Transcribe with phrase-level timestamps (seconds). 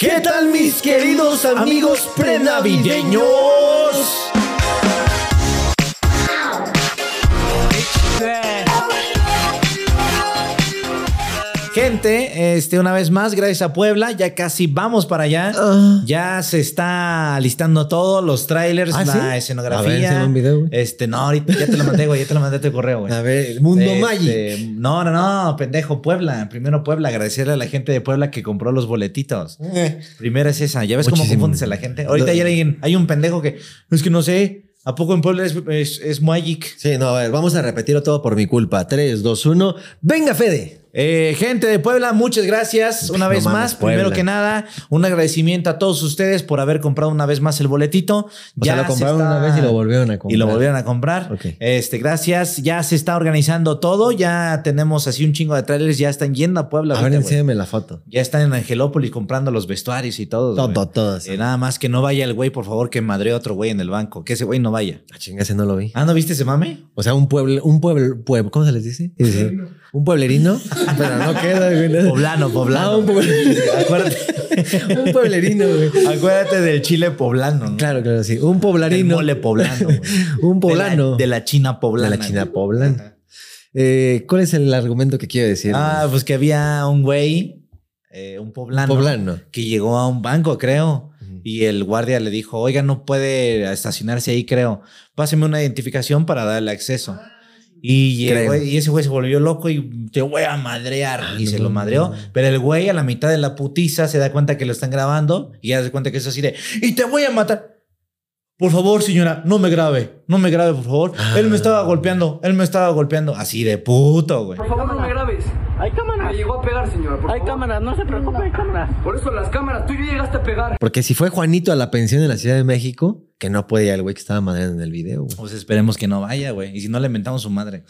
[0.00, 3.20] ¿Qué tal mis queridos amigos prenavideños?
[12.04, 15.52] Este, una vez más, gracias a Puebla, ya casi vamos para allá.
[15.56, 16.02] Ah.
[16.06, 19.18] Ya se está listando todo, los trailers, ¿Ah, la sí?
[19.38, 20.10] escenografía.
[20.10, 20.68] A ver, un video.
[20.70, 23.00] Este, no, ahorita ya te lo mandé, güey, ya te lo mandé a tu correo,
[23.00, 23.12] güey.
[23.12, 24.68] A ver, el mundo Este, Magic.
[24.76, 26.48] No, no, no, pendejo, Puebla.
[26.48, 29.58] Primero Puebla, agradecerle a la gente de Puebla que compró los boletitos.
[29.60, 30.84] Eh, Primero es esa.
[30.84, 32.04] ¿Ya ves cómo confundes a la gente?
[32.04, 33.58] Ahorita ya hay, un pendejo que
[33.90, 34.64] es que no sé.
[34.84, 36.64] ¿A poco en Puebla es, es, es Magic?
[36.78, 38.86] Sí, no, a ver, vamos a repetirlo todo por mi culpa.
[38.86, 39.74] 3, 2, 1.
[40.00, 40.87] ¡Venga, Fede!
[41.00, 43.74] Eh, gente de Puebla, muchas gracias una No vez mames, más.
[43.76, 43.98] Puebla.
[43.98, 47.68] Primero que nada, un agradecimiento a todos ustedes por haber comprado una vez más el
[47.68, 48.26] boletito.
[48.60, 50.34] O sea, lo compraron está- una vez y lo volvieron a comprar.
[50.34, 51.32] Y lo volvieron a comprar.
[51.32, 51.54] Ok.
[51.60, 52.56] Este, gracias.
[52.56, 54.10] Ya se está organizando todo.
[54.10, 55.98] Ya tenemos así un chingo de trailers.
[55.98, 56.98] Ya están yendo a Puebla.
[56.98, 58.02] A ver, enséñame la foto.
[58.08, 60.56] Ya están en Angelópolis comprando los vestuarios y todo.
[60.56, 61.20] Todo, todo.
[61.20, 61.30] sí.
[61.30, 63.78] Eh, nada más que no vaya el güey, por favor, que madre otro güey en
[63.78, 64.24] el banco.
[64.24, 65.02] Que ese güey no vaya.
[65.14, 65.92] Ah, chinga, ese no lo vi.
[65.94, 66.84] Ah, ¿no viste ese mame?
[66.96, 69.12] O sea, un pueblo, un pueblo, pueblo, ¿cómo se les dice?
[69.16, 69.50] Sí, sí.
[69.92, 70.60] Un pueblerino.
[70.96, 71.88] Pero no queda, güey.
[71.88, 72.08] no.
[72.10, 72.90] Poblano, poblano.
[72.90, 73.60] Ah, un pueblerino.
[73.80, 74.16] Acuérdate,
[75.04, 76.06] un pueblerino, güey.
[76.06, 77.76] acuérdate del chile poblano, ¿no?
[77.76, 78.38] Claro, claro, sí.
[78.38, 79.16] Un poblarino.
[79.16, 79.84] mole poblano.
[79.86, 80.00] güey.
[80.42, 81.16] Un poblano.
[81.16, 82.10] De la, de la China poblana.
[82.10, 83.14] De la China poblana.
[83.74, 85.72] Eh, ¿Cuál es el argumento que quiere decir?
[85.74, 87.66] Ah, pues que había un güey,
[88.10, 89.40] eh, un poblano, poblano.
[89.52, 91.10] que llegó a un banco, creo.
[91.44, 94.82] Y el guardia le dijo, oiga, no puede estacionarse ahí, creo.
[95.14, 97.18] Páseme una identificación para darle acceso.
[97.80, 98.52] Y, el Creo.
[98.52, 101.20] güey- y ese güey se volvió loco y te voy a madrear.
[101.22, 102.12] Ah, y no se lo madreó.
[102.32, 104.90] Pero el güey a la mitad de la putiza se da cuenta que lo están
[104.90, 107.76] grabando y ya se cuenta que es así de, y te voy a matar.
[108.58, 110.24] Por favor, señora, no me grabe.
[110.26, 111.12] No me grabe, por favor.
[111.16, 111.34] Ah.
[111.38, 112.40] Él me estaba golpeando.
[112.42, 113.36] Él me estaba golpeando.
[113.36, 114.56] Así de puto, güey.
[114.56, 115.44] Por favor, no me grabes.
[115.78, 116.27] Hay cámaras.
[116.27, 117.16] Me llegó a pegar, señora.
[117.20, 117.52] Por Hay favor.
[117.54, 118.90] cámaras, no se preocupe, hay cámaras.
[119.04, 119.86] Por eso las cámaras.
[119.86, 120.76] Tú ya llegaste a pegar.
[120.80, 123.86] Porque si fue Juanito a la pensión en la Ciudad de México, que no puede
[123.86, 125.36] ir al güey que estaba madreando en el video, güey.
[125.36, 126.74] Pues esperemos que no vaya, güey.
[126.76, 127.84] Y si no, le inventamos su madre.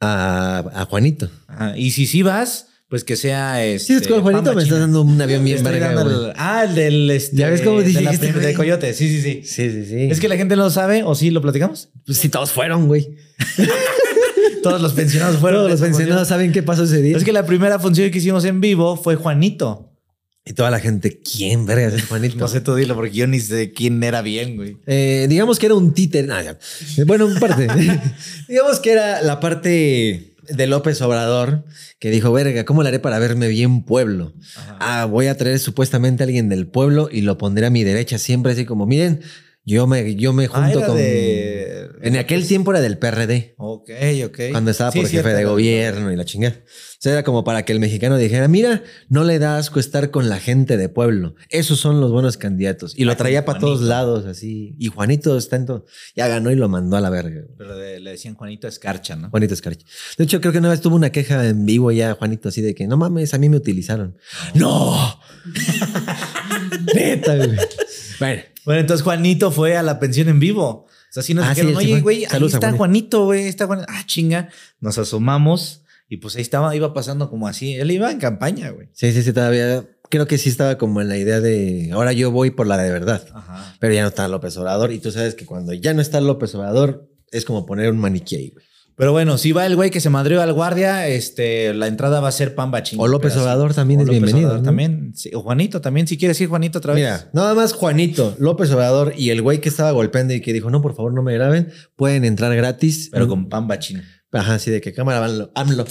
[0.00, 1.28] A, a Juanito.
[1.48, 1.76] Ajá.
[1.76, 3.86] Y si sí vas, pues que sea este.
[3.86, 4.78] Sí, es que Juanito me está China.
[4.80, 7.10] dando un avión bien verga, el- Ah, el del.
[7.10, 8.46] Este, Ya ves cómo de prim- güey.
[8.46, 8.94] de Coyote.
[8.94, 10.08] Sí, sí, sí, Sí, sí, sí.
[10.10, 11.90] Es que la gente no lo sabe, o sí lo platicamos.
[12.06, 13.14] Pues si todos fueron, güey.
[14.62, 15.60] Todos los pensionados fueron.
[15.60, 17.16] Todos los pensionados saben qué pasó ese día.
[17.16, 19.90] Es que la primera función que hicimos en vivo fue Juanito.
[20.44, 22.36] Y toda la gente, ¿quién verga es Juanito?
[22.36, 24.78] No sé tú dilo, porque yo ni sé quién era bien, güey.
[24.86, 26.28] Eh, digamos que era un títer.
[26.30, 27.68] Eh, Bueno, en parte.
[28.48, 31.64] digamos que era la parte de López Obrador
[31.98, 34.32] que dijo, verga, ¿cómo le haré para verme bien pueblo?
[34.80, 38.18] Ah, voy a traer supuestamente a alguien del pueblo y lo pondré a mi derecha
[38.18, 39.20] siempre así como, miren,
[39.70, 40.96] yo me, yo me Ah, junto con...
[40.96, 43.54] de- En aquel tiempo era del PRD.
[43.58, 43.90] Ok,
[44.26, 44.38] ok.
[44.52, 46.56] Cuando estaba Sí, por cierto, jefe de gobierno y la chingada.
[46.64, 50.10] O sea, era como para que el mexicano dijera, mira, no le da asco estar
[50.10, 51.34] con la gente de pueblo.
[51.48, 52.92] Esos son los buenos candidatos.
[52.96, 54.74] Y lo Ay, traía para todos lados, así.
[54.78, 55.86] Y Juanito está en todo.
[56.16, 57.42] Ya ganó y lo mandó a la verga.
[57.56, 59.30] Pero de- le decían Juanito Escarcha, ¿no?
[59.30, 59.86] Juanito Escarcha.
[60.18, 62.74] De hecho, creo que una vez tuvo una queja en vivo ya, Juanito, así de
[62.74, 64.16] que, no mames, a mí me utilizaron.
[64.54, 65.18] ¡No!
[66.94, 67.50] Neta, güey.
[68.18, 70.66] Bueno, Bueno, entonces Juanito fue a la pensión en vivo.
[70.68, 72.76] O sea, sí nos Ah, dijeron, sí, oye, güey, ahí está Juanito.
[72.76, 73.86] Juanito, güey, está Juanito.
[73.90, 74.48] Ah, chinga.
[74.80, 77.74] Nos asomamos y pues ahí estaba, iba pasando como así.
[77.74, 78.88] Él iba en campaña, güey.
[78.92, 79.84] sí, sí, sí, todavía.
[80.08, 82.90] Creo que sí estaba como en la idea de, ahora yo voy por la de
[82.90, 83.24] verdad.
[83.32, 83.76] Ajá.
[83.78, 84.90] Pero ya no está López Obrador.
[84.92, 88.34] Y tú sabes que cuando ya no está López Obrador, es como poner un maniquí
[88.36, 88.64] ahí, güey.
[89.00, 92.28] Pero bueno, si va el güey que se madrió al guardia, este, la entrada va
[92.28, 93.06] a ser Pamba Chingón.
[93.06, 94.66] O López Obrador también o es López bienvenido, Obrador ¿no?
[94.68, 97.02] También, sí, o Juanito también, si quieres ir Juanito otra vez.
[97.02, 100.68] Mira, nada más Juanito, López Obrador y el güey que estaba golpeando y que dijo,
[100.68, 103.08] no, por favor, no me graben, pueden entrar gratis.
[103.10, 104.02] Pero con Pamba Chino.
[104.32, 105.86] Ajá, así de que cámara, vanlo, AMLO.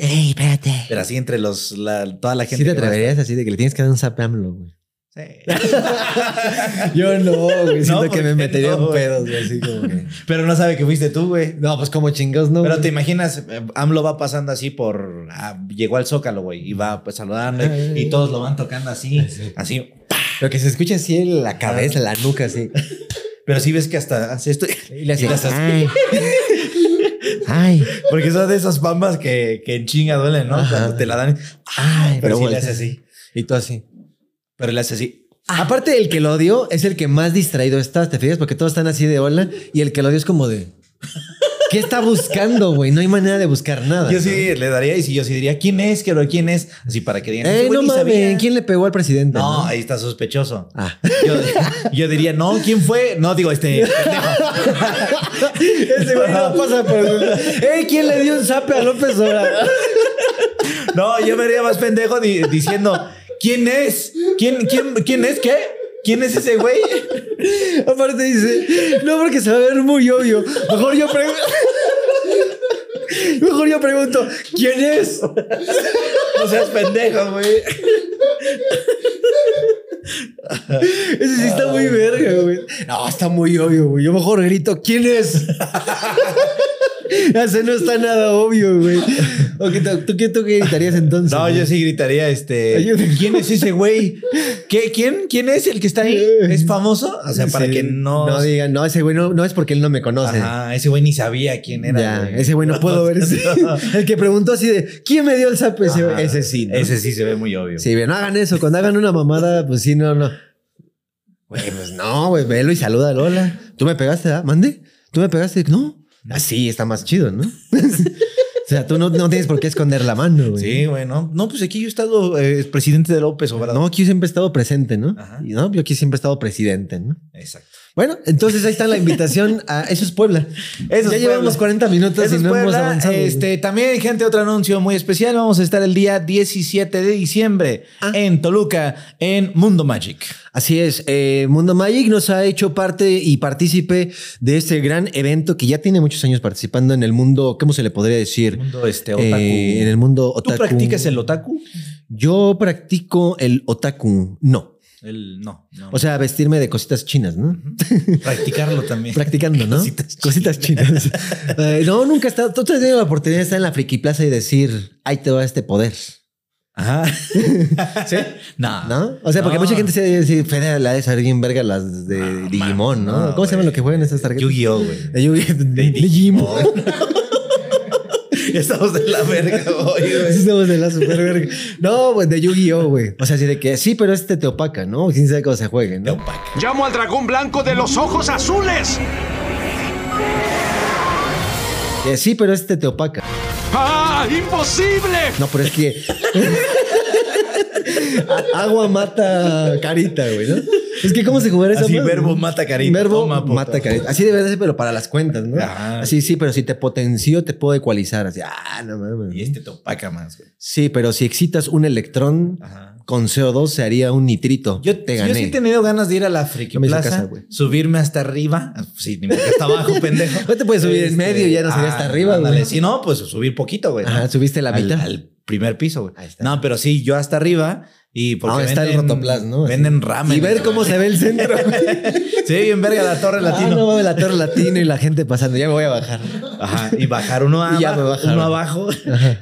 [0.00, 0.84] Ey, espérate.
[0.88, 2.58] Pero así entre los, la- toda la gente.
[2.58, 4.74] ¿Sí te atreverías así de que le tienes que dar un zap a AMLO, güey?
[5.16, 5.22] Sí.
[6.94, 7.84] Yo no, güey.
[7.84, 10.04] Siento No, que ¿por me metería no, en pedos, güey, así como que...
[10.26, 11.54] Pero no sabe que fuiste tú, güey.
[11.58, 12.62] No, pues como chingados, no.
[12.62, 12.82] Pero güey.
[12.82, 15.28] te imaginas, eh, AMLO va pasando así por.
[15.30, 18.90] ah, llegó al Zócalo, güey, y va pues saludando y, y todos lo van tocando
[18.90, 19.94] así, así.
[20.38, 22.70] Pero que se escuche así en la cabeza, la nuca, así.
[23.46, 24.66] Pero sí ves que hasta hace esto.
[24.90, 25.86] Y le hace ay.
[27.48, 27.84] Ay.
[28.10, 30.56] Porque son de esas pambas que, que en chinga duelen, ¿no?
[30.56, 30.76] Ajá.
[30.78, 31.38] Cuando te la dan.
[31.76, 33.02] Ay, Pero sí le hace así.
[33.34, 33.84] Y tú así.
[34.56, 35.26] Pero le hace así.
[35.48, 38.36] Aparte, el que lo dio es el que más distraído está, ¿te fijas?
[38.38, 40.66] Porque todos están así de hola y el que lo dio es como de.
[41.70, 42.92] ¿Qué está buscando, güey?
[42.92, 44.10] No hay manera de buscar nada.
[44.10, 46.04] Yo sí le daría y si yo sí diría, ¿quién es?
[46.04, 46.68] Quiero, ¿quién es?
[46.86, 47.46] Así para que digan.
[47.48, 48.14] Eh, "Ese güey no ni sabía".
[48.26, 49.36] mames, ¿quién le pegó al presidente?
[49.38, 50.68] No, ahí está sospechoso.
[50.74, 50.96] Ah.
[51.26, 51.34] Yo,
[51.92, 53.16] yo diría, no, ¿quién fue?
[53.18, 53.82] No, digo, este.
[55.60, 57.04] Ese güey no pasa por.
[57.04, 57.86] ¡Eh!
[57.88, 59.68] ¿Quién le dio un zape a López Obrador?
[60.94, 63.08] No, yo me haría más pendejo di- diciendo,
[63.40, 64.12] ¿Quién es?
[64.38, 65.40] ¿Quién, quién, quién es?
[65.40, 65.56] ¿Qué?
[66.04, 66.78] ¿Quién es ese güey?
[67.86, 70.44] Aparte dice, no, porque se va a ver muy obvio.
[70.70, 71.42] Mejor yo pregunto.
[73.40, 75.20] Mejor yo pregunto, ¿quién es?
[75.22, 77.62] No seas pendejo, güey.
[81.20, 82.60] Ese sí está muy verga, güey.
[82.86, 84.04] No, está muy obvio, güey.
[84.04, 85.34] Yo mejor grito, ¿quién es?
[87.34, 89.00] Ese no está nada obvio, güey.
[89.58, 89.74] Ok,
[90.06, 91.32] ¿tú, qué, tú qué gritarías entonces?
[91.32, 91.56] No, güey?
[91.56, 92.86] yo sí gritaría, este.
[93.18, 94.20] ¿Quién es ese güey?
[94.68, 96.22] ¿Qué, quién, ¿Quién es el que está ahí?
[96.42, 97.18] ¿Es famoso?
[97.24, 98.26] O sea, para que no.
[98.26, 100.40] No digan, no, ese güey no, no es porque él no me conoce.
[100.72, 102.00] Ese güey ni sabía quién era.
[102.00, 102.40] Ya, güey.
[102.40, 103.18] ese güey no puedo ver.
[103.18, 103.40] ese.
[103.94, 105.80] El que preguntó así de, ¿quién me dio el zap?
[105.80, 106.22] Ese, Ajá.
[106.22, 106.66] ese sí.
[106.66, 106.74] ¿no?
[106.74, 107.78] Ese sí se ve muy obvio.
[107.78, 108.58] Sí, no hagan eso.
[108.58, 110.30] Cuando hagan una mamada, pues sí, no, no.
[111.48, 113.60] Güey, pues no, güey, velo y saluda Lola.
[113.76, 114.42] ¿Tú me pegaste, ah?
[114.44, 114.82] ¿Mande?
[115.12, 115.64] ¿Tú me pegaste?
[115.64, 116.04] No.
[116.28, 117.44] Así está más chido, ¿no?
[118.66, 120.64] o sea, tú no, no tienes por qué esconder la mano, güey.
[120.64, 121.30] Sí, güey, no.
[121.32, 123.76] No, pues aquí yo he estado eh, presidente de López Obrador.
[123.76, 125.14] No, aquí yo siempre he estado presente, ¿no?
[125.16, 125.40] Ajá.
[125.44, 127.16] Y no, yo aquí siempre he estado presidente, ¿no?
[127.32, 127.68] Exacto.
[127.96, 130.46] Bueno, entonces ahí está la invitación a Eso es Puebla.
[130.90, 131.78] Eso ya es llevamos Puebla.
[131.78, 133.14] 40 minutos Eso y no hemos avanzado.
[133.14, 135.34] Este, también, gente, otro anuncio muy especial.
[135.34, 138.12] Vamos a estar el día 17 de diciembre Ah.
[138.14, 140.26] en Toluca, en Mundo Magic.
[140.52, 144.10] Así es, eh, Mundo Magic nos ha hecho parte y partícipe
[144.40, 147.82] de este gran evento que ya tiene muchos años participando en el mundo, ¿cómo se
[147.82, 148.58] le podría decir?
[148.58, 149.36] Mundo este, otaku.
[149.36, 150.58] Eh, en el mundo ¿Tú otaku.
[150.58, 151.62] practicas el otaku?
[152.08, 154.75] Yo practico el otaku, no.
[155.06, 155.88] El, no, no.
[155.92, 157.56] O sea, vestirme de cositas chinas, ¿no?
[158.24, 159.14] practicarlo también.
[159.14, 159.76] Practicando, ¿no?
[159.76, 161.10] Cositas Cositas chinas.
[161.58, 162.52] Eh, no, nunca he estado.
[162.52, 165.30] Tú has tenido la oportunidad de estar en la Friki Plaza y decir, ahí te
[165.30, 165.94] va este poder.
[166.74, 167.04] Ajá.
[168.06, 168.16] ¿Sí?
[168.58, 168.84] No.
[168.88, 169.16] ¿No?
[169.22, 169.64] O sea, porque No.
[169.64, 173.28] mucha gente se dice, Fede, la de bien verga las de No, Digimon, ¿no?
[173.28, 173.66] no, ¿Cómo se llama güey.
[173.66, 174.42] lo que juegan esas tarjetas?
[174.42, 175.08] Yu-Gi-Oh, güey.
[175.12, 176.56] De Digimon.
[178.56, 180.26] Estamos de la verga hoy, güey.
[180.28, 181.54] estamos de la super verga.
[181.78, 183.14] No, pues de Yu-Gi-Oh, güey.
[183.20, 185.08] O sea, así de que sí, pero este te opaca, ¿no?
[185.08, 186.14] Quién sabe cómo se juegue, ¿no?
[186.14, 186.42] opaca.
[186.60, 188.98] Llamo al dragón blanco de los ojos azules.
[192.04, 193.22] Que sí, pero este te opaca.
[193.74, 194.26] ¡Ah!
[194.30, 195.32] ¡Imposible!
[195.38, 195.96] No, pero es que.
[198.54, 200.56] Agua mata carita, güey, ¿no?
[201.02, 202.98] Es que, ¿cómo se jugará esa Así, verbo mata carita.
[202.98, 204.08] Verbo Toma, mata carita.
[204.10, 205.60] Así debe de ser, pero para las cuentas, ¿no?
[205.62, 206.00] Ajá.
[206.00, 208.26] Así, sí, pero si te potenció, te puedo ecualizar.
[208.26, 209.34] Así, ah, no mames.
[209.34, 210.50] Y este te opaca más, güey.
[210.58, 212.96] Sí, pero si excitas un electrón Ajá.
[213.04, 214.80] con CO2, se haría un nitrito.
[214.82, 215.34] Yo, te yo gané.
[215.34, 218.72] sí he tenido ganas de ir a la Friki No Plaza, subirme hasta arriba.
[218.76, 220.40] Ah, Sí, ni hasta abajo, pendejo.
[220.48, 222.56] No te puedes subir en medio, ya no sería hasta arriba, ándale.
[222.58, 222.66] güey.
[222.66, 224.06] Si no, pues subir poquito, güey.
[224.06, 225.00] Ajá, subiste la Al- mitad.
[225.00, 226.14] Al, primer piso, güey.
[226.16, 226.42] Ahí está.
[226.42, 227.82] No, pero sí, yo hasta arriba
[228.18, 229.64] y porque Ah, está el venden- rotoplas, ¿no?
[229.64, 230.38] Venden ramen.
[230.38, 231.54] Y ver cómo se ve el centro.
[232.46, 233.74] Sí, bien verga la torre Ah, latino.
[233.74, 235.58] no mames, la torre latino y la gente pasando.
[235.58, 236.20] Ya me voy a bajar.
[236.60, 236.90] Ajá.
[236.96, 238.88] Y bajar uno, Y ya abajo, uno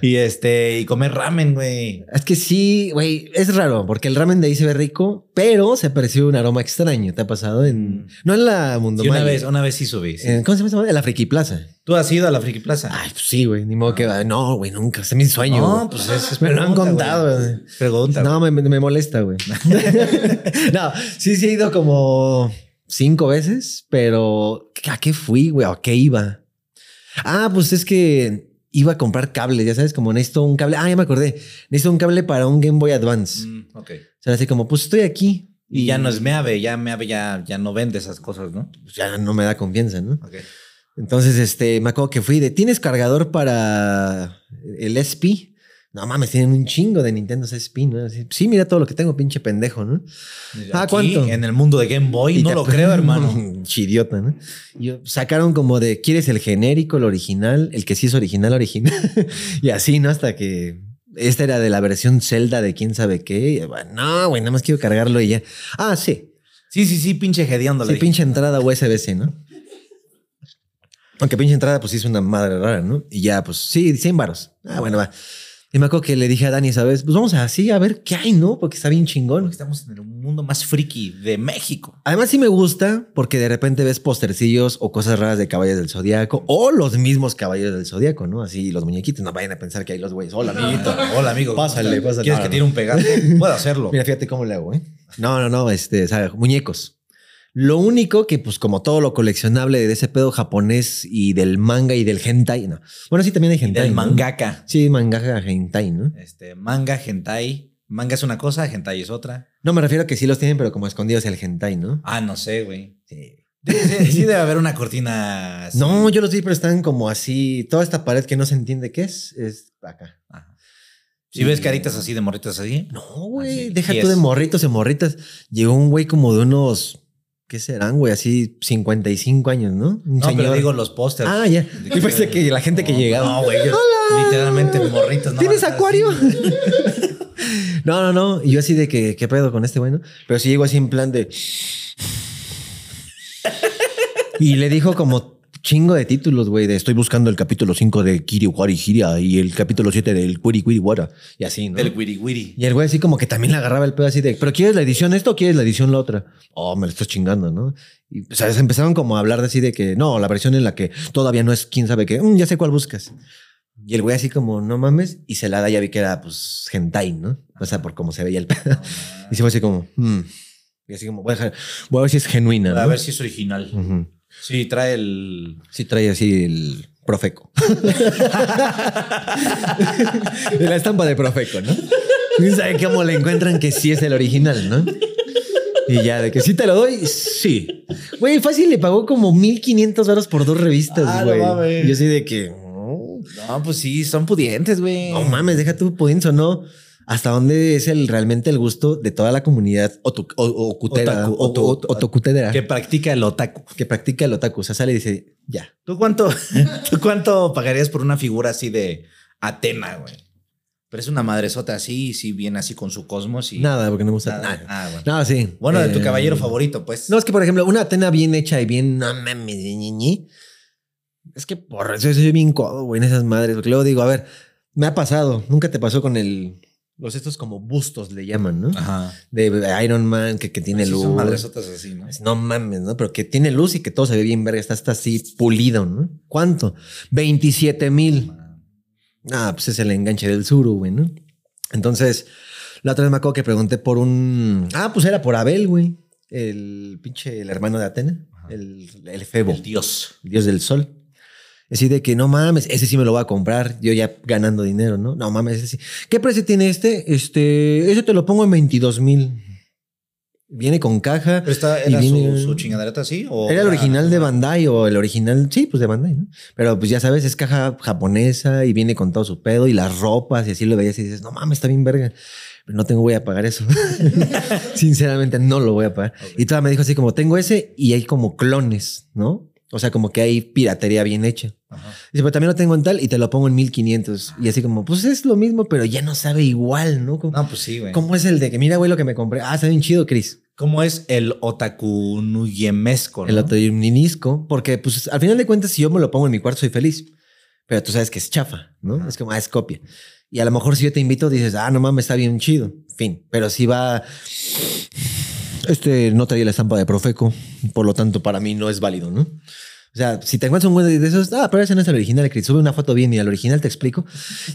[0.00, 2.04] y este y comer ramen, güey.
[2.12, 5.76] Es que sí, güey, es raro, porque el ramen de ahí se ve rico, pero
[5.76, 7.12] se percibe un aroma extraño.
[7.12, 8.06] ¿Te ha pasado en.
[8.24, 10.16] No en la Mundo Sí, una vez, una vez sí subí.
[10.18, 10.28] sí.
[10.44, 10.88] ¿Cómo se llama?
[10.88, 11.60] En la Friki Plaza.
[11.84, 12.88] ¿Tú has ido a la Friki Plaza?
[12.90, 13.66] Ay, pues sí, güey.
[13.66, 14.06] Ni modo que.
[14.24, 15.02] No, güey, nunca.
[15.02, 15.60] Es mi sueño.
[15.60, 15.88] no, güey.
[15.90, 17.56] pues es, es Me lo han contado, güey.
[17.78, 18.22] Pregunta.
[18.22, 19.36] No, me, me- molesta, güey.
[20.72, 22.50] no, sí, sí he ido como
[22.88, 25.66] cinco veces, pero ¿a qué fui, güey?
[25.66, 26.40] ¿A qué iba?
[27.22, 30.76] Ah, pues es que iba a comprar cables, ya sabes, como necesito un cable.
[30.78, 31.40] Ah, ya me acordé.
[31.68, 33.46] Necesito un cable para un Game Boy Advance.
[33.46, 33.90] Mm, ok.
[33.90, 35.50] O sea, así como, pues estoy aquí.
[35.68, 38.70] Y ya no es Meave, ya Meave ya, ya no vende esas cosas, ¿no?
[38.94, 40.14] ya no me da confianza, ¿no?
[40.14, 40.36] Ok.
[40.96, 44.38] Entonces, este, me acuerdo que fui de, ¿tienes cargador para
[44.78, 45.54] el SP?
[45.94, 48.04] No mames, tienen un chingo de Nintendo SP, ¿no?
[48.04, 50.02] Así, sí, mira todo lo que tengo, pinche pendejo, ¿no?
[50.72, 51.24] Ah, ¿cuánto?
[51.24, 53.32] En el mundo de Game Boy, Y no lo creo, hermano.
[53.62, 54.34] Chidiota, ¿no?
[54.78, 57.70] Y sacaron como de, ¿quieres el genérico, el original?
[57.72, 58.92] El que sí es original, original.
[59.62, 60.10] y así, ¿no?
[60.10, 60.80] Hasta que
[61.14, 63.50] esta era de la versión Zelda de quién sabe qué.
[63.50, 65.42] Y, bueno, no, güey, nada más quiero cargarlo y ya.
[65.78, 66.32] Ah, sí.
[66.70, 67.86] Sí, sí, sí, pinche hediondo.
[67.86, 69.32] Sí, pinche entrada USB-C, ¿no?
[71.20, 73.04] Aunque pinche entrada, pues sí es una madre rara, ¿no?
[73.10, 74.50] Y ya, pues sí, 100 varos.
[74.64, 75.10] Ah, bueno, va.
[75.72, 77.02] Y me acuerdo que le dije a Dani, ¿sabes?
[77.02, 78.60] Pues vamos así a ver qué hay, ¿no?
[78.60, 79.48] Porque está bien chingón.
[79.50, 82.00] Estamos en el mundo más friki de México.
[82.04, 85.88] Además, sí me gusta porque de repente ves postercillos o cosas raras de caballos del
[85.88, 88.42] zodiaco o los mismos caballos del zodiaco, ¿no?
[88.42, 89.24] Así los muñequitos.
[89.24, 90.32] No vayan a pensar que hay los güeyes.
[90.32, 90.94] Hola, amiguito.
[91.16, 91.54] Hola, amigo.
[91.56, 92.22] ¿cómo Pásale, pásale.
[92.22, 92.52] ¿Quieres No, que no.
[92.52, 93.06] tire un pegazo?
[93.40, 93.90] Puedo hacerlo.
[93.90, 94.82] Mira, fíjate cómo le hago, ¿eh?
[95.18, 97.00] No, no, no, este, o sea, muñecos.
[97.56, 101.94] Lo único que, pues, como todo lo coleccionable de ese pedo japonés y del manga
[101.94, 102.80] y del hentai, no.
[103.10, 103.84] Bueno, sí, también hay hentai.
[103.84, 104.02] Del ¿no?
[104.02, 104.64] mangaka.
[104.66, 106.12] Sí, mangaka hentai, ¿no?
[106.18, 107.72] Este, manga, hentai.
[107.86, 109.48] Manga es una cosa, hentai es otra.
[109.62, 112.02] No, me refiero a que sí los tienen, pero como escondidos el hentai, ¿no?
[112.04, 112.98] Ah, no sé, güey.
[113.06, 113.36] Sí.
[114.10, 115.66] Sí, debe haber una cortina.
[115.66, 115.78] así.
[115.78, 117.66] No, yo los vi, pero están como así.
[117.70, 120.20] Toda esta pared que no se entiende qué es, es acá.
[120.28, 120.54] Ajá.
[121.34, 122.86] Si ves caritas así de morritas así.
[122.92, 125.16] No, güey, deja tú de morritos y morritas.
[125.50, 127.03] Llegó un güey como de unos,
[127.48, 128.12] ¿qué serán, güey?
[128.12, 130.02] Así 55 años, ¿no?
[130.06, 131.28] Un No, pero digo los pósters.
[131.30, 131.66] Ah, ya.
[131.94, 133.26] Yo pensé que la gente que llegaba.
[133.26, 133.58] No, güey.
[133.66, 133.76] yo-
[134.24, 135.32] Literalmente morritos.
[135.34, 136.10] no ¿Tienes acuario?
[136.10, 136.38] así.
[137.84, 138.42] no, no, no.
[138.44, 140.00] Y yo así de que, ¿qué pedo con este güey, no?
[140.28, 141.28] Pero sí llego así en plan de.
[144.40, 148.22] y le dijo como chingo de títulos, güey, de estoy buscando el capítulo 5 de
[148.24, 151.08] Kiri Wari Hiria y el capítulo 7 del Quiri Quiri Wara.
[151.38, 151.76] Y así, ¿no?
[151.78, 152.54] Del wiri wiri.
[152.58, 154.76] Y el güey así como que también le agarraba el pedo así de, ¿pero quieres
[154.76, 156.26] la edición esto o quieres la edición la otra?
[156.52, 157.74] Oh, me lo estás chingando, ¿no?
[158.10, 160.54] Y o sea, se empezaron como a hablar de así de que, no, la versión
[160.54, 163.14] en la que todavía no es quién sabe qué, "Mm, ya sé cuál buscas.
[163.86, 166.20] Y el güey así como, no mames, y se la da, ya vi que era
[166.20, 167.38] pues hentai, ¿no?
[167.58, 168.78] O sea, por cómo se veía el pedo.
[169.30, 170.20] y se fue así como, "Hmm".
[170.86, 171.52] Y así como, voy a, dejar-
[171.88, 172.72] voy a ver si es genuina.
[172.78, 172.88] A ¿no?
[172.90, 173.70] ver si es original.
[174.42, 175.56] Sí, trae el.
[175.70, 177.50] Sí trae así el Profeco.
[180.60, 181.74] la estampa de Profeco, ¿no?
[182.38, 184.84] Y sabe cómo le encuentran que sí es el original, ¿no?
[185.86, 187.84] Y ya, de que sí te lo doy, sí.
[188.18, 191.86] Güey, fácil le pagó como 1500 horas por dos revistas, Ah, no güey.
[191.86, 192.52] yo así de que...
[193.48, 195.12] No, pues sí, son pudientes, güey.
[195.12, 196.64] no mames, deja tu pudienzo, ¿no?
[197.06, 201.84] ¿Hasta dónde es el realmente el gusto de toda la comunidad otu- o- Otaku, otu-
[201.88, 203.64] otokutera Que practica el otaku.
[203.76, 204.60] que practica el otaku?
[204.60, 205.68] O sea, sale y dice, ya.
[205.84, 206.28] ¿Tú cuánto,
[206.90, 209.04] ¿Tú cuánto pagarías por una figura así de
[209.40, 210.14] Atena, güey?
[210.88, 213.58] Pero es una madresota así, sí, bien así con su cosmos y.
[213.58, 214.56] Nada, porque no me gusta Nada.
[214.58, 214.64] nada.
[214.68, 215.02] Ah, bueno.
[215.18, 215.56] No, sí.
[215.58, 217.10] Bueno, de tu Eh, caballero favorito, pues.
[217.10, 219.02] No, es que, por ejemplo, una Atena bien hecha y bien,
[221.34, 223.56] Es que por eso soy bien codo, güey, en esas madres.
[223.56, 224.26] Porque luego digo, a ver,
[224.74, 225.42] me ha pasado.
[225.48, 226.60] Nunca te pasó con el.
[226.96, 228.68] Los estos como bustos le llaman, ¿no?
[228.68, 229.12] Ajá.
[229.32, 229.46] De
[229.84, 231.02] Iron Man que, que tiene Sí, luz.
[231.02, 232.06] son madresotas así, ¿no?
[232.22, 232.96] No mames, ¿no?
[232.96, 234.60] Pero que tiene luz y que todo se ve bien verga.
[234.60, 236.08] Está hasta así pulido, ¿no?
[236.28, 236.74] ¿Cuánto?
[237.10, 238.32] 27 mil.
[239.32, 241.10] Ah, pues es el enganche del suru, güey, ¿no?
[241.72, 242.26] Entonces,
[242.82, 244.68] la otra vez me acuerdo que pregunté por un.
[244.74, 245.98] Ah, pues era por Abel, güey.
[246.30, 248.24] El pinche, el hermano de Atena.
[248.48, 249.50] El, el Febo.
[249.52, 250.16] El dios.
[250.22, 250.88] el dios del sol.
[251.74, 254.62] Así de que no mames, ese sí me lo voy a comprar, yo ya ganando
[254.62, 255.16] dinero, ¿no?
[255.16, 255.78] No mames, ese sí.
[256.08, 257.12] ¿Qué precio tiene este?
[257.12, 259.42] Este, ese te lo pongo en 22 mil.
[260.48, 261.40] Viene con caja.
[261.40, 263.26] ¿Pero esta y era viene- su, su chingadereta así?
[263.28, 266.28] ¿O Era el original de Bandai o el original, sí, pues de Bandai, ¿no?
[266.54, 269.98] Pero pues ya sabes, es caja japonesa y viene con todo su pedo y las
[269.98, 272.12] ropas y así lo veías y dices, no mames, está bien verga.
[272.66, 273.64] Pero no tengo, voy a pagar eso.
[274.74, 276.12] Sinceramente no lo voy a pagar.
[276.36, 279.50] Y toda me dijo así como, tengo ese y hay como clones, ¿no?
[279.74, 281.52] O sea, como que hay piratería bien hecha.
[281.68, 281.88] Ajá.
[282.12, 284.34] Dice, pero también lo tengo en tal y te lo pongo en 1500.
[284.40, 287.18] Y así como, pues es lo mismo, pero ya no sabe igual, ¿no?
[287.18, 287.92] Como- No, pues sí, güey.
[287.92, 289.40] ¿Cómo es el de que, mira, güey, lo que me compré?
[289.40, 290.40] Ah, está bien chido, Chris.
[290.56, 293.26] ¿Cómo es el otaku nuyemesco?
[293.26, 293.40] El ¿no?
[293.40, 296.60] otoyuninisco, porque pues al final de cuentas, si yo me lo pongo en mi cuarto,
[296.60, 297.06] soy feliz.
[297.66, 299.08] Pero tú sabes que es chafa, ¿no?
[299.08, 299.80] Es como, ah, es copia.
[300.30, 302.72] Y a lo mejor si yo te invito, dices, ah, no mames, está bien chido.
[302.96, 303.26] Fin.
[303.30, 304.02] Pero si va.
[305.68, 307.32] Este no traía la estampa de Profeco,
[307.72, 309.26] por lo tanto, para mí no es válido, ¿no?
[309.94, 311.94] O sea, si te encuentras un güey de esos, ah, pero ese no es el
[311.94, 314.04] original, Chris, sube una foto bien y al original te explico,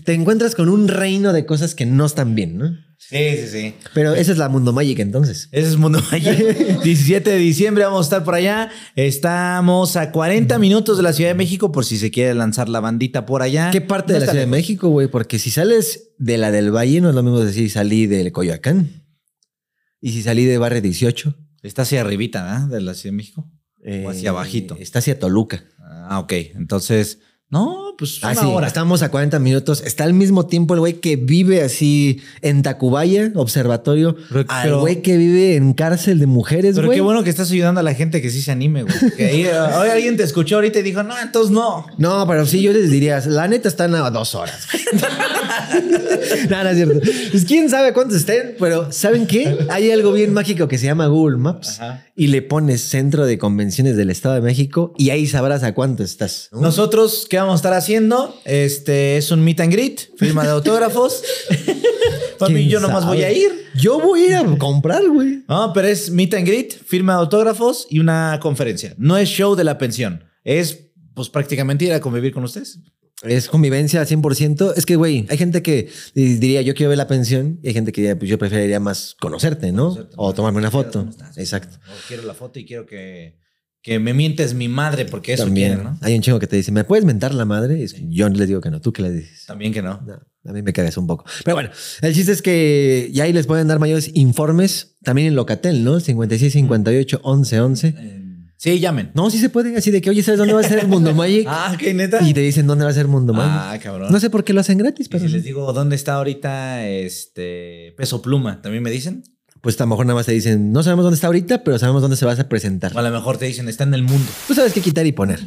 [0.03, 2.77] te encuentras con un reino de cosas que no están bien, ¿no?
[2.97, 3.73] Sí, sí, sí.
[3.93, 5.47] Pero esa es la Mundo Magic entonces.
[5.53, 6.81] Ese es Mundo Magic.
[6.83, 8.69] 17 de diciembre vamos a estar por allá.
[8.97, 12.81] Estamos a 40 minutos de la Ciudad de México por si se quiere lanzar la
[12.81, 13.71] bandita por allá.
[13.71, 14.51] ¿Qué parte No de la Ciudad de.
[14.51, 15.07] México, güey?
[15.07, 19.05] Porque si sales de la del Valle, no es lo mismo decir salí del Coyoacán.
[20.01, 21.33] Y si salí de Barrio 18.
[21.63, 22.67] Está hacia arribita, ¿verdad?
[22.67, 23.49] De la Ciudad de México.
[23.83, 24.77] Eh, O hacia abajito.
[24.79, 25.63] Está hacia Toluca.
[25.79, 26.33] Ah, ok.
[26.55, 27.19] Entonces,
[27.49, 28.67] no, pues Ah, una sí, hora.
[28.67, 29.83] estamos a 40 minutos.
[29.85, 35.01] Está al mismo tiempo el güey que vive así en Tacubaya, observatorio, Pero- al güey
[35.01, 36.97] que vive en cárcel de mujeres, Pero güey.
[36.97, 38.95] qué bueno que estás ayudando a la gente que sí se anime, güey.
[39.17, 41.85] Que ahí, eh, hoy alguien te escuchó ahorita y dijo, no, entonces no.
[41.97, 44.67] No, pero sí, yo les diría, la neta están a dos horas.
[46.49, 46.99] no, no es cierto.
[47.31, 49.57] Pues quién sabe cuántos estén, pero ¿saben qué?
[49.69, 52.05] Hay algo bien mágico que se llama Google Maps Ajá.
[52.15, 56.03] y le pones Centro de Convenciones del Estado de México y ahí sabrás a cuánto
[56.03, 56.49] estás.
[56.51, 56.61] ¿no?
[56.61, 57.88] Nosotros, ¿qué vamos a estar haciendo?
[58.45, 61.23] Este es un meet and greet, firma de autógrafos.
[62.37, 63.15] Papi, ¿Quién yo nomás sabe?
[63.15, 63.51] voy a ir.
[63.75, 65.43] Yo voy a ir a comprar, güey.
[65.47, 68.93] No, pero es meet and greet, firma de autógrafos y una conferencia.
[68.99, 70.23] No es show de la pensión.
[70.43, 72.79] Es, pues, prácticamente ir a convivir con ustedes.
[73.23, 74.73] Es convivencia al 100%.
[74.77, 77.91] Es que, güey, hay gente que diría yo quiero ver la pensión y hay gente
[77.91, 79.89] que diría, pues yo preferiría más conocerte, ¿no?
[79.89, 81.09] Conocerte, o tomarme una foto.
[81.37, 81.77] Exacto.
[81.87, 83.39] O quiero la foto y quiero que,
[83.81, 85.97] que me mientes mi madre, porque eso También quieren, ¿no?
[86.01, 87.81] hay un chingo que te dice, ¿me puedes mentar la madre?
[87.83, 88.81] Es- Yo les digo que no.
[88.81, 89.45] ¿Tú qué le dices?
[89.45, 90.01] También que no.
[90.05, 91.25] No, a mí me cagas un poco.
[91.45, 91.69] Pero bueno,
[92.01, 95.99] el chiste es que ya ahí les pueden dar mayores informes también en Locatel, ¿no?
[95.99, 97.87] 56 58 11 11.
[97.97, 98.15] Eh,
[98.61, 99.11] Sí, llamen.
[99.13, 99.77] No, sí se puede.
[99.77, 101.45] Así de que, oye, ¿sabes dónde va a ser el Mundo Magic?
[101.49, 102.19] Ah, qué neta.
[102.21, 103.53] Y te dicen dónde va a ser Mundo Magic.
[103.55, 104.11] Ah, cabrón.
[104.11, 105.23] No sé por qué lo hacen gratis, Y pero.
[105.25, 109.23] si les digo dónde está ahorita este peso pluma, ¿también me dicen?
[109.61, 112.01] Pues a lo mejor nada más te dicen, no sabemos dónde está ahorita, pero sabemos
[112.01, 112.95] dónde se va a presentar.
[112.95, 114.25] O a lo mejor te dicen, está en el mundo.
[114.47, 115.39] Tú sabes qué quitar y poner.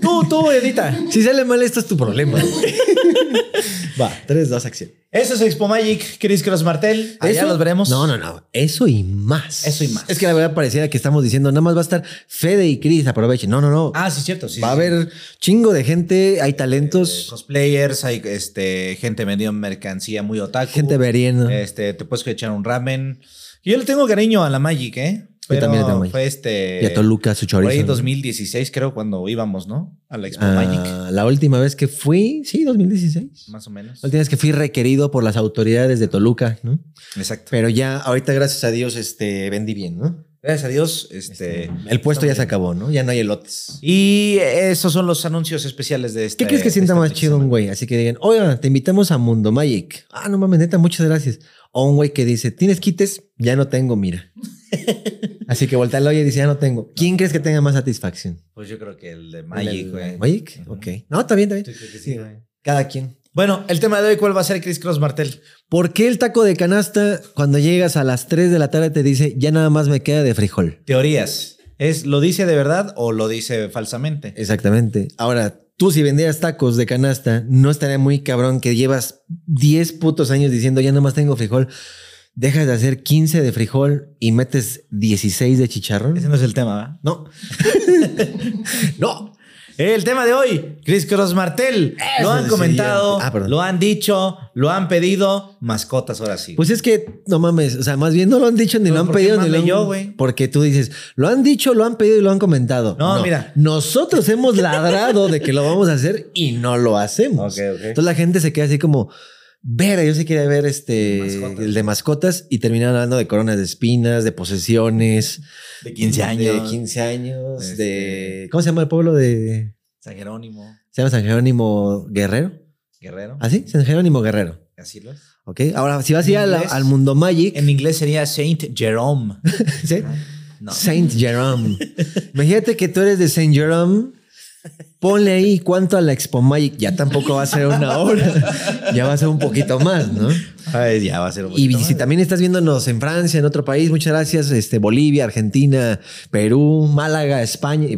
[0.00, 0.98] Tú, tú, edita.
[1.10, 2.38] Si sale mal, esto es tu problema.
[4.00, 4.90] Va, tres, dos, acción.
[5.10, 7.16] Eso es Expo Magic, Chris Cross Martel.
[7.20, 7.88] Allá los veremos.
[7.88, 8.44] No, no, no.
[8.52, 9.66] Eso y más.
[9.66, 10.04] Eso y más.
[10.08, 12.78] Es que la verdad pareciera que estamos diciendo, nada más va a estar Fede y
[12.78, 13.50] Chris, aprovechen.
[13.50, 13.90] No, no, no.
[13.94, 14.48] Ah, sí, cierto.
[14.48, 15.08] Sí, va a haber
[15.40, 20.72] chingo de gente, hay Eh, talentos, cosplayers, hay este, gente vendiendo mercancía muy otaku.
[20.72, 21.48] gente veriendo.
[21.48, 23.20] Este, te puedes echar un ramen.
[23.68, 25.28] Yo le tengo cariño a la Magic, ¿eh?
[25.46, 26.12] Pero también le tengo Magic.
[26.12, 26.80] fue este.
[26.82, 27.82] y a Toluca su Por ahí chorizo.
[27.82, 27.86] ¿no?
[27.88, 29.94] 2016, creo, cuando íbamos, ¿no?
[30.08, 31.12] A la Expo Ah, Magic.
[31.12, 33.48] la última vez que fui, sí, 2016.
[33.50, 34.02] Más o menos.
[34.02, 36.80] La última vez que fui requerido por las autoridades de Toluca, ¿no?
[37.16, 37.48] Exacto.
[37.50, 40.24] Pero ya, ahorita, gracias a Dios, este, vendí bien, ¿no?
[40.42, 41.08] Gracias a Dios.
[41.10, 42.90] Este, El puesto ya se acabó, ¿no?
[42.90, 43.78] Ya no hay elotes.
[43.82, 46.44] Y esos son los anuncios especiales de este.
[46.44, 47.68] ¿Qué crees que sienta más chido un güey?
[47.68, 50.06] Así que digan, oiga, te invitamos a Mundo Magic.
[50.10, 51.40] Ah, no mames, neta, muchas gracias.
[51.80, 53.22] O un güey que dice, ¿tienes quites?
[53.36, 54.32] Ya no tengo, mira.
[55.46, 56.92] Así que voltea al oye y dice, ya no tengo.
[56.96, 58.42] ¿Quién crees que tenga más satisfacción?
[58.52, 60.18] Pues yo creo que el de ¿El Magic, güey.
[60.18, 60.86] Magic, ok.
[61.08, 61.78] No, está bien, está bien.
[61.92, 62.42] Que sí, güey.
[62.62, 63.16] Cada quien.
[63.32, 65.40] Bueno, el tema de hoy, ¿cuál va a ser Chris Cross Martel?
[65.68, 69.04] ¿Por qué el taco de canasta cuando llegas a las 3 de la tarde te
[69.04, 70.82] dice, ya nada más me queda de frijol?
[70.84, 71.58] Teorías.
[71.78, 74.34] ¿Es lo dice de verdad o lo dice falsamente?
[74.36, 75.06] Exactamente.
[75.16, 80.30] Ahora, tú si vendieras tacos de canasta, no estaría muy cabrón que llevas 10 putos
[80.30, 81.68] años diciendo ya nada más tengo frijol.
[82.34, 86.16] Dejas de hacer 15 de frijol y metes 16 de chicharrón.
[86.16, 87.00] Ese no es el tema, ¿va?
[87.02, 87.24] No.
[88.98, 89.27] no.
[89.78, 91.96] El tema de hoy, Chris Cross Martel.
[92.18, 93.20] Eso Lo han comentado.
[93.20, 95.56] Ah, lo han dicho, lo han pedido.
[95.60, 96.54] Mascotas, ahora sí.
[96.54, 98.94] Pues es que, no mames, o sea, más bien no lo han dicho ni Pero
[98.96, 99.64] lo han ¿por qué pedido ni lo han...
[99.64, 100.16] yo, güey?
[100.16, 102.96] Porque tú dices, lo han dicho, lo han pedido y lo han comentado.
[102.98, 103.52] No, mira.
[103.54, 107.56] Nosotros hemos ladrado de que lo vamos a hacer y no lo hacemos.
[107.56, 107.80] Ok, ok.
[107.84, 109.10] Entonces la gente se queda así como,
[109.62, 111.64] ver, yo sí quería ver este, Mascotas.
[111.64, 115.40] el de mascotas y terminan hablando de coronas de espinas, de posesiones.
[115.84, 116.62] de 15 años.
[116.64, 118.48] De 15 años, Este- de...
[118.50, 119.74] ¿Cómo se llama el pueblo de...
[120.00, 122.52] San Jerónimo, Se llama San Jerónimo Guerrero?
[123.00, 123.36] Guerrero.
[123.40, 123.64] ¿Ah, sí?
[123.66, 124.58] San Jerónimo Guerrero.
[124.76, 125.18] Así lo es.
[125.44, 129.34] Ok, ahora si vas a ir al mundo Magic, En inglés sería Saint Jerome.
[129.84, 130.02] ¿sí?
[130.60, 130.72] No.
[130.72, 131.78] Saint Jerome.
[132.34, 134.12] Imagínate que tú eres de Saint Jerome.
[135.00, 136.74] Ponle ahí cuánto a la Expo Magic.
[136.78, 138.32] Ya tampoco va a ser una hora.
[138.94, 140.28] Ya va a ser un poquito más, ¿no?
[140.72, 141.98] Ay, ya va a ser un Y poquito si más.
[141.98, 144.50] también estás viéndonos en Francia, en otro país, muchas gracias.
[144.50, 147.86] Este, Bolivia, Argentina, Perú, Málaga, España.
[147.88, 147.96] Y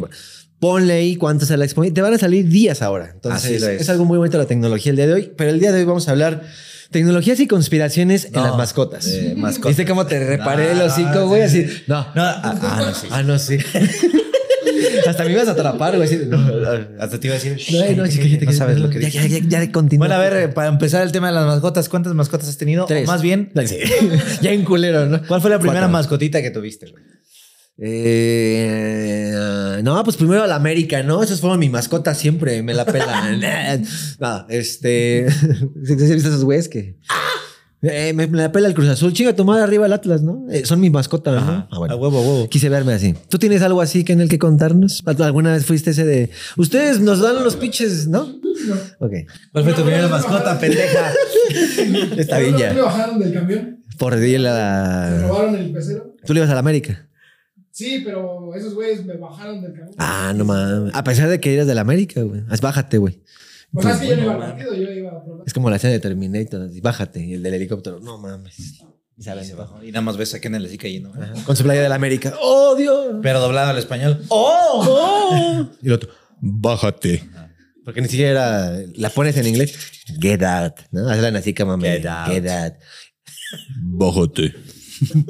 [0.59, 1.95] ponle ahí cuánto es la Expo Magic.
[1.95, 3.09] Te van a salir días ahora.
[3.13, 3.81] Entonces, es.
[3.81, 3.89] es.
[3.89, 5.31] algo muy bonito la tecnología el día de hoy.
[5.35, 6.43] Pero el día de hoy vamos a hablar
[6.91, 9.05] tecnologías y conspiraciones en No, las mascotas.
[9.05, 9.69] de mascotas.
[9.69, 11.49] ¿Viste cómo te reparé No, el hocico, no, güey?
[11.49, 11.83] sí, Así, sí.
[11.87, 12.01] no.
[12.15, 13.07] No, ah, ah, no, sí.
[13.09, 13.57] Ah, no, sí.
[15.07, 16.09] Hasta me ibas a atrapar, güey.
[16.27, 16.37] No,
[16.99, 17.57] Hasta te iba a decir.
[17.95, 19.29] no, no, chica, cállate, no sabes lo que ya, dices.
[19.31, 20.07] ya, ya, ya, continúa.
[20.07, 22.85] Bueno, a ver, eh, para empezar el tema de las mascotas, ¿cuántas mascotas has tenido?
[22.85, 23.07] Tres.
[23.07, 23.77] O más bien, Sí.
[24.41, 25.21] ya en culero, ¿no?
[25.27, 25.93] ¿cuál fue la primera Cuatro.
[25.93, 26.91] mascotita que tuviste?
[26.91, 27.03] güey?
[27.83, 29.31] Eh,
[29.83, 31.23] no, pues primero la América, ¿no?
[31.23, 33.41] Esas fueron mi mascota siempre, me la pelan.
[34.19, 35.27] no, este.
[35.31, 36.97] ¿Sí has visto esos güeyes que.?
[37.83, 39.11] Eh, me, me la pela el Cruz Azul.
[39.11, 40.45] Chinga tu madre arriba el Atlas, ¿no?
[40.51, 41.37] Eh, son mi mascota, ¿no?
[41.39, 41.67] Ajá.
[41.71, 41.93] Ah, bueno.
[41.95, 42.49] A huevo, a huevo.
[42.49, 43.15] Quise verme así.
[43.27, 45.01] ¿Tú tienes algo así que en el que contarnos?
[45.05, 46.29] ¿Alguna vez fuiste ese de.
[46.57, 48.21] Ustedes nos dan los pinches, ¿no?
[48.99, 49.11] Ok.
[49.51, 51.11] ¿Cuál fue tu primera mascota, pendeja?
[52.17, 52.73] Está bien ¿No ya.
[52.73, 53.83] me bajaron del camión?
[53.97, 55.21] Por día ¿Me la.
[55.27, 56.15] robaron el pecero?
[56.25, 57.07] Tú le ibas a la América.
[57.71, 59.95] Sí, pero esos güeyes me bajaron del camión.
[59.97, 60.93] Ah, no mames.
[60.93, 62.41] A pesar de que eres de la América, güey.
[62.61, 63.21] Bájate, güey.
[63.73, 65.43] Es que yo no iba al partido, yo iba a otro lado.
[65.47, 66.61] Es como la escena de Terminator.
[66.63, 67.25] así, Bájate.
[67.25, 67.99] Y el del helicóptero.
[68.01, 68.59] No mames.
[68.59, 68.83] Y se
[69.17, 69.57] Y se aventó.
[69.57, 69.83] bajó.
[69.83, 71.09] Y nada más ves a Ken así cayendo.
[71.15, 71.31] ¿eh?
[71.45, 72.33] Con su playa de la América.
[72.41, 73.17] ¡Oh, Dios!
[73.21, 74.21] Pero doblado al español.
[74.29, 75.67] ¡Oh!
[75.81, 76.09] Y el otro.
[76.41, 77.23] Bájate.
[77.85, 79.75] Porque ni siquiera era- la pones en inglés.
[80.19, 80.73] Get out.
[80.91, 81.07] ¿No?
[81.09, 81.89] Hazla así como me.
[81.91, 82.27] Get out.
[82.31, 82.73] Get out.
[83.81, 84.53] Bájate.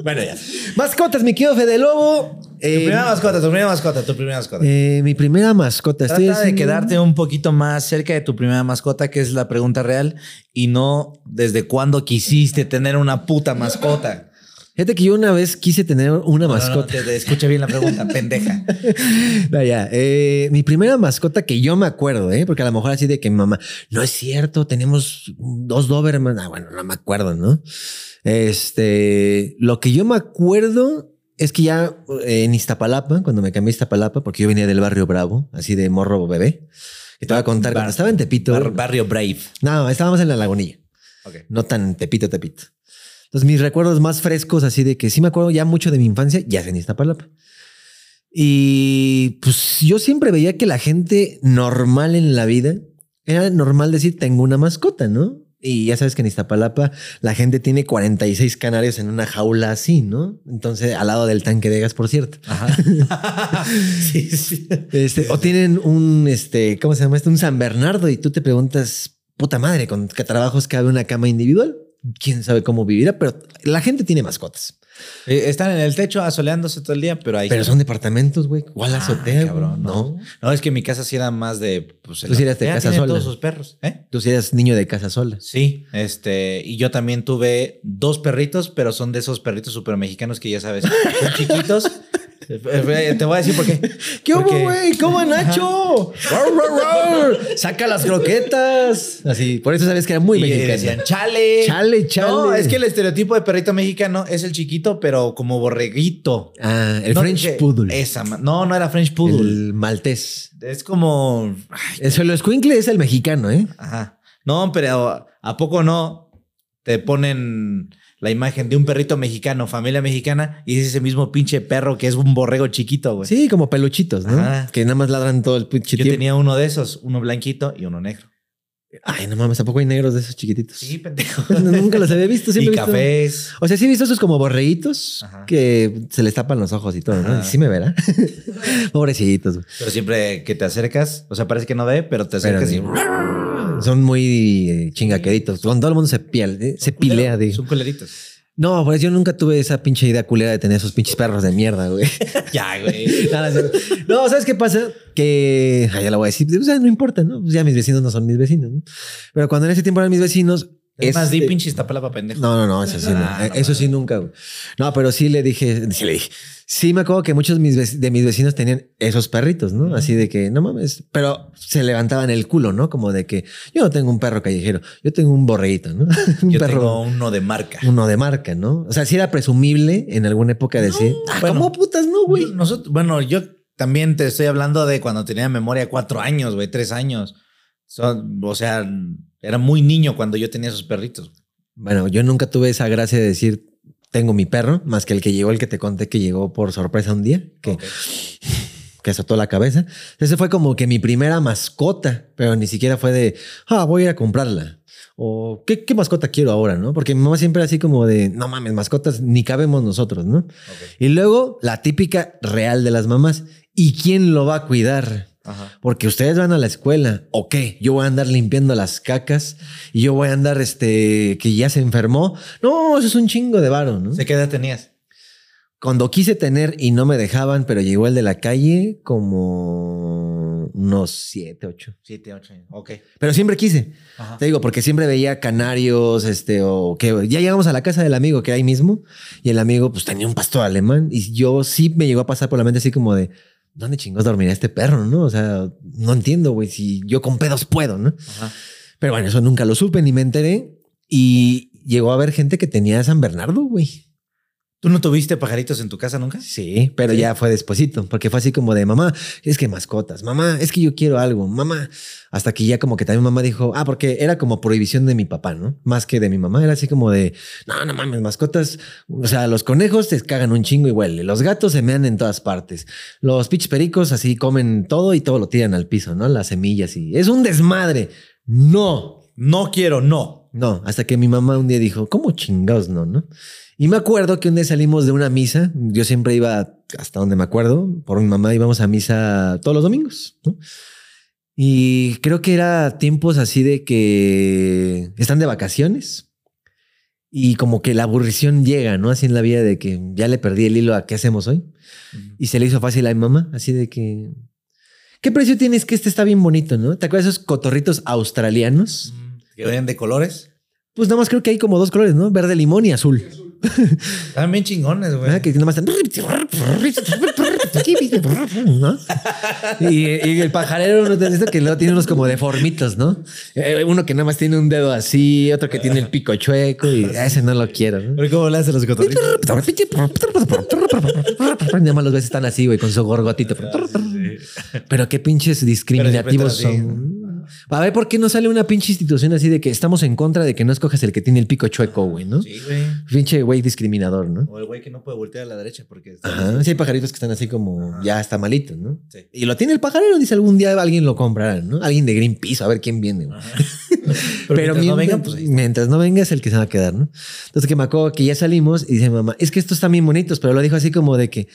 [0.02, 0.36] bueno, ya.
[0.76, 2.40] Mascotas, mi querido Fede Lobo.
[2.62, 4.64] Tu Eh, primera mascota, tu primera mascota, tu primera mascota.
[4.64, 6.04] eh, mi primera mascota.
[6.06, 9.32] Estoy Trata de haciendo- quedarte un poquito más cerca de tu primera mascota, que es
[9.32, 10.14] la pregunta real,
[10.52, 14.28] y no desde cuándo quisiste tener una puta mascota.
[14.76, 16.86] Fíjate que yo una vez quise tener una No, no, mascota.
[16.86, 18.64] te- te escucha bien la pregunta, pendeja.
[19.66, 19.88] Ya.
[19.92, 22.46] Eh, mi primera mascota que yo me acuerdo, ¿eh?
[22.46, 23.58] porque a lo mejor así de que mi mamá,
[23.90, 26.38] no es cierto, tenemos dos Doberman.
[26.38, 27.60] Ah, bueno, no me acuerdo, ¿no?
[28.24, 33.70] Este, lo que yo me acuerdo es que ya eh, en Iztapalapa, cuando me cambié
[33.70, 36.68] a Iztapalapa, porque yo venía del barrio Bravo, así de morro bebé,
[37.18, 38.52] que te voy a contar, cuando estaba en Tepito.
[38.52, 39.38] Bar- barrio Brave.
[39.62, 40.78] no, estábamos en la lagunilla.
[41.24, 41.36] Ok.
[41.48, 42.64] No tan Tepito, Tepito.
[43.26, 46.04] Entonces, mis recuerdos más frescos, así de que sí me acuerdo ya mucho de mi
[46.04, 47.28] infancia, ya es en Iztapalapa.
[48.34, 52.74] Y pues yo siempre veía que la gente normal en la vida
[53.24, 55.41] era normal decir tengo una mascota, ¿no?
[55.64, 60.02] Y ya sabes que en Iztapalapa la gente tiene 46 canarios en una jaula así,
[60.02, 60.40] ¿no?
[60.44, 62.38] Entonces, al lado del tanque de gas, por cierto.
[62.46, 63.64] Ajá.
[64.12, 64.68] sí, sí.
[64.90, 67.30] Este, o tienen un, este, ¿cómo se llama esto?
[67.30, 71.28] Un San Bernardo y tú te preguntas, puta madre, ¿con qué trabajos cabe una cama
[71.28, 71.76] individual?
[72.18, 74.80] Quién sabe cómo vivirá, pero la gente tiene mascotas.
[75.26, 77.48] Eh, Están en el techo asoleándose todo el día, pero ahí.
[77.48, 78.62] Pero son departamentos, güey.
[78.62, 79.46] ¿Cuál Ah, azotea?
[79.46, 79.92] cabrón, no.
[79.92, 80.16] no.
[80.42, 81.82] No, es que mi casa sí era más de.
[82.02, 83.06] Pues, Tú sí eras de casa sola.
[83.06, 84.06] todos sus perros, ¿eh?
[84.10, 85.36] Tú sí eras niño de casa sola.
[85.40, 90.40] Sí, este, y yo también tuve dos perritos, pero son de esos perritos super mexicanos
[90.40, 91.84] que ya sabes, son chiquitos.
[92.46, 93.80] Te voy a decir por qué.
[94.24, 94.96] ¿Qué hubo, güey?
[94.98, 96.12] ¿Cómo, Nacho?
[96.30, 97.38] Rar, rar.
[97.56, 99.24] Saca las croquetas.
[99.26, 100.72] Así, por eso sabes que era muy Y mexicano.
[100.72, 101.64] decían, chale.
[101.66, 102.28] Chale, chale.
[102.30, 106.52] No, es que el estereotipo de perrito mexicano es el chiquito, pero como borreguito.
[106.60, 108.00] Ah, el No, French que- Poodle.
[108.00, 109.40] Esa, no, no era French Poodle.
[109.40, 110.50] El maltés.
[110.60, 111.54] Es como.
[111.70, 113.66] ay, Eso, el escuincle es el mexicano, ¿eh?
[113.78, 114.18] Ajá.
[114.44, 116.30] No, pero ¿a poco no
[116.82, 117.90] te ponen
[118.22, 122.06] la imagen de un perrito mexicano, familia mexicana, y es ese mismo pinche perro que
[122.06, 123.28] es un borrego chiquito, güey?
[123.28, 124.38] Sí, como peluchitos, ¿no?
[124.38, 124.68] Ajá.
[124.72, 126.18] Que nada más ladran todo el pinche Yo tiempo.
[126.18, 128.31] tenía uno de esos, uno blanquito y uno negro.
[129.04, 130.76] Ay, no mames, tampoco hay negros de esos chiquititos.
[130.76, 131.42] Sí, pendejo.
[131.60, 132.50] Nunca los había visto.
[132.50, 133.48] y Siempre visto- cafés.
[133.60, 135.46] O sea, sí he visto esos como borreguitos Ajá.
[135.46, 137.40] que se les tapan los ojos y todo, ¿no?
[137.40, 137.94] Y sí me verá.
[138.92, 139.58] Pobrecitos.
[139.78, 142.92] Pero siempre que te acercas, o sea, parece que no ve, pero te acercas Pero-
[143.78, 143.82] y.
[143.82, 145.60] Son muy eh, chingaqueritos.
[145.60, 147.54] Todo el mundo se, piel, eh, se pilea, digo.
[147.56, 148.10] Son culeritos.
[148.54, 151.52] No, pues yo nunca tuve esa pinche idea culera de tener esos pinches perros de
[151.52, 152.06] mierda, güey.
[152.52, 153.06] ya, güey.
[154.08, 154.88] No, ¿sabes qué pasa?
[155.14, 157.40] Que ah, ya lo voy a decir, o sea, no importa, ¿no?
[157.40, 158.82] Pues ya mis vecinos no son mis vecinos, ¿no?
[159.32, 160.70] Pero cuando en ese tiempo eran mis vecinos.
[161.08, 162.40] Es más, di este- pinche Iztapalapa, pendejo.
[162.40, 163.18] No, no, no, eso sí, no.
[163.18, 164.18] Ah, no eso sí nunca.
[164.18, 164.30] güey.
[164.78, 166.30] No, pero sí le dije, sí le dije.
[166.64, 169.94] Sí me acuerdo que muchos de mis vecinos tenían esos perritos, ¿no?
[169.94, 172.88] Así de que, no mames, pero se levantaban el culo, ¿no?
[172.88, 176.06] Como de que yo no tengo un perro callejero, yo tengo un borreguito, ¿no?
[176.42, 177.78] un Yo perro, tengo uno de marca.
[177.86, 178.86] uno de marca, ¿no?
[178.88, 181.56] O sea, sí era presumible en alguna época decir, ah, bueno.
[181.58, 182.46] ¿cómo putas no, güey?
[182.54, 183.42] Nosotros, bueno, yo
[183.76, 187.34] también te estoy hablando de cuando tenía memoria cuatro años, güey, tres años.
[187.86, 188.88] Son, o sea,
[189.42, 191.32] era muy niño cuando yo tenía esos perritos.
[191.74, 193.66] Bueno, yo nunca tuve esa gracia de decir,
[194.10, 196.72] tengo mi perro, más que el que llegó, el que te conté que llegó por
[196.72, 197.82] sorpresa un día, que, Ok.
[199.02, 199.86] que azotó la cabeza.
[200.18, 203.34] Ese fue como que mi primera mascota, pero ni siquiera fue de,
[203.68, 204.78] ah, voy a ir a comprarla.
[205.16, 206.92] O ¿qué, qué mascota quiero ahora, ¿no?
[206.92, 210.46] Porque mi mamá siempre era así como de, no mames, mascotas ni cabemos nosotros, ¿no?
[210.98, 215.28] Y luego la típica real de las mamás, ¿y quién lo va a cuidar?
[215.44, 215.78] Ajá.
[215.80, 217.78] Porque ustedes van a la escuela, ¿o qué?
[217.80, 219.56] Yo voy a andar limpiando las cacas
[219.92, 222.36] y yo voy a andar, este, que ya se enfermó.
[222.62, 224.14] No, eso es un chingo de varo, ¿no?
[224.14, 224.90] ¿De qué edad tenías?
[225.80, 231.10] Cuando quise tener y no me dejaban, pero llegó el de la calle como unos
[231.10, 231.96] siete, ocho.
[232.02, 232.54] Siete, ocho.
[232.70, 232.92] Ok.
[233.18, 233.92] Pero siempre quise.
[234.16, 234.38] Ajá.
[234.38, 238.14] Te digo, porque siempre veía canarios, este, o que ya llegamos a la casa del
[238.14, 239.02] amigo que ahí mismo
[239.42, 242.48] y el amigo pues tenía un pastor alemán y yo sí me llegó a pasar
[242.48, 243.30] por la mente así como de,
[243.74, 245.04] ¿dónde chingos dormirá este perro?
[245.06, 248.14] No, o sea, no entiendo, güey, si yo con pedos puedo, ¿no?
[248.36, 248.52] Ajá.
[248.98, 252.66] Pero bueno, eso nunca lo supe ni me enteré y llegó a haber gente que
[252.66, 254.11] tenía San Bernardo, güey.
[254.82, 256.40] ¿Tú no tuviste pajaritos en tu casa nunca?
[256.40, 257.20] Sí, pero Sí.
[257.20, 259.14] ya fue despuesito, porque fue así como de mamá,
[259.44, 261.88] es que mascotas, mamá, es que yo quiero algo, mamá.
[262.32, 265.24] Hasta que ya como que también mamá dijo, ah, porque era como prohibición de mi
[265.24, 265.78] papá, ¿no?
[265.84, 267.32] Más que de mi mamá, era así como de,
[267.68, 271.42] no, no mames, mascotas, o sea, los conejos te cagan un chingo y huele, los
[271.42, 272.88] gatos se mean en todas partes,
[273.20, 276.26] los pitch pericos así comen todo y todo lo tiran al piso, ¿no?
[276.26, 278.08] Las semillas y es un desmadre.
[278.46, 280.41] No, No quiero, no.
[280.52, 283.26] No, hasta que mi mamá un día dijo, ¿cómo chingados no, no?
[283.78, 287.36] Y me acuerdo que un día salimos de una misa, yo siempre iba, hasta donde
[287.36, 290.56] me acuerdo, por mi mamá íbamos a misa todos los domingos, ¿no?
[291.56, 296.30] Y creo que era tiempos así de que están de vacaciones
[297.30, 299.10] y como que la aburrición llega, ¿no?
[299.10, 301.64] Así en la vida de que ya le perdí el hilo a qué hacemos hoy.
[302.38, 304.32] Y se le hizo fácil a mi mamá, así de que...
[305.22, 306.98] ¿Qué precio tienes que este está bien bonito, no?
[306.98, 309.14] ¿Te acuerdas de esos cotorritos australianos?
[309.70, 310.50] Que de colores.
[310.94, 312.30] Pues nada más creo que hay como dos colores, ¿no?
[312.30, 313.22] Verde limón y azul.
[314.28, 315.22] Estaban bien chingones, güey.
[315.22, 315.40] ¿verdad?
[315.40, 315.94] Que nada más están...
[318.80, 318.98] ¿no?
[319.80, 321.50] Y, y el pajarero, ¿no te?
[321.50, 323.22] Que luego tiene unos como deformitos, ¿no?
[323.54, 326.88] Eh, Uno que nada más tiene un dedo así, otro que tiene el pico chueco
[326.88, 328.30] y ese no lo quiero, ¿no?
[328.30, 329.22] ¿Cómo le hacen los cotorritos?
[331.72, 333.56] Nada más los ves están así, güey, con su gorgotito.
[334.88, 337.21] Pero qué pinches discriminativos están son.
[337.72, 340.44] A ver por qué no sale una pinche institución así de que estamos en contra
[340.44, 342.42] de que no escojas el que tiene el pico chueco, güey, ¿no?
[342.42, 342.82] Sí, güey.
[343.10, 344.42] Pinche güey discriminador, ¿no?
[344.50, 346.16] O el güey que no puede voltear a la derecha porque.
[346.22, 346.62] Ajá.
[346.62, 348.00] Sí, hay pajaritos que están así como Ajá.
[348.04, 349.00] ya está malito, ¿no?
[349.08, 349.26] Sí.
[349.32, 351.82] Y lo tiene el pajarero, dice algún día alguien lo comprará, ¿no?
[351.82, 353.26] Alguien de Greenpeace, a ver quién viene.
[353.26, 353.40] güey.
[354.48, 357.08] Pero, mientras no pues mientras no venga es el que se va a quedar, ¿no?
[357.46, 360.04] Entonces que me acuerdo que ya salimos y dice mamá, es que estos están bien
[360.04, 361.48] bonitos, pero lo dijo así como de que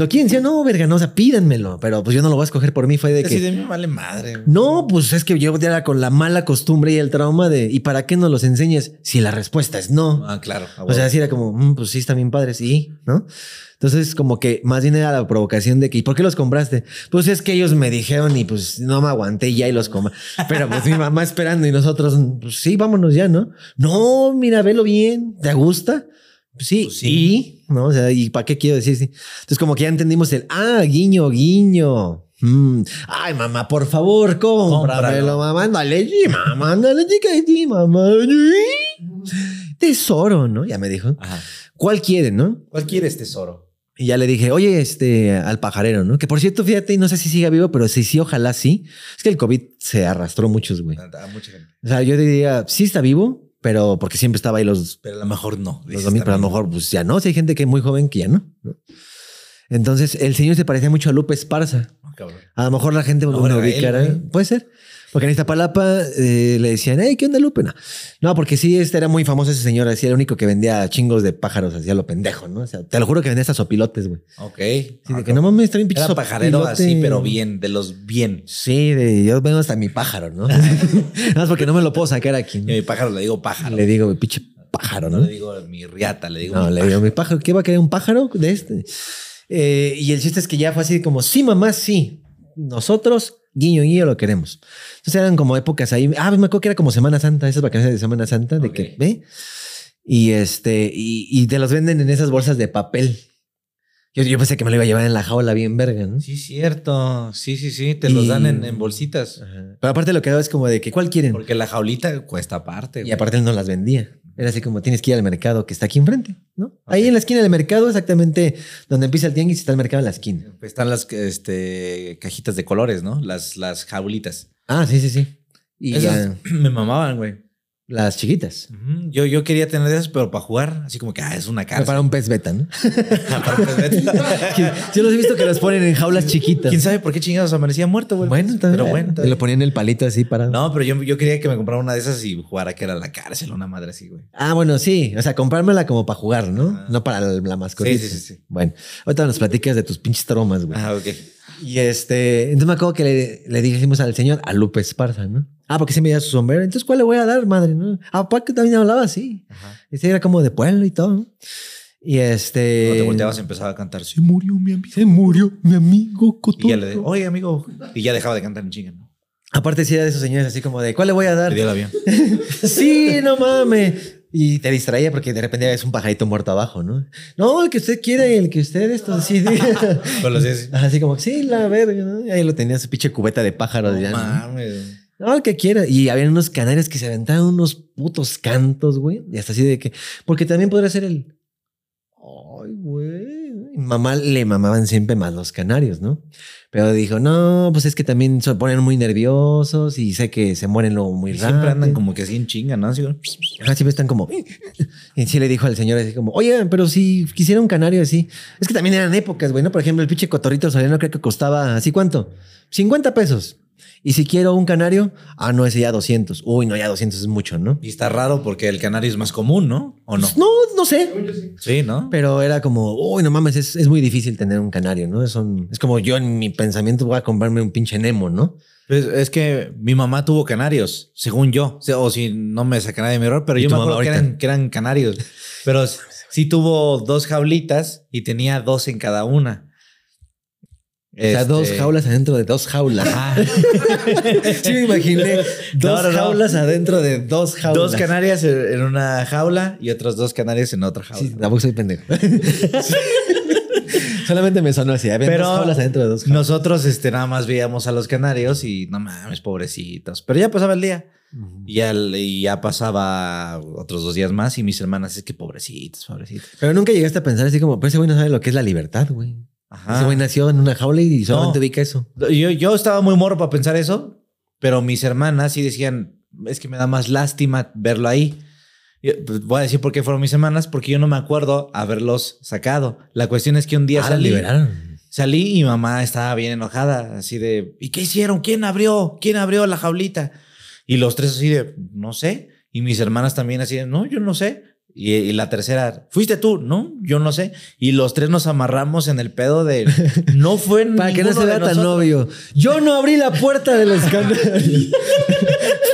[0.00, 2.42] lo quieren, decía, no, verga, no, o sea, pídanmelo, pero pues yo no lo voy
[2.42, 4.32] a escoger por mí, fue de que de mí vale madre.
[4.32, 4.44] güey.
[4.46, 7.66] no, pues es que yo ya era con la mala costumbre y el trauma de
[7.70, 10.24] ¿y para qué nos los enseñas si la respuesta es no?
[10.26, 10.66] Ah, claro.
[10.84, 13.26] O sea, así era como, "Mm, pues sí, están bien padres, sí, ¿no?
[13.74, 16.84] Entonces, como que más bien era la provocación de que, ¿y por qué los compraste?
[17.10, 19.88] Pues es que ellos me dijeron y pues no me aguanté y ya y los
[19.88, 20.12] compré.
[20.50, 23.52] Pero pues mi mamá esperando y nosotros, pues sí, vámonos ya, ¿no?
[23.78, 26.04] No, mira, velo bien, ¿te gusta?
[26.60, 27.08] Sí, Pues sí.
[27.08, 27.86] y, ¿no?
[27.86, 28.96] O sea, ¿y para qué quiero decir?
[28.96, 29.04] Sí.
[29.04, 32.24] Entonces, como que ya entendimos el, ah, guiño, guiño.
[32.40, 32.82] Mm.
[33.08, 35.64] Ay, mamá, por favor, cómpramelo, mamá.
[35.64, 37.04] Ándale, mamá, ándale,
[37.66, 38.10] mamá.
[39.78, 40.64] Tesoro, ¿no?
[40.64, 41.16] Ya me dijo.
[41.18, 41.40] Ajá.
[41.76, 42.62] ¿Cuál quiere, no?
[42.68, 43.70] ¿Cuál quieres, tesoro?
[43.96, 46.16] Y ya le dije, oye, este, al pajarero, ¿no?
[46.18, 48.84] Que por cierto, fíjate, no sé si siga vivo, pero sí, sí, ojalá sí.
[49.16, 50.96] Es que el COVID se arrastró muchos, güey.
[50.98, 51.66] A mucha gente.
[51.82, 55.18] O sea, yo diría, sí está vivo, pero porque siempre estaba ahí los, Pero a
[55.20, 55.82] lo mejor no.
[55.86, 57.20] los domingos, pero a lo mejor, pues ya no.
[57.20, 58.44] Si hay gente que es muy joven que ya no.
[59.68, 61.88] Entonces, el señor se parecía mucho a Lupe Esparza.
[62.16, 62.38] Cabrón.
[62.56, 64.04] A lo mejor la gente No, lo ubicará.
[64.04, 64.18] güey.
[64.30, 64.68] Puede ser.
[65.12, 67.62] Porque en Iztapalapa eh, le decían, hey, ¿qué onda Lupe?
[67.62, 67.74] No.
[68.20, 69.88] no, porque sí, este era muy famoso ese señor.
[69.88, 72.60] Así era el único que vendía chingos de pájaros, hacía lo pendejo, ¿no?
[72.60, 74.20] O sea, te lo juro que vendía hasta sopilotes, güey.
[74.38, 74.56] Ok.
[74.58, 77.68] Sí, de Ah, que no mames, está bien pinche Era pajarero así, pero bien, de
[77.68, 78.42] los bien.
[78.46, 80.46] Sí, de, yo vengo hasta mi pájaro, ¿no?
[80.48, 82.58] Nada más porque no me lo puedo sacar aquí.
[82.58, 83.76] Y a mi pájaro le digo pájaro.
[83.76, 85.26] Le digo, pinche pájaro, no ¿no?
[85.26, 86.54] le digo mi riata, le digo.
[86.54, 88.84] No, mi le digo, mi pájaro, ¿qué va a querer un pájaro de este?
[89.48, 92.22] Eh, y el chiste es que ya fue así como, sí, mamá, sí.
[92.56, 94.60] Nosotros, guiño, guiño, lo queremos.
[94.98, 96.10] Entonces eran como épocas ahí.
[96.16, 98.96] Ah, me acuerdo que era como Semana Santa, esas vacaciones de Semana Santa, de que,
[98.98, 99.22] ¿ve?
[100.04, 103.18] Y este, y, y te los venden en esas bolsas de papel.
[104.12, 106.20] Yo, yo pensé que me lo iba a llevar en la jaula bien verga, ¿no?
[106.20, 107.32] Sí, cierto.
[107.32, 107.94] Sí, sí, sí.
[107.94, 109.40] Te los dan en, en bolsitas.
[109.40, 109.76] Ajá.
[109.80, 111.32] Pero aparte lo que daba es como de que, ¿cuál quieren?
[111.32, 113.04] Porque la jaulita cuesta aparte.
[113.06, 114.10] Y aparte él no las vendía.
[114.40, 116.72] Era así como tienes que ir al mercado que está aquí enfrente, ¿no?
[116.86, 118.54] Ahí en la esquina del mercado, exactamente
[118.88, 120.46] donde empieza el tianguis, está el mercado en la esquina.
[120.62, 123.20] Están las este, cajitas de colores, ¿no?
[123.20, 124.48] Las, las jaulitas.
[124.66, 125.26] Ah, sí, sí, sí.
[125.78, 127.49] Y Esas ya, me mamaban, güey.
[127.90, 128.68] Las chiquitas.
[129.10, 131.86] Yo, yo quería tener esas, pero para jugar, así como que ah, es una cárcel.
[131.86, 132.66] Para un pez beta, ¿no?
[133.28, 133.90] Para-
[134.94, 136.70] Yo los he visto que los ponen en jaulas chiquitas.
[136.70, 138.28] ¿Quién sabe por qué chingados amanecía muerto, güey?
[138.28, 138.72] Bueno, también.
[138.72, 139.14] Pero bueno.
[139.24, 140.46] Y lo ponían en el palito así para.
[140.46, 142.94] No, pero yo, yo quería que me comprara una de esas y jugara que era
[142.94, 144.22] la cárcel, una madre así, güey.
[144.32, 145.12] Ah, bueno, sí.
[145.18, 146.84] O sea, comprármela como para jugar, ¿no?
[146.88, 147.98] No para la, la mascotita.
[147.98, 148.40] Sí, sí, sí, sí.
[148.48, 148.72] Bueno,
[149.04, 150.78] ahorita nos platicas de tus pinches traumas, güey.
[150.80, 151.06] Ah, ok.
[151.62, 155.46] Y este, entonces me acuerdo que le, le dijimos al señor, a Lupe Esparza, ¿no?
[155.68, 156.62] Ah, porque se me dio su sombrero.
[156.62, 157.74] Entonces, ¿cuál le voy a dar, madre?
[157.74, 157.98] ¿No?
[158.12, 159.46] Ah, que también hablaba así.
[159.90, 161.10] Este era como de pueblo y todo.
[161.14, 161.26] ¿no?
[162.00, 162.86] Y este.
[162.88, 164.92] Cuando te volteabas empezaba a cantar, se murió mi amigo.
[164.92, 167.10] Se murió mi amigo Y ya le de, Cotorro.
[167.12, 167.66] oye, amigo.
[167.94, 169.10] Y ya dejaba de cantar en chinga, ¿no?
[169.52, 171.50] Aparte, sí era de esos señores así como de, ¿cuál le voy a dar?
[171.50, 171.90] Le dio el avión.
[172.64, 174.19] sí, no mames.
[174.32, 177.04] Y te distraía porque de repente ves un pajarito muerto abajo, ¿no?
[177.36, 179.42] No, el que usted quiere, el que usted esto así.
[179.42, 181.00] Pero lo hacía así.
[181.00, 182.24] como, sí, la verga, ¿no?
[182.24, 185.00] Y ahí lo tenía su pinche cubeta de pájaros No mames.
[185.18, 185.86] No, el que quiera.
[185.86, 189.22] Y habían unos canarios que se aventaban unos putos cantos, güey.
[189.30, 189.92] Y hasta así de que.
[190.24, 191.26] Porque también podría ser el.
[192.16, 193.39] Ay, güey.
[193.76, 196.20] Mamá le mamaban siempre más los canarios, ¿no?
[196.70, 200.66] Pero dijo, no, pues es que también se ponen muy nerviosos y sé que se
[200.66, 201.48] mueren luego muy rápido.
[201.48, 202.88] siempre andan como que así en chinga, ¿no?
[202.88, 204.28] Así, Ajá, siempre están como.
[205.16, 208.28] Y sí le dijo al señor así como, oye, pero si quisiera un canario así.
[208.60, 209.70] Es que también eran épocas, güey, ¿no?
[209.70, 212.30] Por ejemplo, el pinche cotorrito soriano creo que costaba así, ¿cuánto?
[212.70, 213.59] 50 pesos.
[214.02, 216.42] Y si quiero un canario, ah, no, ese ya 200.
[216.44, 217.78] Uy, no, ya 200 es mucho, ¿no?
[217.82, 219.96] Y está raro porque el canario es más común, ¿no?
[220.06, 220.26] ¿O no?
[220.26, 221.08] Pues no, no sé.
[221.58, 221.82] Sí.
[221.82, 222.08] ¿no?
[222.10, 225.22] Pero era como, uy, no mames, es, es muy difícil tener un canario, ¿no?
[225.22, 228.56] Es, un- es como yo en mi pensamiento voy a comprarme un pinche Nemo, ¿no?
[228.88, 231.76] Pues, es que mi mamá tuvo canarios, según yo.
[231.78, 233.84] O, sea, o si no me sacará de mi error, pero ¿Y yo me mamá
[233.92, 235.16] acuerdo que eran, que eran canarios.
[235.64, 235.84] Pero
[236.30, 239.69] sí tuvo dos jaulitas y tenía dos en cada una.
[241.12, 243.08] O sea, dos Este, jaulas adentro de dos jaulas.
[243.08, 243.36] Ajá.
[244.62, 245.36] sí, me imaginé
[245.74, 246.16] dos No, no, no.
[246.18, 247.76] jaulas adentro de dos jaulas.
[247.76, 251.20] Dos canarias en una jaula y otros dos canarios en otra jaula.
[251.28, 252.04] Sí, tampoco soy pendejo.
[254.26, 255.10] Solamente me sonó así.
[255.10, 256.34] Había Pero dos jaulas adentro de dos jaulas.
[256.48, 260.22] Nosotros este, nada más veíamos a los canarios y no mames, pobrecitos.
[260.22, 261.06] Pero ya pasaba el día.
[261.64, 266.04] Y ya, y ya pasaba otros dos días más y mis hermanas, es que pobrecitos,
[266.06, 266.48] pobrecitos.
[266.58, 268.54] Pero nunca llegaste a pensar así como, pues ese güey no sabe lo que es
[268.54, 269.36] la libertad, güey.
[269.70, 269.96] Ajá.
[269.96, 271.60] Ese güey nació en una jaula y solamente No.
[271.60, 272.06] ubica eso.
[272.30, 274.16] Yo, yo estaba muy morro para pensar eso,
[274.58, 278.38] Pero mis hermanas sí decían, es que me da más lástima verlo ahí.
[279.00, 281.70] Y, pues, Voy a decir por qué fueron mis hermanas, porque yo no me acuerdo
[281.72, 282.98] haberlos sacado.
[283.14, 284.68] La cuestión es que un día Ah, salí, liberaron.
[285.08, 288.40] salí y mamá estaba bien enojada, así de, ¿y qué hicieron?
[288.40, 289.16] ¿Quién abrió?
[289.20, 290.32] ¿Quién abrió la jaulita?
[290.86, 292.50] Y los tres así de, no sé.
[292.72, 294.64] Y mis hermanas también así de, no, yo no sé.
[294.94, 296.58] Y, y la tercera, ¿fuiste tú?
[296.58, 297.52] No, yo no sé.
[297.78, 299.86] Y los tres nos amarramos en el pedo de,
[300.34, 301.96] no fue Para que no se vea tan nosotros".
[301.96, 302.28] obvio.
[302.54, 304.90] Yo no abrí la puerta de los canarios.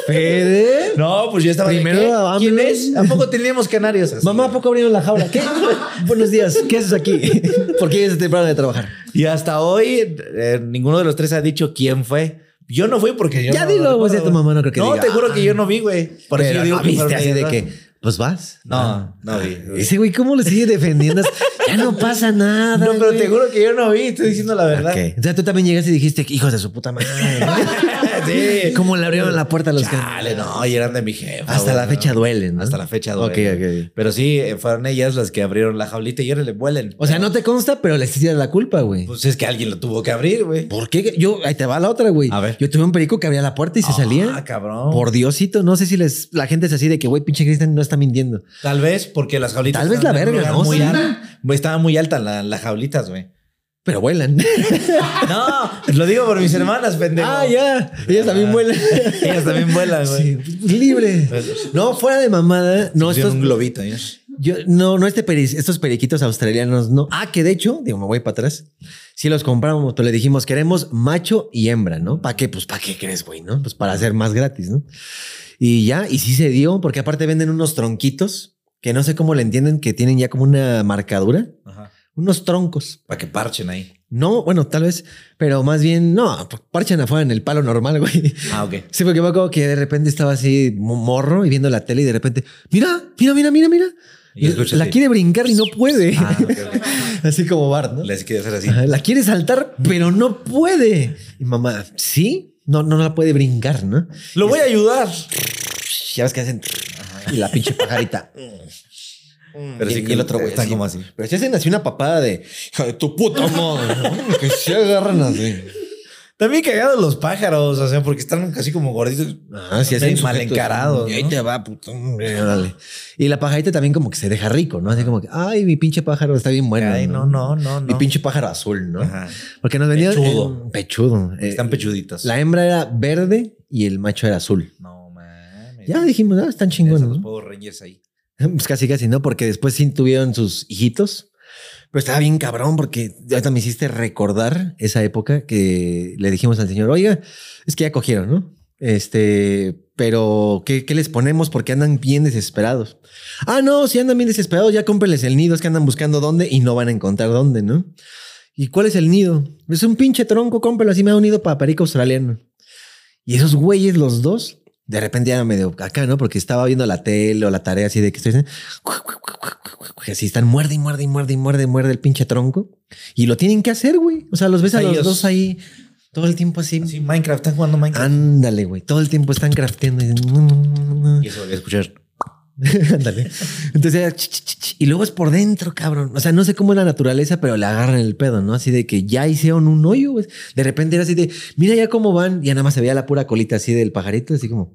[0.07, 0.93] Fede.
[0.97, 2.37] No, pues yo estaba Primero.
[2.39, 2.95] ¿Quién es?
[2.97, 4.13] ¿A poco teníamos canarios?
[4.13, 4.25] Así.
[4.25, 5.29] Mamá, ¿a poco abrieron la jaula?
[5.31, 5.43] ¿Qué?
[6.07, 6.57] Buenos días.
[6.69, 7.21] ¿Qué haces aquí?
[7.79, 8.89] ¿Por qué es temprano de trabajar?
[9.13, 12.41] Y hasta hoy, eh, ninguno de los tres ha dicho quién fue.
[12.69, 14.73] Yo no fui porque yo Ya no dilo, recuerdo, pues, ya tu mamá no creo
[14.73, 16.11] que No, diga, te juro que yo no vi, güey.
[16.29, 17.73] Por eso yo digo no que viste así de que,
[18.07, 18.61] pues vas.
[18.63, 19.59] No, no vi.
[19.79, 21.23] Ese güey, ¿cómo le sigue defendiendo?
[21.67, 22.77] ya no pasa nada.
[22.77, 23.19] No, pero güey.
[23.19, 24.95] te juro que yo no vi, estoy diciendo la verdad.
[25.19, 27.09] O sea, tú también llegaste y dijiste, hijos de su puta madre.
[28.27, 28.73] Sí.
[28.75, 30.37] ¿Cómo le abrieron la puerta a los Chale, canarios?
[30.39, 31.55] no, y eran de mi jefa.
[31.55, 32.63] Hasta la fecha duelen, ¿no?
[32.63, 33.51] Hasta la fecha duele.
[33.53, 33.93] Ok, ok.
[33.95, 36.95] Pero sí, eh, fueron ellas las que abrieron la jaulita y ahora le vuelen.
[36.99, 39.07] O sea, no te consta, pero les hicieron la culpa, güey.
[39.07, 40.69] Pues es que alguien lo tuvo que abrir, güey.
[40.69, 41.15] ¿Por qué?
[41.19, 42.29] Yo, ahí te va la otra, güey.
[42.33, 42.57] A ver.
[42.59, 44.45] Yo tuve un perico que abría la puerta y se Ah, salía.
[44.45, 44.91] cabrón.
[44.93, 47.75] Por Diosito, no sé si les, la gente es así de que, güey, pinche Cristian
[47.75, 48.43] no está mintiendo.
[48.63, 49.83] Tal vez porque las jaulitas.
[49.83, 50.65] Tal vez la verga, ¿no?
[50.65, 51.23] Muy alta.
[51.51, 53.27] Estaba muy alta la- las jaulitas, güey.
[53.87, 54.37] Pero vuelan.
[55.29, 57.29] No, lo digo por mis hermanas, pendejo.
[57.31, 57.91] ah, ya.
[58.09, 58.77] Ellas también vuelan.
[59.23, 60.39] Ellas también vuelan, güey.
[60.45, 61.29] Sí, libre.
[61.73, 62.91] No, fuera de mamada.
[62.95, 63.83] No, estos, un globito.
[63.83, 63.97] ¿eh?
[64.39, 67.09] yo, no, no este peri- estos periquitos australianos, no.
[67.11, 68.65] Ah, que de hecho, digo, me voy para atrás.
[69.15, 72.21] Sí los compramos, pero le dijimos, queremos macho y hembra, ¿no?
[72.21, 72.49] ¿Para qué?
[72.49, 73.41] Pues, ¿para qué crees, güey?
[73.43, 73.63] ¿No?
[73.63, 74.83] Pues para hacer más gratis, ¿no?
[75.59, 79.35] Y ya, y sí se dio, porque aparte venden unos tronquitos que no sé cómo
[79.35, 81.47] le entienden, que tienen ya como una marcadura.
[81.65, 81.91] Ajá.
[82.17, 83.03] Unos troncos.
[83.07, 83.93] Para que parchen ahí.
[84.09, 85.05] No, bueno, tal vez,
[85.37, 88.35] pero más bien, no, parchan afuera en el palo normal, güey.
[88.53, 88.75] Ah, ok.
[88.91, 92.03] Sí, porque me acuerdo que de repente estaba así mo- morro y viendo la tele
[92.03, 93.87] y de repente, mira, mira, mira, mira, mira.
[94.35, 94.91] Y la así.
[94.93, 96.15] quiere brincar y no puede.
[96.19, 96.37] Ah,
[97.25, 98.05] así como Bart, ¿no?
[98.05, 98.69] Les quiero hacer así.
[98.69, 101.17] Ajá, La quiere saltar, pero no puede.
[101.39, 102.55] Y mamá, ¿sí?
[102.67, 104.07] No, no la puede brincar, ¿no?
[104.35, 105.09] Lo voy a ayudar.
[106.15, 106.61] Ya ves que hacen.
[107.33, 108.31] Y la pinche pajarita.
[109.79, 110.51] Pero y, sí y que el otro güey.
[110.51, 110.71] está así.
[110.71, 111.01] como así.
[111.17, 112.43] Pero si hacen así una papada de
[112.73, 113.95] hija de tu puta madre,
[114.41, 115.55] que se agarran así.
[116.39, 119.37] También cagados los pájaros, o sea, porque están casi como gorditos.
[119.71, 121.29] Ah, sí, mal encarados, Y ahí ¿no?
[121.31, 121.91] te va, puto.
[121.93, 122.75] órale.
[123.17, 124.91] Y la pajarita también como que se deja rico, ¿no?
[124.91, 126.93] Así como que, ay, mi pinche pájaro está bien bueno.
[126.93, 127.99] Ay, no, no, no, Mi no.
[127.99, 129.01] pinche pájaro azul, ¿no?
[129.01, 129.29] Ajá.
[129.63, 130.63] Porque nos vendían Pechudo.
[130.67, 131.33] en- pechudo.
[131.41, 132.27] Eh, Están pechuditos.
[132.27, 134.75] la hembra era verde y el macho era azul.
[134.79, 135.89] No mames.
[135.89, 137.01] Ya dijimos, ah, están chingones.
[137.09, 137.23] los ¿no?
[137.23, 138.03] Power Rangers ahí.
[138.53, 139.23] Pues casi, casi, ¿no?
[139.23, 141.31] Porque después sí tuvieron sus hijitos.
[141.91, 146.69] Pero estaba bien cabrón porque ahorita me hiciste recordar esa época que le dijimos al
[146.69, 147.21] señor, oiga,
[147.65, 148.55] es que ya cogieron, ¿no?
[148.79, 151.49] Este, pero ¿qué, qué les ponemos?
[151.49, 152.99] Porque andan bien desesperados.
[153.47, 156.49] Ah, no, si andan bien desesperados, ya cómprenles el nido, es que andan buscando dónde
[156.51, 157.87] y no van a encontrar dónde, ¿no?
[158.55, 159.45] ¿Y cuál es el nido?
[159.69, 162.39] Es un pinche tronco, cómprelo así, me da un nido para perico australiano.
[163.25, 166.17] Y esos güeyes, los dos, de repente ya medio acá, ¿no?
[166.17, 168.51] Porque estaba viendo la tele o la tarea así de que estoy diciendo,
[170.11, 172.71] así están muerde y muerde y muerde y muerde y muerde el pinche tronco.
[173.15, 174.27] Y lo tienen que hacer, güey.
[174.33, 175.59] O sea, los ves a los dos ahí
[176.13, 176.83] todo el tiempo así.
[176.87, 178.07] Sí, Minecraft, están jugando Minecraft.
[178.07, 178.81] Ándale, güey.
[178.83, 180.05] Todo el tiempo están crafteando.
[180.05, 181.93] y- Y eso voy a escuchar.
[182.93, 183.31] Ándale.
[183.75, 186.13] Entonces, era ch, ch, y luego es por dentro, cabrón.
[186.15, 188.55] O sea, no sé cómo es la naturaleza, pero le agarran el pedo, ¿no?
[188.55, 190.15] Así de que ya hicieron un hoyo.
[190.55, 192.43] De repente era así de, mira ya cómo van.
[192.43, 194.75] Y ya nada más se veía la pura colita así del pajarito, así como.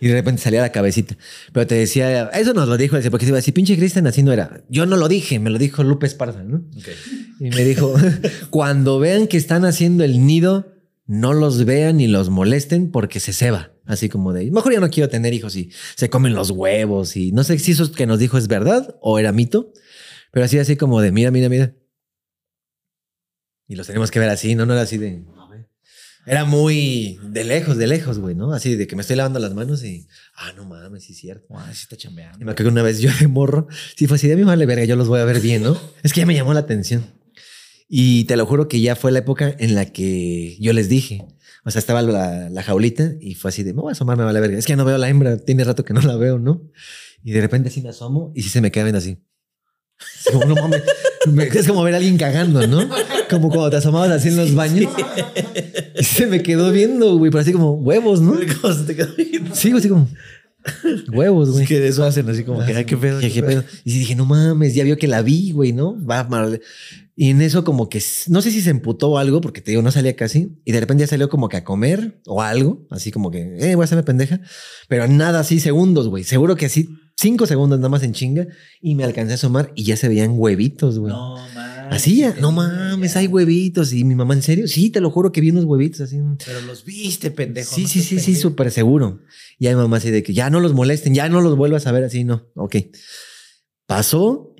[0.00, 1.16] Y de repente salía la cabecita.
[1.52, 4.22] Pero te decía, eso nos lo dijo, porque se iba a decir, pinche Cristian así
[4.22, 4.62] no era.
[4.68, 6.64] Yo no lo dije, me lo dijo Lupe Esparza, ¿no?
[7.40, 7.94] Y me dijo,
[8.50, 10.72] cuando vean que están haciendo el nido,
[11.06, 13.72] no los vean ni los molesten porque se ceba.
[13.84, 17.32] Así como de, mejor ya no quiero tener hijos y se comen los huevos y
[17.32, 19.72] no sé si eso que nos dijo es verdad o era mito,
[20.30, 21.74] pero así, así como de, mira, mira, mira.
[23.66, 25.24] Y los tenemos que ver así, no, no era así de...
[26.24, 28.52] Era muy de lejos, de lejos, güey, ¿no?
[28.52, 31.46] Así de que me estoy lavando las manos y, ah, no mames, sí es cierto.
[31.48, 32.38] Guau, sí está chambeando.
[32.40, 34.84] Y me acuerdo una vez yo de morro, sí fue así de mi vale verga,
[34.84, 35.76] yo los voy a ver bien, ¿no?
[36.04, 37.04] Es que ya me llamó la atención.
[37.94, 41.26] Y te lo juro que ya fue la época en la que yo les dije,
[41.62, 44.24] o sea, estaba la, la jaulita y fue así de, me voy a asomar, me
[44.24, 44.56] vale verga.
[44.56, 46.62] Es que ya no veo a la hembra, tiene rato que no la veo, ¿no?
[47.22, 49.18] Y de repente así me asomo y sí se me queda viendo así.
[50.24, 50.82] Es como, no mames,
[51.30, 52.88] me- es como ver a alguien cagando, ¿no?
[53.28, 54.90] Como cuando te asomabas así en los baños.
[55.98, 58.32] Y se me quedó viendo, güey, pero así como huevos, ¿no?
[59.52, 60.08] Sí, güey, así como.
[61.12, 61.64] Huevos, güey.
[61.64, 63.20] Es que eso hacen así como que, ay, qué pedo.
[63.20, 63.64] ¿Qué, qué pedo?
[63.84, 65.96] Y dije, no mames, ya vio que la vi, güey, ¿no?
[66.06, 66.60] Va mal.
[67.14, 69.82] Y en eso como que, no sé si se emputó o algo, porque te digo,
[69.82, 70.56] no salía casi.
[70.64, 73.74] Y de repente ya salió como que a comer o algo, así como que, eh,
[73.74, 74.40] voy a hacerme pendeja.
[74.88, 76.24] Pero nada, así segundos, güey.
[76.24, 78.46] Seguro que así, cinco segundos nada más en chinga.
[78.80, 81.12] Y me alcancé a asomar y ya se veían huevitos, güey.
[81.12, 81.92] No mames.
[81.92, 83.92] Así ya, no mames, hay huevitos.
[83.92, 84.66] Y mi mamá, ¿en serio?
[84.66, 86.18] Sí, te lo juro que vi unos huevitos así.
[86.46, 87.74] Pero los viste, pendejo.
[87.74, 89.20] Sí, no sí, sí, sí, súper seguro.
[89.58, 91.92] Y hay mamá así de que ya no los molesten, ya no los vuelvas a
[91.92, 92.46] ver así, no.
[92.54, 92.76] Ok.
[93.86, 94.51] Pasó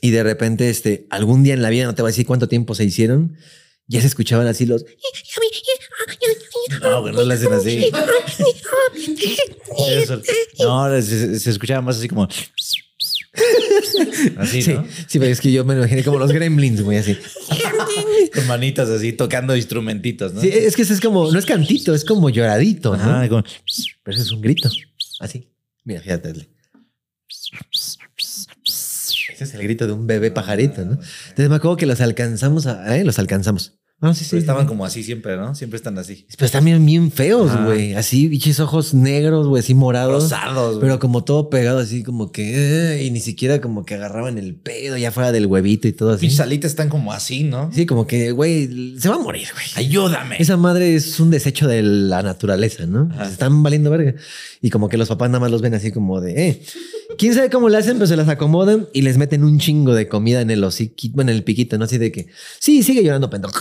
[0.00, 2.48] y de repente, este, algún día en la vida, no te voy a decir cuánto
[2.48, 3.36] tiempo se hicieron,
[3.88, 4.84] ya se escuchaban así los.
[6.82, 7.90] No, no le hacen así.
[10.58, 12.28] No, se, se escuchaba más así como.
[14.38, 14.86] Así, Sí, ¿no?
[15.06, 17.18] sí, pero es que yo me lo imaginé como los gremlins, güey, así.
[18.34, 20.40] Con manitas así, tocando instrumentitos, ¿no?
[20.40, 23.02] Sí, es que eso es como, no es cantito, es como lloradito, ¿no?
[23.02, 23.44] Ajá, como-
[24.02, 24.70] Pero eso es un grito.
[25.20, 25.48] Así.
[25.84, 26.32] Mira, fíjate.
[29.36, 30.92] Ese es el grito de un bebé pajarito, ¿no?
[30.92, 32.96] Entonces me acuerdo que los alcanzamos a.
[32.96, 33.04] ¿eh?
[33.04, 33.74] Los alcanzamos.
[34.00, 34.30] Ah, sí, sí.
[34.32, 35.54] Pero estaban como así siempre, ¿no?
[35.54, 36.26] Siempre están así.
[36.36, 37.94] Pero están bien, bien feos, güey.
[37.94, 40.24] Así, biches ojos negros, güey, así morados.
[40.24, 40.78] Rosados.
[40.82, 42.96] Pero como todo pegado, así como que.
[42.96, 46.10] eh, y ni siquiera como que agarraban el pedo ya fuera del huevito y todo
[46.12, 46.22] así.
[46.22, 47.70] Pinches alitas están como así, ¿no?
[47.72, 49.86] Sí, como que, güey, se va a morir, güey.
[49.86, 50.36] Ayúdame.
[50.38, 53.10] Esa madre es un desecho de la naturaleza, ¿no?
[53.24, 54.14] Se están valiendo verga.
[54.60, 56.62] Y como que los papás nada más los ven así como de, eh.
[57.18, 57.94] ¿Quién sabe cómo le hacen?
[57.94, 61.30] Pero se las acomodan y les meten un chingo de comida en el hociquito, bueno,
[61.30, 61.84] en el piquito, ¿no?
[61.84, 62.26] Así de que,
[62.58, 63.54] sí, sigue llorando, pendejo.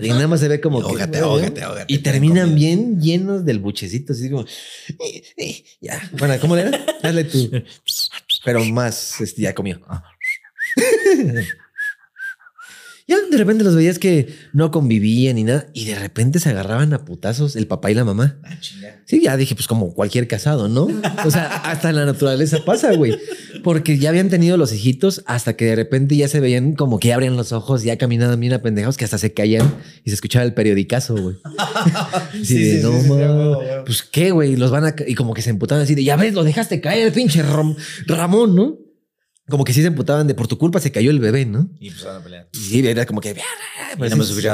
[0.00, 1.84] Y nada más se ve como que.
[1.88, 6.10] Y terminan bien llenos del buchecito, así como, eh, eh, ya.
[6.18, 6.86] Bueno, ¿cómo le era?
[7.02, 7.50] Hazle tú.
[8.44, 9.80] Pero más, este, ya comió.
[13.08, 16.92] Ya de repente los veías que no convivían ni nada y de repente se agarraban
[16.94, 18.38] a putazos el papá y la mamá.
[18.44, 18.56] Ah.
[19.04, 20.88] Sí, ya dije, pues como cualquier casado, ¿no?
[21.24, 23.18] O sea, hasta en la naturaleza pasa, güey.
[23.64, 27.12] Porque ya habían tenido los hijitos hasta que de repente ya se veían como que
[27.12, 29.74] abrían los ojos, ya caminaban bien apendejados que hasta se caían
[30.04, 31.36] y se escuchaba el periodicazo, güey.
[32.44, 33.62] Sí, Sí, no sí, a a huevo".
[33.84, 36.34] Pues qué, güey, los van a y como que se emputaban así de ya ves,
[36.34, 37.76] lo dejaste caer, pinche Ram-
[38.06, 38.78] Ramón, ¿no?
[39.48, 41.68] Como que sí se emputaban de por tu culpa se cayó el bebé, ¿no?
[41.80, 42.48] Y pues van a pelear.
[42.52, 43.36] Sí, era como que.
[43.98, 44.48] Pues más sí,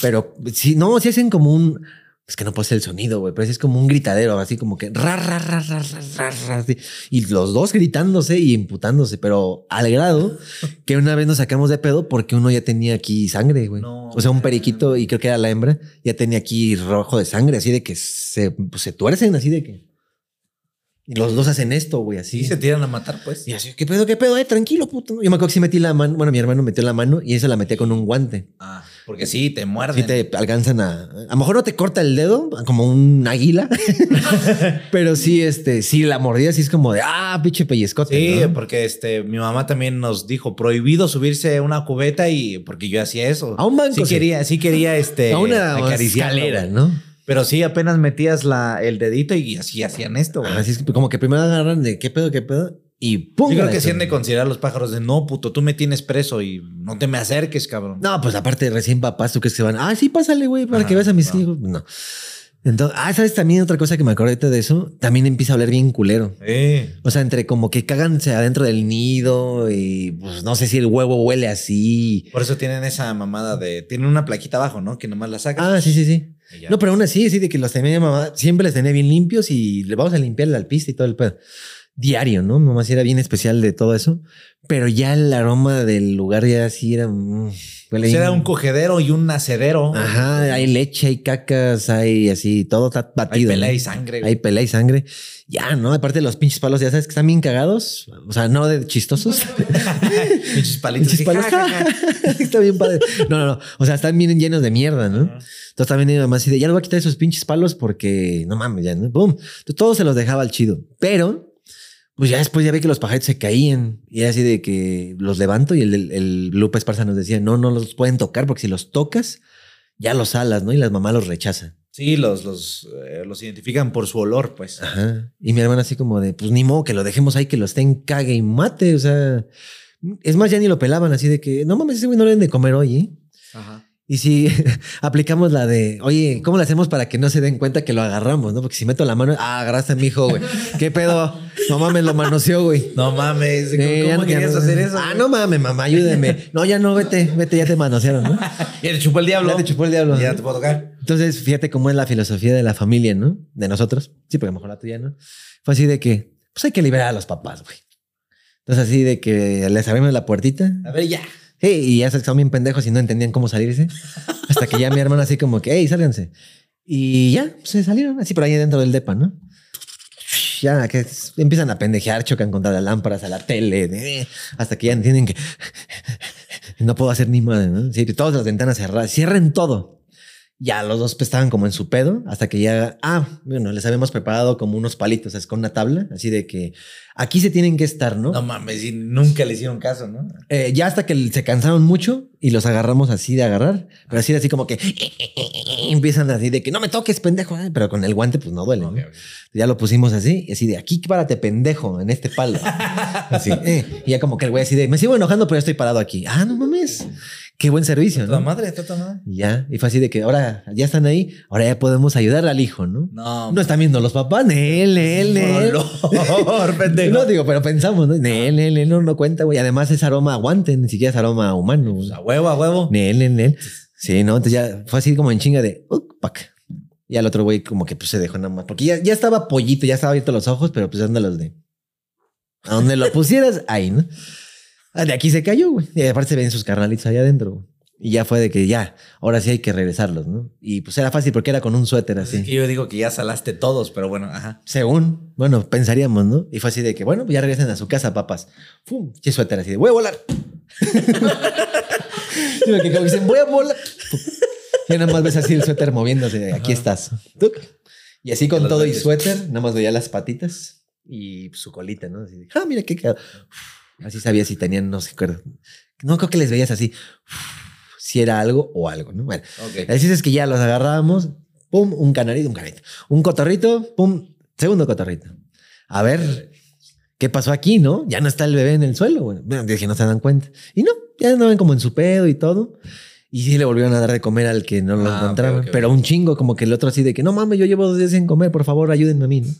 [0.00, 1.80] pero sí, no, sí hacen como un.
[2.26, 4.58] Es que no puede ser el sonido, güey, pero sí es como un gritadero, así
[4.58, 6.76] como que ra, ra, ra, ra, ra, ra, ra, así.
[7.08, 10.38] Y los dos gritándose y imputándose, pero al grado
[10.84, 13.80] que una vez nos sacamos de pedo porque uno ya tenía aquí sangre, güey.
[13.80, 17.16] No, o sea, un periquito, y creo que era la hembra, ya tenía aquí rojo
[17.16, 19.87] de sangre, así de que se, pues, se tuercen, así de que.
[21.10, 22.40] Y los dos hacen esto, güey, así.
[22.40, 23.48] Sí, se tiran a matar, pues.
[23.48, 24.36] Y así, ¿qué pedo, qué pedo?
[24.36, 25.22] Eh, tranquilo, puto.
[25.22, 27.32] Yo me acuerdo que sí metí la mano, bueno, mi hermano metió la mano y
[27.32, 28.44] esa la metía con un guante.
[28.60, 29.96] Ah, porque sí, te muerden.
[29.96, 31.04] Si te alcanzan a.
[31.04, 33.70] A lo mejor no te corta el dedo como un águila,
[34.92, 38.14] pero sí, este, sí, la mordida sí es como de ah, pinche pellizcote.
[38.14, 38.52] Sí, ¿no?
[38.52, 43.00] porque este, mi mamá también nos dijo prohibido subirse a una cubeta y porque yo
[43.00, 43.54] hacía eso.
[43.58, 44.14] A un banco, Sí sí.
[44.14, 45.32] quería, sí quería este.
[45.32, 46.66] a una escalera.
[46.66, 47.07] ¿no?
[47.28, 50.40] Pero sí, apenas metías la, el dedito y así hacían esto.
[50.40, 50.50] güey.
[50.54, 53.52] Así es que como que primero agarran de qué pedo, qué pedo y pum.
[53.52, 56.00] Yo creo que sí han de considerar los pájaros de no, puto, tú me tienes
[56.00, 57.98] preso y no te me acerques, cabrón.
[58.00, 61.08] No, pues aparte recién papás, tú que van, ah, sí, pásale, güey, para que veas
[61.08, 61.40] a mis no.
[61.42, 61.60] hijos.
[61.60, 61.84] No.
[62.64, 65.68] Entonces, ah, sabes también otra cosa que me acordé de eso, también empieza a hablar
[65.68, 66.34] bien culero.
[66.40, 66.94] Eh.
[67.02, 70.86] O sea, entre como que cáganse adentro del nido y pues no sé si el
[70.86, 72.30] huevo huele así.
[72.32, 73.82] Por eso tienen esa mamada de.
[73.82, 74.96] Tienen una plaquita abajo, ¿no?
[74.96, 75.74] Que nomás la sacan.
[75.74, 76.34] Ah, sí, sí, sí.
[76.70, 79.08] No, pero aún así, sí, de que los tenía mi mamá, siempre les tenía bien
[79.08, 81.36] limpios y le vamos a limpiar la alpista y todo el pedo.
[82.00, 82.60] Diario, ¿no?
[82.60, 84.20] Mamá sí era bien especial de todo eso,
[84.68, 87.08] pero ya el aroma del lugar ya sí era...
[87.08, 87.50] mm,
[87.90, 89.92] Pues era un cogedero y un nacedero.
[89.96, 93.50] Ajá, hay leche, hay cacas, hay así, todo está Hay batido.
[93.50, 93.74] pelea ¿no?
[93.74, 94.20] y sangre.
[94.24, 95.04] Hay pelea y sangre.
[95.48, 95.92] Ya, ¿no?
[95.92, 98.08] Aparte de los pinches palos, ya sabes que están bien cagados.
[98.28, 99.42] O sea, no de chistosos.
[100.54, 101.08] Pinches palitos.
[101.08, 101.44] Pinches palos.
[102.38, 103.00] Está bien padre.
[103.28, 103.58] No, no, no.
[103.78, 105.22] O sea, están bien llenos de mierda, ¿no?
[105.22, 108.56] Entonces también mamá así de, ya le voy a quitar esos pinches palos porque no
[108.56, 109.10] mames, ya, ¿no?
[109.10, 109.30] Boom.
[109.30, 110.80] Entonces, todo se los dejaba al chido.
[110.98, 111.47] Pero,
[112.18, 114.00] pues ya después ya vi que los pajaritos se caían.
[114.08, 117.38] Y era así de que los levanto y el, el, el Lupe Esparza nos decía,
[117.38, 119.40] no, no los pueden tocar porque si los tocas,
[119.98, 120.72] ya los alas, ¿no?
[120.72, 121.78] Y las mamás los rechazan.
[121.92, 124.82] Sí, los, los, eh, los identifican por su olor, pues.
[124.82, 125.32] Ajá.
[125.40, 127.66] Y mi hermana así como de, pues ni modo que lo dejemos ahí, que lo
[127.66, 128.96] estén cague y mate.
[128.96, 129.46] O sea,
[130.22, 132.30] es más, ya ni lo pelaban así de que, no mames, ese güey no le
[132.30, 133.10] den de comer hoy, ¿eh?
[133.54, 133.87] Ajá.
[134.10, 134.48] Y si
[135.02, 138.00] aplicamos la de, oye, ¿cómo le hacemos para que no se den cuenta que lo
[138.00, 138.54] agarramos?
[138.54, 138.62] ¿no?
[138.62, 140.42] Porque si meto la mano, ah, agarraste a mi hijo, güey.
[140.78, 141.38] ¿Qué pedo?
[141.68, 142.92] No mames, lo manoseó, güey.
[142.96, 144.96] No mames, ¿cómo, Eh, cómo querías no- hacer eso?
[144.98, 145.18] Ah, güey?
[145.18, 146.48] no mames, mamá, ayúdeme.
[146.54, 148.38] No, ya no, vete, vete, ya te manosearon, ¿no?
[148.82, 149.50] Ya te chupó el diablo.
[149.50, 150.18] Ya te chupó el diablo.
[150.18, 150.94] Ya te puedo tocar.
[151.00, 153.36] Entonces, fíjate cómo es la filosofía de la familia, ¿no?
[153.54, 154.12] De nosotros.
[154.28, 155.14] Sí, porque a lo mejor la tuya, ¿no?
[155.64, 157.76] Fue así de que, pues hay que liberar a los papás, güey.
[158.60, 160.72] Entonces, así de que les abrimos la puertita.
[160.86, 161.20] A ver, ya.
[161.60, 163.88] Y ya se estaban bien pendejos y no entendían cómo salirse.
[164.48, 166.30] Hasta que ya mi hermano así como que, hey, sálganse.
[166.84, 169.32] Y ya, se salieron así por ahí dentro del depa, ¿no?
[170.62, 171.06] Ya que
[171.36, 175.36] empiezan a pendejear, chocan contra las lámparas, a la tele, hasta que ya entienden que
[176.78, 177.90] no puedo hacer ni madre, ¿no?
[178.14, 179.97] Todas las ventanas cerradas, cierren todo.
[180.60, 184.10] Ya los dos estaban como en su pedo, hasta que ya, ah, bueno, les habíamos
[184.10, 186.72] preparado como unos palitos, es con una tabla, así de que
[187.14, 188.32] aquí se tienen que estar, ¿no?
[188.32, 190.26] No mames, y nunca le hicieron caso, ¿no?
[190.48, 194.34] Eh, ya hasta que se cansaron mucho y los agarramos así de agarrar, pero así,
[194.34, 194.78] así como que
[195.90, 198.64] empiezan así de que no me toques, pendejo, eh", pero con el guante pues no
[198.64, 198.86] duele.
[199.52, 202.58] Ya lo pusimos así, y así de aquí párate, pendejo, en este palo.
[203.30, 205.60] Así, eh, y ya como que el güey así de me sigo enojando, pero ya
[205.60, 206.24] estoy parado aquí.
[206.26, 207.06] Ah, no mames.
[207.60, 208.44] Qué buen servicio, Toda ¿no?
[208.46, 209.20] madre, toda madre.
[209.26, 212.46] Y ya, y fue así de que ahora ya están ahí, ahora ya podemos ayudar
[212.46, 213.08] al hijo, ¿no?
[213.12, 214.96] No, No están viendo los papás, Nel.
[215.36, 217.12] Olor, pendejo.
[217.12, 218.16] No digo, pero pensamos, ¿no?
[218.16, 219.58] Nel, Nel, Nel, no, no cuenta, güey.
[219.58, 221.94] Además es aroma aguante, ni siquiera es aroma humano.
[221.94, 222.12] güey.
[222.12, 222.88] A huevo, a huevo.
[222.92, 223.58] Nel, nel, nel.
[223.96, 226.54] Sí, no, entonces ya fue así como en chinga de "Uc, pac.
[227.08, 228.66] Y al otro güey como que pues se dejó nada más.
[228.66, 231.56] Porque ya, ya estaba pollito, ya estaba abierto los ojos, pero pues anda los de...
[232.64, 234.04] A donde lo pusieras, ahí, ¿no?
[234.98, 235.86] Ah, De aquí se cayó, güey.
[235.94, 237.64] Y aparte se ven sus carnalitos allá adentro, güey.
[238.00, 240.52] Y ya fue de que ya, ahora sí hay que regresarlos, ¿no?
[240.60, 243.10] Y pues era fácil porque era con un suéter Así que yo digo que ya
[243.10, 244.60] salaste todos, pero bueno, ajá.
[244.64, 246.46] Según, bueno, pensaríamos, ¿no?
[246.52, 248.48] Y fue así de que, bueno, pues ya regresen a su casa, papás.
[248.84, 249.12] ¡Fum!
[249.20, 250.16] Qué suéter así de, voy a volar.
[252.66, 253.76] Porque como dicen, voy a volar.
[254.88, 257.10] Ya nada más ves así el suéter moviéndose, de, aquí estás.
[258.22, 262.22] Y así con todo y suéter, nada más veía las patitas y su colita, ¿no?
[262.22, 262.96] Así de, ah, mira qué.
[264.04, 265.14] Así sabía si tenían, no sé.
[266.02, 266.92] No creo que les veías así,
[267.98, 269.24] si era algo o algo, ¿no?
[269.24, 269.90] Bueno, Ok.
[269.90, 271.30] Así es que ya los agarrábamos,
[271.70, 275.28] pum, un canarito, un canarito, un cotorrito, pum, segundo cotorrito.
[275.88, 276.52] A ver,
[277.18, 278.04] ¿qué pasó aquí, no?
[278.08, 279.22] Ya no está el bebé en el suelo.
[279.22, 280.48] Bueno, dije, no se dan cuenta.
[280.74, 282.78] Y no, ya andaban como en su pedo y todo.
[283.30, 285.90] Y sí le volvieron a dar de comer al que no lo Ah, ok, pero
[285.90, 288.12] un chingo, como que el otro así de que no mames, yo llevo dos días
[288.12, 289.52] sin comer, por favor, ayúdenme a mí, ¿no?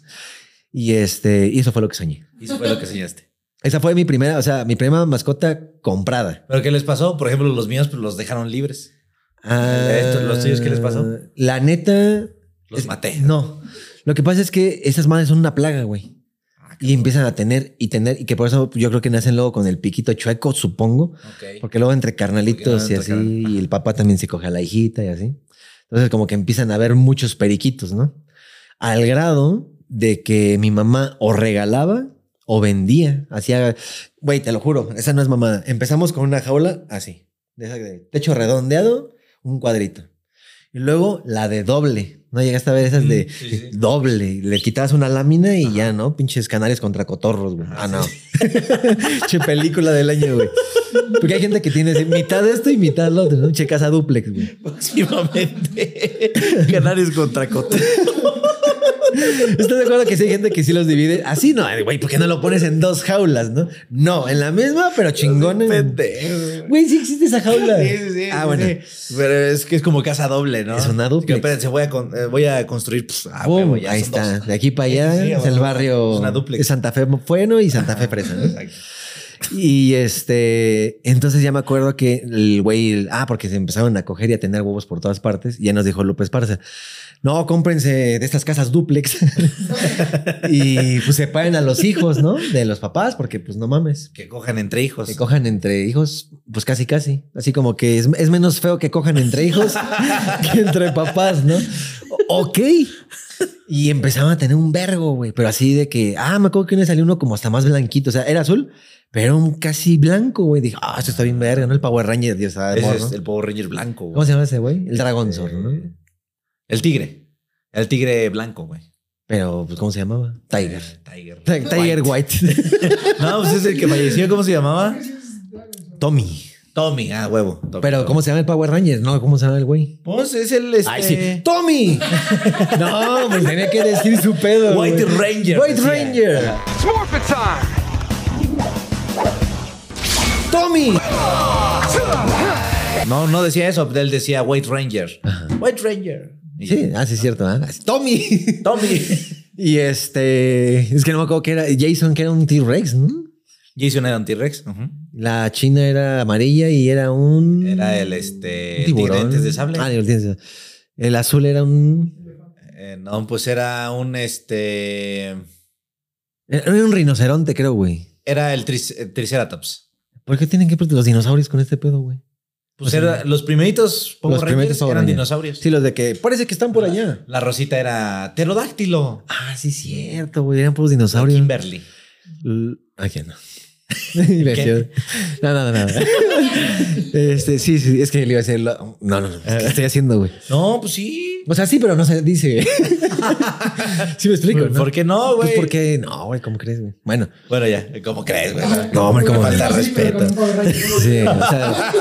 [0.72, 2.26] Y este, y eso fue lo que soñé.
[2.40, 3.27] Y eso fue lo que enseñaste.
[3.62, 6.44] Esa fue mi primera, o sea, mi primera mascota comprada.
[6.48, 7.16] ¿Pero qué les pasó?
[7.16, 8.92] Por ejemplo, los míos pues, los dejaron libres.
[9.42, 11.04] Ah, ¿Esto, los tuyos qué les pasó?
[11.34, 12.26] La neta.
[12.68, 13.16] Los es- maté.
[13.20, 13.60] No.
[14.04, 16.16] Lo que pasa es que esas madres son una plaga, güey.
[16.80, 19.50] Y empiezan a tener y tener, y que por eso yo creo que nacen luego
[19.50, 21.04] con el piquito chueco, supongo.
[21.14, 21.60] Ok.
[21.60, 24.60] Porque luego entre carnalitos y así, carnal- y el papá también se coge a la
[24.60, 25.36] hijita y así.
[25.84, 28.14] Entonces, como que empiezan a haber muchos periquitos, ¿no?
[28.78, 32.06] Al grado de que mi mamá o regalaba
[32.50, 33.26] o vendía.
[33.30, 33.76] Hacía,
[34.22, 35.62] güey, te lo juro, esa no es mamada.
[35.66, 37.26] Empezamos con una jaula así,
[37.56, 40.02] de esa de techo redondeado, un cuadrito.
[40.72, 42.24] Y luego la de doble.
[42.30, 43.70] No llegaste a ver esas de Mm, sí, sí.
[43.72, 44.40] doble.
[44.42, 46.14] Le quitabas una lámina y ya, ¿no?
[46.16, 47.68] Pinches canarios contra cotorros, güey.
[47.70, 48.00] Ah, no.
[49.28, 50.48] che película del año, güey.
[51.20, 53.50] Porque hay gente que tiene así, mitad de esto y mitad lo otro, ¿no?
[53.50, 54.46] Che casa duplex, güey.
[54.56, 56.32] Próximamente.
[56.70, 57.78] Canarios contra Cote.
[59.58, 61.22] ¿Estás de acuerdo que sí hay gente que sí los divide?
[61.24, 63.68] Así no, güey, ¿por qué no lo pones en dos jaulas, no?
[63.90, 65.58] No, en la misma, pero chingón.
[66.68, 67.78] Güey, sí existe esa jaula.
[67.82, 68.28] Sí, sí, sí.
[68.32, 68.64] Ah, bueno.
[68.66, 69.14] sí.
[69.16, 70.76] Pero es que es como casa doble, ¿no?
[70.78, 71.26] Es una duplex.
[71.26, 73.06] Que, espérense, voy a, con- eh, voy a construir.
[73.06, 73.44] pues, ah,
[73.88, 74.38] ahí está.
[74.38, 74.46] dos.
[74.46, 76.58] De aquí para allá Sí, es el barrio es una duplex.
[76.58, 78.34] de Santa Fe Bueno y Santa Fe Fresa.
[78.34, 78.44] ¿no?
[78.44, 78.74] Exacto.
[79.52, 84.30] Y este, entonces ya me acuerdo que el güey, ah, porque se empezaron a coger
[84.30, 85.58] y a tener huevos por todas partes.
[85.58, 86.58] Y ya nos dijo López Parza,
[87.22, 89.18] no, cómprense de estas casas duplex
[90.48, 92.34] y pues separen a los hijos, ¿no?
[92.34, 94.10] De los papás, porque pues no mames.
[94.10, 95.08] Que cojan entre hijos.
[95.08, 97.24] Que cojan entre hijos, pues casi, casi.
[97.34, 99.74] Así como que es, es menos feo que cojan entre hijos
[100.52, 101.56] que entre papás, ¿no?
[102.28, 102.58] Ok.
[103.68, 105.32] Y empezaban a tener un vergo, güey.
[105.32, 108.08] Pero así de que, ah, me acuerdo que uno salió uno como hasta más blanquito.
[108.10, 108.70] O sea, era azul,
[109.10, 110.62] pero era un casi blanco, güey.
[110.62, 111.74] Dije, ah, esto está bien verga, ¿no?
[111.74, 113.12] El Power Ranger, Dios, ah, Ese es ¿no?
[113.16, 114.04] el Power Ranger blanco.
[114.04, 114.14] güey.
[114.14, 114.88] ¿Cómo se llama ese güey?
[114.88, 115.70] El Dragon Sword, ¿no?
[115.72, 115.92] Eh,
[116.68, 117.28] El tigre.
[117.72, 118.80] El tigre blanco, güey.
[119.26, 120.34] Pero, pues, ¿cómo se llamaba?
[120.48, 120.80] Tiger.
[120.82, 121.38] Eh, Tiger.
[121.44, 122.36] Ti- Tiger White.
[123.20, 124.26] No, pues es el que falleció.
[124.28, 124.96] ¿Cómo se llamaba?
[125.98, 126.47] Tommy.
[126.78, 127.10] Tommy.
[127.10, 127.60] Ah, huevo.
[127.72, 128.04] Tommy, Pero.
[128.04, 129.00] ¿cómo se llama el Power Ranger?
[129.00, 129.98] No, ¿cómo se llama el güey?
[130.04, 130.72] Pues es el.
[130.72, 130.88] Este...
[130.88, 131.40] Ay, sí.
[131.44, 131.98] ¡Tommy!
[132.78, 134.78] no, pues tenía que decir su pedo.
[134.80, 135.16] White güey.
[135.16, 135.58] Ranger.
[135.58, 135.90] White decía.
[135.90, 136.54] Ranger.
[137.26, 137.68] Time!
[140.52, 140.94] ¡Tommy!
[143.08, 143.90] No, no decía eso.
[143.94, 145.20] Él decía White Ranger.
[145.60, 146.34] White Ranger.
[146.58, 147.46] Y- Sí, ah, sí, es cierto.
[147.46, 147.60] ¿ah?
[147.84, 148.60] ¡Tommy!
[148.64, 149.00] Tommy.
[149.56, 150.94] y este.
[150.94, 151.64] Es que no me acuerdo que era.
[151.78, 153.08] Jason, que era un T-Rex, ¿no?
[153.76, 154.64] Jason era un T-Rex.
[154.66, 154.88] ujú.
[155.18, 157.66] La china era amarilla y era un.
[157.66, 158.84] Era el este.
[158.86, 159.30] tiburón.
[159.30, 159.76] tigre de sable.
[159.80, 160.38] Ah, el
[160.96, 162.14] El azul era un.
[162.76, 165.30] Eh, no, pues era un este.
[166.46, 168.20] Era un rinoceronte, creo, güey.
[168.24, 169.90] Era el tris- eh, Triceratops.
[170.24, 172.22] ¿Por qué tienen que los dinosaurios con este pedo, güey?
[172.76, 175.58] Pues O sea, era, los primeritos Power los primeritos eran dinosaurios.
[175.58, 177.24] Sí, los de que parece que están por allá.
[177.26, 179.24] La rosita era pterodáctilo.
[179.26, 180.60] Ah, sí, cierto, güey.
[180.60, 181.36] Eran puros dinosaurios.
[181.40, 181.82] Kimberly.
[182.96, 183.34] Aquí no.
[185.42, 186.27] No, no, no.
[187.12, 188.60] Este, sí, sí, es que le iba a decir.
[188.60, 189.42] No, no, no.
[189.42, 190.30] ¿Qué estoy haciendo, güey?
[190.50, 191.44] No, pues sí.
[191.50, 192.62] O sea, sí, pero no se dice.
[194.18, 194.72] sí me explico, ¿no?
[194.74, 195.48] ¿Por qué no, güey?
[195.48, 196.92] Pues porque no, güey, ¿cómo crees, güey?
[197.04, 198.66] Bueno, Bueno, ya, ¿cómo crees, güey?
[198.92, 200.28] no, hombre, ¿cómo falta respeto.
[201.00, 201.92] Sí, o sea,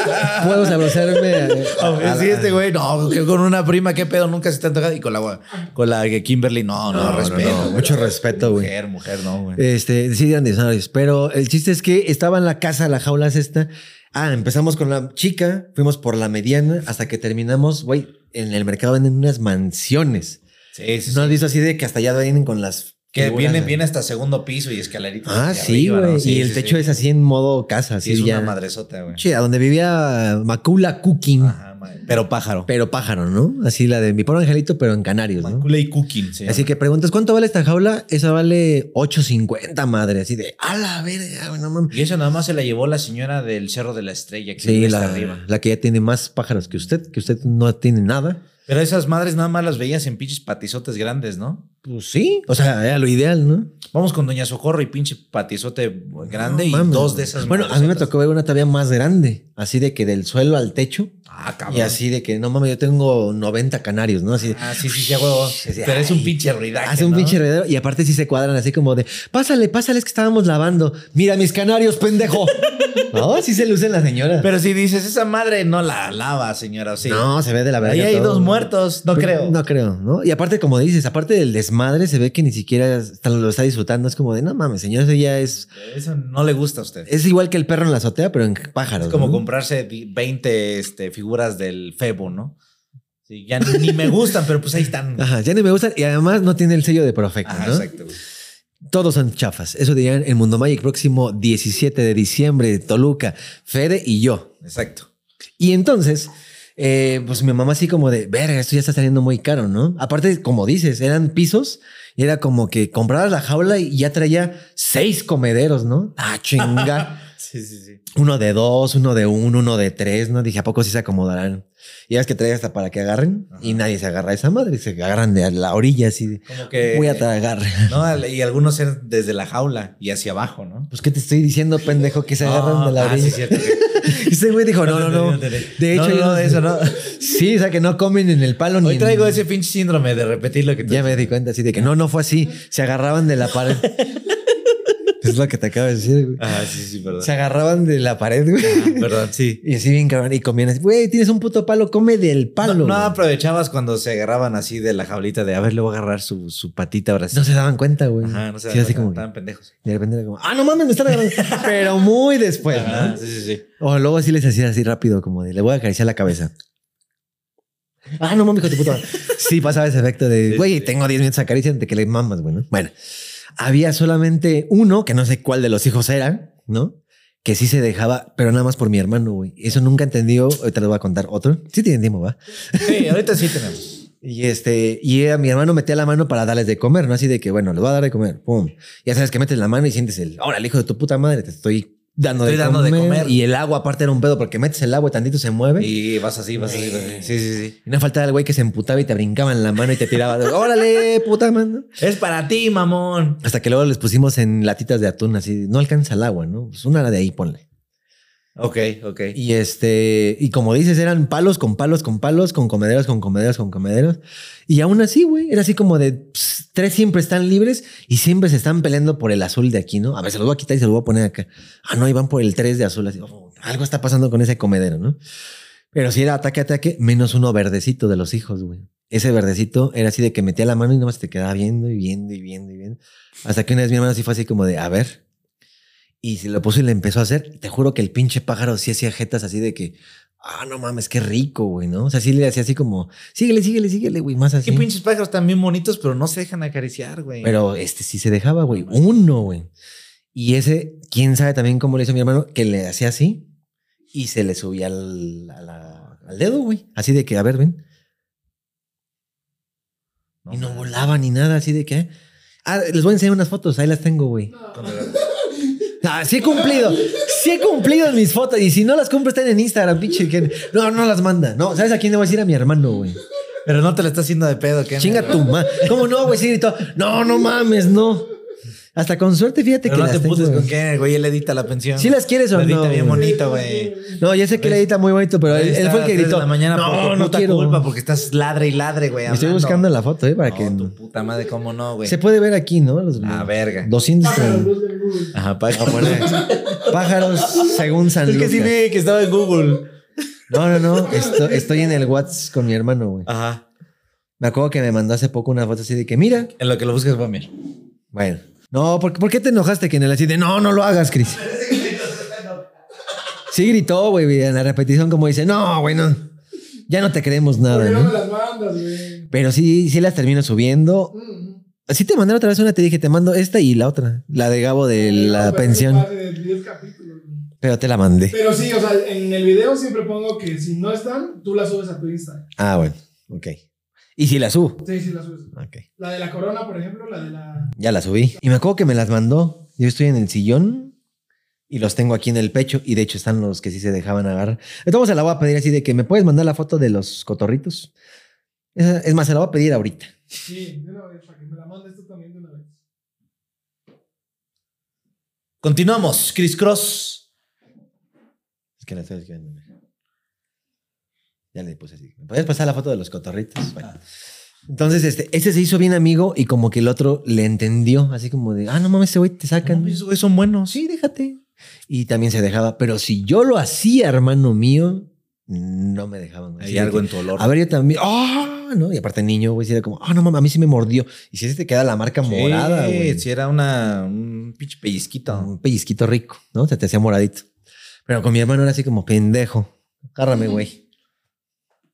[0.46, 1.34] puedo sabrosarme.
[1.82, 4.94] a- sí, este güey, no, con una prima, qué pedo, nunca se te ha tocado.
[4.94, 5.40] Y con la,
[5.74, 7.72] con la Kimberly, no, no, respeto.
[7.72, 8.66] mucho respeto, güey.
[8.66, 9.56] Mujer, mujer, no, güey.
[9.60, 10.90] Este, sí, dinosaurios.
[10.90, 13.70] Pero el chiste es que estaba en la casa, la jaula es esta.
[14.14, 18.66] Ah, empezamos con la chica, fuimos por la mediana hasta que terminamos, güey, en el
[18.66, 20.42] mercado venden unas mansiones.
[20.74, 21.32] Sí, sí, ¿No has sí.
[21.32, 22.96] visto así de que hasta allá vienen con las...
[23.12, 25.34] Que viene, viene hasta segundo piso y escaleritas.
[25.36, 26.14] Ah, sí, arriba, güey.
[26.14, 26.20] ¿no?
[26.20, 28.38] Sí, y el sí, techo es así en modo casa, Sí, así es ya.
[28.38, 29.16] una madresota, güey.
[29.16, 32.02] Che, a donde vivía Macula Cooking, Ajá, madre.
[32.08, 32.66] Pero pájaro.
[32.68, 33.54] pero pájaro, ¿no?
[33.66, 35.60] Así la de mi pobre angelito, pero en Canarios, ¿no?
[35.62, 36.34] Cooking.
[36.34, 36.68] se Así llama.
[36.68, 38.06] que preguntas, ¿cuánto vale esta jaula?
[38.10, 40.22] Esa vale 8.50, madre.
[40.22, 41.96] Así de, a la verga, no mames.
[41.96, 44.60] Y eso nada más se la llevó la señora del Cerro de la Estrella, que
[44.60, 45.40] Sí, la, arriba.
[45.48, 48.42] la que ya tiene más pájaros que usted, que usted no tiene nada.
[48.66, 51.70] Pero esas madres nada más las veías en pinches patizotes grandes, ¿no?
[51.84, 53.66] Pues sí, o sea, era lo ideal, ¿no?
[53.94, 57.80] Vamos con Doña Socorro y pinche patizote grande No y dos de esas Bueno, a
[57.80, 61.10] mí me tocó ver una todavía más grande, así de que del suelo al techo.
[61.30, 61.78] Ah, cabrón.
[61.78, 64.34] Y así de que, no mames, yo tengo 90 canarios, ¿no?
[64.34, 65.48] Así Ah, sí, sí, sí, huevo.
[65.86, 67.18] Pero es un pinche ruidaje, Hace un ¿no?
[67.18, 70.46] pinche redero y aparte sí se cuadran así como de, pásale, pásale, es que estábamos
[70.48, 70.94] lavando.
[71.14, 72.46] Mira mis canarios, pendejo.
[73.14, 74.40] no, sí se lucen las señoras.
[74.42, 77.10] Pero si dices, esa madre no la lava, señora, o sí.
[77.10, 77.94] No, se ve de la verdad.
[77.94, 79.52] Ahí hay dos muertos, no creo.
[79.52, 80.24] No creo, ¿no?
[80.24, 84.08] Y aparte, como dices, aparte del desmadre, se ve que ni siquiera lo está disfrutando.
[84.08, 85.68] Es como de, no mames, señor, eso ya es...
[85.96, 87.02] Eso no le gusta a usted.
[87.08, 89.10] Es, Es igual que el perro en la azotea, pero en pájaros.
[89.10, 89.32] como ¿no?
[89.32, 92.56] comprarse di- 20 este, figuras del Febo, ¿no?
[93.28, 95.20] Sí, ya ni, ni me gustan, pero pues ahí están.
[95.22, 97.74] Ajá, ya ni me gustan y además no tiene el sello de perfecto, Ajá, ¿no?
[97.74, 98.06] exacto.
[98.06, 98.16] güey.
[98.92, 99.74] Todos son chafas.
[99.74, 103.34] Eso dirían en Mundo Magic próximo 17 de diciembre, Toluca,
[103.66, 104.56] Fede y yo.
[104.62, 105.10] Exacto.
[105.58, 106.30] Y entonces,
[106.76, 109.96] eh, pues mi mamá así como de, verga, esto ya está saliendo muy caro, ¿no?
[109.98, 111.80] Aparte, como dices, eran pisos
[112.16, 116.14] y era como que comprabas la jaula y ya traía seis comederos, ¿no?
[116.16, 117.24] Ah, chinga.
[117.50, 118.02] Sí, sí, sí.
[118.16, 120.44] uno de dos, uno de uno, uno de tres, ¿no?
[120.44, 121.66] Dije, ¿a poco sí se acomodarán?
[122.10, 124.78] Y es que trae hasta para que agarren y nadie se agarra a esa madre,
[124.80, 126.42] se agarran de la orilla así.
[126.48, 126.96] Como que.
[126.98, 127.60] Voy a tragar.
[127.92, 130.88] No, y algunos desde la jaula y hacia abajo, ¿no?
[130.90, 132.24] Pues, ¿qué te estoy diciendo, pendejo?
[132.26, 133.24] Que se agarran de la Ah, orilla.
[133.26, 133.56] sí, cierto.
[134.32, 135.38] Ese güey dijo, no, no, no.
[135.38, 136.78] De hecho, No, no, de eso no.
[137.20, 139.70] Sí, o sea, que no comen en el palo ni Hoy en- traigo ese pinche
[139.70, 142.08] síndrome de repetir lo que tú Ya me di cuenta así de que no, no
[142.08, 142.50] fue así.
[142.70, 143.76] Se agarraban de la pared.
[145.24, 146.38] es lo que te acabo de decir, güey.
[146.40, 147.22] Ah, sí, sí, perdón.
[147.24, 149.00] Se agarraban de la pared, güey.
[149.00, 149.62] Perdón, sí.
[149.64, 150.34] Y así bien cabrón.
[150.34, 152.86] Y comían así, güey, tienes un puto palo, come del palo.
[152.88, 155.98] No, aprovechabas cuando se agarraban así de la jaulita de a ver, le voy a
[156.00, 157.36] agarrar su, su patita ahora sí.
[157.36, 158.26] No se daban cuenta, güey.
[158.26, 159.10] Ajá, no se Sí, así como.
[159.10, 159.74] estaban pendejos.
[159.84, 161.32] De repente era como, ah, no mames, me están agarrando.
[161.66, 163.18] Pero muy después, Ajá, ¿no?
[163.18, 163.62] sí, sí, sí.
[163.80, 166.52] O luego así les hacía así rápido, como de, le voy a acariciar la cabeza.
[168.20, 168.98] Ah, no mames, hijo de puta.
[169.38, 170.82] Sí, pasaba ese efecto de, Sí, güey, sí.
[170.82, 172.66] tengo 10 minutos acarician de que le mamas, güey, ¿no?
[172.70, 172.90] Bueno,
[173.58, 176.96] había solamente uno, que no sé cuál de los hijos era, ¿no?
[177.44, 179.54] Que sí se dejaba, pero nada más por mi hermano, güey.
[179.58, 180.46] Eso nunca entendió.
[180.46, 181.62] Ahorita les voy a contar otro.
[181.72, 182.38] Sí tienen tiempo, ¿va?
[182.88, 183.94] Sí, ahorita sí tenemos.
[184.20, 187.14] Y este, y era, mi hermano metía la mano para darles de comer, ¿no?
[187.14, 188.68] Así de que, bueno, les voy a dar de comer, pum.
[189.06, 191.20] Ya sabes que metes la mano y sientes el, ahora el hijo de tu puta
[191.20, 193.30] madre, te estoy dando, Estoy de, dando de comer.
[193.30, 195.86] Y el agua aparte era un pedo porque metes el agua y tantito se mueve.
[195.86, 196.90] Y, Y vas así, vas así.
[196.90, 197.16] vas así.
[197.22, 197.82] Sí, sí, sí.
[197.86, 200.08] no faltaba el güey que se emputaba y te brincaba en la mano y te
[200.08, 201.84] tiraba, órale, puta mano.
[202.02, 203.38] Es para ti, mamón.
[203.44, 206.68] Hasta que luego les pusimos en latitas de atún, así, no alcanza el agua, ¿no?
[206.70, 207.67] Pues una de ahí, ponle.
[208.60, 209.22] Ok, ok.
[209.36, 213.58] Y este, y como dices, eran palos con palos con palos, con comederos con comederos
[213.58, 214.20] con comederos.
[214.66, 216.32] Y aún así, güey, era así como de
[216.74, 220.18] tres siempre están libres y siempre se están peleando por el azul de aquí, ¿no?
[220.18, 221.48] A ver, se los voy a quitar y se los voy a poner acá.
[221.84, 224.42] Ah, no, y van por el tres de azul, así, oh, algo está pasando con
[224.42, 225.18] ese comedero, ¿no?
[225.92, 228.88] Pero si era ataque, ataque, menos uno verdecito de los hijos, güey.
[229.10, 231.96] Ese verdecito era así de que metía la mano y nomás te quedaba viendo y
[231.96, 233.00] viendo y viendo y viendo.
[233.46, 235.27] Hasta que una vez mi hermano así fue así como de, a ver.
[236.22, 237.60] Y se lo puso y le empezó a hacer.
[237.60, 239.94] Te juro que el pinche pájaro sí hacía jetas así de que,
[240.40, 242.06] ah, no mames, qué rico, güey, ¿no?
[242.06, 244.72] O sea, sí le hacía así como, síguele, síguele, síguele, güey, más así.
[244.72, 247.44] Qué pinches pájaros tan bien bonitos, pero no se dejan acariciar, güey.
[247.44, 248.86] Pero este sí se dejaba, güey.
[248.90, 249.70] Uno, güey.
[250.34, 253.48] Y ese, quién sabe también cómo le hizo mi hermano, que le hacía así
[254.12, 256.88] y se le subía al, a la- al dedo, güey.
[256.96, 257.86] Así de que, a ver, ven.
[260.52, 262.10] y no volaba ni nada, así de que.
[262.66, 264.52] Ah, les voy a enseñar unas fotos, ahí las tengo, güey.
[266.10, 266.92] Ah, sí he cumplido.
[267.44, 268.60] Sí he cumplido en mis fotos.
[268.60, 270.28] Y si no las cumplo, están en Instagram, pinche.
[270.74, 271.54] No, no las manda.
[271.56, 272.40] No, ¿sabes a quién le voy a decir?
[272.40, 273.14] A mi hermano, güey.
[273.66, 274.98] Pero no te lo está haciendo de pedo, ¿qué?
[274.98, 275.66] Chinga tu ma.
[275.90, 276.40] ¿Cómo no, güey?
[276.40, 276.74] Sí gritó.
[276.96, 278.37] No, no mames, no.
[278.98, 280.60] Hasta con suerte, fíjate Pero que no las te tengo, puses güey.
[280.60, 281.16] con qué, güey.
[281.16, 282.00] Él edita la pensión.
[282.00, 283.20] ¿Sí las quieres o no, edita bien güey?
[283.22, 283.94] bonito, güey.
[284.20, 286.16] No, ya sé que le edita muy bonito, pero él, él fue el que a
[286.16, 286.30] gritó.
[286.38, 287.56] de la mañana no, por tu no puta quiero.
[287.56, 289.28] culpa, porque estás ladre y ladre, güey.
[289.28, 290.36] Estoy buscando la foto, ¿eh?
[290.36, 290.66] Para No, que.
[290.72, 292.10] tu puta madre, ¿cómo no, güey?
[292.10, 293.00] Se puede ver aquí, ¿no?
[293.02, 293.86] Los Ah, verga.
[293.88, 295.28] 200 Pájaros, busca en Google.
[295.36, 295.70] Ajá, pa-
[296.92, 297.42] pájaros
[297.78, 298.72] según San Es que sí Lucas.
[298.72, 299.80] vi que estaba en Google.
[300.50, 301.12] No, no, no.
[301.12, 303.24] Esto- estoy en el WhatsApp con mi hermano, güey.
[303.28, 303.70] Ajá.
[304.40, 306.48] Me acuerdo que me mandó hace poco una foto así de que, mira.
[306.60, 307.50] En lo que lo buscas, va bien.
[308.12, 308.40] Bueno.
[308.70, 311.10] No, ¿por, ¿por qué te enojaste que en el así de no, no lo hagas,
[311.12, 311.38] Chris?
[313.52, 316.16] Sí gritó, güey, en la repetición como dice, no, güey, no.
[316.90, 319.28] Ya no te creemos nada, ¿Por qué no las mandas, güey?
[319.30, 321.14] Pero sí, sí las termino subiendo.
[321.88, 324.50] Así te mandé otra vez una, te dije, te mando esta y la otra, la
[324.50, 325.96] de Gabo de la No, pero pensión.
[325.96, 327.38] más de 10 capítulos, güey.
[327.60, 328.30] Pero te la mandé.
[328.32, 331.70] Pero sí, o sea, en el video siempre pongo que si no están, tú las
[331.70, 332.46] subes a tu Instagram.
[332.58, 332.94] Ah, bueno,
[333.30, 333.48] ok.
[334.20, 334.76] Y si la subo.
[334.84, 335.42] Sí, sí, las subes.
[335.56, 335.78] Ok.
[335.98, 337.70] La de la corona, por ejemplo, la de la.
[337.78, 338.36] Ya la subí.
[338.42, 339.70] Y me acuerdo que me las mandó.
[339.78, 341.00] Yo estoy en el sillón
[341.70, 342.82] y los tengo aquí en el pecho.
[342.84, 344.58] Y de hecho están los que sí se dejaban agarrar.
[344.86, 346.90] Entonces se la voy a pedir así de que me puedes mandar la foto de
[346.90, 347.94] los cotorritos.
[348.74, 350.08] Es más, se la voy a pedir ahorita.
[350.26, 352.66] Sí, de una vez, para que me la mandes tú también de una vez.
[355.60, 356.34] Continuamos.
[356.36, 357.32] Chris Cross.
[358.80, 359.62] Es que la estoy escribiendo.
[361.58, 362.14] Ya le puse así.
[362.20, 363.74] ¿Me puedes pasar la foto de los cotorritos?
[363.74, 363.90] Bueno.
[364.70, 368.30] Entonces, este, ese se hizo bien amigo y como que el otro le entendió, así
[368.30, 369.82] como de, ah, no mames, ese güey te sacan.
[369.82, 370.70] No, esos güeyes son buenos.
[370.70, 371.40] sí, déjate.
[371.88, 372.78] Y también se dejaba.
[372.78, 375.10] Pero si yo lo hacía, hermano mío,
[375.48, 376.54] no me dejaban.
[376.54, 376.68] güey.
[376.68, 377.42] Hay algo que, en tu olor.
[377.42, 378.00] A ver, yo también.
[378.04, 378.74] ¡Ah!
[378.78, 378.94] ¿no?
[378.94, 381.08] Y aparte, niño, güey, si era como, ah, no mames, a mí sí me mordió.
[381.32, 383.18] Y si ese te queda la marca Sí, morada, güey.
[383.18, 385.40] Si era una, un pinche pellizquito.
[385.40, 386.68] Un pellizquito rico, ¿no?
[386.68, 387.42] Se te hacía moradito.
[388.06, 389.68] Pero con mi hermano era así como pendejo.
[390.14, 390.87] Agárrame, güey.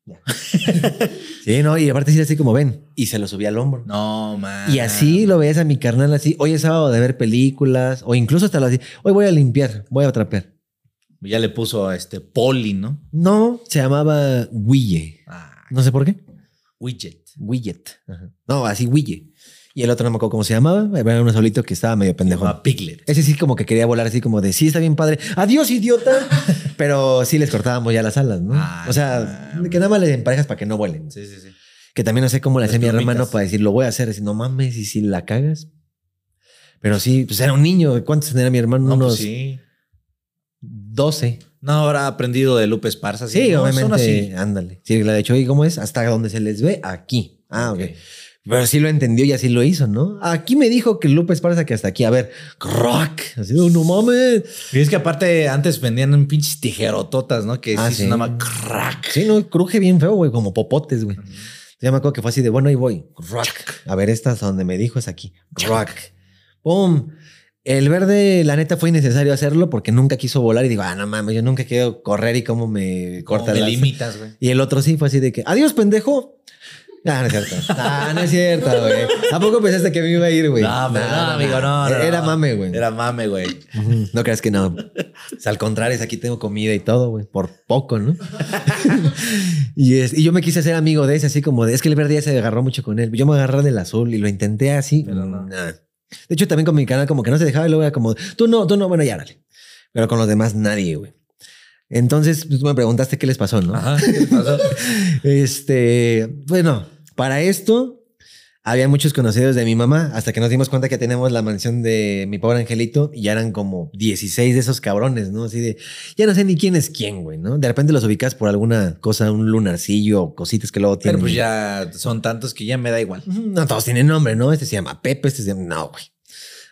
[0.06, 0.20] Ya.
[1.45, 2.86] sí, no, y aparte sí así como ven.
[2.95, 3.84] Y se lo subía al hombro.
[3.86, 4.74] No, man.
[4.74, 6.36] Y así lo veías a mi carnal así.
[6.39, 8.04] Hoy es sábado de ver películas.
[8.06, 8.80] O incluso hasta lo así.
[9.04, 10.54] Hoy voy a limpiar, voy a trapear.
[11.22, 13.01] Ya le puso este poli, ¿no?
[13.12, 15.22] No, se llamaba Wille.
[15.28, 16.18] Ah, No sé por qué.
[16.80, 17.24] widget.
[17.38, 17.89] Widget.
[18.08, 18.30] Ajá.
[18.47, 19.32] No, así Wille.
[19.76, 20.88] Y el otro no me acuerdo cómo se llamaba.
[21.00, 22.62] Era uno solito que estaba medio pendejo.
[22.62, 23.02] Piglet.
[23.08, 25.18] Ese sí como que quería volar así como de, sí, está bien padre.
[25.36, 26.12] Adiós, idiota.
[26.78, 28.54] Pero sí les cortábamos ya las alas, ¿no?
[28.56, 31.10] Ah, o sea, que nada más les emparejas para que no vuelen.
[31.10, 31.50] Sí, sí, sí.
[31.96, 34.08] Que también no sé cómo le hacía mi hermano para decir, lo voy a hacer.
[34.08, 35.70] Decir, no mames, y si la cagas.
[36.80, 38.04] Pero sí, pues era un niño.
[38.04, 38.88] ¿Cuántos tenía mi hermano?
[38.88, 39.60] No, Unos pues sí.
[40.62, 41.40] 12.
[41.62, 43.28] No, ahora ha aprendido de Lupe Esparza.
[43.28, 43.82] Sí, no, obviamente.
[43.82, 44.32] Son así.
[44.36, 44.82] Ándale.
[44.84, 45.78] Sí, le ha dicho, ¿y cómo es?
[45.78, 47.44] Hasta donde se les ve, aquí.
[47.50, 47.80] Ah, ok.
[47.80, 47.92] Ok.
[48.46, 50.20] Pero sí lo entendió y así lo hizo, ¿no?
[50.22, 52.04] Aquí me dijo que Lupe Esparza que hasta aquí.
[52.04, 52.30] A ver,
[52.60, 53.22] rock.
[53.38, 54.44] Así, oh, no mames.
[54.74, 57.62] Y es que aparte antes vendían en pinches tijerototas, ¿no?
[57.62, 58.04] Que Ah, sí, sí.
[58.04, 59.10] sonaba crack.
[59.12, 61.16] Sí, no, cruje bien feo, güey, como popotes, güey.
[61.80, 63.06] Ya me acuerdo que fue así de, bueno, ahí voy.
[63.30, 63.48] Rock.
[63.86, 65.34] A ver, esta es donde me dijo es aquí.
[65.66, 65.89] Rock.
[66.62, 67.10] ¡Pum!
[67.64, 71.08] El verde, la neta, fue innecesario hacerlo porque nunca quiso volar y digo, ah, no
[71.08, 74.32] mames, yo nunca quiero correr y cómo me corta me limitas, güey.
[74.41, 76.41] Y el otro sí fue así de que, adiós, pendejo.
[77.08, 77.56] Ah, no es cierto.
[77.70, 79.04] Ah, no es cierto, güey.
[79.32, 80.64] ¿A poco pensaste que me iba a ir, güey?
[80.64, 82.28] No, no, amigo, no, no, Era no.
[82.28, 82.74] mame, güey.
[82.74, 83.45] Era mame, güey.
[84.14, 84.68] No creas que no.
[84.68, 87.26] O sea, al contrario, es aquí tengo comida y todo, güey.
[87.26, 88.16] Por poco, ¿no?
[89.76, 91.89] y, es, y yo me quise hacer amigo de ese, así como de, es que
[91.89, 93.12] el verde ya se agarró mucho con él.
[93.12, 95.04] Yo me agarré del azul y lo intenté así.
[95.06, 95.45] Pero no.
[95.45, 95.76] De
[96.30, 98.47] hecho, también con mi canal como que no se dejaba y luego era como, tú
[98.47, 99.43] no, tú no, bueno, ya dale.
[99.91, 101.14] Pero con los demás nadie, güey.
[101.89, 103.76] Entonces, pues, tú me preguntaste qué les pasó, ¿no?
[103.76, 103.97] Ajá.
[103.97, 104.58] ¿Qué pasó?
[105.24, 106.86] Este, bueno,
[107.16, 108.03] para esto
[108.66, 111.84] había muchos conocidos de mi mamá hasta que nos dimos cuenta que tenemos la mansión
[111.84, 115.43] de mi pobre angelito y ya eran como 16 de esos cabrones, ¿no?
[115.43, 115.78] Así de,
[116.16, 117.57] ya no sé ni quién es quién, güey, ¿no?
[117.57, 121.18] De repente los ubicas por alguna cosa, un lunarcillo o cositas que luego tienen.
[121.18, 123.22] Pero pues ya son tantos que ya me da igual.
[123.26, 124.53] No, todos tienen nombre, ¿no?
[124.53, 125.64] Este se llama Pepe, este se llama...
[125.64, 126.03] No, güey.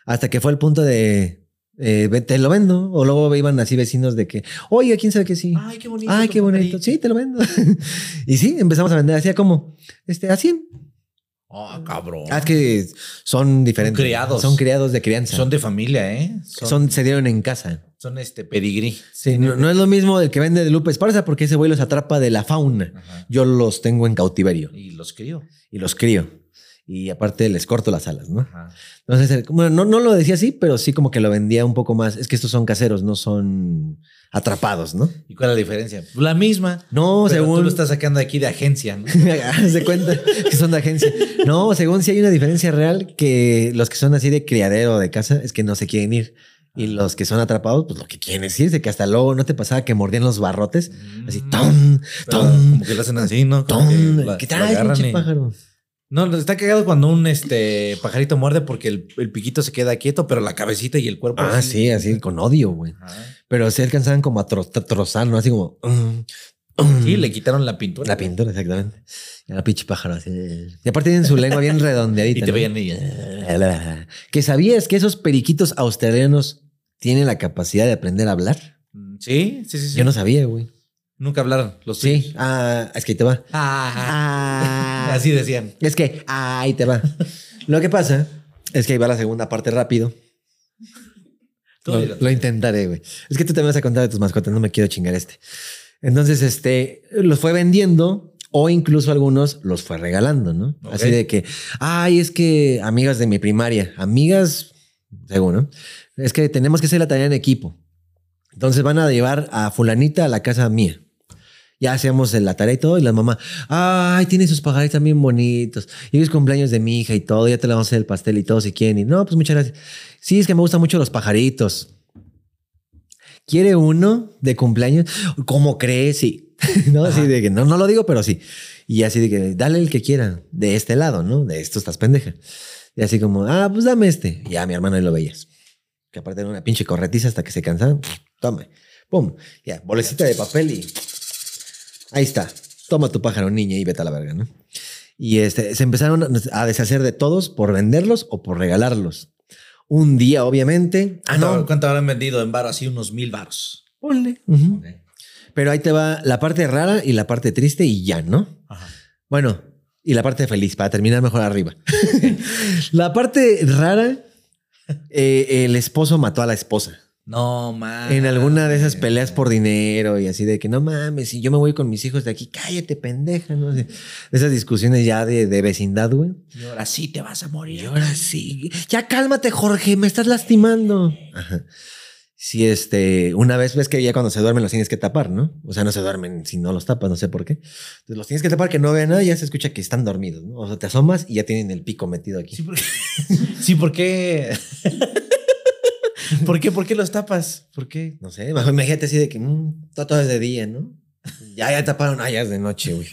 [0.06, 1.41] Hasta que fue el punto de...
[1.82, 2.92] eh, te lo vendo.
[2.92, 5.54] O luego iban así vecinos de que, oye, quién sabe que sí.
[5.58, 6.12] Ay, qué bonito.
[6.12, 6.80] Ay, qué bonito.
[6.80, 7.40] Sí, te lo vendo.
[8.28, 9.16] y sí, empezamos a vender.
[9.16, 9.76] Hacía como,
[10.08, 10.64] este, a 100.
[11.54, 12.24] Oh, cabrón.
[12.32, 12.88] Ah, es que
[13.26, 13.98] son diferentes.
[13.98, 14.42] Son criados.
[14.42, 15.36] Son criados de crianza.
[15.36, 16.32] Son de familia, ¿eh?
[16.46, 17.84] son, Son, se dieron en casa.
[17.98, 18.98] son este pedigrí.
[19.12, 21.70] Sí, no, no es lo mismo del que vende de Lupe Esparza porque ese güey
[21.70, 22.94] los atrapa de la fauna.
[22.96, 23.26] Ajá.
[23.28, 25.42] Yo los tengo en cautiverio Y los crío.
[25.70, 26.41] y los crío.
[26.88, 28.42] Y aparte les corto las alas, ¿no?
[28.42, 28.70] Ajá.
[29.08, 31.96] Entonces, bueno, no, no lo decía así, pero sí como que lo vendía un poco
[31.96, 32.18] más.
[32.18, 34.00] Es que estos son caseros, no son
[34.34, 35.10] atrapados, ¿no?
[35.28, 36.04] ¿Y cuál es la diferencia?
[36.16, 36.84] La misma.
[36.92, 37.58] No, Pero según...
[37.58, 39.06] tú lo estás sacando aquí de agencia, ¿no?
[39.72, 40.20] De cuenta
[40.50, 41.14] que son de agencia.
[41.46, 45.10] No, según si hay una diferencia real, que los que son así de criadero de
[45.12, 46.34] casa es que no se quieren ir.
[46.76, 49.46] Y los que son atrapados, pues lo que quieren es irse, que hasta luego no
[49.46, 50.92] te pasaba que mordían los barrotes.
[51.28, 52.02] Así, ton, Mm.
[52.30, 53.66] Ton, como que lo hacen así, ¿no?
[53.66, 53.88] Ton.
[54.40, 55.52] ¿Qué agarran pinche pájaro?
[56.12, 60.28] No, está cagado cuando un este pajarito muerde porque el, el piquito se queda quieto,
[60.28, 61.42] pero la cabecita y el cuerpo.
[61.42, 62.94] Ah, sí, así, con odio, güey.
[63.48, 65.38] Pero se alcanzaban como a tro- trozar, ¿no?
[65.38, 65.80] Así como...
[65.82, 67.04] mm, mm.
[67.06, 68.10] Sí, le quitaron la pintura.
[68.10, 69.02] La pintura, exactamente.
[69.48, 70.30] Y la pinche pájaro así.
[70.84, 72.40] Y aparte tienen su lengua bien redondeadita.
[72.40, 72.54] Y te ¿no?
[72.54, 72.92] veían y...
[74.32, 76.62] Que sabías que esos periquitos australianos
[77.00, 78.80] tienen la capacidad de aprender a hablar.
[78.92, 79.90] Mm, Sí, sí, sí.
[79.90, 79.98] sí.
[79.98, 80.68] Yo no sabía, güey.
[81.22, 82.34] Nunca hablaron los Sí.
[82.36, 83.44] Ah, es que ahí te va.
[83.54, 85.72] Ah, así decían.
[85.80, 87.00] Es que ah, ahí te va.
[87.68, 88.28] Lo que pasa
[88.74, 90.12] es que ahí va la segunda parte rápido.
[91.86, 93.04] Lo, intentaré, güey.
[93.30, 95.40] Es que tú también vas a contar de tus mascotas, no me quiero chingar este.
[96.02, 100.76] Entonces, este, los fue vendiendo o incluso algunos los fue regalando, ¿no?
[100.92, 101.46] Así de que,
[101.80, 104.72] ay, es que amigas de mi primaria, amigas,
[105.28, 105.70] según, ¿no?
[106.18, 107.78] Es que tenemos que hacer la tarea en equipo.
[108.54, 111.00] Entonces van a llevar a fulanita a la casa mía.
[111.82, 115.90] Ya hacemos la tarea y todo, y la mamá, ay, tiene sus pajaritos también bonitos.
[116.12, 117.98] Y hoy es cumpleaños de mi hija y todo, ya te la vamos a hacer
[117.98, 119.00] el pastel y todo si quieren.
[119.00, 119.78] Y no, pues muchas gracias.
[120.20, 121.96] Sí, es que me gustan mucho los pajaritos.
[123.48, 125.10] ¿Quiere uno de cumpleaños?
[125.46, 126.20] ¿Cómo crees?
[126.20, 126.56] Sí.
[126.92, 128.40] no, así de que no, no lo digo, pero sí.
[128.86, 131.46] Y así de que dale el que quiera, de este lado, ¿no?
[131.46, 132.36] De esto estás pendeja.
[132.96, 134.44] Y así como, ah, pues dame este.
[134.46, 135.48] Y ya mi hermano ahí lo veías.
[136.12, 138.00] Que aparte era una pinche corretiza hasta que se cansaba.
[138.40, 138.68] Toma,
[139.10, 140.88] pum, ya, bolecita de papel y
[142.12, 142.50] ahí está.
[142.90, 144.48] Toma tu pájaro, niña, y vete a la verga, ¿no?
[145.18, 149.30] Y este, se empezaron a deshacer de todos por venderlos o por regalarlos.
[149.88, 151.22] Un día, obviamente.
[151.26, 152.66] Ah, ¿Cuánto, no, ¿Cuánto habrán vendido en bar?
[152.66, 153.86] Así unos mil baros.
[154.00, 154.42] ponle.
[154.48, 154.82] Ujú.
[155.54, 158.48] Pero ahí te va la parte rara y la parte triste y ya, ¿no?
[158.68, 158.88] Ajá.
[159.30, 159.62] Bueno,
[160.04, 161.76] y la parte feliz, para terminar mejor arriba.
[162.92, 164.18] la parte rara,
[165.10, 167.00] eh, el esposo mató a la esposa.
[167.32, 168.12] No, mames.
[168.12, 171.50] En alguna de esas peleas por dinero y así de que no mames, si yo
[171.50, 173.74] me voy con mis hijos de aquí, cállate, pendeja, ¿no?
[173.74, 173.88] sé.
[174.34, 176.32] Esas discusiones ya de, de vecindad, güey.
[176.54, 177.84] Y ahora sí te vas a morir.
[177.84, 181.14] Y ahora sí, ya cálmate, Jorge, me estás lastimando.
[181.34, 181.64] Ajá.
[182.36, 185.54] Sí, este, una vez ves que ya cuando se duermen los tienes que tapar, ¿no?
[185.64, 187.54] O sea, no se duermen si no los tapas, no sé por qué.
[187.54, 190.04] Entonces los tienes que tapar que no vean nada y ya se escucha que están
[190.04, 190.56] dormidos, ¿no?
[190.56, 192.58] O sea, te asomas y ya tienen el pico metido aquí.
[192.58, 192.84] Sí, porque.
[193.62, 194.58] sí, ¿por qué?
[196.46, 196.72] ¿Por qué?
[196.72, 197.68] ¿Por qué los tapas?
[197.74, 198.18] ¿Por qué?
[198.22, 200.92] No sé, imagínate así de que mm, todo, es de día, ¿no?
[201.56, 203.08] Ya, ya taparon, ah, ya es de noche, güey.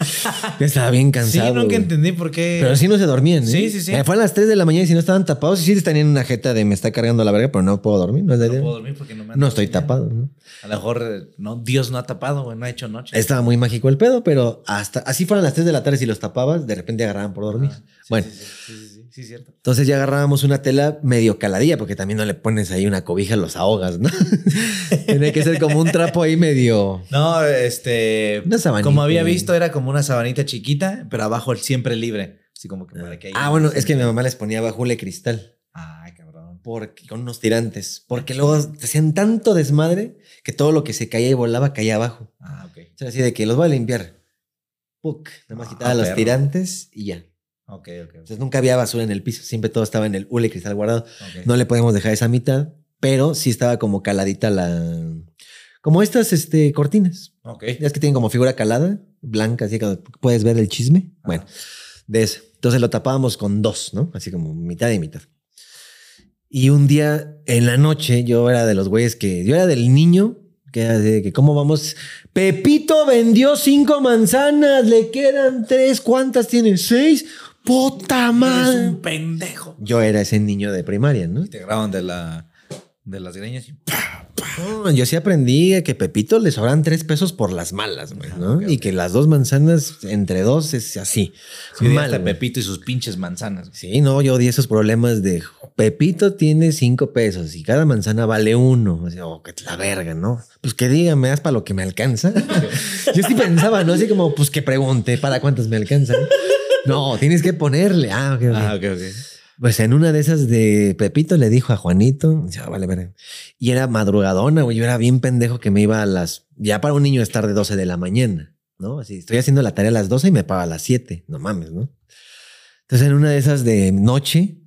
[0.59, 1.49] Ya estaba bien Sí, cansado.
[1.53, 1.77] nunca güey.
[1.77, 2.59] entendí por qué.
[2.63, 3.47] Pero sí no se dormían, ¿eh?
[3.47, 3.93] Sí, sí, sí.
[3.95, 6.07] Eh, fue a las 3 de la mañana y si no estaban tapados, sí estarían
[6.07, 8.41] en una jeta de me está cargando la verga, pero no puedo dormir, no es
[8.41, 10.31] no puedo dormir porque no me han No estoy tapado, ¿no?
[10.63, 13.19] A lo mejor eh, no, Dios no ha tapado, güey, no ha hecho noche.
[13.19, 16.07] Estaba muy mágico el pedo, pero hasta así fueran las 3 de la tarde si
[16.07, 17.73] los tapabas, de repente agarraban por dormir.
[17.75, 18.88] Ah, sí, bueno, Sí, sí,
[19.23, 19.51] sí, cierto.
[19.55, 23.37] entonces ya agarrábamos una tela medio caladilla, porque también no le pones ahí una cobija,
[23.37, 24.09] los ahogas, ¿no?
[25.07, 27.03] Tiene que ser como un trapo ahí medio.
[27.11, 28.43] No, este.
[28.47, 28.85] Una sabanita.
[28.85, 32.41] Como había visto, era como una sabanita chiquita, pero abajo siempre libre.
[32.57, 34.97] Así como que para que haya- Ah, bueno, es que mi mamá les ponía bajule
[34.97, 35.57] cristal.
[35.73, 36.61] Ay, cabrón.
[36.63, 38.05] Porque, con unos tirantes.
[38.09, 42.35] Porque luego hacían tanto desmadre que todo lo que se caía y volaba caía abajo.
[42.41, 42.79] Ah, ok.
[42.95, 44.19] O sea, así de que los voy a limpiar.
[45.01, 45.29] Puc.
[45.49, 47.25] Nada más Ah, quitaba los tirantes y ya.
[47.69, 48.05] Ok, ok.
[48.05, 49.43] ok, Entonces nunca había basura en el piso.
[49.43, 51.05] Siempre todo estaba en el hule cristal guardado.
[51.45, 55.15] No le podemos dejar esa mitad, pero sí estaba como caladita la.
[55.83, 57.35] Como estas este, cortinas.
[57.43, 57.65] Ok.
[57.81, 61.13] Ya es que tienen como figura calada, blanca, así que puedes ver el chisme.
[61.23, 61.45] Bueno,
[62.07, 62.41] de eso.
[62.55, 64.11] Entonces lo tapábamos con dos, ¿no?
[64.15, 65.23] Así como mitad y mitad.
[66.49, 69.45] Y un día en la noche, yo era de los güeyes que.
[69.45, 70.39] Yo era del niño
[70.73, 71.97] que era de que, ¿cómo vamos?
[72.33, 76.01] Pepito vendió cinco manzanas, le quedan tres.
[76.01, 76.77] ¿Cuántas tiene?
[76.77, 77.25] ¿Seis?
[77.69, 78.89] ¡Puta Eres madre!
[78.89, 79.77] un pendejo.
[79.79, 81.45] Yo era ese niño de primaria, ¿no?
[81.45, 82.49] Y te graban de la
[83.05, 83.75] de las greñas y
[84.59, 88.55] No, yo sí aprendí que Pepito le sobran tres pesos por las malas, güey, ¿no?
[88.55, 91.33] ok, Y que las dos manzanas entre dos es así.
[91.79, 92.23] Sí, Mal, hasta.
[92.23, 93.71] Pepito y sus pinches manzanas.
[93.73, 95.43] Sí, no, yo odié esos problemas de
[95.77, 99.01] Pepito tiene cinco pesos y cada manzana vale uno.
[99.03, 100.43] O sea, oh, que la verga, ¿no?
[100.61, 102.33] Pues que diga, me das para lo que me alcanza.
[103.15, 103.93] yo sí pensaba, ¿no?
[103.95, 106.17] Así como, pues que pregunte para cuántas me alcanzan.
[106.87, 108.11] No, tienes que ponerle.
[108.13, 108.57] Ah, ok, ok.
[108.57, 109.01] Ah, ok, ok.
[109.61, 113.13] Pues en una de esas de Pepito le dijo a Juanito, ya vale, verga.
[113.59, 114.77] Y era madrugadona, güey.
[114.77, 116.47] Yo era bien pendejo que me iba a las.
[116.57, 119.01] Ya para un niño estar de 12 de la mañana, ¿no?
[119.01, 121.25] Así estoy haciendo la tarea a las 12 y me paga a las 7.
[121.27, 121.93] No mames, ¿no?
[122.83, 124.59] Entonces, en una de esas de noche,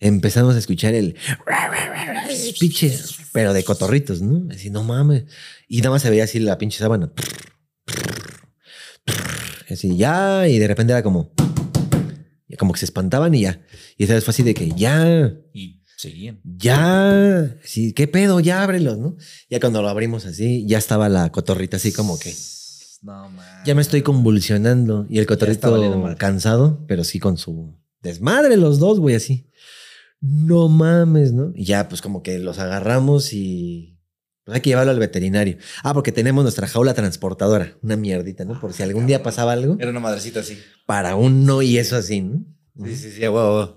[0.00, 1.14] empezamos a escuchar el
[2.58, 2.98] pinche,
[3.32, 4.50] pero de cotorritos, ¿no?
[4.52, 5.24] Así, no mames.
[5.68, 7.12] Y nada más se veía así la pinche sábana.
[9.72, 11.32] Así, ya, y de repente era como,
[12.58, 13.60] como que se espantaban y ya.
[13.96, 16.40] Y esa vez fue así de que ya, Y seguían.
[16.44, 18.40] ya, sí, ¿qué pedo?
[18.40, 19.16] Ya ábrelos, ¿no?
[19.48, 22.34] Ya cuando lo abrimos así, ya estaba la cotorrita así como que,
[23.02, 23.46] No, man.
[23.64, 25.06] ya me estoy convulsionando.
[25.08, 29.48] Y el cotorrito cansado, pero sí con su desmadre los dos, güey, así.
[30.20, 31.52] No mames, ¿no?
[31.54, 33.91] Y ya, pues como que los agarramos y
[34.44, 35.56] pues hay que llevarlo al veterinario.
[35.82, 38.60] Ah, porque tenemos nuestra jaula transportadora, una mierdita, ¿no?
[38.60, 40.58] Por si algún día pasaba algo, Era una madrecita así.
[40.86, 42.44] para uno y eso así, ¿no?
[42.84, 43.76] Sí, sí, sí, a huevo.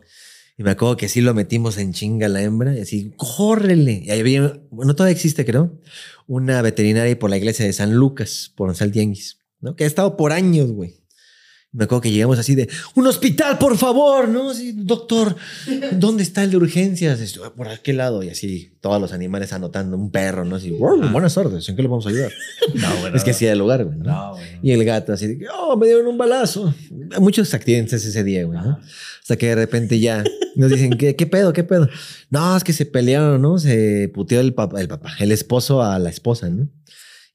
[0.57, 4.01] Y me acuerdo que sí lo metimos en chinga la hembra y así, córrele.
[4.05, 5.79] Y ahí había, bueno, todavía existe, creo,
[6.27, 9.75] una veterinaria por la iglesia de San Lucas, por San Tianguis, ¿no?
[9.75, 10.95] Que ha estado por años, güey.
[11.75, 14.51] Me acuerdo que llegamos así de, un hospital, por favor, ¿no?
[14.51, 15.35] Así, doctor,
[15.91, 17.19] ¿dónde está el de urgencias?
[17.19, 18.23] Esto, "Ah, por aquel lado.
[18.23, 20.55] Y así, todos los animales anotando, un perro, ¿no?
[20.55, 22.31] Así, "Wow, buenas órdenes, ¿en qué le vamos a ayudar?
[22.75, 23.15] No, bueno.
[23.17, 23.97] es que hacía el lugar, güey.
[23.97, 24.33] ¿no?
[24.63, 26.73] Y el gato así de oh, me dieron un balazo.
[27.19, 28.79] Muchos accidentes ese día, güey, ¿no?
[29.21, 30.23] Hasta que de repente ya
[30.55, 31.89] nos dicen, ¿qué, qué pedo, qué pedo?
[32.29, 33.59] No, es que se pelearon, ¿no?
[33.59, 36.69] Se puteó el papá, el papá, el esposo a la esposa, ¿no?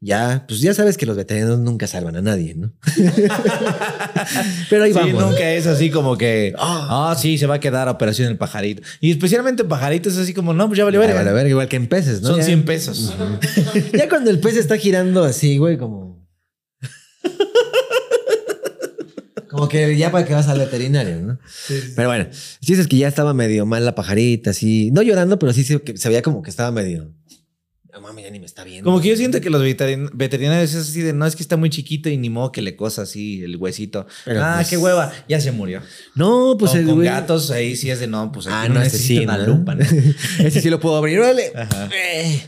[0.02, 2.72] Ya, pues ya sabes que los veterinarios nunca salvan a nadie, ¿no?
[4.70, 5.22] Pero ahí Sí, vamos.
[5.26, 8.80] nunca es así como que, ah, sí, se va a quedar operación el pajarito.
[9.02, 11.16] Y especialmente pajaritos es así como, no, pues ya Vale, verga.
[11.16, 12.28] vale, verga, igual que en peces, ¿no?
[12.30, 13.14] Son Ya- 100 pesos.
[13.92, 16.18] Ya cuando el pez está girando así, güey, como.
[19.50, 21.38] Como que ya para que vas al veterinario, ¿no?
[21.96, 22.28] Pero bueno,
[22.62, 24.90] sí es que ya estaba medio mal la pajarita, así.
[24.92, 27.12] No llorando, pero sí se, se veía como que estaba medio.
[27.92, 28.84] No mames, ya ni me está viendo.
[28.90, 31.56] Como que yo siento que los veterin- veterinarios es así de, no, es que está
[31.56, 34.06] muy chiquito y ni modo que le cosa así el huesito.
[34.24, 35.82] Pero, ah, pues- qué hueva, ya se murió.
[36.14, 38.74] No, pues Con- el con güey- gatos ahí sí es de, no, pues Ah, no,
[38.74, 39.46] no ese necesita sí, una ¿no?
[39.46, 39.74] lupa.
[39.74, 39.80] ¿no?
[40.38, 41.52] Ese sí lo puedo abrir, órale.
[41.54, 41.88] Ajá.
[41.94, 42.40] Eh.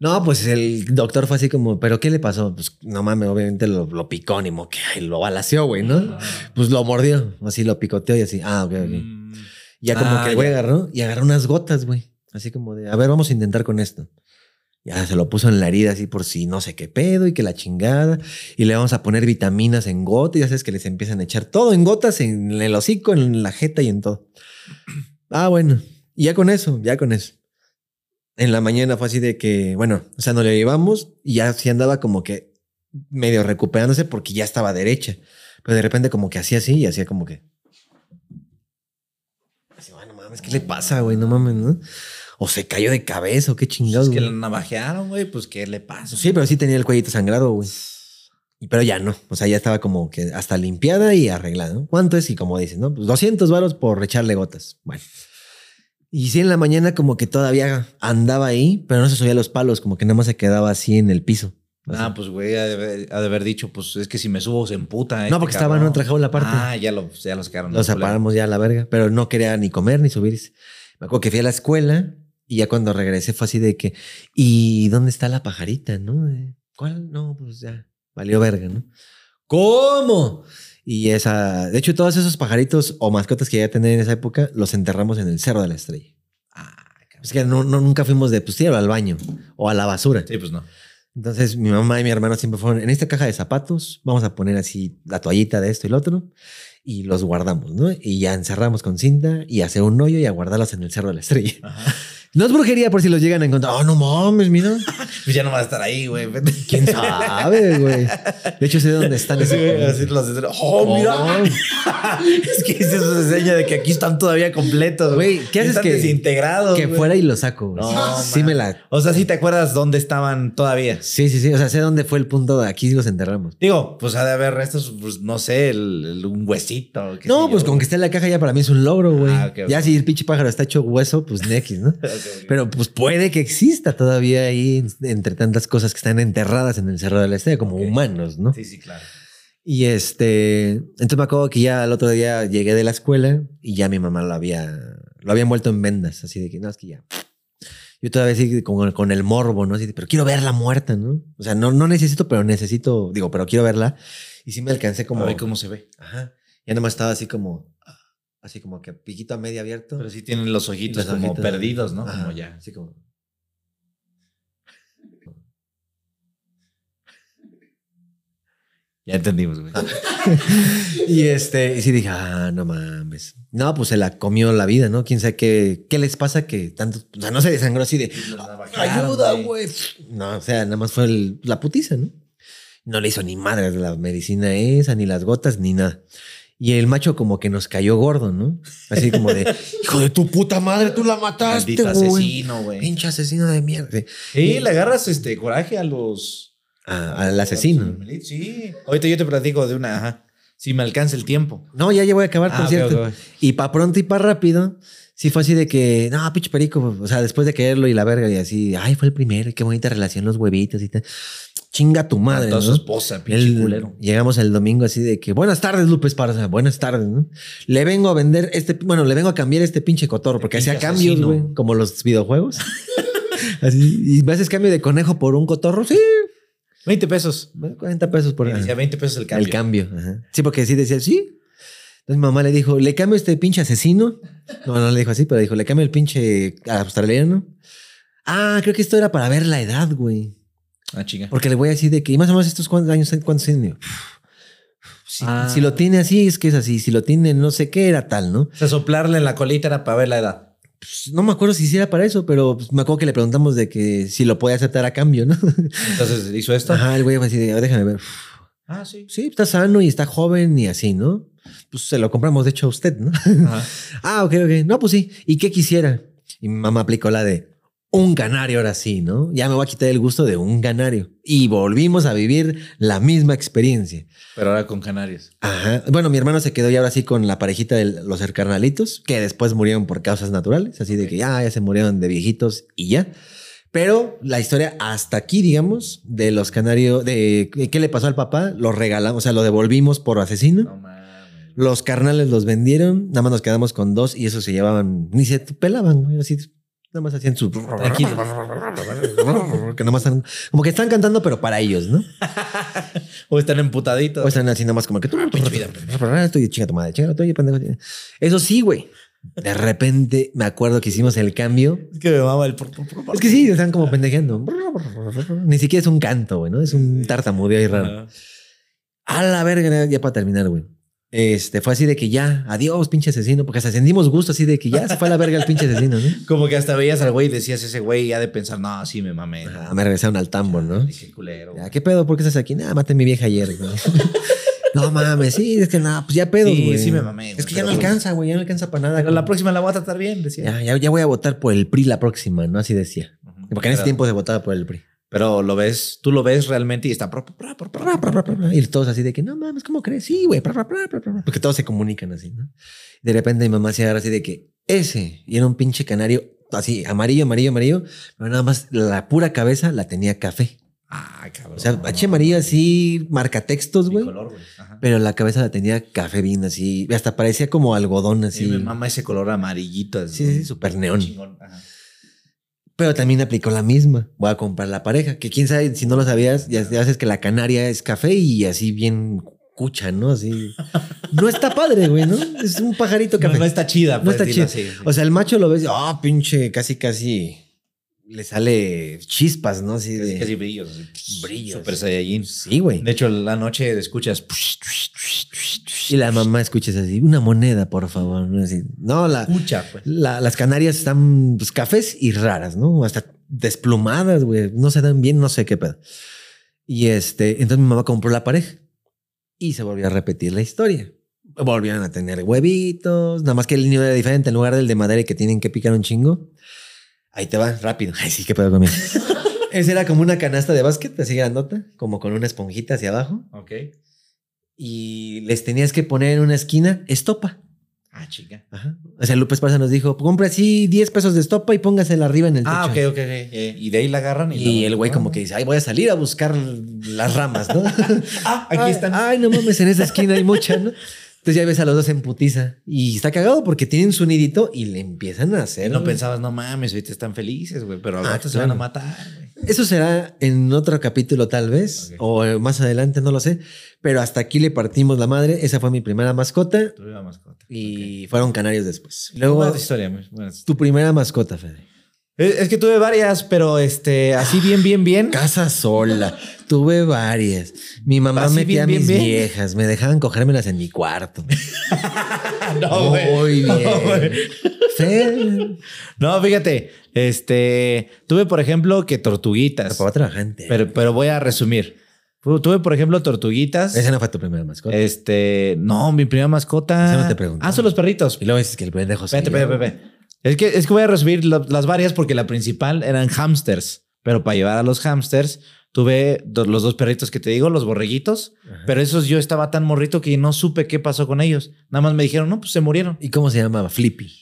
[0.00, 2.54] No, pues el doctor fue así como, ¿pero qué le pasó?
[2.54, 6.18] Pues no mames, obviamente lo, lo picó, ni modo que ay, lo balació, güey, ¿no?
[6.54, 8.88] Pues lo mordió, así lo picoteó y así, ah, ok, ok.
[8.90, 9.32] Mm,
[9.80, 10.58] Ya como Ah, que el güey ya.
[10.58, 12.10] agarró y agarró unas gotas, güey.
[12.32, 14.08] Así como de, a ver, vamos a intentar con esto.
[14.84, 17.32] Ya se lo puso en la herida así por si no sé qué pedo y
[17.32, 18.18] que la chingada.
[18.58, 20.40] Y le vamos a poner vitaminas en gotas.
[20.40, 23.50] Ya sabes que les empiezan a echar todo en gotas, en el hocico, en la
[23.50, 24.28] jeta y en todo.
[25.30, 25.80] Ah, bueno.
[26.14, 27.32] Y ya con eso, ya con eso.
[28.36, 31.52] En la mañana fue así de que, bueno, o sea, nos le llevamos y ya
[31.54, 32.52] sí andaba como que
[33.10, 35.16] medio recuperándose porque ya estaba derecha.
[35.64, 37.42] Pero de repente como que hacía así y hacía como que...
[39.76, 41.16] Así, "Ay, no mames, ¿qué le pasa, güey?
[41.16, 41.80] No mames, ¿no?
[42.38, 44.08] O se cayó de cabeza o qué chingados.
[44.08, 44.30] Es que güey.
[44.30, 46.16] la navajearon, güey, pues ¿qué le pasa?
[46.16, 47.68] Sí, pero sí tenía el cuellito sangrado, güey.
[48.60, 49.14] Y pero ya no.
[49.28, 51.74] O sea, ya estaba como que hasta limpiada y arreglada.
[51.74, 51.86] ¿no?
[51.86, 52.30] ¿Cuánto es?
[52.30, 52.94] Y como dicen, ¿no?
[52.94, 54.78] Pues 200 varos por echarle gotas.
[54.84, 55.02] Bueno.
[56.10, 59.48] Y sí, en la mañana como que todavía andaba ahí, pero no se subía los
[59.48, 61.52] palos, como que nada más se quedaba así en el piso.
[61.88, 65.16] Ah, pues güey, ha de, haber, dicho, pues es que si me subo se emputa.
[65.16, 66.48] No, este porque estaba en otra jaula aparte.
[66.50, 67.72] Ah, ya lo, ya lo sacaron.
[67.72, 70.52] Lo separamos ya a la verga, pero no quería ni comer ni subirse.
[70.98, 72.14] Me acuerdo que fui a la escuela
[72.46, 73.94] y ya cuando regresé fue así de que,
[74.34, 75.98] ¿y dónde está la pajarita?
[75.98, 76.28] ¿No?
[76.28, 77.10] Eh, ¿Cuál?
[77.10, 78.84] No, pues ya, valió verga, ¿no?
[79.46, 80.44] ¿Cómo?
[80.84, 84.50] Y esa, de hecho, todos esos pajaritos o mascotas que ya tener en esa época
[84.54, 86.14] los enterramos en el Cerro de la Estrella.
[86.54, 86.74] Ah,
[87.22, 89.16] Es que no, no- nunca fuimos de, pues tíralo al baño
[89.56, 90.24] o a la basura.
[90.26, 90.62] sí, pues no.
[91.16, 94.34] Entonces mi mamá y mi hermano siempre fueron en esta caja de zapatos, vamos a
[94.34, 96.28] poner así la toallita de esto y lo otro
[96.82, 97.92] y los guardamos, ¿no?
[97.92, 101.08] Y ya encerramos con cinta y hacer un hoyo y a guardarlos en el cerro
[101.08, 101.52] de la estrella.
[102.34, 103.72] No es brujería por si los llegan a encontrar.
[103.76, 104.76] Oh, no mames, mira.
[105.24, 106.28] Pues ya no va a estar ahí, güey.
[106.68, 108.06] ¿Quién sabe, güey?
[108.60, 110.10] De hecho, sé dónde están Sí, esos.
[110.10, 111.14] los de- Oh, mira.
[112.58, 115.14] es que eso se enseña de que aquí están todavía completos.
[115.14, 116.76] Güey, ¿qué haces Están que- desintegrados.
[116.78, 117.70] Que fuera y los saco.
[117.70, 117.82] güey.
[117.82, 118.46] No, sí man.
[118.48, 118.76] me la.
[118.90, 120.98] O sea, sí te acuerdas dónde estaban todavía.
[121.00, 121.54] Sí, sí, sí.
[121.54, 123.56] O sea, sé dónde fue el punto de aquí los enterramos.
[123.58, 127.18] Digo, pues ha de haber restos, pues no sé, el, el- un huesito.
[127.24, 127.68] No, pues yo.
[127.70, 129.32] con que esté en la caja ya para mí es un logro, güey.
[129.32, 129.68] Ah, ok, ok.
[129.70, 131.94] Ya si el pinche pájaro está hecho hueso, pues X, ¿no?
[132.48, 136.88] Pero pues puede que exista todavía ahí en- entre tantas cosas que están enterradas en
[136.88, 138.52] el Cerro de la Estrella como humanos, ¿no?
[138.54, 139.02] Sí, sí, claro.
[139.66, 143.74] Y este, entonces me acuerdo que ya el otro día llegué de la escuela y
[143.74, 144.78] ya mi mamá lo había,
[145.20, 147.04] lo había envuelto en vendas, así de que no, es que ya.
[148.02, 149.76] Yo todavía así con, con el morbo, ¿no?
[149.76, 151.22] Así de, pero quiero verla muerta, ¿no?
[151.38, 153.96] O sea, no, no necesito, pero necesito, digo, pero quiero verla.
[154.44, 155.22] Y sí me alcancé como...
[155.22, 155.88] A ver cómo se ve.
[155.96, 156.34] Ajá.
[156.66, 157.73] Ya nomás estaba así como,
[158.44, 159.96] así como que piquito a medio abierto.
[159.98, 161.42] Pero sí tienen los ojitos Los como ojitos.
[161.42, 162.02] perdidos, ¿no?
[162.06, 162.54] Ajá, Como ya.
[162.54, 162.94] Así como.
[169.06, 169.72] Ya entendimos, güey.
[171.06, 173.34] Y este, y sí dije, ah, no mames.
[173.52, 175.04] No, pues se la comió la vida, ¿no?
[175.04, 178.10] Quién sabe qué, qué les pasa que tanto, o sea, no se desangró así de,
[178.78, 179.68] ayuda, güey.
[180.08, 182.08] No, o sea, nada más fue el- la putiza, ¿no?
[182.86, 186.00] No le hizo ni madre la medicina esa, ni las gotas, ni nada.
[186.58, 188.60] Y el macho como que nos cayó gordo, ¿no?
[188.88, 191.86] Así como de, hijo de tu puta madre, tú la mataste, güey.
[191.88, 192.80] asesino, güey.
[192.80, 194.00] Pinche asesino de mierda.
[194.32, 196.56] Sí, le agarras este coraje a los.
[196.86, 197.96] A- al asesino.
[198.22, 198.72] Sí.
[198.86, 200.26] Ahorita yo te platico de una, ajá.
[200.56, 201.66] Si me alcanza el tiempo.
[201.74, 203.12] No, ya, ya voy a acabar, Ah, por ok, cierto.
[203.40, 204.78] Y para pronto y para rápido,
[205.14, 208.04] sí fue así de que, no, pinche perico, o sea, después de quererlo y la
[208.04, 211.02] verga y así, ay, fue el primero, y qué bonita relación los huevitos y tal.
[211.74, 212.66] Chinga tu madre, Mató a ¿no?
[212.66, 213.96] su esposa, pinche El- culero.
[214.00, 217.28] llegamos el domingo así de que, buenas tardes, Lupe Esparza, buenas tardes, ¿no?
[217.66, 220.78] Le vengo a vender este, bueno, le vengo a cambiar este pinche cotorro, porque hacía
[220.78, 222.58] cambios, güey, como los videojuegos.
[223.60, 225.98] así, y me haces cambio de conejo por un cotorro, sí,
[226.86, 227.50] 20 pesos.
[227.78, 229.44] 40 pesos por Y decía 20 pesos el cambio.
[229.46, 229.88] el cambio.
[229.98, 230.22] ajá.
[230.32, 231.40] Sí, porque sí decía, sí.
[232.02, 234.20] Entonces mi mamá le dijo, ¿le cambio este pinche asesino?
[234.66, 237.46] No, no le dijo así, pero dijo, ¿le cambio el pinche australiano?
[238.26, 240.36] Ah, creo que esto era para ver la edad, güey.
[240.92, 241.28] Ah, chinga.
[241.28, 243.44] Porque le voy a decir de que, ¿y más o menos estos cuántos años, cuántos
[243.46, 243.74] tiene?
[245.06, 245.48] Si, Ah.
[245.52, 246.78] si lo tiene así, es que es así.
[246.78, 248.42] Si lo tiene no sé qué, era tal, ¿no?
[248.42, 250.48] O sea, soplarle en la colita era para ver la edad.
[250.78, 253.12] Pues, no me acuerdo si sí era para eso, pero pues, me acuerdo que le
[253.12, 255.34] preguntamos de que si lo podía aceptar a cambio, ¿no?
[255.90, 256.72] Entonces hizo esto.
[256.72, 258.00] Ajá, el güey fue así de, déjame ver.
[258.66, 259.06] Ah, sí.
[259.08, 261.26] Sí, está sano y está joven y así, ¿no?
[261.70, 263.10] Pues se lo compramos, de hecho, a usted, ¿no?
[263.14, 263.64] Ajá.
[264.02, 264.66] ah, ok, ok.
[264.66, 265.10] No, pues sí.
[265.26, 266.02] ¿Y qué quisiera?
[266.40, 267.53] Y mi mamá aplicó la de
[267.94, 269.30] un canario ahora sí, ¿no?
[269.32, 271.12] Ya me voy a quitar el gusto de un canario.
[271.22, 274.04] Y volvimos a vivir la misma experiencia.
[274.34, 275.30] Pero ahora con canarios.
[275.40, 275.84] Ajá.
[275.92, 279.20] Bueno, mi hermano se quedó ya ahora sí con la parejita de los carnalitos, que
[279.20, 282.88] después murieron por causas naturales, así de que ya, ya se murieron de viejitos y
[282.88, 283.12] ya.
[283.70, 288.50] Pero la historia hasta aquí, digamos, de los canarios, de qué le pasó al papá,
[288.50, 290.64] lo regalamos, o sea, lo devolvimos por asesino.
[290.64, 291.04] No mames.
[291.54, 295.24] Los carnales los vendieron, nada más nos quedamos con dos y esos se llevaban, ni
[295.24, 296.36] se pelaban, güey, así,
[296.94, 297.50] nada más hacían su...
[297.50, 298.10] Tranquilo.
[299.76, 302.04] que nada más están, como que están cantando, pero para ellos, ¿no?
[303.28, 304.24] O están emputaditos.
[304.24, 307.58] O están así nada más como que tú, estoy chinga tu madre, chinga oye, pendejo.
[308.20, 308.88] Eso sí, güey.
[309.36, 311.80] De repente me acuerdo que hicimos el cambio.
[311.92, 312.54] es que me mama el.
[313.14, 314.44] Es que sí, están como pendejeando.
[315.46, 316.60] Ni siquiera es un canto, güey, ¿no?
[316.60, 318.06] Es un tartamudeo ahí raro.
[319.06, 320.64] A la verga, ya para terminar, güey.
[321.16, 324.58] Este fue así de que ya, adiós, pinche asesino, porque hasta sentimos gusto así de
[324.58, 326.08] que ya se fue a la verga el pinche asesino, ¿no?
[326.26, 329.00] Como que hasta veías al güey y decías, ese güey ya de pensar, no, sí
[329.00, 329.46] me mamé.
[329.46, 330.84] Ah, me regresaron al tambo, ¿no?
[330.84, 331.54] Dije, culero.
[331.56, 332.04] Ya, ¿Qué pedo?
[332.04, 332.56] ¿Por qué estás aquí?
[332.56, 333.70] Nada, maté a mi vieja ayer, güey.
[334.74, 336.78] No mames, sí, es que nada, pues ya pedo, Sí, güey.
[336.78, 339.08] sí me mamé, Es que ya no alcanza, güey, ya no alcanza para nada.
[339.08, 340.44] La próxima la voy a tratar bien, decía.
[340.46, 342.58] Ya, ya, ya voy a votar por el PRI la próxima, ¿no?
[342.58, 343.16] Así decía.
[343.50, 344.82] Porque en ese tiempo se votaba por el PRI.
[345.14, 347.08] Pero lo ves, tú lo ves realmente y está.
[348.52, 350.04] Y todos así de que, no mames, ¿cómo crees?
[350.04, 350.40] Sí, güey.
[350.40, 352.50] Porque todos se comunican así, ¿no?
[353.00, 356.24] De repente mi mamá se agarra así de que ese, y era un pinche canario
[356.50, 357.84] así, amarillo, amarillo, amarillo,
[358.18, 360.58] pero nada más la pura cabeza la tenía café.
[360.88, 361.58] Ah, cabrón.
[361.58, 364.04] O sea, H amarillo así, marcatextos, güey.
[364.04, 364.40] color, güey.
[364.80, 368.46] Pero la cabeza la tenía café bien así, hasta parecía como algodón Sí, así.
[368.46, 370.00] me mama ese color amarillito.
[370.00, 370.16] así.
[370.16, 370.98] Sí, sí, sí, súper neón.
[371.00, 371.38] Chingón.
[371.40, 371.62] Ajá.
[372.76, 374.08] Pero también aplicó la misma.
[374.18, 375.16] Voy a comprar la pareja.
[375.18, 378.44] Que quién sabe, si no lo sabías, ya, sabes que la canaria es café y
[378.46, 379.22] así bien
[379.54, 380.10] cucha, ¿no?
[380.12, 380.54] Así.
[381.12, 382.16] No está padre, güey, ¿no?
[382.42, 383.38] Es un pajarito No, café.
[383.38, 383.98] no está chida.
[383.98, 384.70] No pues, está dilo chido.
[384.72, 384.78] así.
[384.84, 387.38] O sea, el macho lo ves, ah, pinche, casi, casi
[388.06, 389.74] le sale chispas, ¿no?
[389.74, 390.68] Así de casi brillos.
[391.22, 391.58] Brillos.
[391.58, 392.24] Super Saiyajin.
[392.24, 392.82] Sí, güey.
[392.82, 394.24] De hecho, la noche escuchas.
[395.90, 398.26] Y la mamá escuchas así, una moneda, por favor.
[398.28, 398.42] ¿no?
[398.42, 399.86] Así, no, la, Escucha, pues.
[399.86, 402.84] la- las canarias están pues, cafés y raras, ¿no?
[402.84, 404.50] Hasta desplumadas, güey.
[404.54, 405.78] No se dan bien, no sé qué pedo.
[406.66, 408.54] Y este, entonces mi mamá compró la pareja
[409.38, 410.90] y se volvió a repetir la historia.
[411.36, 414.28] Volvieron a tener huevitos, nada más que el niño era diferente.
[414.30, 416.30] En lugar del de madera que tienen que picar un chingo,
[417.14, 417.92] ahí te va, rápido.
[418.00, 418.72] Ay, sí, qué pedo conmigo.
[419.52, 423.24] Esa era como una canasta de básquet, así grandota, como con una esponjita hacia abajo.
[423.32, 423.52] Ok.
[424.56, 427.38] Y les tenías que poner en una esquina estopa.
[427.96, 428.44] Ah, chica.
[428.50, 428.76] Ajá.
[428.98, 432.26] O sea, Lupe Esparza nos dijo, compre así 10 pesos de estopa y póngasela arriba
[432.26, 432.56] en el techo.
[432.56, 432.88] Ah, ok, ok.
[432.88, 432.98] ok.
[432.98, 434.32] Eh, y de ahí la agarran.
[434.32, 437.48] Y, Y el güey como que dice, ay, voy a salir a buscar las ramas,
[437.54, 437.62] ¿no?
[438.24, 438.92] Ah, aquí Ay, están.
[438.94, 440.72] Ay, no mames, en esa esquina hay mucha, ¿no?
[441.24, 442.56] Entonces ya ves a los dos en putiza.
[442.66, 445.70] Y está cagado porque tienen su nidito y le empiezan a hacer.
[445.70, 445.86] no güey.
[445.92, 447.80] pensabas, no mames, ahorita están felices, güey.
[447.80, 449.48] Pero al Ah, rato se van a matar, güey.
[449.50, 453.38] Eso será en otro capítulo tal vez, o más adelante, no lo sé.
[453.80, 455.46] Pero hasta aquí le partimos la madre.
[455.46, 457.42] Esa fue mi primera mascota Tuve la mascota.
[457.48, 459.10] y fueron canarios después.
[459.16, 459.36] Luego.
[459.36, 459.90] Buena historia,
[460.44, 461.66] tu primera mascota, Fede.
[462.16, 465.10] Es, es que tuve varias, pero este, así bien, bien, bien.
[465.10, 466.16] Casa sola.
[466.46, 467.52] Tuve varias.
[467.84, 469.54] Mi mamá Así metía bien, a mis bien, viejas.
[469.56, 471.24] Me dejaban cogérmelas en mi cuarto.
[472.60, 473.12] No, güey.
[473.12, 474.12] Muy No, bien.
[474.76, 475.58] Sí.
[475.98, 480.46] No, fíjate, este, tuve por ejemplo que tortuguitas, Papá trabajante.
[480.48, 481.78] pero, pero voy a resumir.
[482.22, 483.74] Tu- Tuve por ejemplo tortuguitas.
[483.76, 484.76] Esa no fue tu primera mascota.
[484.76, 486.92] Este, no, mi primera mascota.
[486.92, 487.44] Eso no te pregunté.
[487.46, 488.18] Ah, son los perritos.
[488.20, 489.93] y luego dices que el pendejo se Espérate, espérate, espérate.
[490.24, 494.24] Es que, es que voy a resumir las varias porque la principal eran hamsters, pero
[494.24, 495.40] para llevar a los hamsters
[495.70, 498.32] tuve do, los dos perritos que te digo, los borreguitos,
[498.66, 501.50] pero esos yo estaba tan morrito que no supe qué pasó con ellos.
[501.68, 502.96] Nada más me dijeron, no, pues se murieron.
[503.00, 503.68] ¿Y cómo se llamaba?
[503.68, 504.12] Flippy.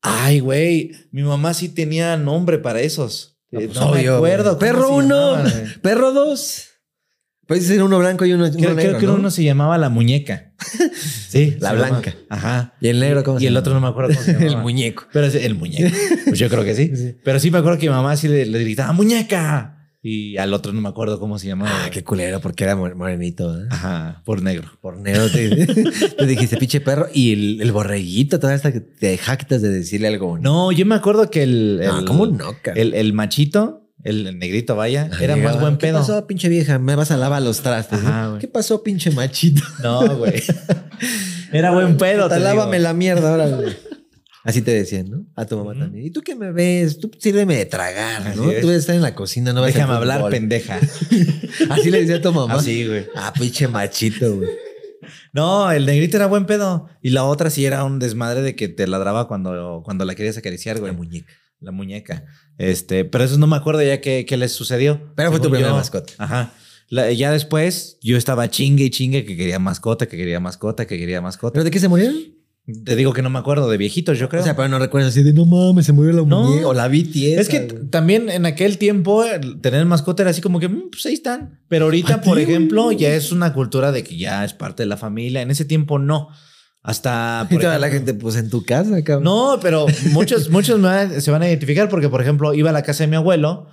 [0.00, 3.38] Ay, güey, mi mamá sí tenía nombre para esos.
[3.50, 4.58] No, eh, pues, me acuerdo.
[4.58, 5.44] Perro 1,
[5.82, 6.73] perro 2.
[7.46, 8.98] Pues era uno blanco y uno, creo, uno negro.
[8.98, 10.52] Creo que uno se llamaba la muñeca.
[11.28, 11.56] sí.
[11.60, 12.14] La blanca.
[12.30, 12.74] Ajá.
[12.80, 14.50] ¿Y el negro cómo se Y el otro no me acuerdo cómo se llamaba.
[14.50, 15.04] el muñeco.
[15.12, 15.94] Pero el muñeco.
[16.26, 17.16] Pues yo creo que sí.
[17.22, 19.70] Pero sí me acuerdo que mi mamá sí le, le, gritaba ¡muñeca!
[20.06, 21.84] Y al otro no me acuerdo cómo se llamaba.
[21.84, 23.58] Ah, qué culero, porque era morenito.
[23.58, 23.66] ¿eh?
[23.70, 24.70] Ajá, por negro.
[24.82, 25.30] Por negro.
[25.30, 25.48] Te,
[26.18, 30.38] te dijiste pinche perro y el, borreguito, toda esta que te jactas de decirle algo.
[30.38, 31.80] No, yo me acuerdo que el.
[31.82, 32.54] el no, ¿cómo no?
[32.74, 35.98] El, el machito el, el negrito, vaya, era más buen pedo.
[35.98, 36.78] ¿Qué pasó, pinche vieja?
[36.78, 38.00] Me vas a lavar los trastes.
[38.38, 39.62] ¿Qué pasó, pinche machito?
[39.82, 40.42] No, güey.
[41.52, 42.28] Era buen pedo.
[42.28, 43.74] Te lávame la mierda ahora, güey.
[44.44, 45.24] Así te decían, ¿no?
[45.36, 46.04] A tu mamá también.
[46.04, 46.98] ¿Y tú qué me ves?
[46.98, 48.50] Tú sírveme de tragar, ¿no?
[48.50, 48.60] es.
[48.60, 50.78] Tú debes estar en la cocina, no vas Déjame al hablar, pendeja.
[51.70, 52.54] Así le decía a tu mamá.
[52.54, 53.06] Así, güey.
[53.16, 54.50] Ah, pinche machito, güey.
[55.32, 56.90] No, el negrito era buen pedo.
[57.00, 60.36] Y la otra sí era un desmadre de que te ladraba cuando, cuando la querías
[60.36, 60.92] acariciar, güey.
[60.92, 61.32] La muñeca.
[61.60, 62.24] La muñeca.
[62.58, 65.00] Este, pero eso no me acuerdo ya qué, qué les sucedió.
[65.16, 65.76] Pero fue tu primera yo.
[65.76, 66.12] mascota.
[66.18, 66.52] Ajá.
[66.88, 70.98] La- ya después yo estaba chingue y chingue que quería mascota, que quería mascota, que
[70.98, 71.54] quería mascota.
[71.54, 72.16] ¿Pero de qué se murieron?
[72.84, 74.40] Te digo que no me acuerdo, de viejitos, yo creo.
[74.40, 76.44] O sea, pero no recuerdas así de no mames, se murió la No.
[76.44, 76.68] muñeca.
[76.68, 79.22] O la tiesa, es que también en aquel tiempo
[79.60, 81.60] tener mascota era así como que, "Mm, pues ahí están.
[81.68, 84.82] Pero ahorita, ¿A ti, por ejemplo, ya es una cultura de que ya es parte
[84.84, 85.42] de la familia.
[85.42, 86.28] En ese tiempo no.
[86.84, 87.46] Hasta.
[87.50, 89.24] Y toda la gente, pues en tu casa, cabrón.
[89.24, 92.72] No, pero muchos, muchos me van- se van a identificar porque, por ejemplo, iba a
[92.74, 93.66] la casa de mi abuelo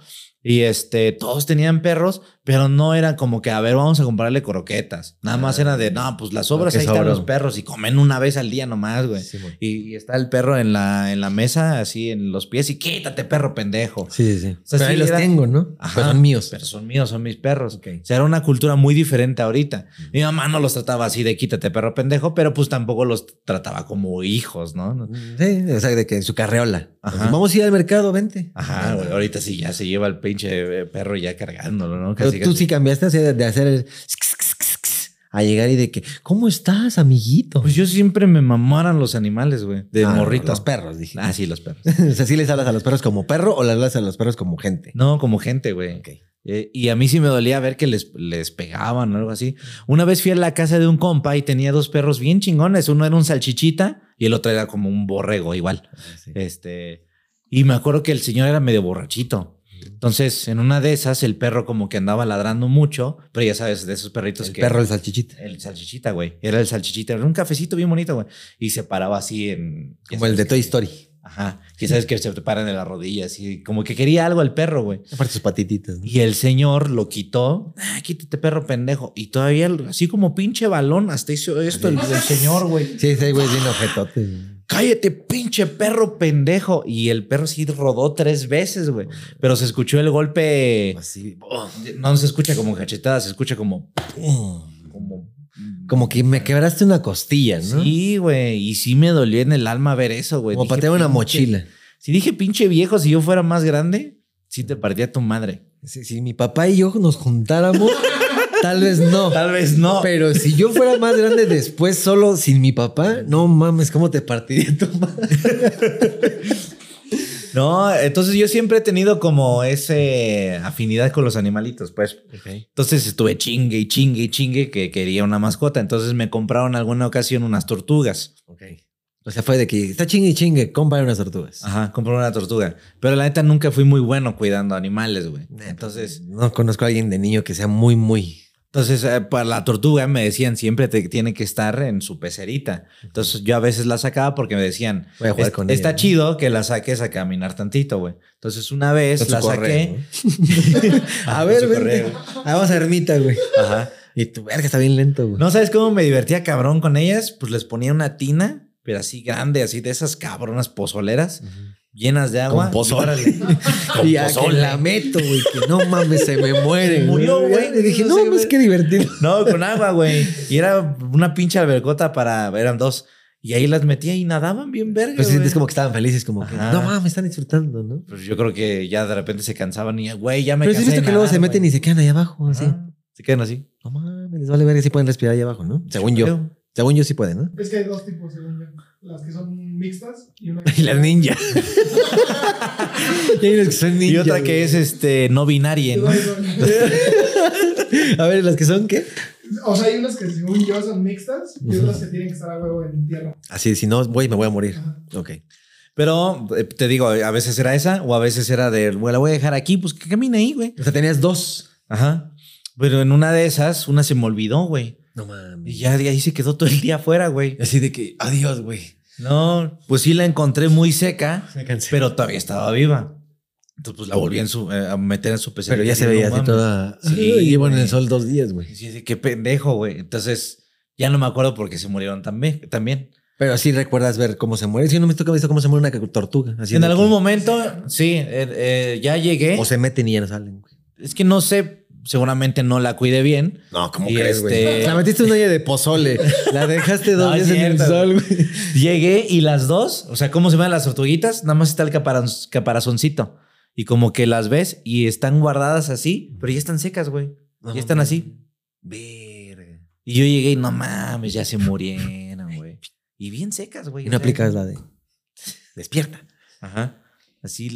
[0.44, 4.42] y este, todos tenían perros, pero no era como que, a ver, vamos a comprarle
[4.42, 5.18] croquetas.
[5.22, 8.00] Nada más era de, no, pues las sobras que ahí están los perros y comen
[8.00, 9.22] una vez al día nomás, güey.
[9.22, 9.58] Sí, güey.
[9.60, 12.80] y, y está el perro en la, en la mesa, así en los pies y
[12.80, 14.08] quítate, perro pendejo.
[14.10, 14.58] Sí, sí, sí.
[14.64, 15.76] sea, pero ahí sí los era- tengo, ¿no?
[15.80, 16.48] Ajá, Pero son míos.
[16.50, 17.76] Pero son míos, son mis perros.
[17.76, 17.88] Ok.
[18.02, 19.86] O sea, era una cultura muy diferente ahorita.
[20.12, 23.86] Mi mamá no los trataba así de quítate, perro pendejo, pero pues tampoco los trataba
[23.86, 25.08] como hijos, ¿no?
[25.38, 26.90] Sí, o sea, de que en su carreola.
[27.04, 27.26] Ajá.
[27.32, 28.52] Vamos a ir al mercado, vente.
[28.56, 29.12] Ajá, güey.
[29.12, 32.16] Ahorita sí ya se lleva el pinche eh, perro ya cargándolo, ¿no?
[32.16, 32.58] Pero tú casi.
[32.58, 33.86] sí cambiaste así de, de hacer el
[35.32, 37.62] a llegar y de que, ¿cómo estás, amiguito?
[37.62, 39.84] Pues yo siempre me mamaran los animales, güey.
[39.90, 40.48] De Ah, morrito.
[40.48, 41.18] Los perros, dije.
[41.22, 41.82] Ah, sí, los perros.
[41.86, 44.18] o sea, ¿sí les hablas a los perros como perro o les hablas a los
[44.18, 44.92] perros como gente?
[44.94, 46.00] No, como gente, güey.
[46.00, 46.10] Ok.
[46.44, 49.56] Eh, y a mí sí me dolía ver que les, les pegaban o algo así.
[49.88, 52.90] Una vez fui a la casa de un compa y tenía dos perros bien chingones.
[52.90, 55.90] Uno era un salchichita y el otro era como un borrego igual.
[56.36, 57.06] Este,
[57.50, 59.61] y me acuerdo que el señor era medio borrachito.
[59.86, 63.86] Entonces, en una de esas, el perro como que andaba ladrando mucho, pero ya sabes,
[63.86, 64.62] de esos perritos El que.
[64.62, 65.38] perro, el salchichita.
[65.44, 66.38] El salchichita, güey.
[66.42, 67.14] Era el salchichita.
[67.14, 68.28] Era un cafecito bien bonito, güey.
[68.60, 69.98] Y se paraba así en.
[70.10, 70.90] Como el de que- Toy Story.
[71.24, 71.62] Ajá.
[71.78, 74.56] Que sabes que se te paran en las rodillas y como que quería algo el
[74.56, 75.02] perro, güey.
[75.14, 76.00] Aparte sus patititas.
[76.00, 76.04] ¿no?
[76.06, 77.76] Y el señor lo quitó.
[77.78, 79.14] Ah, quítate, perro pendejo.
[79.16, 82.98] Y todavía, así como pinche balón, hasta hizo esto el, el señor, güey.
[82.98, 84.28] Sí, ese güey es bien ojetote.
[84.72, 86.84] Cállate, pinche perro pendejo.
[86.88, 89.08] Y el perro sí rodó tres veces, güey.
[89.42, 90.96] Pero se escuchó el golpe.
[90.98, 91.38] Así.
[91.42, 91.68] oh,
[91.98, 93.92] No se escucha como cachetada, se escucha como.
[94.16, 95.30] Como.
[95.88, 97.84] Como que me quebraste una costilla, ¿no?
[97.84, 98.58] Sí, güey.
[98.70, 100.56] Y sí me dolió en el alma ver eso, güey.
[100.56, 101.66] Como Dije, patear una pinche- mochila.
[102.00, 104.18] Si dije pinche viejo, si yo fuera más grande,
[104.48, 105.68] sí te partía tu madre.
[105.84, 107.92] Si, si mi papá y yo nos juntáramos,
[108.62, 109.32] tal vez no.
[109.32, 110.00] Tal vez no.
[110.02, 114.22] Pero si yo fuera más grande después solo sin mi papá, no mames, ¿cómo te
[114.22, 115.30] partiría tu madre?
[117.54, 122.18] No, entonces yo siempre he tenido como ese afinidad con los animalitos, pues.
[122.46, 125.80] Entonces estuve chingue y chingue y chingue que quería una mascota.
[125.80, 128.36] Entonces me compraron alguna ocasión unas tortugas.
[128.46, 128.64] Ok.
[129.24, 131.64] O sea, fue de que está chingue y chingue, compra unas tortugas.
[131.64, 132.76] Ajá, compré una tortuga.
[133.00, 135.46] Pero la neta nunca fui muy bueno cuidando animales, güey.
[135.68, 138.42] Entonces, No conozco a alguien de niño que sea muy, muy.
[138.74, 142.86] Entonces eh, para la tortuga me decían siempre te, tiene que estar en su pecerita.
[143.04, 145.76] Entonces yo a veces la sacaba porque me decían, Voy a jugar "Es- con ella,
[145.76, 145.96] está ¿no?
[145.98, 148.16] chido que la saques a caminar tantito, güey.
[148.36, 151.02] Entonces una vez la correo, saqué.
[151.26, 152.14] A Ah, ver, con su vente.
[152.46, 153.38] Ah, vamos a ermita, güey.
[153.60, 153.90] Ajá.
[154.16, 155.40] Y tu verga está bien lento, güey.
[155.40, 157.32] No sabes cómo me divertía cabrón con ellas.
[157.40, 161.44] Pues les ponía una tina, pero así grande, así de esas cabronas pozoleras.
[161.94, 162.66] Llenas de agua.
[162.66, 163.04] Con pozole.
[163.04, 163.40] órale.
[163.96, 167.00] Con Y a que la meto, güey, que no mames, se me muere.
[167.02, 167.78] Se murió, güey.
[167.78, 169.06] Y dije, No no sé, mames, qué divertido.
[169.22, 170.28] No, con agua, güey.
[170.50, 172.48] Y era una pinche albercota para.
[172.60, 173.06] Eran dos.
[173.44, 175.16] Y ahí las metía y nadaban bien verga.
[175.16, 175.38] Pues güey.
[175.38, 178.04] sientes como que estaban felices, como que, no mames, están disfrutando, ¿no?
[178.08, 180.84] Pues yo creo que ya de repente se cansaban y, güey, ya me Pero sí
[180.84, 182.66] cansé visto de que luego se meten y se quedan ahí abajo, así.
[183.14, 183.68] Se quedan así.
[183.84, 185.84] No mames, les vale ver que sí pueden respirar ahí abajo, ¿no?
[185.90, 186.52] Según yo.
[186.74, 187.50] Según yo sí pueden, ¿no?
[187.58, 188.66] Es que hay dos tipos, según yo.
[189.02, 191.36] Las que son mixtas y una que Y las ninja.
[193.42, 194.44] y hay unas que son Y ninjas, otra güey.
[194.44, 196.08] que es este no binaria, ¿no?
[198.20, 199.06] A ver, las que son, ¿qué?
[199.66, 202.50] O sea, hay unas que según yo son mixtas y otras que tienen que estar
[202.52, 203.36] a huevo en tierra.
[203.50, 204.76] Así, si no, voy, me voy a morir.
[204.78, 204.98] Ajá.
[205.16, 205.32] Ok.
[205.94, 209.18] Pero eh, te digo, a veces era esa o a veces era de, güey, la
[209.20, 210.74] voy a dejar aquí, pues que camine ahí, güey.
[210.80, 211.82] O sea, tenías dos.
[211.90, 212.32] Ajá.
[212.78, 215.01] Pero en una de esas, una se me olvidó, güey.
[215.14, 215.74] No mames.
[215.74, 217.58] Y ya de ahí se quedó todo el día afuera, güey.
[217.60, 218.80] Así de que, adiós, güey.
[219.18, 221.90] No, pues sí la encontré muy seca, Me cansé.
[221.92, 223.18] pero todavía estaba viva.
[223.78, 225.76] Entonces, pues la volví en su- eh, a meter en su pecera.
[225.76, 227.00] Pero ya se Y veía no así toda.
[227.04, 228.74] Sí, Sí, llevo en el sol dos días, güey.
[228.76, 230.00] Sí, sí, qué pendejo, güey.
[230.00, 230.66] Entonces,
[230.98, 232.62] ya no me acuerdo por qué se murieron también.
[232.70, 233.10] también.
[233.38, 234.88] Pero sí recuerdas ver cómo se muere.
[234.88, 236.56] Si no me toca visto cómo se muere una tortuga.
[236.60, 239.58] Así en algún que- momento, sí, eh, eh, ya llegué.
[239.60, 240.74] O se meten y ya no salen, güey.
[241.00, 243.62] es que no sé, seguramente no la cuidé bien.
[243.72, 244.54] No, ¿cómo Y crees, güey?
[244.54, 246.20] este- La metiste en una olla de pozole.
[246.54, 248.48] La dejaste dos No, es días en el sol, güey.
[248.74, 251.44] Llegué y las dos, o sea, ¿cómo se ven las tortuguitas?
[251.44, 253.38] Nada más está el caparaz- caparazoncito.
[253.76, 257.32] Y como que las ves y están guardadas así, pero ya están secas, güey.
[257.62, 258.38] No ya están así.
[258.82, 259.80] Verga.
[260.04, 262.80] Y yo llegué y no mames, ya se murieron, güey.
[263.18, 264.06] Y bien secas, güey.
[264.06, 264.78] Y o no sea, aplicas la de
[265.76, 266.26] despierta.
[266.60, 266.98] Ajá.
[267.44, 267.70] Así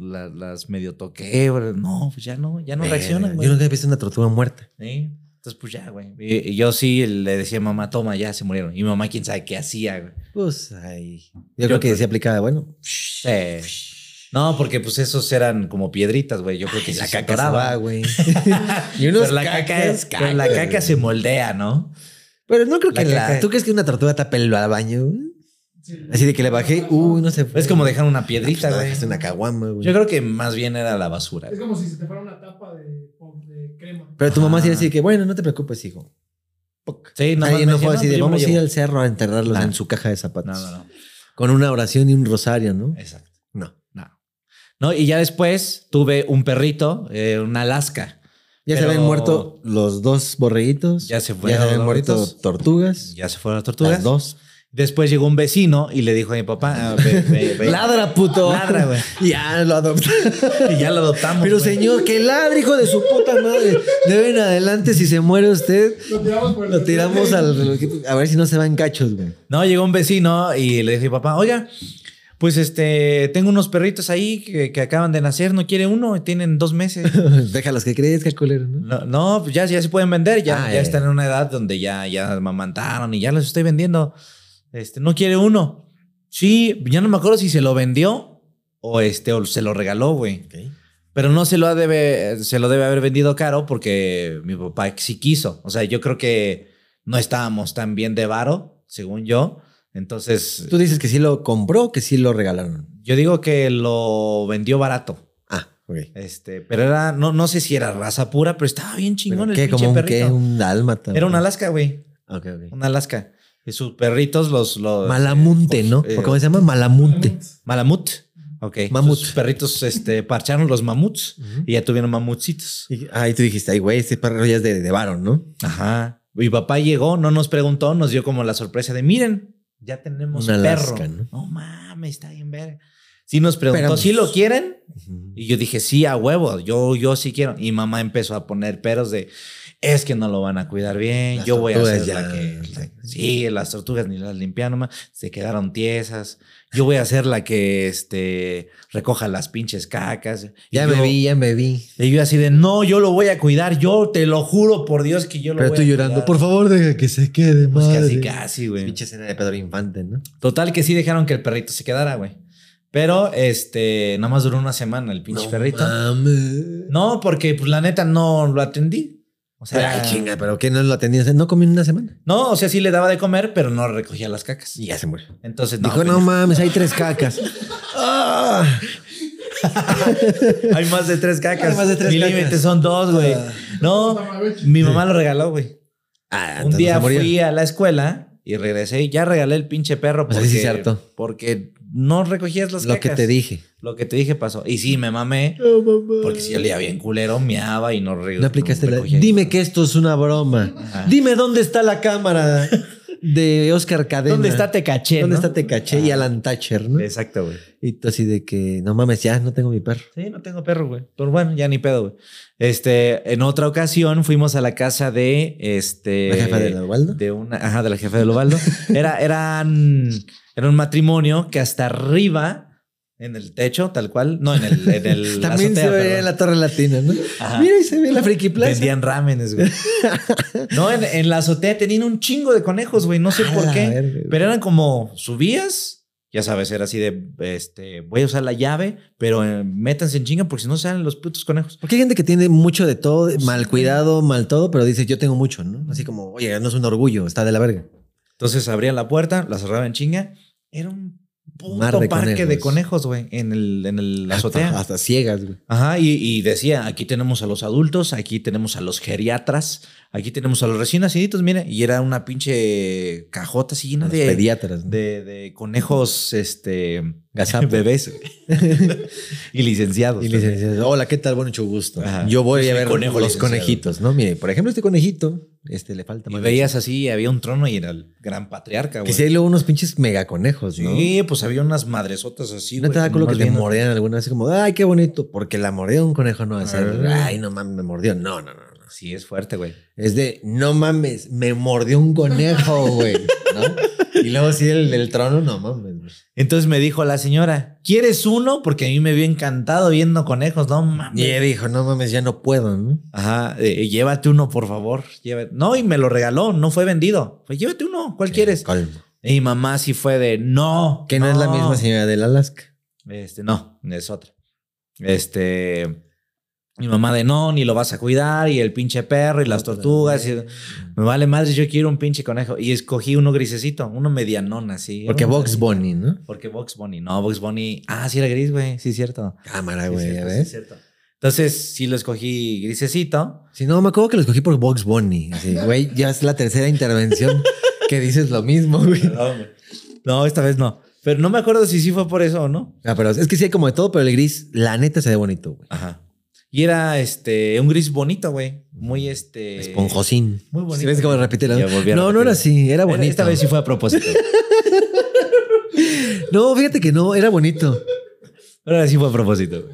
[0.00, 1.72] la- las medio toqué, güey.
[1.74, 2.96] No, pues ya no, ya no Verga.
[2.96, 3.46] reaccionan, güey.
[3.46, 4.68] Yo nunca he visto una tortuga muerta.
[4.78, 5.10] Sí.
[5.36, 6.14] Entonces, pues ya, güey.
[6.18, 8.76] Y, y yo sí le decía a mamá, toma, ya se murieron.
[8.76, 10.12] Y mamá, quién sabe qué hacía, güey.
[10.34, 11.30] Pues ahí.
[11.56, 12.76] Yo, creo que creo- sí aplicaba, bueno.
[12.82, 13.28] Sí.
[14.32, 16.58] No, porque pues esos eran como piedritas, güey.
[16.58, 18.02] Yo creo que la sí se caca se va, güey.
[18.98, 21.92] y unos Pero la caca, cacas, pero la caca se moldea, ¿no?
[22.46, 23.26] Pero no creo que La la.
[23.28, 25.06] caca- ¿Tú crees que una tortuga tapa el baño?
[26.12, 27.60] Así de que le bajé, uy, no se fue.
[27.60, 28.92] Es como dejar una piedrita, Pues, no, güey.
[28.92, 29.86] Es una caguama, güey.
[29.86, 31.48] Yo creo que más bien era la basura.
[31.48, 34.04] Es como si se te fuera una tapa de, de crema.
[34.16, 34.72] Pero tu mamá sí Ah.
[34.72, 36.12] decía que, bueno, no te preocupes, hijo.
[36.84, 37.10] Poc.
[37.14, 38.60] Sí, no, Ahí no fue así de, pues me vamos a ir llevo".
[38.60, 39.64] al cerro a enterrarlos Nah.
[39.64, 40.58] en su caja de zapatos.
[40.60, 40.86] No, no, no.
[41.34, 42.94] Con una oración y un rosario, ¿no?
[42.98, 43.30] Exacto.
[43.52, 43.74] No.
[43.92, 44.06] No.
[44.78, 48.20] No, y ya después tuve un perrito, eh, un Alaska.
[48.66, 51.08] Ya se habían muerto los dos borreguitos.
[51.08, 53.14] Ya se Ya fueron se habían los muerto tortugas.
[53.14, 53.92] Ya se fueron las tortugas.
[53.94, 54.36] Las dos.
[54.72, 57.66] Después llegó un vecino y le dijo a mi papá, ah, ve, ve, ve.
[57.72, 58.52] Ladra, puto.
[58.52, 59.00] Ladra, güey.
[59.20, 60.10] Ya lo adoptó.
[60.70, 61.42] Y ya lo adoptamos.
[61.42, 61.74] Pero güey.
[61.74, 63.80] señor, que ladre, hijo de su puta madre.
[64.06, 67.78] De hoy en adelante, si se muere usted, Lo tiramos por lo tiramos al.
[68.06, 69.30] A ver si no se va en cachos, güey.
[69.48, 71.66] No, llegó un vecino y le dije a mi papá, oiga,
[72.38, 76.58] pues este, tengo unos perritos ahí que, que acaban de nacer, no quiere uno, tienen
[76.58, 77.10] dos meses.
[77.52, 79.00] Déjalos que crezca, culero, ¿no?
[79.00, 81.50] No, no, pues ya, ya se pueden vender, ya, Ah, ya están en una edad
[81.50, 84.14] donde ya, ya mamantaron y ya los estoy vendiendo.
[84.72, 85.90] Este, no quiere uno.
[86.28, 88.42] Sí, ya no me acuerdo si se lo vendió
[88.80, 90.46] o este, o se lo regaló, güey.
[91.12, 94.94] Pero no se lo ha debe, se lo debe haber vendido caro porque mi papá
[94.96, 95.60] sí quiso.
[95.64, 96.70] O sea, yo creo que
[97.04, 99.58] no estábamos tan bien de varo, según yo.
[99.92, 102.86] Entonces, Tú dices que sí lo compró o que sí lo regalaron.
[103.02, 105.34] yo digo que lo vendió barato.
[105.48, 105.96] Ah, ok.
[106.14, 109.50] Este, pero era, no, no sé si era raza pura, pero estaba bien chingón ¿Pero
[109.50, 109.62] el ¿Qué?
[109.66, 110.26] pinche ¿Como un perrito.
[110.28, 110.32] qué?
[110.32, 111.12] ¿Un dálmata?
[111.12, 112.04] Era un Alaska, güey.
[112.28, 112.72] Ok, ok.
[112.72, 113.32] Un Alaska.
[113.66, 114.76] Y sus perritos, los.
[114.78, 116.02] los Malamunte, eh, ¿no?
[116.06, 116.60] eh, ¿O ¿Cómo se llama?
[116.60, 117.38] Malamunte.
[117.64, 118.10] Malamut.
[118.60, 118.78] Ok.
[118.90, 119.18] Mamut.
[119.18, 122.86] Sus perritos este, parcharon los mamuts y ya tuvieron mamutcitos.
[122.90, 125.46] Y- Ahí tú dijiste, ay, güey, este perro ya es de, de varón, ¿no?
[125.62, 126.22] Ajá.
[126.34, 130.46] Mi papá llegó, no nos preguntó, nos dio como la sorpresa de: miren, ya tenemos
[130.48, 130.94] Un perro.
[131.08, 131.28] ¿no?
[131.32, 131.46] ¿no?
[131.46, 132.78] mames, está bien ver.
[133.24, 134.78] Sí nos preguntó, Pero- ¿sí lo quieren?
[135.36, 137.54] Y yo dije, sí, a huevo, yo, yo sí quiero.
[137.58, 139.28] Y mamá empezó a poner peros de,
[139.82, 142.32] es que no lo van a cuidar bien, Las yo voy a hacer ya- la
[142.32, 142.60] que...
[143.02, 146.38] Sí, las tortugas ni las limpiaron, nomás se quedaron tiesas.
[146.72, 150.50] Yo voy a hacer la que este, recoja las pinches cacas.
[150.70, 151.86] Ya yo- me vi, ya me vi.
[151.98, 155.02] Y yo así de, no, yo lo voy a cuidar, yo te lo juro por
[155.02, 156.26] Dios que yo lo Pero voy a llorando, cuidar".
[156.26, 158.00] por favor, deja que se quede, Pues madre.
[158.00, 158.84] casi, casi, güey.
[158.84, 160.20] Pinche escena de Pedro Infante, ¿no?
[160.40, 162.36] Total que sí dejaron que el perrito se quedara, güey.
[162.92, 165.78] Pero, este, nada más duró una semana el pinche perrito.
[165.82, 166.86] mames.
[166.90, 169.19] No, porque pues la neta no lo atendí.
[169.62, 171.32] O sea, Ay, chinga, pero ¿qué no lo atendías?
[171.34, 172.18] ¿No comí en una semana?
[172.24, 174.74] no, o sea, sí le daba de comer, pero no recogía las cacas.
[174.78, 175.26] Y ya se murió.
[175.42, 177.38] Entonces, no, Dijo, no mames, hay tres cacas.
[178.02, 178.64] Ah.
[180.74, 181.72] hay más de tres cacas.
[181.72, 182.34] Hay más de tres Mi cacas.
[182.34, 183.34] límite son dos, güey.
[183.80, 184.18] No,
[184.64, 185.78] mi mamá lo regaló, güey.
[186.30, 190.28] Ah, Un día fui a la escuela y regresé y ya regalé el pinche perro
[190.28, 191.12] porque, sí se hartó.
[191.16, 193.60] porque no recogías las Lo que te dije.
[193.80, 194.62] Lo que te dije pasó.
[194.66, 195.56] Y sí, me mamé.
[196.22, 198.96] Porque si olía bien culero, meaba y no re- No aplicaste la.
[198.96, 199.18] recogía.
[199.20, 200.72] Dime que esto es una broma.
[200.76, 201.06] Ajá.
[201.08, 202.68] Dime dónde está la cámara
[203.22, 204.34] de Oscar Cadena.
[204.34, 205.20] ¿Dónde está Te Caché?
[205.22, 205.40] ¿Dónde no?
[205.42, 207.00] está Te Caché y Ah, Alan Thatcher, no?
[207.00, 207.56] Exacto, güey.
[207.82, 210.02] Y tú así de que, no mames, ya no tengo mi perro.
[210.14, 211.02] Sí, no tengo perro, güey.
[211.16, 212.12] Pero bueno, ya ni pedo, güey.
[212.58, 216.28] Este, en otra ocasión fuimos a la casa de este.
[216.28, 217.14] ¿La jefa de Osvaldo?
[217.14, 218.58] De una, ajá, de la jefa de Lobaldo.
[218.94, 220.10] Era, eran,
[220.60, 222.82] era un matrimonio que hasta arriba,
[223.18, 226.18] en el techo, tal cual, no, en el, en el También azotea, se ve perdón.
[226.18, 227.14] en la Torre Latina, ¿no?
[227.38, 227.60] Ajá.
[227.60, 228.72] Mira, y se ve la Friki Plaza.
[228.72, 229.70] Vendían rámenes, güey.
[230.76, 233.18] no, en, en la azotea tenían un chingo de conejos, güey.
[233.18, 234.26] No sé por qué.
[234.30, 238.98] pero eran como subías, ya sabes, era así de este, voy a usar la llave,
[239.18, 241.76] pero eh, métanse en chinga porque si no salen los putos conejos.
[241.78, 245.18] Porque hay gente que tiene mucho de todo, mal cuidado, mal todo, pero dice, yo
[245.18, 245.90] tengo mucho, ¿no?
[245.90, 247.84] Así como, oye, no es un orgullo, está de la verga.
[248.32, 250.34] Entonces abrían la puerta, la cerraban en chinga.
[250.70, 251.20] Era un
[251.56, 253.06] puto Mar de parque de conejos.
[253.06, 254.68] güey, en el, en el azotea.
[254.68, 255.58] Hasta, hasta ciegas, güey.
[255.68, 259.82] Ajá, y, y decía, aquí tenemos a los adultos, aquí tenemos a los geriatras,
[260.12, 264.26] aquí tenemos a los recién naciditos, mire, y era una pinche cajota así llena de,
[264.26, 264.84] pediatras.
[264.84, 264.90] ¿no?
[264.90, 267.68] de, de conejos, este, Gazapo.
[267.70, 268.12] bebés
[269.52, 270.24] y licenciados.
[270.24, 271.36] Y dices, hola, ¿qué tal?
[271.36, 272.00] Mucho gusto.
[272.02, 272.26] Ajá.
[272.26, 274.12] Yo voy a ver conejo los conejitos, ¿no?
[274.12, 276.42] Mire, por ejemplo, este conejito, este le falta Y más.
[276.42, 279.12] veías así, había un trono y era el gran patriarca, Que güey.
[279.12, 280.96] si hay luego unos pinches megaconejos, ¿no?
[280.96, 284.16] Sí, pues había unas madresotas así, ¿No güey, te da culo que te mordían alguna
[284.16, 284.28] vez?
[284.28, 285.30] Como, ay, qué bonito.
[285.30, 288.14] Porque la mordió un conejo no va a ser, ay, no mames, me mordió.
[288.14, 288.60] No, no, no.
[288.60, 288.70] no.
[288.90, 289.72] Sí, es fuerte, güey.
[289.96, 293.14] Es de, no mames, me mordió un conejo, güey.
[293.54, 293.62] ¿No?
[294.22, 296.28] Y luego sí, el del trono, no mames.
[296.34, 298.62] Entonces me dijo la señora, ¿quieres uno?
[298.62, 301.20] Porque a mí me vio encantado viendo conejos, no mames.
[301.20, 302.98] Y ella dijo, no mames, ya no puedo, ¿no?
[303.12, 305.04] Ajá, eh, llévate uno, por favor.
[305.22, 305.50] Llévate.
[305.52, 307.44] No, y me lo regaló, no fue vendido.
[307.46, 308.62] Fue, llévate uno, ¿cuál quieres?
[308.62, 309.00] Colmo.
[309.22, 311.06] Y mi mamá sí fue de, no.
[311.08, 312.64] Que no, es la misma señora del Alaska.
[313.06, 314.32] Este, no, es otra.
[314.98, 316.09] Este,
[316.80, 319.62] mi mamá de, no, ni lo vas a cuidar, y el pinche perro, y las
[319.62, 320.26] tortugas.
[320.26, 320.34] y-
[320.96, 322.58] me vale madre, yo quiero un pinche conejo.
[322.58, 325.04] Y escogí uno grisecito, uno medianón así.
[325.06, 325.56] Porque Box.
[325.58, 326.18] Bunny, ¿no?
[326.26, 327.82] Porque Box Bunny, no, Box Bunny.
[327.86, 329.36] Ah, sí era gris, güey, sí, cierto.
[329.44, 330.50] Cámara, Sí, güey, cierto, ¿ya sí, ves?
[330.50, 330.74] cierto.
[331.14, 333.44] Entonces, sí lo escogí grisecito.
[333.52, 335.30] Si no, me acuerdo que lo escogí por Box Bunny.
[335.34, 337.42] Así, güey, ya es la tercera intervención
[337.90, 339.02] que dices lo mismo, güey.
[339.02, 339.48] Güey.
[340.04, 340.80] No, esta vez no.
[341.02, 342.74] Pero no me acuerdo si sí fue por eso o no.
[342.84, 345.08] Ah, pero es que sí hay como de todo, pero el gris, la neta se
[345.10, 345.66] ve bonito, güey.
[345.70, 346.00] Ajá.
[346.50, 348.64] Y era este un gris bonito, güey.
[348.72, 349.60] Muy este.
[349.60, 350.42] Esponjosín.
[350.50, 350.80] Muy bonito.
[350.80, 351.56] ¿Sí ¿Ves cómo repite la
[351.94, 353.10] No, no era así, era bonito.
[353.10, 354.06] Esta vez sí fue a propósito.
[356.32, 357.82] No, fíjate que no, era bonito.
[358.64, 359.68] Ahora sí fue a propósito.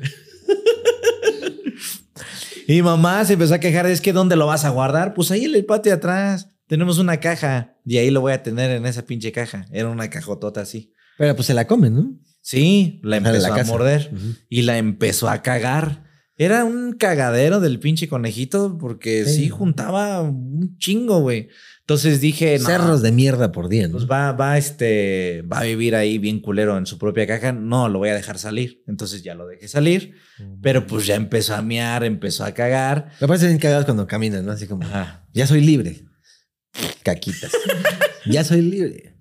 [2.67, 5.15] y mamá se empezó a quejar, es que ¿dónde lo vas a guardar?
[5.15, 6.51] Pues ahí en el patio de atrás.
[6.67, 9.67] Tenemos una caja y ahí lo voy a tener en esa pinche caja.
[9.71, 10.93] Era una cajotota así.
[11.19, 12.19] Pero pues se la comen, ¿no?
[12.41, 14.11] Sí, la empezó la a morder
[14.49, 16.06] y la empezó a cagar.
[16.39, 19.49] Era un cagadero del pinche conejito porque sí, Sí.
[19.49, 21.49] juntaba un chingo, güey.
[21.81, 23.93] Entonces dije, no, Cerros de mierda por día, ¿no?
[23.93, 27.53] pues va, va, este, va a vivir ahí bien culero en su propia caja.
[27.53, 28.83] No, lo voy a dejar salir.
[28.89, 30.15] Entonces ya lo dejé salir,
[30.61, 33.13] pero pues ya empezó a mear, empezó a cagar.
[33.21, 34.53] Me parece bien cagados cuando caminan, ¿no?
[34.53, 35.27] Así como, Ajá.
[35.33, 36.05] ya soy libre.
[37.03, 37.53] Caquitas.
[38.27, 39.15] ya soy libre.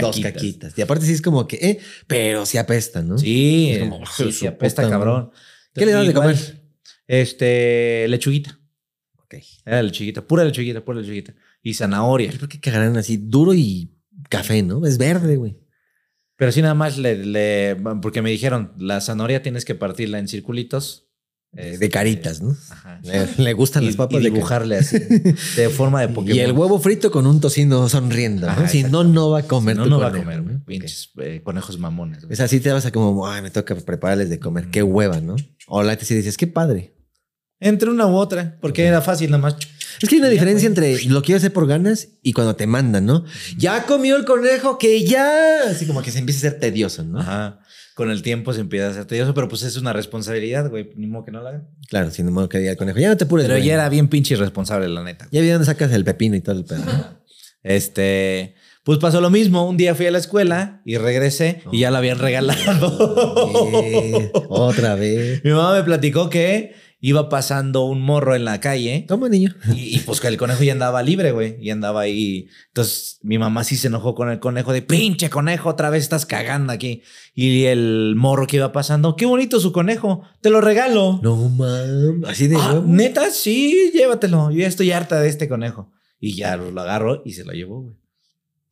[0.00, 0.32] Dos Caquitas.
[0.32, 0.78] caquitas.
[0.78, 1.78] Y aparte sí es como que, eh,
[2.08, 3.16] pero sí apesta, ¿no?
[3.18, 5.30] Sí, Es como, sí, apesta puta cabrón.
[5.74, 6.36] ¿Qué le das de comer?
[7.06, 8.58] Este, lechuguita.
[9.18, 9.34] Ok.
[9.64, 11.34] Era lechuguita, pura lechuguita, pura lechuguita.
[11.62, 12.32] Y zanahoria.
[12.38, 13.90] ¿Por qué cagarán así duro y
[14.28, 14.86] café, no?
[14.86, 15.58] Es verde, güey.
[16.36, 20.28] Pero sí, nada más le, le- porque me dijeron, la zanahoria tienes que partirla en
[20.28, 21.03] circulitos.
[21.54, 22.56] De, este, de caritas, ¿no?
[22.70, 23.00] Ajá.
[23.02, 26.36] Le, le gustan Y, las papas y de dibujarle así, de forma de Pokémon.
[26.36, 28.68] Y el huevo frito con un tocino sonriendo, ¿no?
[28.68, 30.42] Si no, no va a comer no, va a comer.
[30.42, 30.64] ¿no?
[30.64, 32.26] Pinches eh, conejos mamones.
[32.28, 34.68] Es así, te vas a como, ay, me toca prepararles de comer.
[34.70, 35.36] Qué hueva, ¿no?
[35.68, 36.94] O la te dices, qué padre.
[37.60, 39.56] Entre una u otra, porque era fácil nada más.
[40.02, 43.06] Es que hay una diferencia entre lo quiero hacer por ganas y cuando te mandan,
[43.06, 43.24] ¿no?
[43.56, 45.70] Ya comió el conejo, que ya.
[45.70, 47.20] Así como que se empieza a ser tedioso, ¿no?
[47.20, 47.60] Ajá.
[47.94, 50.90] Con el tiempo se empieza a hacer tedioso, pero pues es una responsabilidad, güey.
[50.96, 51.68] Ni modo que no la hagan.
[51.88, 52.98] Claro, sin modo que diga el conejo.
[52.98, 53.46] Ya no te pures.
[53.46, 53.68] Pero güey.
[53.68, 55.28] ya era bien pinche irresponsable, la neta.
[55.30, 56.84] Ya vi dónde sacas el pepino y todo el pedo.
[57.66, 59.66] Este, pues pasó lo mismo.
[59.66, 62.90] Un día fui a la escuela y regresé y ya la habían regalado.
[64.50, 65.42] Otra vez.
[65.42, 66.74] Mi mamá me platicó que
[67.06, 69.54] iba pasando un morro en la calle Toma, niño.
[69.74, 71.56] y, y, pues que el conejo ya andaba libre, güey.
[71.60, 72.48] Y andaba ahí.
[72.68, 76.24] Entonces mi mamá sí se enojó con el conejo de pinche conejo, otra vez estás
[76.24, 77.02] cagando aquí.
[77.34, 81.20] Y el morro que iba pasando, qué bonito su conejo, te lo regalo.
[81.22, 82.24] No, mam.
[82.26, 82.80] Así de Ah.
[82.86, 84.50] Neta, sí, llévatelo.
[84.50, 85.90] Yo ya estoy harta de este conejo.
[86.18, 87.96] Y ya lo agarro y se lo llevó, güey.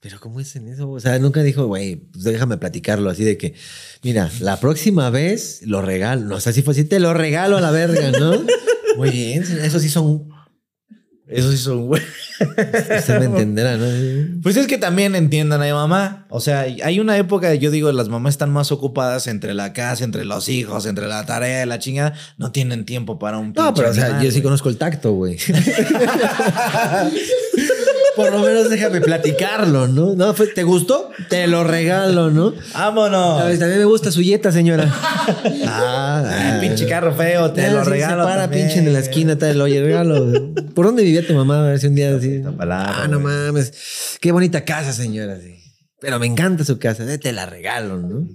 [0.02, 0.90] Pero ¿cómo es en eso?
[0.90, 3.54] O sea, nunca dijo, güey, pues déjame platicarlo así de que,
[4.02, 6.22] mira, la próxima vez lo regalo.
[6.22, 8.44] No, o sea, si fue así, te lo regalo a la verga, ¿no?
[8.96, 10.28] Muy bien, eso sí son,
[11.28, 12.02] Eso sí son güey.
[12.40, 13.86] usted me entenderá, ¿no?
[14.42, 16.26] Pues es que también entiendan a mamá.
[16.30, 20.02] O sea, hay una época, yo digo, las mamás están más ocupadas entre la casa,
[20.02, 22.14] entre los hijos, entre la tarea, la chingada.
[22.38, 25.38] No tienen tiempo para un No, pero o sea, yo sí conozco el tacto, güey.
[28.16, 30.14] Por lo menos déjame platicarlo, ¿no?
[30.14, 31.10] No, fue- ¿te gustó?
[31.28, 32.52] Te lo regalo, ¿no?
[32.74, 33.40] ¡Vámonos!
[33.40, 34.92] A también me gusta su yeta, señora.
[35.66, 38.22] Ah, Ah, pinche carro feo, te Ah, lo sí, regalo.
[38.24, 40.52] Se para también, pinche en la esquina, te lo regalo.
[40.74, 41.60] ¿Por dónde vivía tu mamá?
[41.60, 42.42] A ver si un día así.
[42.60, 43.34] Ah, no güey.
[43.34, 43.72] mames.
[44.20, 45.38] Qué bonita casa, señora.
[45.40, 45.56] sí.
[46.00, 47.10] Pero me encanta su casa.
[47.12, 48.26] eh, Te la regalo, ¿no?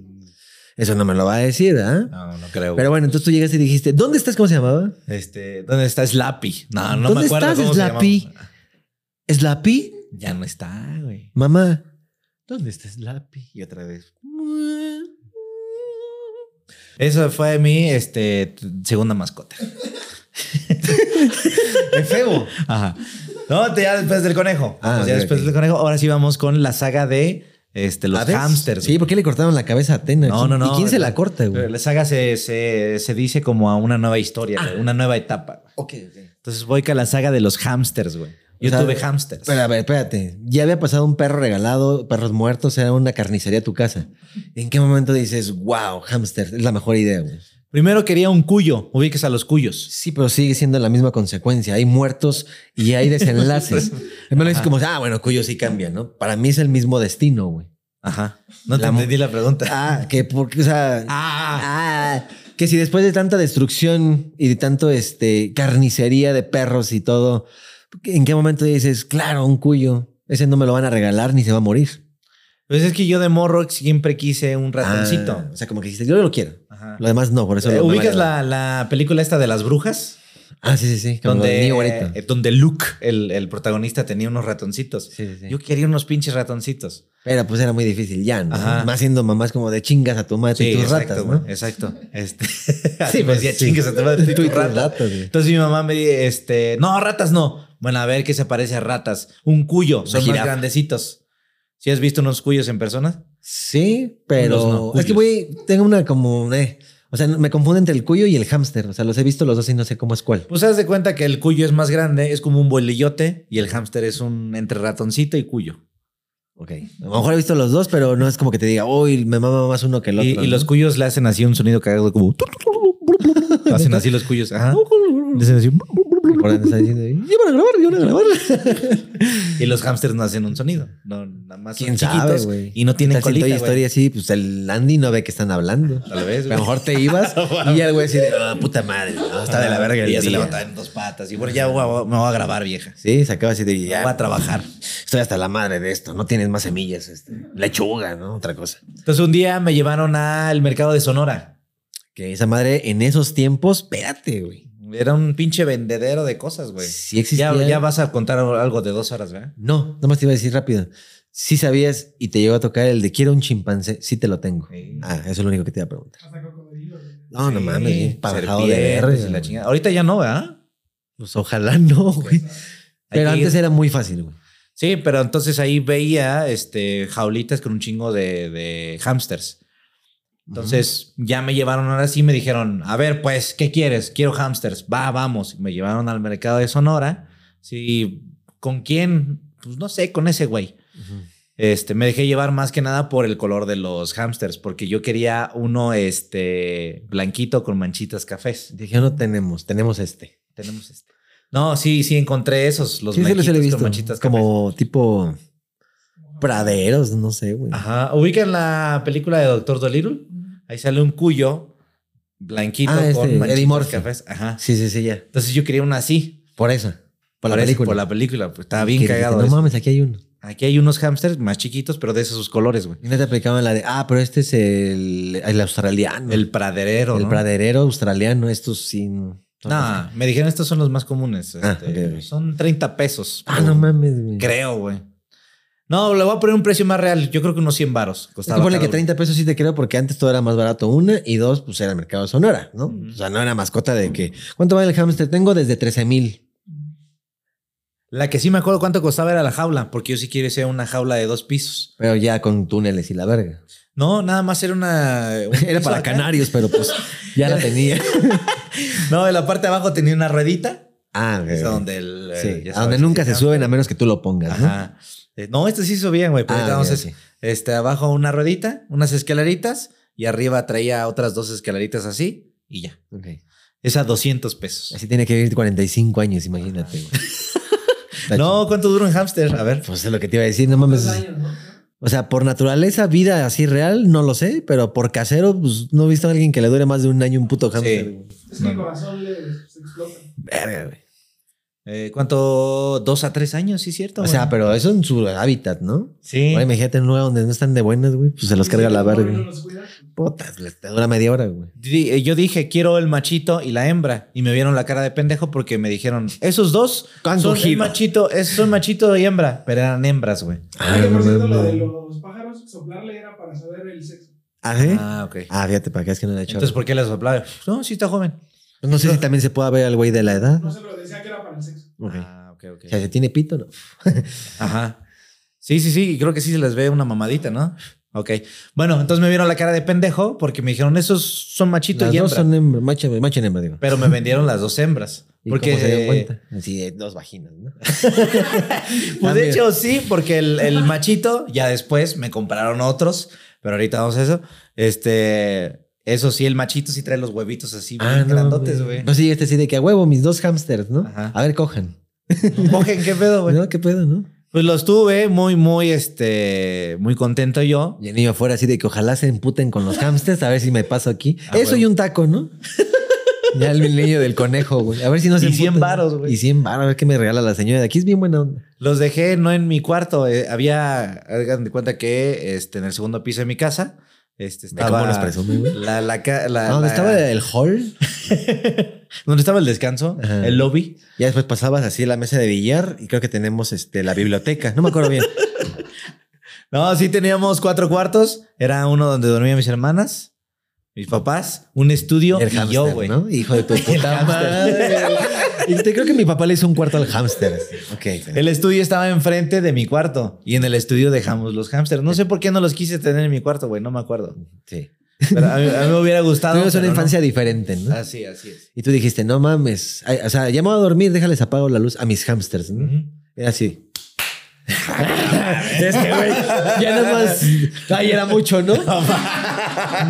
[0.76, 2.06] Eso no me lo va a decir, ¿ah?
[2.10, 2.76] No, no creo.
[2.76, 4.36] Pero bueno, entonces tú llegaste y dijiste, ¿dónde estás?
[4.36, 4.90] ¿Cómo se llamaba?
[5.08, 6.68] este, ¿dónde está Slappy?
[6.70, 8.20] No, no ¿Dónde me acuerdo estás, cómo se Slappy?
[8.20, 8.47] llamaba.
[9.30, 9.92] ¿Slappy?
[10.12, 11.30] Ya no está, güey.
[11.34, 11.84] Mamá,
[12.46, 13.50] ¿dónde está Slappy?
[13.54, 14.14] Y otra vez.
[16.98, 19.56] Eso fue mi este, segunda mascota.
[21.92, 22.46] Es feo.
[22.68, 22.94] Ajá.
[23.48, 24.78] No, ya después del conejo.
[24.82, 25.76] Ah, Pues ya después del conejo.
[25.76, 27.44] Ahora sí vamos con la saga de
[27.74, 28.84] este, los hamsters.
[28.84, 30.28] Sí, ¿por qué le cortaron la cabeza a Atena?
[30.28, 30.72] No, no, no.
[30.72, 31.68] ¿Y quién se la corta, güey?
[31.70, 34.70] La saga se, se, se dice como a una nueva historia, Ah.
[34.78, 35.64] una nueva etapa.
[35.76, 36.16] Ok, ok.
[36.36, 38.30] Entonces voy con la saga de los hamsters, güey.
[38.60, 39.42] Yo O sea, tuve hamsters.
[39.46, 40.38] Pero a ver, espérate.
[40.44, 44.08] Ya había pasado un perro regalado, perros muertos, era una carnicería a tu casa.
[44.54, 47.38] ¿En qué momento dices, wow, hamster, es la mejor idea, güey?
[47.70, 48.90] Primero quería un cuyo.
[48.94, 49.88] Ubiques a los cuyos.
[49.90, 51.74] Sí, pero sigue siendo la misma consecuencia.
[51.74, 53.92] Hay muertos y hay desenlaces.
[54.30, 56.16] me lo dices como, ah, bueno, cuyo sí cambia, ¿no?
[56.16, 57.66] Para mí es el mismo destino, güey.
[58.00, 58.40] Ajá.
[58.66, 59.66] No te La- entendí la pregunta.
[59.70, 61.60] Ah, que porque, o sea, Ah.
[62.24, 67.00] ah, que si después de tanta destrucción y de tanto este carnicería de perros y
[67.00, 67.46] todo,
[68.04, 71.44] ¿en qué momento dices, claro, un cuyo, ese no me lo van a regalar ni
[71.44, 72.06] se va a morir?
[72.66, 75.32] Pues es que yo de morro siempre quise un ratoncito.
[75.32, 76.52] Ah, o sea, como que dijiste, yo lo quiero.
[76.68, 76.96] Ajá.
[77.00, 80.18] Lo demás no, por eso Eh, lo ¿Ubicas la, la película esta de las brujas?
[80.60, 81.20] Ah, sí, sí, sí.
[81.20, 85.04] Como donde, eh, donde Luke, el, el protagonista, tenía unos ratoncitos.
[85.04, 85.48] Sí, sí, sí.
[85.48, 87.06] Yo quería unos pinches ratoncitos.
[87.24, 88.54] Pero pues era muy difícil ya, ¿no?
[88.54, 88.84] Ajá.
[88.84, 91.48] Más siendo mamás como de chingas a tu madre y tus exacto, ratas, ¿no?
[91.48, 91.94] Exacto.
[92.12, 92.46] Este,
[93.12, 93.66] Sí, me pues, decía sí.
[93.66, 94.92] chingas a tu madre y tus ratas.
[95.00, 97.67] Entonces mi mamá me dice, este, no, ratas no.
[97.80, 99.28] Bueno, a ver qué se parece a ratas.
[99.44, 101.24] Un cuyo, son más grandecitos.
[101.78, 103.24] ¿Sí has visto unos cuyos en persona?
[103.40, 106.80] Sí, pero no, es que voy, tengo una como, eh,
[107.10, 108.88] o sea, me confundo entre el cuyo y el hámster.
[108.88, 110.40] O sea, los he visto los dos y no sé cómo es cuál.
[110.48, 113.60] Pues haz de cuenta que el cuyo es más grande, es como un bolillote y
[113.60, 115.80] el hámster es un entre ratoncito y cuyo.
[116.56, 116.72] Ok.
[116.72, 119.24] A lo mejor he visto los dos, pero no es como que te diga, uy,
[119.24, 120.44] me mama más uno que el otro.
[120.44, 122.34] Y, los cuyos le hacen así un sonido cagado como...
[123.72, 124.50] hacen así los cuyos.
[124.52, 124.74] Ajá.
[125.36, 125.70] Le hacen así.
[126.64, 128.24] Está diciendo, "Ya van a grabar, ya van a grabar.
[129.60, 130.88] Y los hámsters no hacen un sonido.
[131.04, 133.46] No, nada más son ¿Quién sabe, chiquitos y no tienen ¿Qué tal si en colita,
[133.46, 133.56] güey.
[133.56, 136.00] Story así, pues el Andy no ve que están hablando.
[136.02, 137.34] Tal vez, A lo mejor te ibas
[137.76, 140.12] y el güey así de, ah, puta madre, no, está de la verga el Y
[140.12, 140.38] ya se día".
[140.38, 141.32] levantaba en dos patas.
[141.32, 142.92] Y bueno, ya voy a- me voy a grabar, vieja.
[142.96, 144.62] Sí, se acaba así de, ya, voy a trabajar.
[145.04, 148.36] estoy hasta la madre de esto, no tienes más semillas, este, lechuga, ¿no?
[148.36, 148.78] Otra cosa.
[148.96, 151.58] Entonces un día me llevaron al mercado de Sonora.
[152.14, 154.68] Que esa madre en esos tiempos, espérate, güey.
[154.92, 156.86] Era un pinche vendedero de cosas, güey.
[156.88, 157.52] Sí existía.
[157.54, 159.52] Ya, ya vas a contar algo de dos horas, ¿verdad?
[159.56, 160.86] No, nada más te iba a decir rápido.
[161.30, 164.40] Si sabías y te llegó a tocar el de quiero un chimpancé, sí te lo
[164.40, 164.68] tengo.
[164.70, 164.98] Sí.
[165.02, 166.20] Ah, eso es lo único que te iba a preguntar.
[167.30, 168.96] No, no mames, bien parajado de
[169.28, 169.66] y la chingada.
[169.66, 170.56] Ahorita ya no, ¿verdad?
[171.16, 172.42] Pues ojalá no, güey.
[173.10, 174.34] Pero antes ir- era muy fácil, güey.
[174.74, 179.58] Sí, pero entonces ahí veía este, jaulitas con un chingo de, de hamsters.
[180.48, 184.10] Entonces ya me llevaron ahora sí, me dijeron, a ver, pues, ¿qué quieres?
[184.10, 184.86] Quiero hamsters.
[184.92, 185.60] Va, vamos.
[185.60, 187.28] Me llevaron al mercado de Sonora.
[187.60, 188.22] Sí,
[188.58, 189.40] ¿con quién?
[189.62, 190.76] Pues no sé, con ese güey.
[191.58, 195.02] Este, me dejé llevar más que nada por el color de los hamsters, porque yo
[195.02, 198.74] quería uno, este, blanquito con manchitas cafés.
[198.76, 200.40] Dije, no tenemos, tenemos este.
[200.54, 201.12] Tenemos este.
[201.50, 203.76] No, sí, sí, encontré esos, los sí, los he visto.
[203.76, 204.40] con manchitas cafés.
[204.40, 205.34] Como tipo
[206.40, 207.72] praderos, no sé, güey.
[207.74, 208.14] Ajá.
[208.14, 210.20] ¿Ubican la película de Doctor Dolittle?
[210.68, 211.76] Ahí sale un cuyo
[212.38, 213.90] blanquito Ah, este, con manchitas Murphy.
[213.90, 214.24] cafés.
[214.26, 214.56] Ajá.
[214.60, 215.14] Sí, sí, sí, ya.
[215.14, 216.46] Entonces yo quería una así.
[216.54, 216.92] Por eso.
[217.40, 217.86] Por la eso, película.
[217.86, 218.48] Por la película.
[218.52, 219.42] Pues estaba bien dijiste, cagado.
[219.42, 220.18] No mames, aquí hay uno.
[220.40, 222.98] Aquí hay unos hamsters más chiquitos, pero de esos colores, güey.
[223.02, 226.32] Y no te aplicaban la de, ah, pero este es el, el australiano.
[226.32, 227.28] El praderero, el ¿no?
[227.28, 229.34] praderero australiano, estos sin.
[229.64, 231.56] No, me dijeron estos son los más comunes.
[231.60, 232.22] Ah, este.
[232.22, 233.42] Son 30 pesos.
[233.46, 234.38] Ah, no mames, güey.
[234.38, 235.02] Creo, güey.
[235.88, 237.30] No, le voy a poner un precio más real.
[237.30, 238.20] Yo creo que unos 100 varos.
[238.22, 238.90] Es que Costaba ponle que uno.
[238.92, 240.88] 30 pesos sí te creo porque antes todo era más barato.
[240.88, 242.92] Una y dos, pues era el mercado de Sonora, ¿no?
[243.08, 244.32] O sea, no era mascota de que.
[244.56, 245.28] ¿Cuánto vale el hamster?
[245.28, 246.44] Tengo desde 13 mil.
[248.10, 250.64] La que sí me acuerdo cuánto costaba era la jaula, porque yo sí quiero ser
[250.66, 251.94] una jaula de dos pisos.
[251.98, 253.60] Pero ya con túneles y la verga.
[253.94, 255.32] No, nada más era una.
[255.46, 256.12] un Era para acá.
[256.12, 256.90] canarios, pero pues
[257.36, 258.00] ya la tenía.
[259.10, 260.88] No, en la parte de abajo tenía una ruedita.
[261.12, 262.30] Ah, Es donde el.
[262.32, 264.92] eh, Sí, a donde nunca se suben a menos que tú lo pongas, ¿no?
[265.48, 266.44] No, este sí hizo bien, güey.
[266.44, 267.18] Pero Ah, ahorita vamos a ok, hacer, ok.
[267.42, 272.98] Este, abajo una ruedita, unas escaleritas y arriba traía otras dos escaleritas así y ya.
[273.12, 273.26] Ok.
[273.82, 274.92] Es a 200 pesos.
[274.96, 276.98] Así tiene que vivir 45 años, imagínate.
[277.00, 277.12] güey.
[278.36, 279.54] No, ¿cuánto dura un hámster?
[279.54, 279.82] A ver.
[279.86, 281.06] Pues es lo que te iba a decir, no mames.
[281.06, 281.48] Años, ¿no?
[282.00, 286.04] O sea, por naturaleza, vida así real, no lo sé, pero por casero, pues no
[286.06, 288.04] he visto a alguien que le dure más de un año un puto hamster.
[288.04, 288.10] Sí.
[288.12, 288.26] güey.
[288.52, 289.34] Es que el corazón le
[289.68, 290.14] se explota.
[290.36, 290.98] Verga, güey.
[291.90, 293.00] Eh, ¿Cuánto?
[293.02, 293.80] ¿Dos a tres años?
[293.80, 294.20] Sí, cierto.
[294.20, 294.30] O güey?
[294.30, 296.10] sea, pero eso en su hábitat, ¿no?
[296.20, 296.52] Sí.
[296.52, 298.90] Ahora imagínate en un lugar donde no están de buenas, güey, pues se los carga
[298.90, 299.32] la verga.
[299.32, 301.70] no les te dura media hora, güey.
[301.82, 304.30] Eh, Yo dije, quiero el machito y la hembra.
[304.34, 307.08] Y me vieron la cara de pendejo porque me dijeron, esos dos
[307.38, 309.64] son el machito, es, son machito y hembra.
[309.64, 310.58] Pero eran hembras, güey.
[310.94, 314.28] Oye, por no cierto, lo de los pájaros, soplarle era para saber el sexo.
[314.60, 314.88] ¿Ah, sí?
[314.98, 315.36] Ah, ok.
[315.48, 316.52] Ah, fíjate, para qué es que no le he hecho.
[316.52, 317.44] Entonces, ¿por qué les soplaba?
[317.66, 318.34] No, sí está joven.
[318.82, 320.60] No sé si también se puede ver al güey de la edad.
[320.60, 321.88] No sé, pero decía que era para el sexo.
[321.98, 322.14] Ok.
[322.16, 322.84] Ah, ok, ok.
[322.84, 323.66] O sea, si tiene pito, ¿no?
[324.58, 325.00] Ajá.
[325.58, 326.10] Sí, sí, sí.
[326.12, 327.76] Y creo que sí se les ve una mamadita, ¿no?
[328.12, 328.30] Ok.
[328.74, 331.22] Bueno, entonces me vieron la cara de pendejo porque me dijeron, esos
[331.54, 332.44] son machito Las y dos hembra.
[332.44, 333.76] son hembra, macho, macho y hembra, digo.
[333.80, 335.26] Pero me vendieron las dos hembras.
[335.44, 336.40] ¿Y Porque, cómo se eh, cuenta?
[336.56, 337.72] Así de dos vaginas, ¿no?
[339.20, 343.30] Pues de hecho sí, porque el, el machito, ya después me compraron otros,
[343.60, 344.40] pero ahorita vamos a eso.
[344.76, 349.02] Este, eso sí, el machito sí trae los huevitos así bien grandotes, güey.
[349.04, 351.00] No, sí, este sí de que a huevo, mis dos hamsters, ¿no?
[351.00, 351.30] Ajá.
[351.34, 351.96] A ver, cojan.
[352.70, 353.54] Cogen, ¿qué pedo, güey?
[353.54, 353.68] ¿No?
[353.68, 354.24] ¿Qué pedo, no?
[354.50, 357.98] Pues los tuve muy, muy, este, muy contento yo.
[358.00, 360.60] Y el niño afuera así de que ojalá se emputen con los hamsters, a ver
[360.60, 361.36] si me paso aquí.
[361.50, 362.48] Ah, Eso y un taco, ¿no?
[363.58, 365.02] ya el niño del conejo, güey.
[365.02, 365.80] A ver si no se Y 100 emputan.
[365.80, 366.32] varos, güey.
[366.32, 367.98] Y 100 varos, a ver qué me regala la señora de aquí.
[367.98, 368.62] Es bien buena onda.
[368.78, 372.92] Los dejé no en mi cuarto, eh, había, hagan de cuenta que este, en el
[372.94, 373.98] segundo piso de mi casa,
[374.38, 375.74] este, cómo estaba los presume, güey.
[375.74, 377.94] la, la, ca- la- Ah, ¿Dónde la- estaba el hall?
[379.26, 380.46] donde estaba el descanso, Ajá.
[380.46, 380.96] el lobby.
[381.18, 384.72] Ya después pasabas así la mesa de billar y creo que tenemos este, la biblioteca.
[384.76, 385.24] No me acuerdo bien.
[386.70, 388.42] No, sí teníamos cuatro cuartos.
[388.58, 390.34] Era uno donde dormían mis hermanas,
[390.94, 393.08] mis papás, un estudio El y hamster, yo, güey.
[393.08, 393.26] ¿no?
[393.30, 394.98] Hijo de tu puta madre.
[395.76, 397.58] Creo que mi papá le hizo un cuarto al hámster.
[397.92, 398.06] Ok.
[398.34, 402.02] El estudio estaba enfrente de mi cuarto y en el estudio dejamos los hámsters.
[402.02, 404.36] No sé por qué no los quise tener en mi cuarto, güey, no me acuerdo.
[404.66, 404.90] Sí.
[405.34, 406.54] Pero a mí, a mí me hubiera gustado.
[406.54, 406.90] Tuvimos una no.
[406.90, 407.94] infancia diferente, ¿no?
[407.94, 408.70] Así, así es.
[408.74, 410.02] Y tú dijiste, no mames.
[410.06, 412.70] Ay, o sea, ya me voy a dormir, déjales apago la luz a mis hamsters,
[412.70, 412.88] ¿no?
[413.34, 413.90] Era así.
[415.78, 416.30] güey,
[416.80, 417.42] ya nada más.
[417.88, 418.74] Ay, era mucho, ¿no?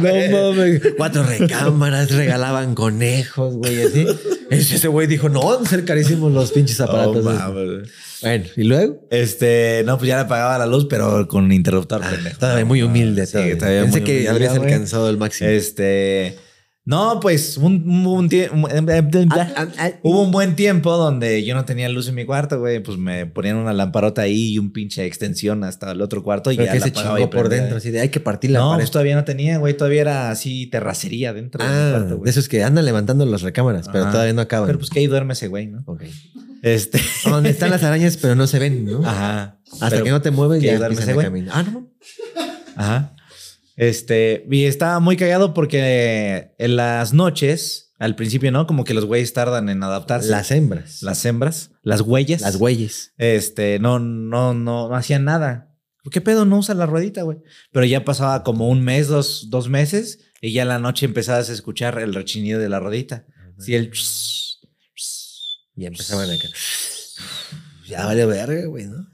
[0.00, 0.80] No mames.
[0.96, 4.06] Cuatro recámaras, regalaban conejos, güey, así.
[4.50, 7.16] Ese güey dijo, no, a ser carísimos los pinches aparatos.
[7.24, 7.34] Oh, esos".
[7.34, 7.88] mames.
[8.22, 9.06] bueno, y luego.
[9.10, 12.00] Este, no, pues ya le apagaba la luz, pero con interruptor.
[12.02, 13.26] Ah, Todavía muy humilde.
[13.26, 13.82] Sí, todavía.
[13.82, 14.72] Pensé muy que humilde, habrías güey.
[14.72, 15.50] alcanzado el máximo.
[15.50, 16.36] Este.
[16.90, 18.28] No, pues un, un un-
[19.30, 19.90] Ah, ah, ah.
[20.02, 22.80] hubo un buen tiempo donde yo no tenía luz en mi cuarto, güey.
[22.82, 26.56] Pues me ponían una lamparota ahí y un pinche extensión hasta el otro cuarto y
[26.56, 27.58] Pero ya que la se y chingó por prendía.
[27.58, 28.80] dentro, así de hay que partir la No, pared.
[28.84, 29.76] pues todavía no tenía, güey.
[29.76, 32.30] Todavía era así terracería dentro de Ah, cuarto, de güey.
[32.30, 34.12] esos que andan levantando las recámaras, pero Ajá.
[34.12, 34.66] todavía no acaban.
[34.66, 35.82] Pero pues que ahí duerme ese güey, ¿no?
[35.84, 36.04] Ok.
[36.62, 36.98] Este.
[37.24, 39.06] Donde están las arañas, pero no se ven, ¿no?
[39.06, 39.58] Ajá.
[39.72, 41.26] Hasta Pero- que no te mueves, ya duerme ese güey.
[41.52, 41.86] Ah, no.
[42.76, 43.14] Ajá.
[43.78, 48.66] Este, y estaba muy cagado porque en las noches, al principio, ¿no?
[48.66, 50.30] Como que los güeyes tardan en adaptarse.
[50.30, 51.00] Las hembras.
[51.04, 52.40] las hembras, las güeyes.
[52.40, 53.14] Las güeyes.
[53.18, 55.76] Este, no, no, no, no hacían nada.
[56.10, 56.44] ¿Qué pedo?
[56.44, 57.38] No usa la ruedita, güey.
[57.70, 61.48] Pero ya pasaba como un mes, dos, dos meses, y ya en la noche empezabas
[61.48, 63.26] a escuchar el rechinido de la ruedita.
[63.60, 63.92] Sí, el...
[65.76, 66.48] Y empezaban acá.
[67.86, 69.06] Ya vale verga, güey, ¿no?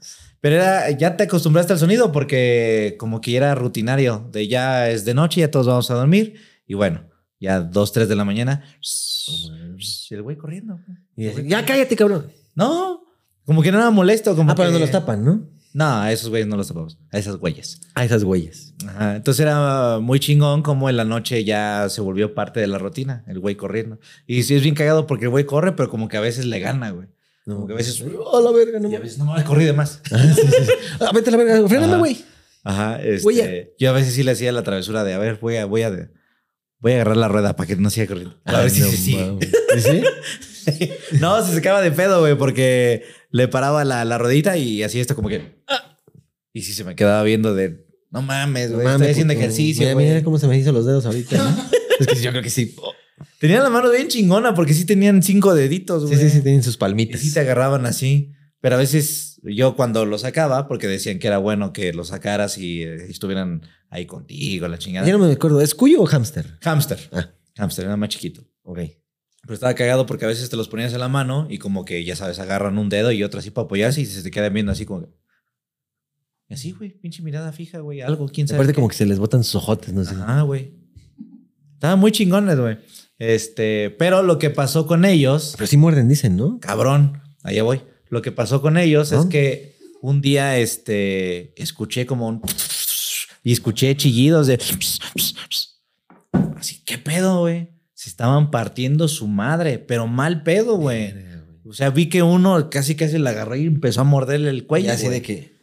[0.45, 5.03] Pero era, ya te acostumbraste al sonido porque como que era rutinario, de ya es
[5.03, 6.35] de noche, ya todos vamos a dormir,
[6.67, 7.01] y bueno,
[7.39, 10.79] ya dos, tres de la mañana, y el güey corriendo.
[11.17, 12.27] Y así, ya cállate, cabrón.
[12.53, 13.01] No,
[13.43, 14.35] como que no era molesto.
[14.35, 15.49] Como Ah, pero que- no los tapan, ¿no?
[15.73, 17.81] No, a esos güeyes no los tapamos, a esas güeyes.
[17.95, 18.75] A esas güeyes.
[18.87, 22.77] Ajá, Entonces era muy chingón como en la noche ya se volvió parte de la
[22.77, 23.99] rutina, el güey corriendo.
[24.27, 26.59] Y sí es bien cagado porque el güey corre, pero como que a veces le
[26.59, 27.07] gana, güey.
[27.45, 27.55] No.
[27.55, 28.03] Como que a veces...
[28.19, 28.79] ¡Oh, la verga!
[28.79, 30.01] No Y a veces no me corrí de más.
[30.99, 31.67] Ah, vete a la verga.
[31.67, 32.25] Fréname, güey.
[32.63, 35.65] Ajá, este, yo a veces sí le hacía la travesura de, a ver, voy a,
[35.65, 36.09] voy a,
[36.79, 38.39] voy a agarrar la rueda para que no siga corriendo.
[38.45, 39.17] A ver Ah, si no sí, sí.
[39.77, 40.89] ¿Sí, sí?
[41.21, 45.15] No, se sacaba de pedo, güey, porque le paraba la, la rodita y así esto
[45.15, 45.61] como que...
[45.67, 45.99] ah,
[46.53, 49.81] Y sí se me quedaba viendo de, no mames, No güey, mames, estoy haciendo ejercicio,
[49.83, 50.07] Mira, güey.
[50.07, 51.37] mira cómo se me hizo los dedos ahorita.
[51.37, 51.69] ¿no?
[51.99, 52.75] es que yo creo que sí.
[53.39, 56.29] Tenían la mano bien chingona porque sí tenían cinco deditos, Sí, güey.
[56.29, 57.21] sí, sí, tienen sus Y palmitas.
[57.21, 58.33] sí te agarraban así.
[58.61, 62.57] Pero a veces yo cuando lo sacaba, porque decían que era bueno que lo sacaras
[62.57, 65.05] y eh, estuvieran ahí contigo, la chingada.
[65.07, 66.57] Ya no me acuerdo, ¿es cuyo o hámster?
[66.61, 66.99] Hamster.
[67.13, 67.29] Ah.
[67.57, 68.43] Hamster, era más chiquito.
[68.63, 68.79] Ok.
[69.43, 72.03] Pero estaba cagado porque a veces te los ponías en la mano y como que,
[72.03, 74.71] ya sabes, agarran un dedo y otro así para apoyarse y se te quedan viendo
[74.71, 75.01] así como...
[75.01, 75.13] que-
[76.49, 78.57] Y así, güey, pinche mirada fija, güey, algo, quién sabe.
[78.57, 78.75] Aparte qué.
[78.75, 80.15] como que se les botan sus ojotes, no sé.
[80.15, 80.73] Ajá, güey.
[81.75, 82.77] Estaban muy chingones, güey.
[83.19, 86.59] Este, pero lo que pasó con ellos, Pero sí muerden, dicen, ¿no?
[86.59, 87.81] cabrón, allá voy.
[88.09, 92.41] Lo que pasó con ellos es que un día, este, escuché como un...
[93.43, 94.59] Y escuché chillidos de...
[96.57, 97.69] Así, ¿qué pedo, güey?
[97.93, 101.13] Se estaban partiendo su madre, pero mal pedo, güey.
[101.65, 104.87] O sea, vi que uno casi casi la agarró y empezó a morderle el cuello.
[104.87, 105.55] Y así de que...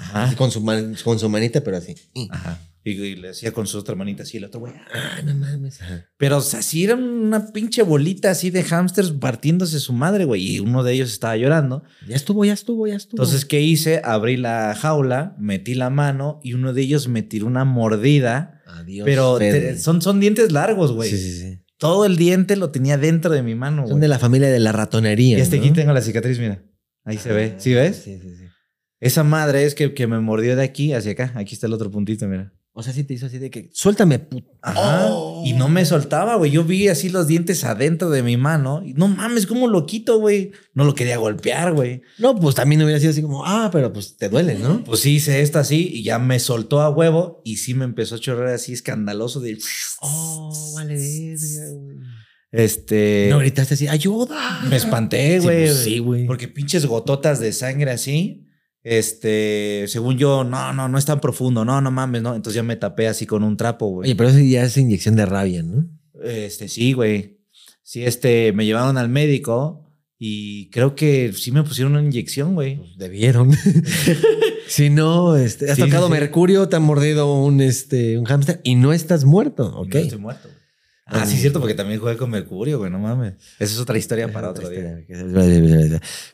[0.00, 0.34] Ajá.
[0.36, 1.94] con, su man- con su manita, pero así.
[2.30, 2.58] Ajá.
[2.84, 4.72] Y, y le hacía con su otra manita así el otro, güey.
[4.92, 5.80] Ah, no mames.
[5.80, 6.06] Ajá.
[6.16, 10.56] Pero, o sea, sí era una pinche bolita así de hamsters partiéndose su madre, güey.
[10.56, 11.84] Y uno de ellos estaba llorando.
[12.08, 13.22] Ya estuvo, ya estuvo, ya estuvo.
[13.22, 14.00] Entonces, ¿qué hice?
[14.04, 18.62] Abrí la jaula, metí la mano y uno de ellos me tiró una mordida.
[18.66, 19.04] Adiós.
[19.04, 21.10] pero te- son, son dientes largos, güey.
[21.10, 21.58] Sí, sí, sí.
[21.78, 24.72] Todo el diente lo tenía dentro de mi mano, Son de la familia de la
[24.72, 25.38] ratonería.
[25.38, 25.62] Y hasta ¿no?
[25.62, 26.62] aquí tengo la cicatriz, mira.
[27.04, 27.54] Ahí se ve.
[27.58, 27.96] ¿Sí ves?
[28.04, 28.44] Sí, sí, sí.
[29.00, 31.32] Esa madre es que, que me mordió de aquí hacia acá.
[31.34, 32.52] Aquí está el otro puntito, mira.
[32.74, 34.50] O sea, sí te hizo así de que suéltame, puto.
[34.62, 35.08] Ajá.
[35.10, 35.42] Oh.
[35.44, 36.50] Y no me soltaba, güey.
[36.50, 38.82] Yo vi así los dientes adentro de mi mano.
[38.82, 40.52] Y no mames, ¿cómo lo quito, güey?
[40.72, 42.00] No lo quería golpear, güey.
[42.18, 44.82] No, pues también hubiera sido así como, ah, pero pues te duele, ¿no?
[44.84, 48.14] Pues sí, hice esto así y ya me soltó a huevo y sí me empezó
[48.14, 49.58] a chorrear así escandaloso de...
[50.00, 51.36] Oh, vale, güey.
[52.52, 53.28] Este...
[53.30, 54.62] No gritaste así, ayuda.
[54.68, 55.64] me espanté, Sí, güey.
[55.66, 56.26] pues sí, güey.
[56.26, 58.46] Porque pinches gototas de sangre así.
[58.84, 61.64] Este, según yo, no, no, no es tan profundo.
[61.64, 62.34] No, no mames, no.
[62.34, 64.08] Entonces ya me tapé así con un trapo, güey.
[64.08, 65.88] Oye, pero eso ya es inyección de rabia, ¿no?
[66.22, 67.40] Este, sí, güey.
[67.82, 69.84] Sí, este, me llevaron al médico
[70.18, 72.76] y creo que sí me pusieron una inyección, güey.
[72.76, 73.50] Pues debieron.
[74.66, 78.60] si no, este, has Sí, tocado sí, mercurio, te han mordido un, este, un hámster
[78.64, 79.94] y no estás muerto, ¿ok?
[79.94, 80.62] No estoy muerto, güey.
[81.06, 83.34] Ah, sí, es cierto, porque también jugué con Mercurio, güey, no mames.
[83.58, 85.04] Esa es otra historia para otro día.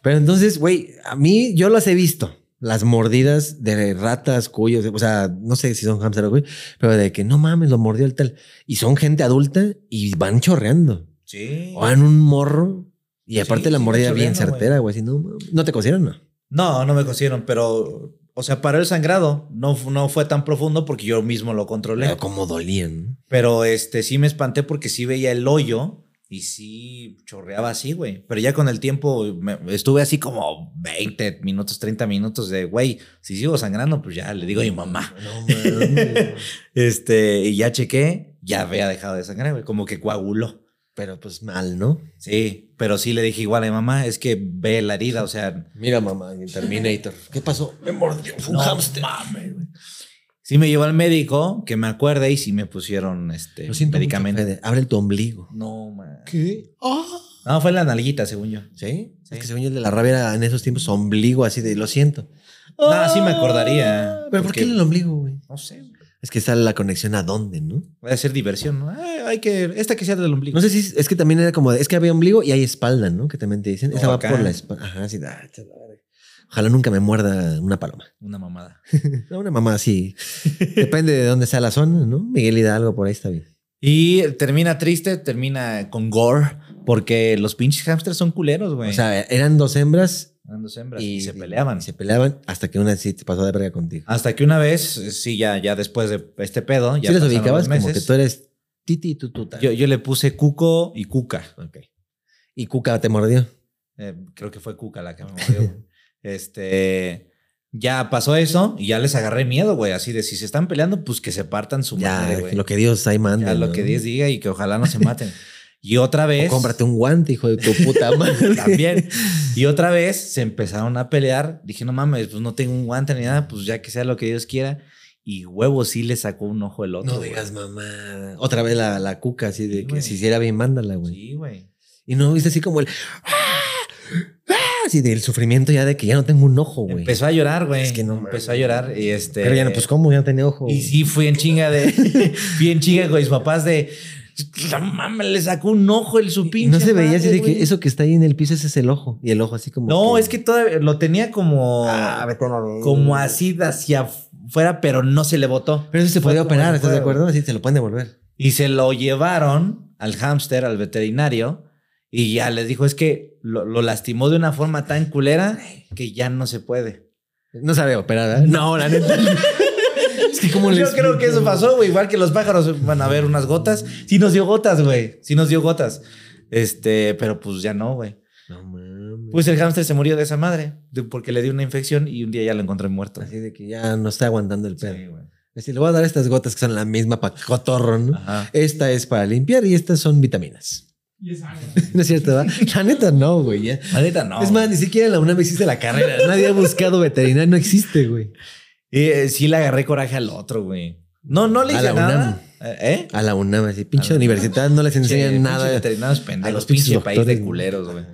[0.02, 2.36] Pero entonces, güey, a mí yo las he visto.
[2.60, 6.44] Las mordidas de ratas, cuyos, o sea, no sé si son hamster o cuy,
[6.80, 8.34] pero de que no mames, lo mordió el tal.
[8.66, 11.06] Y son gente adulta y van chorreando.
[11.24, 11.72] Sí.
[11.76, 12.86] O en un morro.
[13.26, 15.02] Y aparte Sí, la mordida bien certera, güey.
[15.02, 15.22] no,
[15.52, 16.14] no te cosieron, no.
[16.50, 19.46] No, no me cosieron, pero, o sea, paró el sangrado.
[19.52, 22.06] No, no fue tan profundo porque yo mismo lo controlé.
[22.06, 23.18] Pero como dolían.
[23.28, 28.24] Pero este sí me espanté porque sí veía el hoyo y sí chorreaba así, güey.
[28.28, 32.98] Pero ya con el tiempo me- estuve así como 20 minutos, 30 minutos de, güey,
[33.20, 35.14] si sigo sangrando, pues ya le digo a mi mamá.
[35.22, 35.46] No.
[36.74, 40.64] Este, y ya chequé, ya había dejado de sangrar, güey, como que coaguló.
[40.94, 42.00] pero pues mal, ¿no?
[42.18, 45.28] Sí, pero sí le dije igual a mi mamá, es que ve la herida, o
[45.28, 47.14] sea, Mira, mamá, en Terminator.
[47.32, 47.74] ¿Qué pasó?
[47.84, 48.34] Me mordió.
[48.48, 49.02] Un no hámster.
[49.02, 49.67] mames, güey.
[50.48, 53.98] Sí me llevó al médico, que me acuerde, y sí me pusieron este Lo siento
[53.98, 54.40] medicamento.
[54.40, 54.60] mucho, Fede.
[54.62, 55.46] Abre tu ombligo.
[55.52, 56.20] No, man.
[56.24, 56.70] ¿Qué?
[56.80, 57.04] Ah.
[57.44, 58.60] No, fue en la nalguita, según yo.
[58.74, 59.12] ¿Sí?
[59.24, 59.34] Sí.
[59.34, 61.76] Es que según yo el de la rabia era en esos tiempos ombligo así de
[61.76, 62.30] lo siento.
[62.78, 64.12] No, sí me acordaría.
[64.14, 65.34] Ah, ¿Pero por qué el ombligo, güey?
[65.50, 65.80] No sé.
[65.80, 65.92] güey.
[66.22, 67.82] Es que sale la conexión a dónde, ¿no?
[68.02, 68.88] Va a ser diversión, ¿no?
[68.88, 69.64] Ay, hay que.
[69.76, 70.56] Esta que sea del ombligo.
[70.56, 72.52] No sé si es, es que también era como, de- es que había ombligo y
[72.52, 73.28] hay espalda, ¿no?
[73.28, 73.92] Que también te dicen.
[73.92, 74.30] Esa Oh, va acá.
[74.30, 74.84] por la espalda.
[74.84, 75.50] Ajá, ah, chala, verga.
[76.50, 78.04] Ojalá nunca me muerda una paloma.
[78.20, 78.80] Una mamada.
[79.30, 80.14] No, una mamá así.
[80.76, 82.20] Depende de dónde sea la zona, ¿no?
[82.20, 83.44] Miguel Hidalgo por ahí está bien.
[83.80, 88.90] Y termina triste, termina con gore, porque los pinches hamsters son culeros, güey.
[88.90, 91.78] O sea, eran dos hembras Eran dos hembras y, y, se peleaban.
[91.78, 94.04] y se peleaban hasta que una sí te pasó de verga contigo.
[94.08, 97.68] Hasta que una vez, sí, ya, ya después de este pedo, ya ¿Sí pasaron ubicabas
[97.68, 98.50] como que tú eres
[98.84, 99.60] Titi y tú tuta?
[99.60, 101.44] yo, yo le puse Cuco y Cuca.
[101.58, 101.76] Ok.
[102.56, 103.46] ¿Y Cuca te mordió?
[103.98, 105.84] Eh, creo que fue Cuca la que me mordió.
[106.22, 107.26] este.
[107.70, 109.92] Ya pasó eso y ya les agarré miedo, güey.
[109.92, 112.54] Así de si se están peleando, pues que se partan su madre, güey.
[112.56, 113.48] lo que Dios ahí manda.
[113.48, 113.72] Ya lo ¿no?
[113.72, 115.32] que Dios diga y que ojalá no se maten.
[115.80, 116.50] Y otra O vez.
[116.50, 118.56] cómprate un guante, hijo de tu puta madre.
[118.56, 119.08] También.
[119.54, 121.62] Y otra vez se empezaron a pelear.
[121.64, 124.16] Dije, no mames, pues no tengo un guante ni nada, pues ya que sea lo
[124.16, 124.80] que Dios quiera.
[125.22, 127.12] Y huevo sí le sacó un ojo el otro.
[127.12, 127.28] No güey.
[127.30, 128.34] digas mamá.
[128.38, 130.02] Otra vez la, la cuca así de Sí, que güey.
[130.02, 131.14] si hiciera bien, mándala, güey.
[131.14, 131.70] Sí, güey.
[132.06, 132.88] Y no viste así como el.
[134.88, 137.00] Así del sufrimiento ya de que ya no tengo un ojo, güey.
[137.00, 137.82] Empezó a llorar, güey.
[137.82, 139.42] Es que no Empezó a llorar y este.
[139.42, 140.66] Pero ya no, pues cómo, ya no tenía ojo.
[140.68, 141.92] Y sí, fui en chinga de.
[142.56, 143.90] fui en chinga con mis papás de.
[144.70, 146.70] La mames, le sacó un ojo el su pinche.
[146.70, 148.76] no se veía así de que eso que está ahí en el piso, ese es
[148.76, 149.18] el ojo.
[149.22, 149.88] Y el ojo así como.
[149.88, 151.84] No, es que todavía lo tenía como.
[151.86, 152.26] Ah,
[152.82, 154.08] como así hacia
[154.46, 155.86] afuera, pero no se le botó.
[155.90, 157.26] Pero eso se podía operar, ¿estás de acuerdo?
[157.26, 158.20] Así te lo pueden devolver.
[158.36, 161.67] Y se lo llevaron al hámster, al veterinario.
[162.10, 165.58] Y ya les dijo, es que lo, lo lastimó de una forma tan culera
[165.94, 167.10] que ya no se puede.
[167.52, 168.46] No sabe operar, ¿verdad?
[168.46, 169.14] No, la neta.
[170.32, 171.88] es que como Yo creo que eso pasó, güey.
[171.90, 173.84] Igual que los pájaros van a ver unas gotas.
[174.06, 175.18] Sí nos dio gotas, güey.
[175.22, 176.02] Sí nos dio gotas.
[176.50, 178.16] Este, pero pues ya no, güey.
[178.48, 179.28] No mames.
[179.30, 182.24] Pues el hámster se murió de esa madre de- porque le dio una infección y
[182.24, 183.20] un día ya lo encontré muerto.
[183.20, 184.94] Así de que ya no está aguantando el pedo.
[184.94, 185.24] Sí, güey.
[185.54, 188.16] Así le voy a dar estas gotas que son la misma para cotorro, ¿no?
[188.16, 188.48] Ajá.
[188.52, 190.87] Esta es para limpiar y estas son vitaminas.
[191.20, 191.60] Y es algo.
[191.94, 192.52] No es cierto, ¿verdad?
[192.74, 193.62] La neta no, güey.
[193.62, 193.80] ya.
[193.92, 194.42] La neta, no.
[194.42, 196.16] Es más, ni siquiera en la UNAM existe la carrera.
[196.26, 197.48] Nadie ha buscado veterinario.
[197.50, 198.32] No existe, güey.
[198.90, 201.00] Y, eh, sí le agarré coraje al otro, güey.
[201.22, 202.42] No, no le A hice la nada.
[202.60, 203.08] ¿Eh?
[203.12, 203.84] A la UNAM, así.
[203.84, 205.68] Pinche A universidad no les enseñan Che, nada.
[205.70, 206.54] veterinarios a pendejos.
[206.54, 208.04] los pinche pinches país de culeros, güey.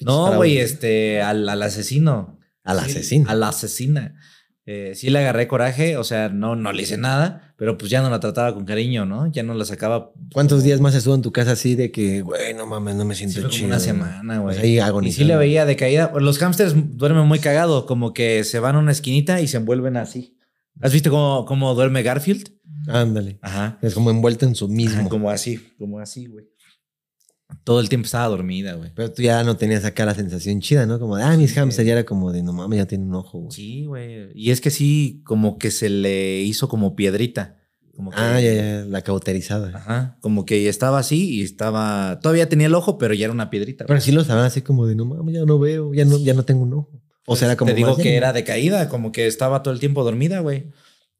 [0.00, 2.38] No, güey, este, al, al asesino.
[2.64, 3.30] Al Sí, asesino.
[3.30, 4.14] A la asesina.
[4.72, 8.02] Eh, sí le agarré coraje, o sea, no, no le hice nada, pero pues ya
[8.02, 9.26] no la trataba con cariño, ¿no?
[9.26, 10.12] Ya no la sacaba.
[10.32, 13.16] ¿Cuántos días más estuvo en tu casa así de que, güey, no mames, no me
[13.16, 13.66] Sí, siento como chido?
[13.66, 14.54] una semana, güey.
[14.56, 14.78] Pues ahí
[15.08, 16.12] y sí le veía de caída.
[16.20, 19.96] Los hámsters duermen muy cagado, como que se van a una esquinita y se envuelven
[19.96, 20.38] así.
[20.80, 22.52] ¿Has visto cómo, cómo duerme Garfield?
[22.86, 23.40] Ándale.
[23.42, 23.76] Ajá.
[23.82, 25.00] Es como envuelto en su mismo.
[25.00, 26.46] Ajá, Como así, como así, güey.
[27.64, 28.90] Todo el tiempo estaba dormida, güey.
[28.94, 30.98] Pero tú ya no tenías acá la sensación chida, ¿no?
[30.98, 33.38] Como de, ah, mis hamsters ya era como de, no mames, ya tiene un ojo,
[33.38, 33.52] güey.
[33.52, 34.28] Sí, güey.
[34.34, 37.56] Y es que sí, como que se le hizo como piedrita.
[37.94, 39.76] Como que, Ah, ya, ya, la cauterizada.
[39.76, 40.18] Ajá.
[40.20, 42.18] Como que estaba así y estaba.
[42.20, 43.84] Todavía tenía el ojo, pero ya era una piedrita.
[43.86, 46.32] Pero sí lo saben así como de, no mames, ya no veo, ya no, ya
[46.34, 47.02] no tengo un ojo.
[47.26, 47.70] O sea, era como.
[47.70, 50.68] Te digo que era de caída, como que estaba todo el tiempo dormida, güey.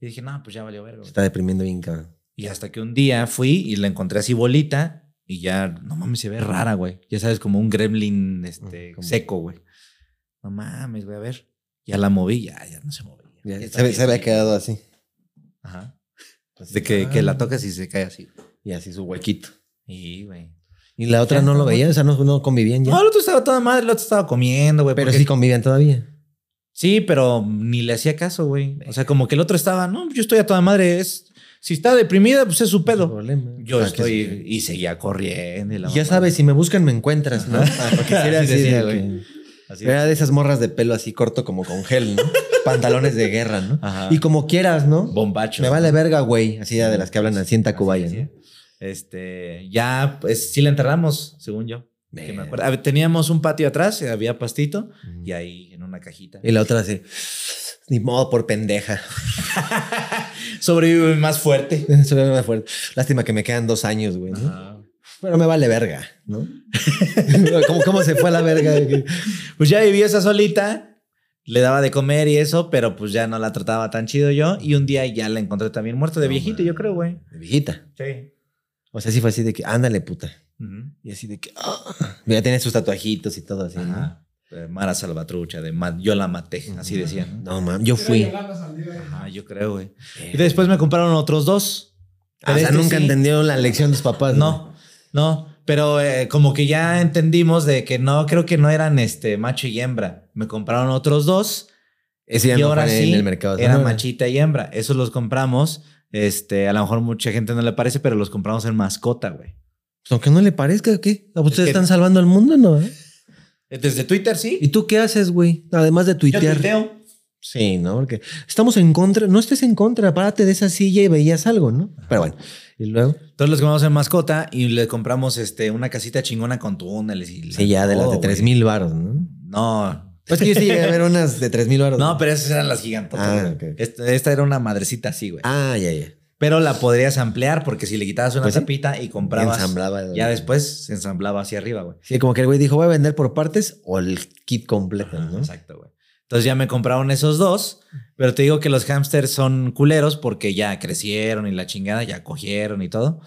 [0.00, 0.96] Y dije, no, pues ya valió verga.
[0.96, 1.08] Se güey".
[1.08, 2.08] está deprimiendo bien, cabrón.
[2.34, 4.99] Y hasta que un día fui y la encontré así bolita
[5.30, 6.98] y ya, no mames, se ve rara, güey.
[7.08, 9.58] Ya sabes, como un gremlin este, seco, güey.
[10.42, 11.48] No mames, voy a ver.
[11.86, 13.30] Ya la moví, ya, ya no se movía.
[13.44, 14.80] Ya, Ya se, había quedado así.
[15.62, 15.96] Ajá.
[16.72, 18.26] De que, que la tocas y se cae así.
[18.64, 19.50] Y así su huequito.
[19.86, 20.52] Y, güey.
[20.96, 22.90] Y la otra Ya no lo veía, o sea, no, no convivían ya.
[22.90, 24.96] No, el otro estaba toda madre, el otro estaba comiendo, güey.
[24.96, 26.08] pero porque- sí convivían todavía.
[26.72, 28.80] Sí, pero ni le hacía caso, güey.
[28.88, 30.98] O sea, como que el otro estaba, no, yo estoy a toda madre.
[30.98, 31.29] Es,
[31.60, 33.08] si está deprimida, pues es su pedo.
[33.10, 33.52] problema.
[33.58, 34.42] Yo Ah, estoy sí.
[34.46, 35.74] y seguía corriendo.
[35.74, 37.60] y la Y ya sabes, si me buscan, me encuentras, ¿no?
[37.62, 38.98] Ah, porque era Así así, decía, de güey.
[39.00, 42.22] que- Así Era de esas morras de pelo así corto como con gel, ¿no?
[42.64, 43.78] Pantalones de guerra, ¿no?
[43.82, 44.08] Ajá.
[44.10, 45.06] Y como quieras, ¿no?
[45.12, 45.62] Bombacho.
[45.62, 46.58] Me vale verga, güey.
[46.58, 48.28] Así de las que hablan así en Tacubaya, ¿no?
[48.80, 51.86] Este, ya, pues sí la enterramos, según yo.
[52.16, 52.64] Que me acuerdo.
[52.64, 54.90] A ver, Teníamos un patio atrás, había pastito
[55.24, 56.40] y ahí en una cajita.
[56.42, 57.02] Y la otra así,
[57.88, 59.00] ni modo por pendeja.
[60.60, 61.84] Sobrevive más fuerte.
[61.88, 62.70] Me da fuerte.
[62.94, 64.88] Lástima que me quedan dos años, güey, ¿no?
[65.20, 66.48] Pero me vale verga, ¿no?
[67.66, 68.72] ¿Cómo, ¿Cómo se fue a la verga?
[69.58, 71.02] Pues ya vivía esa solita,
[71.44, 74.56] le daba de comer y eso, pero pues ya no la trataba tan chido yo.
[74.62, 77.18] Y un día ya la encontré también muerta de viejito, yo creo, güey.
[77.30, 77.86] De viejita.
[77.98, 78.32] Sí.
[78.92, 80.32] O sea, sí fue así de que, ándale, puta.
[81.02, 82.18] Y así de que, ah.
[82.26, 84.18] ya tenía sus tatuajitos y todo así, ¿no?
[84.50, 87.44] De Mara Salvatrucha, de ma- yo la maté, así decían.
[87.44, 87.52] ¿no?
[87.52, 88.24] No, mam, yo fui.
[88.24, 89.92] Ajá, yo creo, güey.
[90.32, 91.94] Y después me compraron otros dos.
[92.42, 93.02] Ah, o sea, este nunca sí.
[93.02, 94.34] entendieron la lección de sus papás.
[94.34, 94.74] No,
[95.12, 99.36] no, pero eh, como que ya entendimos de que no, creo que no eran este
[99.36, 100.28] macho y hembra.
[100.34, 101.68] Me compraron otros dos
[102.26, 103.56] Ese ya y no ahora sí en el mercado.
[103.58, 104.64] era No, machita y hembra.
[104.72, 105.82] Esos los compramos.
[106.10, 109.54] Este, a lo mejor mucha gente no le parece, pero los compramos en mascota, güey.
[110.10, 111.30] Aunque no le parezca, ¿qué?
[111.36, 112.80] ¿A ¿Ustedes que- están salvando al mundo, no?
[112.80, 112.92] eh?
[113.70, 114.58] Desde Twitter, sí.
[114.60, 115.64] ¿Y tú qué haces, güey?
[115.72, 116.54] Además de Yo tuitear.
[116.54, 116.92] tuiteo.
[117.42, 117.94] Sí, ¿no?
[117.94, 119.26] Porque estamos en contra.
[119.26, 120.12] No estés en contra.
[120.12, 121.94] Párate de esa silla y veías algo, ¿no?
[122.08, 122.36] Pero bueno.
[122.78, 123.14] Y luego.
[123.18, 127.52] Entonces los compramos en mascota y le compramos este, una casita chingona con túneles y
[127.52, 128.52] Sí, ya de las de todo, tres güey.
[128.54, 129.26] mil baros, ¿no?
[129.46, 131.98] No, Pues que yo sí llegué a ver unas de tres mil baros.
[131.98, 133.26] no, pero esas eran las gigantotas.
[133.26, 133.54] Ah.
[133.78, 135.40] Esta, esta era una madrecita así, güey.
[135.44, 136.12] Ah, ya, ya.
[136.40, 138.60] Pero la podrías ampliar porque si le quitabas una Pues sí.
[138.60, 139.58] tapita y comprabas.
[139.58, 141.98] Ensamblaba Ya después se ensamblaba hacia arriba, güey.
[142.00, 145.18] Sí, como que el güey dijo, voy a vender por partes o el kit completo,
[145.18, 145.36] Ajá, ¿no?
[145.38, 145.90] Exacto, güey.
[146.22, 147.80] Entonces ya me compraron esos dos,
[148.16, 152.24] pero te digo que los hamsters son culeros porque ya crecieron y la chingada, ya
[152.24, 153.20] cogieron y todo.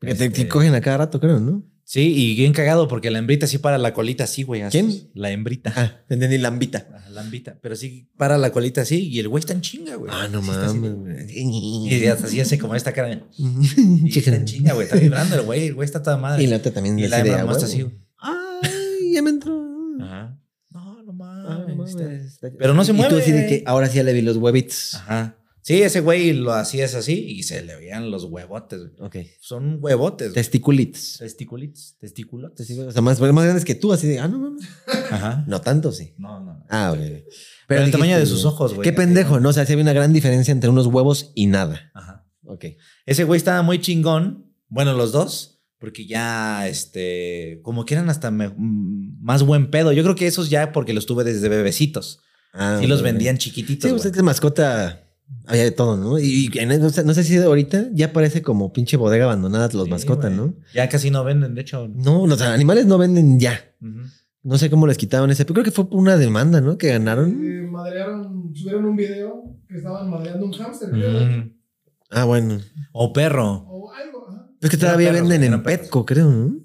[0.00, 1.62] Que te, Este, te cogen a cada rato, creo, ¿no?
[1.90, 4.60] Sí, y bien cagado porque la hembrita sí para la colita así, güey.
[4.70, 5.08] ¿Quién?
[5.14, 5.72] La hembrita.
[5.74, 6.86] Ah, entendí lambita.
[7.12, 7.58] La hembita.
[7.62, 10.12] Pero sí para la colita así y el güey está en chinga, güey.
[10.14, 11.30] Ah, no Sí mames.
[11.34, 13.22] Y hasta así hace como esta cara.
[13.38, 14.84] Y está en chinga, güey.
[14.84, 15.68] Está vibrando el güey.
[15.68, 16.42] El güey está toda madre.
[16.44, 17.64] Y la otra también Y la hembra está huevo.
[17.64, 17.86] así.
[18.18, 19.58] Ay, ya me entró.
[20.02, 20.38] Ajá.
[20.70, 21.94] No, no Ah, mames.
[21.94, 23.14] no Pero no se Y mueve.
[23.14, 24.92] tú así de que ahora sí ya le vi los huevitos.
[24.96, 25.38] Ajá.
[25.62, 28.80] Sí, ese güey lo hacía es así y se le veían los huevotes.
[28.80, 28.92] güey.
[29.00, 29.16] Ok.
[29.40, 30.32] Son huevotes.
[30.32, 31.16] Testiculitos.
[31.18, 31.96] Testiculitos.
[32.00, 32.70] Testiculotes.
[32.70, 34.64] O sea, más, más grandes que tú, así de, ah, no mames.
[35.10, 35.44] Ajá.
[35.46, 36.14] No tanto, sí.
[36.16, 36.64] No, no.
[36.70, 37.00] Ah, ok.
[37.66, 38.84] Pero el tamaño de sus ojos, güey.
[38.88, 39.50] Qué pendejo, ¿no?
[39.50, 41.90] O sea, sí había una gran diferencia entre unos huevos y nada.
[41.94, 42.24] Ajá.
[42.44, 42.64] Ok.
[43.04, 44.52] Ese güey estaba muy chingón.
[44.68, 45.56] Bueno, los dos.
[45.78, 49.92] Porque ya, este, como que eran hasta me- mm, más buen pedo.
[49.92, 52.20] Yo creo que esos ya porque los tuve desde bebecitos.
[52.52, 53.88] Ah, Sí los vendían chiquititos.
[53.88, 55.07] Sí, pues es mascota
[55.46, 56.18] había de todo, ¿no?
[56.18, 59.68] Y, y en- no, sé, no sé si ahorita ya parece como pinche bodega abandonada
[59.72, 60.30] los Sí, mascotas.
[60.32, 60.54] ¿no?
[60.74, 61.88] Ya casi no venden, de hecho.
[61.88, 63.60] No, los animales no venden ya.
[64.42, 66.78] No sé cómo les quitaban ese, pero creo que fue por una demanda, ¿no?
[66.78, 67.30] Que ganaron.
[67.30, 71.02] Eh, madrearon, subieron un video que estaban madreando un hámster, creo.
[71.42, 71.52] Ujú.
[72.10, 72.58] Ah, bueno.
[72.92, 73.64] O perro.
[73.68, 74.50] O algo, ajá.
[74.60, 75.62] Es que todavía perros, venden en.
[75.62, 76.56] Petco, creo, ¿no?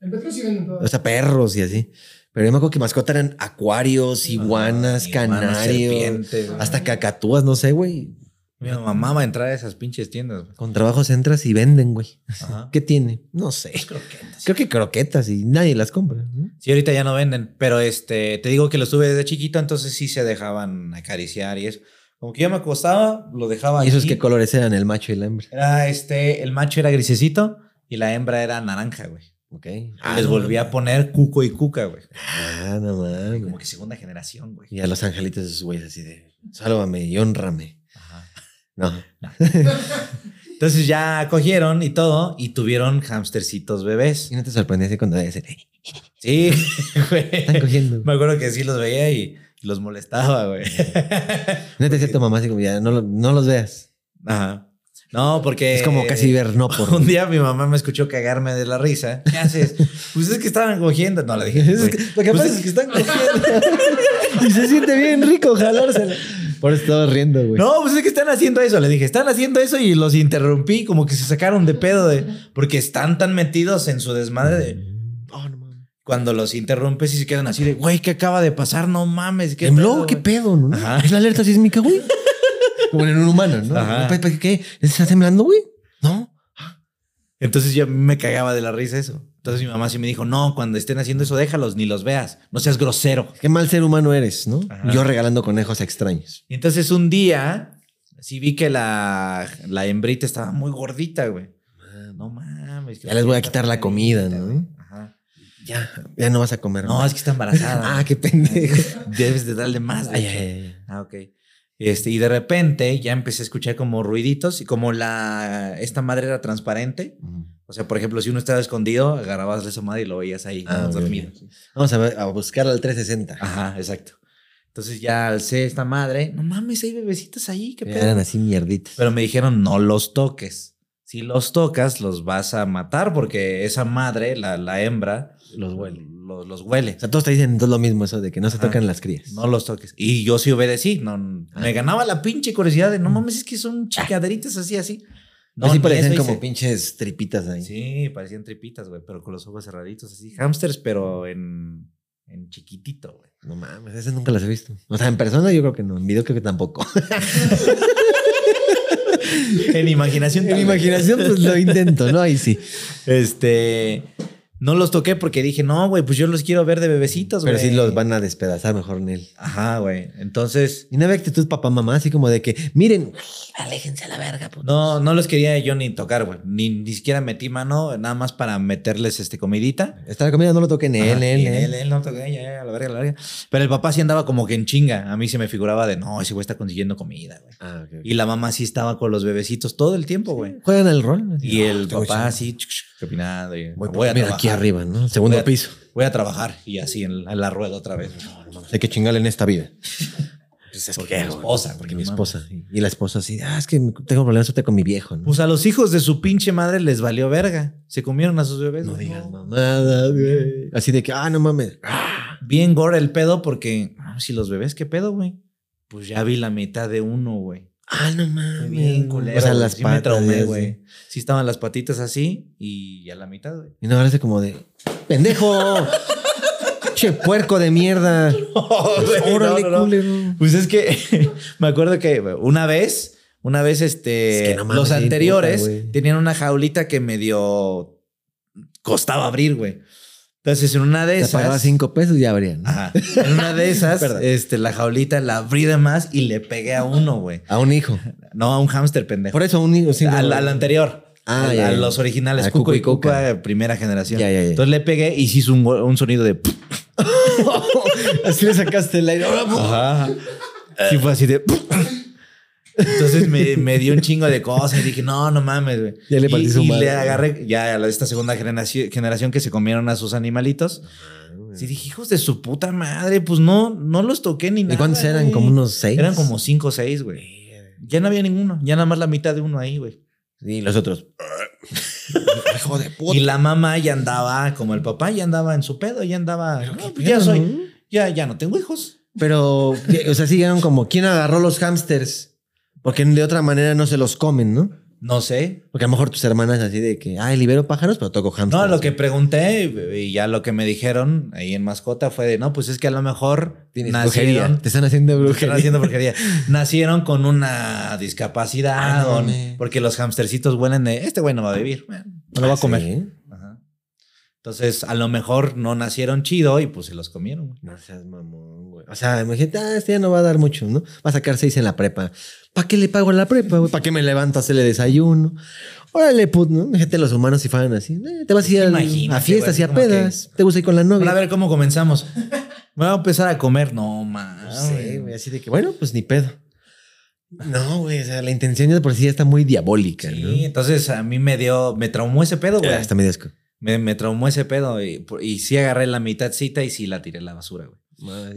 [0.00, 0.78] En Petro sí venden todo.
[0.84, 1.90] O sea, perros y así.
[2.36, 6.26] Pero yo me acuerdo que mascota eran acuarios, iguanas, canarios,
[6.58, 8.14] hasta cacatúas, no sé, güey.
[8.58, 10.42] Mi mamá va a entrar a esas pinches tiendas.
[10.44, 10.54] güey.
[10.54, 12.20] Con trabajos entras y venden, güey.
[12.28, 12.68] Ajá.
[12.70, 13.22] ¿Qué tiene?
[13.32, 13.72] No sé.
[13.88, 14.44] Croquetas.
[14.44, 16.26] Creo que croquetas y nadie las compra.
[16.58, 19.94] Sí, ahorita ya no venden, pero este, te digo que los tuve desde chiquito, entonces
[19.94, 21.80] sí se dejaban acariciar y eso.
[22.18, 24.08] Como que yo me acostaba, lo dejaba ¿Y esos aquí.
[24.10, 25.46] qué colores eran el macho y la hembra?
[25.50, 27.56] Era este, el macho era grisecito
[27.88, 29.22] y la hembra era naranja, güey.
[29.50, 29.66] Ok.
[29.66, 32.02] Y les volví a poner cuco y cuca, güey.
[32.14, 33.42] Ah, no mames.
[33.42, 34.68] Como que segunda generación, güey.
[34.70, 37.80] Y a los angelitos esos güeyes así de, sálvame y honrame.
[37.94, 38.24] Ajá.
[38.74, 38.92] No.
[40.52, 44.32] Entonces ya cogieron y todo y tuvieron hamstercitos bebés.
[44.32, 45.44] ¿Y no te sorprendiste cuando decían,
[46.18, 46.50] Sí,
[47.10, 47.28] güey.
[47.30, 48.02] están cogiendo?
[48.04, 50.64] Me acuerdo que sí los veía y los molestaba, güey.
[51.78, 53.92] No te decía tu mamá así como, ya, no, no los veas.
[54.24, 54.65] Ajá.
[55.12, 55.76] No, porque.
[55.76, 56.92] Es como casi ver no por.
[56.92, 59.22] Un día mi mamá me escuchó cagarme de la risa.
[59.30, 59.74] ¿Qué haces?
[60.14, 61.22] Pues es que estaban cogiendo.
[61.22, 61.60] No, le dije.
[61.60, 63.12] Es que- lo que Pues pasa es que están cogiendo.
[64.46, 66.14] y se siente bien rico jalársela.
[66.60, 67.58] Por eso estaba riendo, güey.
[67.60, 68.80] No, pues es que están haciendo eso.
[68.80, 72.24] Le dije, están haciendo eso y los interrumpí, como que se sacaron de pedo de.
[72.54, 74.84] Porque están tan metidos en su desmadre de.
[75.30, 75.76] Oh, no mames.
[76.02, 78.88] Cuando los interrumpes y se quedan así de, güey, ¿qué acaba de pasar?
[78.88, 79.54] No mames.
[79.56, 79.94] ¿qué ¿Tembló?
[79.94, 80.56] pedo, ¿Qué güey?" pedo?
[80.56, 80.76] ¿no?
[80.76, 80.98] Ajá.
[81.04, 82.00] ¿Es la alerta sísmica, güey?
[82.90, 83.76] Como en un humano, ¿no?
[83.76, 84.08] Ajá.
[84.40, 84.64] ¿Qué?
[84.80, 85.60] ¿Estás temblando, güey?
[86.02, 86.32] No.
[87.38, 89.22] Entonces yo me cagaba de la risa eso.
[89.36, 92.38] Entonces mi mamá sí me dijo, no, cuando estén haciendo eso, déjalos, ni los veas.
[92.50, 93.32] No seas grosero.
[93.40, 94.60] Qué mal ser humano eres, ¿no?
[94.70, 94.90] Ajá.
[94.90, 96.44] Yo regalando conejos a extraños.
[96.48, 97.78] Y entonces un día
[98.20, 101.54] sí vi que la, la hembrita estaba muy gordita, güey.
[102.14, 103.02] No mames.
[103.02, 104.66] Ya les voy a quitar la comida, ¿no?
[104.78, 105.18] Ajá.
[105.66, 106.86] Ya, ya no vas a comer.
[106.86, 107.08] No, más.
[107.08, 107.82] es que está embarazada.
[107.98, 108.76] Ah, qué pendejo.
[109.18, 110.10] Debes de darle más.
[110.10, 110.76] de Ay, ay, ay.
[110.88, 111.14] Ah, ok.
[111.78, 116.26] Este, y de repente ya empecé a escuchar como ruiditos y como la esta madre
[116.26, 117.18] era transparente.
[117.66, 120.64] O sea, por ejemplo, si uno estaba escondido, agarrabas esa madre y lo veías ahí,
[120.68, 121.30] Ah, dormido.
[121.74, 123.36] Vamos a, ver- a buscar al 360.
[123.40, 124.12] Ajá, exacto.
[124.68, 126.32] Entonces ya alcé esta madre.
[126.34, 127.96] No mames, hay bebecitos ahí, qué pedo.
[127.98, 128.94] Eran así mierditas.
[128.96, 130.76] Pero me dijeron, no los toques.
[131.04, 136.06] Si los tocas, los vas a matar porque esa madre, la, la hembra, Los huele.
[136.10, 136.94] Los, los huele.
[136.96, 138.66] O sea, todos te dicen entonces lo mismo, eso de que no se Ajá.
[138.66, 139.32] tocan las crías.
[139.32, 139.94] No los toques.
[139.96, 140.98] Y yo sí obedecí.
[140.98, 141.12] No,
[141.54, 141.60] Ah.
[141.60, 145.02] Me ganaba la pinche curiosidad de, no mames, es que son chicaderitas así, así.
[145.54, 146.38] No, así parecían como hice.
[146.40, 147.62] pinches tripitas ahí.
[147.62, 150.34] Sí, parecían tripitas, güey, pero con los ojos cerraditos, así.
[150.38, 151.90] Hamsters, pero en,
[152.26, 153.30] en chiquitito, güey.
[153.42, 154.76] No mames, esas nunca las he visto.
[154.88, 155.96] O sea, en persona yo creo que no.
[155.96, 156.84] En video creo que tampoco.
[159.74, 160.48] En imaginación.
[160.48, 162.20] en imaginación, pues lo intento, ¿no?
[162.20, 162.58] Ahí sí.
[163.06, 164.02] Este.
[164.58, 167.54] No los toqué porque dije, no, güey, pues yo los quiero ver de bebecitos, güey.
[167.54, 169.28] Pero sí los van a despedazar mejor en él.
[169.36, 170.08] Ajá, güey.
[170.18, 173.12] Entonces, Y no había actitud papá, mamá, así como de que, miren,
[173.58, 174.64] aléjense a la verga, puto.
[174.64, 176.38] no, no los quería yo ni tocar, güey.
[176.44, 179.98] Ni, ni siquiera metí mano, nada más para meterles este comidita.
[180.06, 180.68] Esta la comida no lo
[181.22, 181.54] él, y él.
[181.54, 183.20] él, él no toqué, ya, a la verga, a la verga.
[183.50, 185.12] Pero el papá sí andaba como que en chinga.
[185.12, 187.54] A mí se me figuraba de, no, ese güey está consiguiendo comida, güey.
[187.60, 188.00] Ah, ok, ok.
[188.04, 190.56] Y la mamá sí estaba con los bebecitos todo el tiempo, güey.
[190.62, 191.38] Juegan al rol.
[191.42, 192.56] Y el te voy papá a- así,
[193.00, 193.56] caminando.
[193.56, 194.34] Y, Voy, voy a mira, trabajar.
[194.34, 195.08] aquí arriba, ¿no?
[195.08, 195.70] Segundo Voy a- piso.
[195.94, 196.56] Voy a trabajar.
[196.64, 198.10] Y así en la, en la rueda otra vez.
[198.72, 199.70] Hay que chingarle en esta vida.
[200.72, 202.44] Pues es Porque que, mi esposa, Porque no mi esposa.
[202.46, 202.66] sí.
[202.70, 205.24] Y la esposa así, ah, es que tengo problemas con mi viejo, ¿no?
[205.24, 207.74] Pues a los hijos de su pinche madre les valió verga.
[207.86, 208.84] Se comieron a sus bebés.
[208.84, 209.06] no güey.
[209.06, 210.68] digas mamadas, güey.
[210.74, 211.78] Así de que, ah, no mames.
[211.82, 215.40] Ah, Bien gore el pedo porque, ah, si los bebés, ¿qué pedo, güey?
[215.88, 217.70] Pues ya vi la mitad de uno, güey.
[217.88, 218.70] Ah, no mames.
[218.70, 219.38] Bien culero.
[219.38, 219.96] O sea, las Sí patas.
[219.96, 220.78] me traumé, ya, güey.
[221.08, 221.18] sí.
[221.20, 223.68] Estaban las patitas así y a la mitad, güey.
[223.80, 224.56] Y no parece como de,
[225.06, 225.86] pendejo.
[226.94, 228.34] che, puerco de mierda.
[228.54, 229.84] Órale, No, no, no.
[229.84, 230.34] culero.
[230.38, 234.76] Pues es que me acuerdo que una vez, una vez, este, Es que no mames,
[234.80, 238.00] los anteriores puta, tenían una jaulita que medio
[238.82, 239.80] costaba abrir, güey.
[240.46, 241.62] Entonces, en una de Te pagaba esas.
[241.62, 242.62] cinco pesos y ya abrían.
[242.62, 242.70] ¿no?
[242.70, 242.92] Ajá.
[243.16, 246.84] En una de esas, este, la jaulita la abrí de más y le pegué a
[246.84, 247.42] uno, güey.
[247.48, 247.98] A un hijo.
[248.32, 249.32] No, a un hámster pendejo.
[249.32, 249.92] Por eso un hijo.
[249.92, 251.12] sí, al, anterior.
[251.26, 251.76] Ah, a, ya, a ya.
[251.76, 253.30] los originales, A Cuco y Cuca.
[253.32, 254.20] Cuca, primera generación.
[254.20, 254.50] Ya, ya, ya.
[254.50, 256.38] Entonces le pegué y hizo un, un sonido de.
[258.24, 259.24] Así le sacaste el aire.
[259.26, 260.08] Ajá.
[260.90, 261.42] Sí, fue así de.
[262.76, 265.94] Entonces me, me dio un chingo de cosas y dije, no, no mames, güey.
[266.10, 266.84] Ya le y, partí su y madre.
[266.84, 270.82] le agarré ya a la- esta segunda generación, generación que se comieron a sus animalitos.
[271.54, 274.74] Sí, dije, hijos de su puta madre, pues no, no los toqué ni nada.
[274.74, 275.22] ¿Y cuántos eran?
[275.22, 275.32] güey.
[275.32, 275.98] ¿Como unos seis?
[275.98, 277.50] Eran como cinco o seis, güey.
[277.86, 280.02] Ya no había ninguno, ya nada más la mitad de uno ahí, güey.
[280.42, 281.06] Y los otros.
[282.56, 283.16] Hijo de puta.
[283.16, 286.62] Y la mamá ya andaba, como el papá, ya andaba en su pedo, ya andaba.
[286.64, 288.98] "No, pues ya soy, ya, ya no tengo hijos.
[289.18, 292.35] Pero, o sea, sí llegaron como, ¿quién agarró los hámsters?
[292.86, 294.70] Porque de otra manera no se los comen, ¿no?
[295.00, 295.64] No sé.
[295.72, 298.62] Porque a lo mejor tus hermanas así de que, ay, libero pájaros, pero toco hámsters.
[298.62, 299.64] No, lo que pregunté
[299.94, 302.86] y ya lo que me dijeron ahí en mascota fue de no, pues es que
[302.86, 304.32] a lo mejor Tienes nacieron.
[304.34, 304.62] brujería.
[304.62, 305.54] Te están haciendo Están brujería.
[305.56, 306.14] haciendo porquería.
[306.48, 308.76] Nacieron con una discapacidad.
[308.78, 311.84] Ah, no o- porque los hamstercitos huelen de este güey no va a vivir.
[311.88, 312.80] No lo va a Ah, comer.
[312.82, 313.06] ¿sí?
[314.46, 317.48] Entonces, a lo mejor no nacieron chido y pues se los comieron.
[317.48, 317.58] güey.
[317.62, 318.86] No seas mamón, güey.
[318.88, 320.82] O sea, imagínate, ah, este ya no va a dar mucho, ¿no?
[321.04, 322.12] Va a sacar seis en la prepa.
[322.52, 323.72] ¿Para qué le pago la prepa, güey?
[323.72, 325.34] ¿Para qué me levanto a hacerle desayuno?
[325.90, 326.62] Órale, put, ¿no?
[326.62, 327.94] Imagínate los humanos si fueran así.
[327.94, 330.30] Eh, te vas a ir Imagínate, a fiestas y a que- pedas.
[330.36, 330.98] Te gusta ir con la novia.
[330.98, 332.06] Bueno, a ver cómo comenzamos.
[332.76, 333.74] Voy a empezar a comer.
[333.74, 334.68] No, No más.
[334.68, 335.12] sé, güey.
[335.14, 336.30] Así de que, bueno, pues ni pedo.
[337.30, 338.00] No, güey.
[338.00, 340.16] O sea, la intención ya de por sí ya está muy diabólica, ¿no?
[340.32, 342.70] Sí, entonces a mí me dio, me traumó ese pedo, güey.
[342.70, 343.28] Ya está medio asco.
[343.66, 347.18] Me, me traumó ese pedo y, y sí agarré la mitadcita y sí la tiré
[347.18, 347.78] a la basura, güey.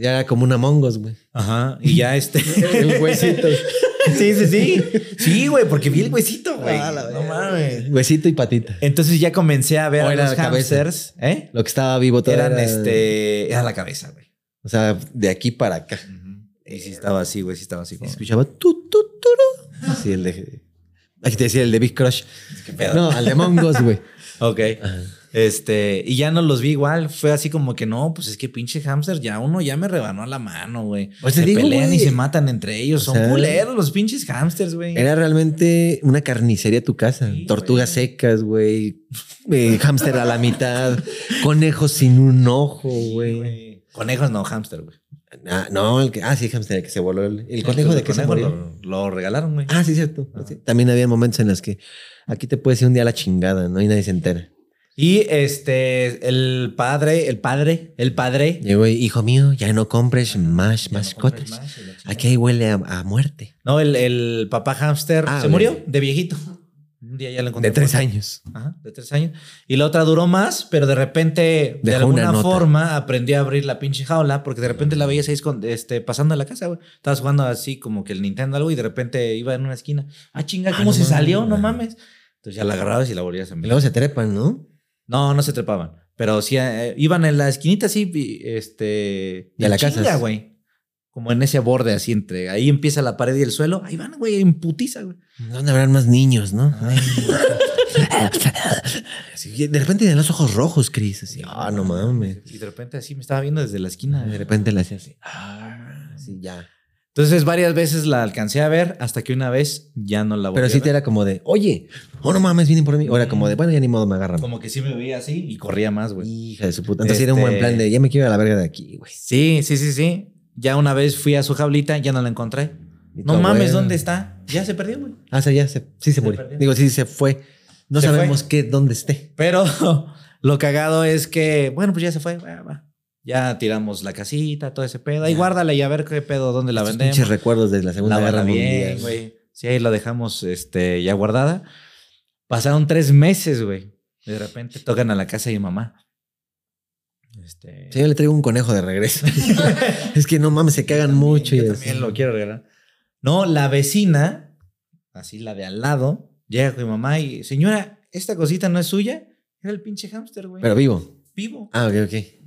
[0.00, 1.14] Ya era como una mongos, güey.
[1.32, 1.78] Ajá.
[1.82, 2.42] Y ya este.
[2.78, 3.46] El huesito.
[4.18, 4.82] sí, sí, sí.
[5.18, 6.76] Sí, güey, porque vi el huesito, güey.
[6.78, 7.90] Ah, no mames.
[7.90, 8.76] Huesito y patita.
[8.80, 10.76] Entonces ya comencé a ver O a los cabeza.
[10.82, 11.50] hamsters, ¿eh?
[11.52, 13.50] Lo que estaba vivo todo Eran era- este.
[13.52, 14.32] Era la cabeza, güey.
[14.62, 15.98] O sea, de aquí para acá.
[16.64, 17.98] Y sí estaba así, güey, sí estaba así.
[17.98, 19.94] Como, escuchaba tu, tu, turu.
[20.02, 20.62] Sí, el de.
[21.22, 22.22] Aquí te decía el de Big Crush.
[22.64, 22.94] ¿Qué pedo?
[22.94, 24.00] No, al de Mongos, güey.
[24.42, 24.58] Ok.
[25.32, 27.08] Este, y ya no los vi igual.
[27.08, 30.26] Fue así como que no, pues es que pinche hamster, ya uno ya me rebanó
[30.26, 31.10] la mano, güey.
[31.20, 33.02] Pues te se digo, pelean y se matan entre ellos.
[33.02, 34.96] O Son sea, culeros los pinches hamsters, güey.
[34.96, 37.32] Era realmente una carnicería tu casa.
[37.32, 38.06] Sí, Tortugas güey.
[38.08, 39.02] secas, güey.
[39.50, 40.98] Eh, hámster a la mitad.
[41.44, 43.36] Conejos sin un ojo, güey.
[43.36, 43.84] Güey.
[43.92, 44.96] Conejos no, hamster, güey.
[45.46, 46.22] Ah, no, el que.
[46.24, 47.24] Ah, sí, hámster, el que se voló.
[47.24, 48.48] El, el conejo de que se murió.
[48.82, 49.66] lo, lo regalaron, güey.
[49.70, 50.28] Ah, sí, cierto.
[50.46, 50.56] Sí.
[50.56, 51.78] También había momentos en los que
[52.26, 53.80] aquí te puedes ir un día a la chingada, ¿no?
[53.80, 54.48] Y nadie se entera.
[55.00, 58.60] Y este, el padre, el padre, el padre.
[58.62, 61.40] Llegó y, hijo mío, ya no compres más Ya no mascotas.
[61.50, 62.10] compres más, y.
[62.10, 63.56] Aquí ahí huele a, a muerte.
[63.64, 65.52] No, el, el papá hamster Ah, se güey.
[65.52, 66.36] murió de viejito.
[67.02, 67.70] Un día ya lo encontré.
[67.70, 68.42] De tres años.
[68.52, 69.32] Ajá, de tres años.
[69.66, 73.64] Y la otra duró más, pero de repente, de Dejó alguna forma, aprendió a abrir
[73.64, 76.78] la pinche jaula, porque de repente la veías ahí este, pasando en la casa, güey.
[76.96, 80.06] Estabas jugando así como que el Nintendo algo y de repente iba en una esquina.
[80.34, 81.08] Ah, chinga, Ah, ¿cómo no se mames.
[81.08, 81.46] salió?
[81.46, 81.96] No mames.
[82.36, 83.68] Entonces ya la agarrabas y la volvías a Y enviar.
[83.70, 84.66] luego se trepan, ¿no?
[85.10, 85.96] No, no se trepaban.
[86.14, 89.52] Pero sí eh, iban en la esquinita así, este.
[89.58, 89.96] De la en casa.
[89.96, 90.56] chinga, güey.
[91.10, 92.48] Como en ese borde así entre.
[92.48, 93.82] Ahí empieza la pared y el suelo.
[93.84, 95.16] Ahí van, güey, en putiza, güey.
[95.38, 96.72] ¿Dónde habrán más niños, no?
[99.34, 101.24] Así, de repente tienen los ojos rojos, Chris.
[101.24, 102.38] Así, ah, no mames.
[102.46, 104.24] Y de repente así me estaba viendo desde la esquina.
[104.24, 105.16] De repente le hacía así.
[105.22, 106.68] Ah, sí, ya.
[107.22, 110.56] Entonces varias veces la alcancé a ver hasta que una vez ya no la volví
[110.56, 110.82] Pero a sí ver.
[110.84, 111.88] te era como de, oye,
[112.22, 113.06] oh no mames, vienen por mí.
[113.08, 114.40] Ahora como de, bueno, ya ni modo me agarran.
[114.40, 116.28] Como que sí me veía así y corría más, güey.
[116.28, 117.02] Hija de su puta.
[117.04, 118.64] Entonces era un buen Este- plan de, ya me quiero ir a la verga de
[118.64, 119.10] aquí, güey.
[119.14, 120.28] Sí, sí, sí, sí.
[120.56, 122.72] Ya una vez fui a su jaulita, ya no la encontré.
[123.16, 123.72] Y No mames, abuela.
[123.72, 124.40] ¿dónde está?
[124.46, 125.12] Ya se perdió, güey.
[125.30, 126.38] Ah, o sea, ya se, sí se, Se murió.
[126.40, 126.58] perdió.
[126.58, 127.42] Digo, sí se fue.
[127.88, 129.32] No Se sabemos qué, dónde esté.
[129.36, 129.64] Pero
[130.42, 132.36] lo cagado es que, bueno, pues ya se fue.
[132.38, 132.84] va, va.
[133.22, 135.24] Ya tiramos la casita, todo ese pedo.
[135.24, 137.16] Ahí guárdala y a ver qué pedo, dónde la Estos vendemos.
[137.16, 138.98] pinches recuerdos de la Segunda Guerra Mundial.
[139.00, 139.34] güey.
[139.52, 141.64] Sí, ahí la dejamos este, ya guardada.
[142.46, 143.94] Pasaron tres meses, güey.
[144.24, 146.06] De repente tocan a la casa de mi mamá.
[147.44, 149.26] Este, Sí, yo le traigo un conejo de regreso.
[150.14, 151.54] es que no mames, se cagan mucho.
[151.56, 152.00] Yo y también así.
[152.00, 152.64] lo quiero regalar.
[153.22, 154.56] No, la vecina,
[155.12, 158.86] así la de al lado, llega con mi mamá y, señora, ¿esta cosita no es
[158.86, 159.28] suya?
[159.62, 160.62] Era el pinche hámster, güey.
[160.62, 161.22] Pero vivo.
[161.34, 161.68] vivo.
[161.74, 162.39] Ah, ok, ok.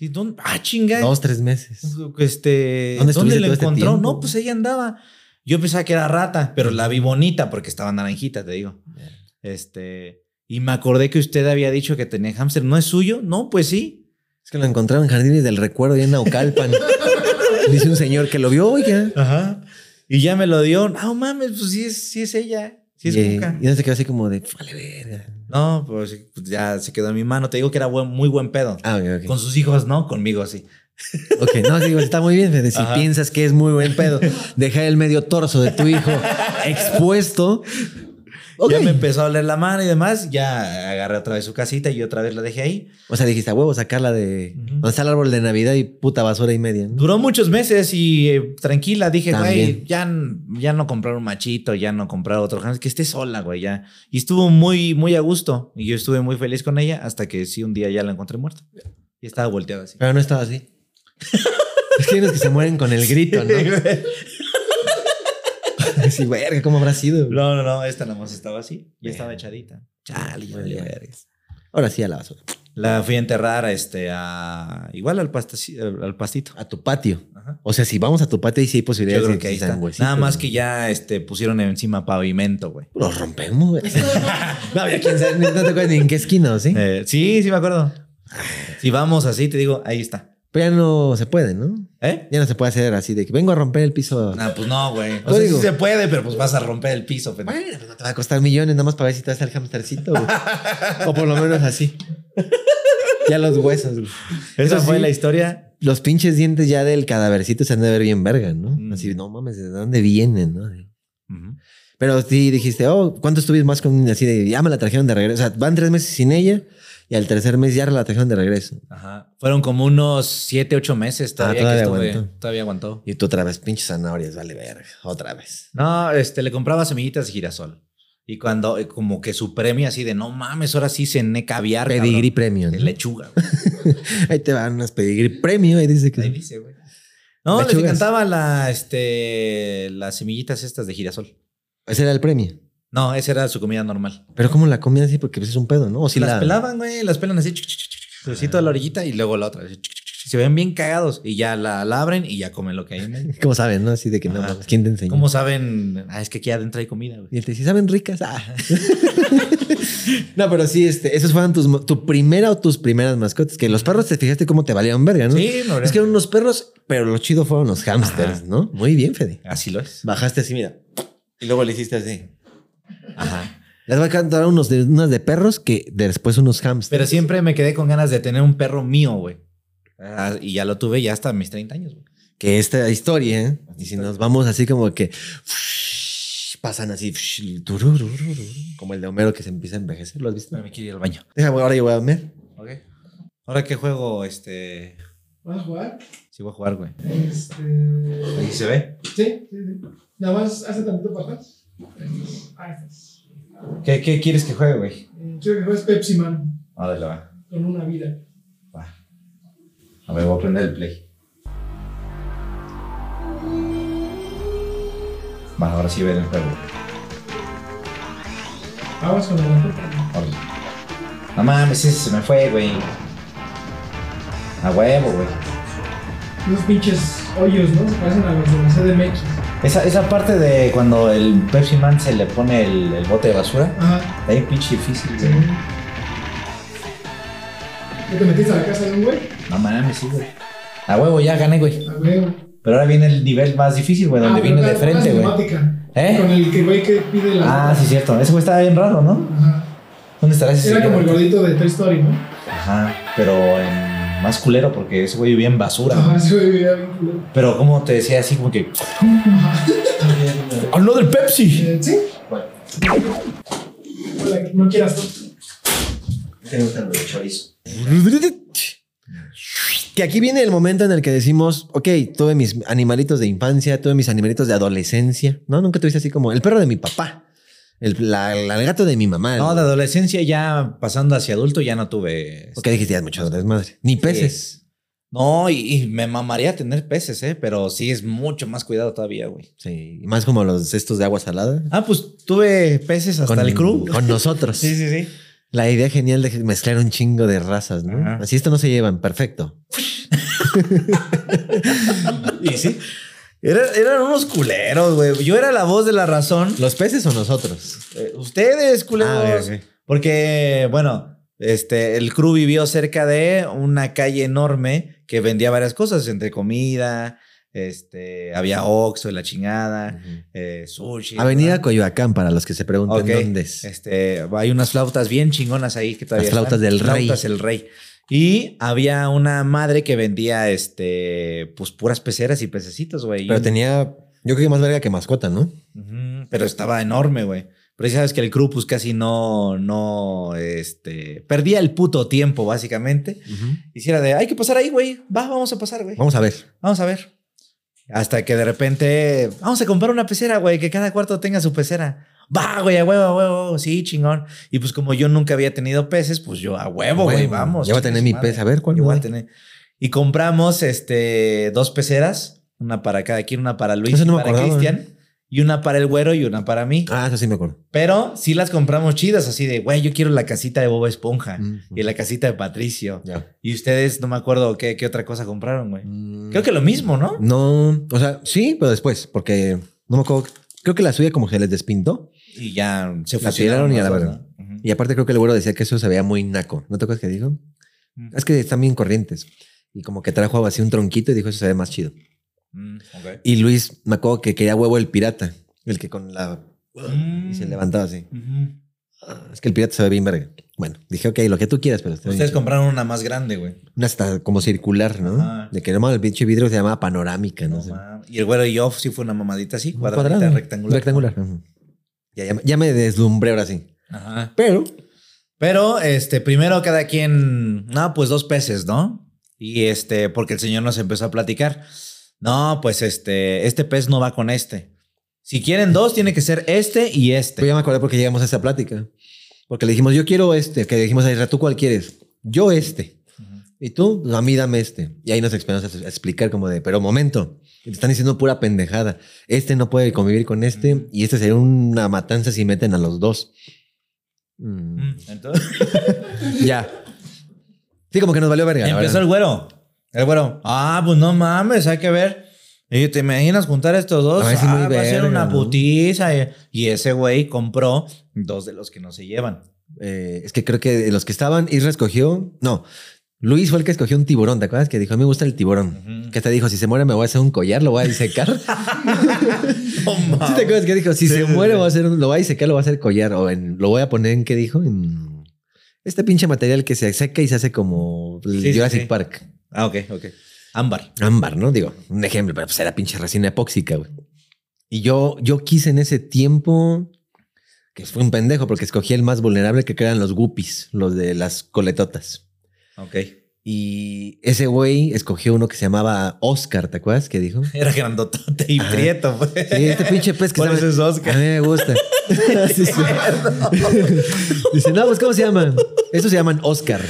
[0.00, 0.42] Sí, ¿dónde?
[0.42, 0.98] Ah, chinga.
[1.00, 1.82] Dos, tres meses.
[2.16, 3.98] Este, ¿Dónde ¿Dónde, la este encontró?
[3.98, 4.96] no, pues ella andaba.
[5.44, 8.80] Yo pensaba que era rata, pero la vi bonita porque estaba naranjita, te digo.
[9.42, 12.64] Este, y me acordé que usted había dicho que tenía hámster.
[12.64, 13.20] ¿No es suyo?
[13.22, 14.10] No, pues sí.
[14.42, 16.70] Es que lo encontraron en Jardines del Recuerdo y en Naucalpan.
[17.70, 19.12] Dice un señor que lo vio, oiga.
[19.16, 19.60] Ajá.
[20.08, 20.88] Y ya me lo dio.
[20.88, 22.82] No mames, pues sí es, sí es ella.
[22.96, 23.58] Sí es y, Cuca.
[23.60, 25.26] y no se quedó así como de, vale, verga.
[25.50, 27.50] No, pues pues ya se quedó en mi mano.
[27.50, 28.76] Te digo que era buen- muy buen pedo.
[28.82, 29.00] Ah.
[29.26, 30.06] Con sus hijos, ¿no?
[30.06, 30.66] Conmigo, sí.
[31.40, 32.70] Ok, no, digo, está muy bien, Fede.
[32.70, 32.94] Si Ajá.
[32.94, 34.20] piensas que es muy buen pedo,
[34.56, 36.10] dejar el medio torso de tu hijo
[36.66, 37.62] expuesto.
[38.68, 40.28] Ya me empezó a oler la mano y demás.
[40.30, 42.88] Ya agarré otra vez su casita y otra vez la dejé ahí.
[43.08, 44.54] O sea, dijiste, a huevo, sacarla de...
[44.80, 46.88] Donde está el árbol de Navidad y puta basura y media.
[46.88, 46.94] ¿no?
[46.94, 50.10] Duró muchos meses y eh, tranquila, dije, güey, ya,
[50.48, 53.84] ya no comprar un machito, ya no comprar otro, que esté sola, güey, ya.
[54.10, 57.44] Y estuvo muy, muy a gusto y yo estuve muy feliz con ella hasta que
[57.44, 58.62] sí, un día ya la encontré muerta.
[59.20, 59.98] Y estaba volteada así.
[59.98, 60.70] Pero no estaba así.
[61.98, 63.50] es que hay unos que se mueren con el grito, ¿no?
[66.10, 67.28] sí, verga, ¿cómo habrá sido?
[67.28, 68.94] No, no, no, esta nada más estaba así.
[69.00, 69.82] Ya estaba echadita.
[70.04, 70.48] Chale.
[71.72, 72.40] Ahora sí a la basura.
[72.74, 75.30] La fui a enterrar a este, a, igual al,
[76.02, 76.52] al, pastito.
[76.56, 77.20] A tu patio.
[77.34, 77.58] Ajá.
[77.62, 79.48] O sea, si vamos a tu patio, ahí sí hay Yo posibilidades creo de que
[79.48, 79.76] ahí está.
[79.76, 80.40] huesitos, Nada más ¿no?
[80.40, 82.86] que ya este, pusieron encima pavimento, güey.
[82.94, 83.82] Los rompemos, güey.
[84.74, 86.72] no había quien sabe, no te acuerdas ni en qué esquina, ¿o ¿sí?
[86.76, 87.92] Eh, sí, sí me acuerdo.
[88.80, 90.29] Si vamos así, te digo, ahí está.
[90.52, 91.76] Pero ya no se puede, ¿no?
[92.00, 92.28] ¿Eh?
[92.32, 94.34] Ya no se puede hacer así de que vengo a romper el piso.
[94.36, 95.20] Ah, pues no, güey.
[95.24, 97.34] O sea, sí se puede, pero pues vas a romper el piso.
[97.34, 99.44] Bueno, pues no te va a costar millones nada más para ver si te hace
[99.44, 100.10] el hamstercito.
[100.10, 100.24] güey.
[101.06, 101.96] o por lo menos así.
[103.28, 103.92] ya los huesos.
[103.92, 104.10] güey.
[104.56, 105.72] Esa Eso fue sí, la historia.
[105.78, 108.70] Los pinches dientes ya del cadavercito se han de ver bien verga, ¿no?
[108.76, 108.92] Mm.
[108.92, 110.68] Así, no mames, ¿de dónde vienen, no?
[111.96, 115.14] Pero sí dijiste, oh, ¿cuánto estuviste más con así de ya me la trajeron de
[115.14, 115.44] regreso?
[115.44, 116.62] O sea, van tres meses sin ella
[117.10, 118.76] y al tercer mes ya la trajeron de regreso.
[118.88, 119.34] Ajá.
[119.38, 122.10] Fueron como unos siete, ocho meses todavía, Ah, todavía que estuve.
[122.12, 122.38] aguantó.
[122.38, 123.02] Todavía aguantó.
[123.04, 124.84] Y tú otra vez, pinches zanahorias, vale verga.
[125.02, 125.68] Otra vez.
[125.74, 127.82] No, este, le compraba semillitas de girasol.
[128.26, 131.88] Y cuando, eh, como que su premio así de, no mames, ahora sí cené caviar.
[131.88, 132.34] Pedigrí cabrón".
[132.34, 132.70] premio.
[132.70, 132.84] De ¿no?
[132.84, 133.28] lechuga.
[134.28, 135.78] Ahí te van unas pedigrí premio.
[135.78, 136.20] Ahí dice que.
[136.22, 136.74] Ahí dice, güey.
[137.44, 141.36] No, les encantaba la, este, las semillitas estas de girasol.
[141.86, 142.52] Ese era el premio.
[142.92, 144.26] No, esa era su comida normal.
[144.34, 145.18] Pero ¿cómo la comían así?
[145.18, 146.00] Porque es un pedo, ¿no?
[146.00, 146.40] O si las la...
[146.40, 147.54] pelaban, güey, las pelan así,
[148.26, 149.64] así toda la orillita y luego la otra.
[149.64, 149.80] así.
[150.26, 153.30] Se ven bien cagados y ya la, la abren y ya comen lo que hay.
[153.42, 153.90] ¿Cómo saben, no?
[153.90, 155.10] Así de que no, ¿quién te enseñó?
[155.10, 156.04] ¿Cómo saben?
[156.08, 157.28] Ah, es que aquí adentro hay comida, güey.
[157.32, 158.20] Y él te dice, ¿saben ricas?
[158.22, 158.40] Ah.
[160.36, 163.56] no, pero sí, este, esos fueron tus, tu primera o tus primeras mascotas.
[163.56, 165.36] Que los perros te fijaste cómo te valían verga, ¿no?
[165.36, 168.42] Sí, no, Es que eran unos perros, pero lo chido fueron los hamsters, Ajá.
[168.46, 168.70] ¿no?
[168.72, 169.40] Muy bien, Fede.
[169.44, 170.00] Así lo es.
[170.04, 170.76] Bajaste así, mira.
[171.40, 172.28] Y luego le hiciste así.
[173.16, 173.60] Ajá.
[173.86, 176.90] Les voy a cantar unos de, unas de perros que después unos hamsters.
[176.90, 179.38] Pero siempre me quedé con ganas de tener un perro mío, güey.
[179.98, 182.04] Ah, y ya lo tuve ya hasta mis 30 años, güey.
[182.38, 183.58] que esta historia, ¿eh?
[183.76, 185.10] y si nos vamos así como que
[186.60, 187.12] pasan así,
[188.76, 190.56] como el de Homero que se empieza a envejecer, ¿lo has visto?
[190.56, 191.22] Me quiero ir al baño.
[191.34, 192.32] Déjame, ahora yo voy a comer.
[192.56, 192.68] Ok.
[193.46, 194.96] Ahora qué juego, este.
[195.42, 195.98] ¿Vas a jugar?
[196.30, 196.90] Sí voy a jugar, güey.
[197.28, 197.62] Este.
[198.38, 198.98] Ahí se ve.
[199.02, 199.80] Sí, sí, sí.
[200.18, 201.59] Nada más hace tantito para atrás.
[203.84, 205.08] ¿Qué, qué quieres que juegue, güey?
[205.40, 207.30] Quiero que juegues Pepsi Man Órale, va.
[207.50, 208.16] con una vida.
[208.74, 208.86] Va.
[210.06, 211.06] A ver, voy a prender el play.
[215.62, 216.46] Va, ahora sí ver el juego.
[219.02, 219.74] Vamos con banda.
[220.14, 220.32] Órale.
[221.36, 222.70] No mames, ese se me fue, güey.
[224.62, 225.26] A huevo, güey.
[226.48, 227.88] Unos pinches hoyos, ¿no?
[227.88, 228.68] Se parecen a los de la
[229.08, 229.20] CDMX.
[229.62, 233.34] Esa, esa parte de cuando el Pepsi Man se le pone el, el bote de
[233.34, 234.00] basura, Ajá.
[234.28, 235.26] bien pinche difícil, Sí.
[235.26, 235.40] güey.
[238.12, 239.18] ¿Ya te metiste a la casa de un güey?
[239.50, 240.26] No mames, sí, güey.
[240.86, 241.86] A huevo, ya gané, güey.
[241.88, 242.28] A ver.
[242.62, 245.26] Pero ahora viene el nivel más difícil, güey, donde Ah, viene de frente, güey.
[245.94, 246.16] ¿Eh?
[246.20, 247.70] Con el que güey que pide la.
[247.70, 248.18] Ah, sí, cierto.
[248.20, 249.28] Ese güey estaba bien raro, ¿no?
[249.38, 249.64] Ajá.
[250.20, 252.10] ¿Dónde estará ese Era como el gordito de Toy Story, ¿no?
[252.50, 253.89] Ajá, pero en
[254.22, 255.98] más culero porque ese güey vivía en basura.
[255.98, 257.24] Ajá, ese güey vivía bien culero.
[257.32, 258.70] Pero como te decía así como que...
[260.72, 261.64] ¡Habló del Pepsi!
[261.66, 261.96] Eh, ¿Sí?
[262.30, 262.46] Hola,
[264.54, 265.02] No quieras tú.
[269.94, 273.80] Que aquí viene el momento en el que decimos, ok, tuve mis animalitos de infancia,
[273.80, 275.60] tuve mis animalitos de adolescencia, ¿no?
[275.60, 277.24] Nunca tuviste así como el perro de mi papá,
[277.80, 279.36] el, la- el gato de mi mamá.
[279.38, 282.52] No, de adolescencia ya pasando hacia adulto ya no tuve...
[282.56, 283.78] Ok, dijiste, ya mucho desmadre.
[283.82, 284.56] Ni peces.
[285.12, 287.34] No, y, y me mamaría tener peces, ¿eh?
[287.34, 289.52] Pero sí es mucho más cuidado todavía, güey.
[289.56, 291.64] Sí, más como los estos de agua salada.
[291.72, 293.86] Ah, pues tuve peces hasta con el crew.
[293.88, 294.56] Con nosotros.
[294.58, 295.08] Sí, sí, sí.
[295.52, 297.98] La idea genial de mezclar un chingo de razas, ¿no?
[297.98, 298.18] Ajá.
[298.22, 299.56] Así esto no se llevan, perfecto.
[302.42, 302.78] Y sí.
[303.42, 305.24] Era- eran unos culeros, güey.
[305.24, 306.54] Yo era la voz de la razón.
[306.58, 307.78] ¿Los peces o nosotros?
[307.96, 309.48] Eh, Ustedes, culeros.
[309.50, 309.58] Ah.
[309.86, 316.06] Porque, bueno, este, el crew vivió cerca de una calle enorme que vendía varias cosas,
[316.08, 317.18] entre comida,
[317.52, 320.00] este, había Oxxo y la chingada,
[320.32, 321.16] eh, sushi.
[321.18, 321.62] Avenida ¿verdad?
[321.64, 323.22] Coyoacán, para los que se pregunten Ok.
[323.24, 323.64] dónde es.
[323.64, 326.70] Este, hay unas flautas bien chingonas ahí que todavía Las flautas están.
[326.70, 327.04] del rey.
[327.06, 327.66] Flautas del rey.
[328.10, 333.28] Y había una madre que vendía, este, pues puras peceras y pececitos, güey.
[333.28, 335.52] Pero tenía, yo creo que más verga que mascota, ¿no?
[336.28, 337.46] Pero estaba enorme, güey.
[337.76, 342.44] Pero ya sabes que el crew pues casi no, no, este, perdía el puto tiempo
[342.44, 343.20] básicamente.
[343.72, 344.96] Hiciera de, hay que pasar ahí, güey.
[345.04, 345.96] Va, vamos a pasar, güey.
[345.96, 346.34] Vamos a ver.
[346.60, 347.16] Vamos a ver.
[347.88, 351.52] Hasta que de repente, vamos a comprar una pecera, güey, que cada cuarto tenga su
[351.52, 352.06] pecera.
[352.36, 354.24] Va, güey, a huevo, a huevo, sí, chingón.
[354.50, 357.66] Y pues como yo nunca había tenido peces, pues yo a huevo, güey, vamos.
[357.66, 358.38] Ya voy a tener mi pez.
[358.38, 359.26] A ver, ¿cuál Yo voy a tener.
[359.78, 364.22] Y compramos este, dos peceras, una para cada quien, una para Luis y no me
[364.22, 364.42] para.
[364.42, 364.84] Cristian,
[365.32, 366.84] y una para el güero y una para mí.
[366.90, 367.56] Ah, eso sí me acuerdo.
[367.70, 371.38] Pero sí las compramos chidas, así de, güey, yo quiero la casita de Bob Esponja
[371.38, 371.60] Mm.
[371.76, 373.00] y la casita de Patricio.
[373.40, 375.84] Y ustedes, no me acuerdo qué, qué otra cosa compraron, güey.
[375.84, 376.30] Mm.
[376.30, 377.16] Creo que lo mismo, ¿no?
[377.20, 379.58] No, o sea, sí, pero después, porque
[379.88, 380.26] no me acuerdo.
[380.62, 382.10] Creo que la suya como que les despintó.
[382.36, 384.26] Y ya se fusionaron y a la.
[384.38, 384.60] Ujú.
[384.62, 386.64] Y aparte creo que el güero decía que eso se veía muy naco.
[386.68, 387.38] ¿No te acuerdas que dijo?
[387.96, 388.16] Mm.
[388.16, 389.26] Es que están bien corrientes.
[389.72, 391.92] Y como que trajo así un tronquito y dijo eso se ve más chido.
[392.52, 392.78] Mm.
[393.24, 395.32] Y Luis me acuerdo que quería huevo el pirata.
[395.64, 396.44] El que con la...
[397.30, 397.50] Y se Mm.
[397.50, 398.06] levantaba así.
[399.32, 400.28] Es que el pirata se ve bien verga.
[400.58, 401.96] Bueno, dije, ok, lo que tú quieras, pero...
[401.96, 403.54] bien Ustedes compraron una más grande, güey.
[403.74, 405.20] Una hasta como circular, ¿no?
[405.20, 405.48] Ajá.
[405.50, 407.70] De que no el pinche vidrio se llamaba panorámica, no, No sé.
[407.70, 408.10] mames.
[408.10, 410.34] Y el güero y yo sí fue una mamadita así, cuadradita, cuadrado.
[410.34, 410.74] rectangular.
[410.76, 411.14] Rectangular.
[412.14, 413.66] Ya, ya me deslumbré ahora sí.
[413.88, 414.32] Ajá.
[414.36, 414.64] Pero
[415.38, 419.10] Pero, este, primero cada quien, no, pues dos peces, ¿no?
[419.38, 421.62] Y este, porque el señor nos empezó a platicar.
[422.20, 424.76] No, pues este, este pez no va con este.
[425.22, 427.46] Si quieren dos, tiene que ser este y Pues este.
[427.46, 428.86] ya me acordé porque llegamos a esa plática.
[429.48, 430.66] Porque le dijimos, yo quiero este.
[430.66, 431.98] Que le dijimos a Isra, ¿tú cuál quieres?
[432.22, 433.00] Yo este.
[433.62, 434.92] Y tú, "Pues, a mí dame este.
[435.04, 438.98] Y ahí nos empezamos a explicar como de, pero momento, te están diciendo pura pendejada.
[439.28, 442.98] Este no puede convivir con este y este sería una matanza si meten a los
[443.00, 443.32] dos.
[444.38, 445.42] Mm, Mm, Entonces,
[446.42, 446.66] Ya.
[447.92, 448.66] Sí, como que nos valió verga.
[448.68, 449.48] empezó el güero.
[449.92, 452.29] El güero, ah, pues no mames, hay que ver.
[452.70, 455.32] Y te imaginas juntar estos dos, muy Ah, va a ser una ¿no?
[455.32, 456.14] putiza.
[456.16, 459.42] Y- Y ese güey compró dos de los que no se llevan.
[459.80, 462.32] Eh, es que creo que de los que estaban, Isra escogió.
[462.40, 462.64] No,
[463.20, 464.38] Luis fue el que escogió un tiburón.
[464.38, 464.68] ¿Te acuerdas?
[464.68, 465.76] Que dijo, a mí me gusta el tiburón.
[466.04, 466.10] Ujú.
[466.10, 467.86] Que te dijo, si se muere me voy a hacer un collar, lo voy a
[467.88, 468.28] disecar.
[469.50, 470.92] ¿Sí te acuerdas que dijo?
[470.94, 471.56] Si Sí, se muere, sí.
[471.56, 473.12] voy a hacer, un- lo voy a disecar, lo voy a hacer collar.
[473.14, 474.62] O en, lo voy a poner en, ¿qué dijo?
[474.62, 475.24] En
[475.84, 478.86] este pinche material que se seca y se hace como el Jurassic.
[478.86, 479.24] Park.
[479.50, 480.04] Ah, ok, ok.
[480.52, 480.92] Ámbar.
[481.00, 481.52] Ámbar, ¿no?
[481.52, 483.90] Digo, un ejemplo, pero pues era pinche resina epóxica, güey.
[484.68, 486.90] Y yo, yo quise en ese tiempo,
[487.74, 491.14] que fue un pendejo, porque escogí el más vulnerable, que eran los guppies, los de
[491.14, 492.28] las coletotas.
[492.76, 492.96] Ok.
[493.42, 497.08] Y ese güey escogió uno que se llamaba Oscar, ¿te acuerdas?
[497.08, 497.42] Que dijo.
[497.54, 498.70] Era grandotote y Ajá.
[498.72, 499.30] prieto, pues.
[499.32, 501.14] Sí, este pinche pez que ¿Cuál se es llama- ese Oscar?
[501.14, 501.74] A mí me gusta.
[502.54, 502.72] Sí, sí.
[504.52, 505.54] Dice, no, pues ¿cómo se llaman?
[505.92, 506.80] Estos se llaman Oscar.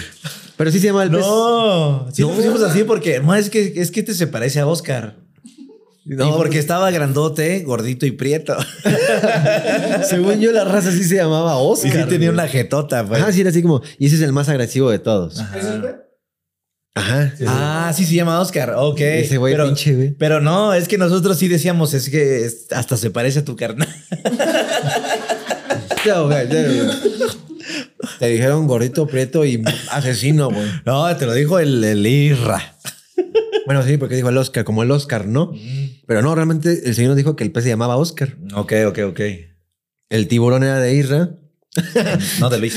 [0.61, 1.21] Pero sí se llama el pez.
[1.21, 2.29] No, sí No.
[2.29, 5.17] lo pusimos así porque no, es que es que este se parece a Oscar.
[6.05, 8.55] No, y porque pues, estaba grandote, gordito y prieto.
[10.07, 12.03] según yo la raza sí se llamaba Y Oscar.
[12.05, 13.23] sí tenía una jetota, pues.
[13.23, 13.81] Ajá, sí era así como.
[13.99, 15.39] Y ese es el más agresivo de todos.
[15.41, 15.59] Ajá.
[15.59, 15.65] ¿Es?
[16.95, 17.35] Ajá.
[17.47, 18.75] Ah, sí se llama Oscar.
[18.77, 19.01] Ok.
[19.01, 20.11] Ese güey pero, pinche, güey.
[20.11, 23.89] pero no, es que nosotros sí decíamos, es que hasta se parece a tu carnal.
[26.05, 26.81] Ya, güey, ya, güey.
[28.19, 30.67] Te dijeron gordito, prieto y asesino, güey.
[30.87, 32.77] No, te lo dijo el, el Irra.
[33.67, 35.53] Bueno, sí, porque dijo el Oscar, como el Oscar, ¿no?
[36.07, 38.37] Pero no, realmente el señor nos dijo que el pez se llamaba Oscar.
[38.55, 39.21] Ok, ok, ok.
[40.09, 41.31] El tiburón era de Irra.
[42.41, 42.75] No de Luis.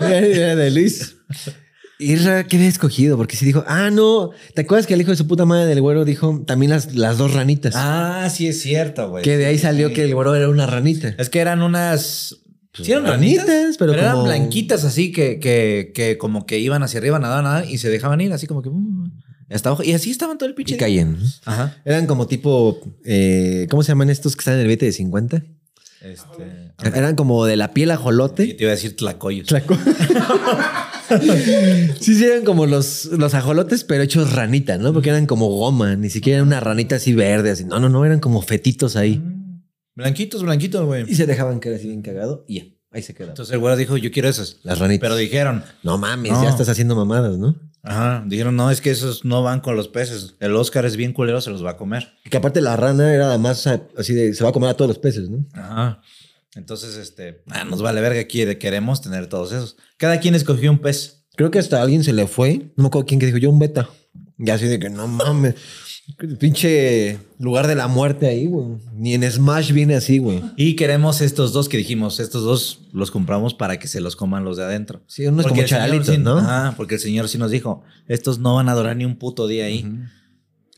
[0.00, 1.16] Era de Luis.
[1.98, 3.18] Irra, ¿qué había escogido?
[3.18, 4.30] Porque sí dijo, ah, no.
[4.54, 7.18] ¿Te acuerdas que el hijo de su puta madre del güero dijo también las, las
[7.18, 7.74] dos ranitas?
[7.76, 9.22] Ah, sí es cierto, güey.
[9.22, 9.94] que de ahí salió Sí.
[9.94, 11.14] que el güero era una ranita.
[11.18, 12.36] Es que eran unas.
[12.72, 16.58] Pues, Sí, eran ranitas, ranitas, pero pero, eran blanquitas así que, que, que como que
[16.60, 18.70] iban hacia arriba, nada, nada, y se dejaban ir así como que.
[18.70, 19.10] mm,
[19.50, 19.82] hasta abajo.
[19.82, 20.76] Y así estaban todo el pinche.
[20.76, 21.18] Y caían.
[21.44, 21.76] Ajá.
[21.84, 25.42] Eran como tipo, eh, ¿cómo se llaman estos que están en el billete de 50?
[26.02, 26.70] Este.
[26.94, 28.46] Eran como de la piel Y ajolote.
[28.54, 29.48] te iba a decir tlacoyos.
[29.48, 29.76] Tlaco-
[32.00, 34.92] sí, sí, eran como los, los ajolotes, pero hechos ranita, ¿no?
[34.92, 37.64] Porque eran como goma, ni siquiera era una ranita así verde, así.
[37.64, 39.22] No, no, no, eran como fetitos ahí.
[39.94, 41.04] Blanquitos, blanquitos, güey.
[41.10, 43.32] Y se dejaban caer así bien cagado y ya, ahí se quedaban.
[43.32, 44.60] Entonces el güero dijo, yo quiero esos.
[44.62, 45.00] Las ranitas.
[45.02, 46.42] Pero dijeron, no mames, No.
[46.42, 47.56] ya estás haciendo mamadas, ¿no?
[47.82, 50.34] ajá, dijeron, no, es que esos no van con los peces.
[50.38, 52.12] El Oscar es bien culero, se los va a comer.
[52.30, 54.98] Que aparte la rana era además así de, se va a comer a todos los
[54.98, 55.46] peces, ¿no?
[55.54, 56.02] Ajá.
[56.56, 59.76] Entonces, este, ah, nos vale verga, quiere, queremos tener todos esos.
[59.96, 61.24] Cada quien escogió un pez.
[61.36, 63.58] Creo que hasta alguien se le fue, no me acuerdo quién que dijo, yo un
[63.60, 63.88] beta.
[64.36, 65.54] Y así de que no mames,
[66.38, 68.66] pinche lugar de la muerte ahí, güey.
[68.94, 70.42] Ni en Smash viene así, güey.
[70.56, 74.44] Y queremos estos dos que dijimos, estos dos los compramos para que se los coman
[74.44, 75.02] los de adentro.
[75.06, 76.74] Sí, como el señor charalitos, sí- ¿no?
[76.76, 79.64] Porque el señor sí nos dijo, estos no van a durar ni un puto día
[79.66, 79.84] ahí.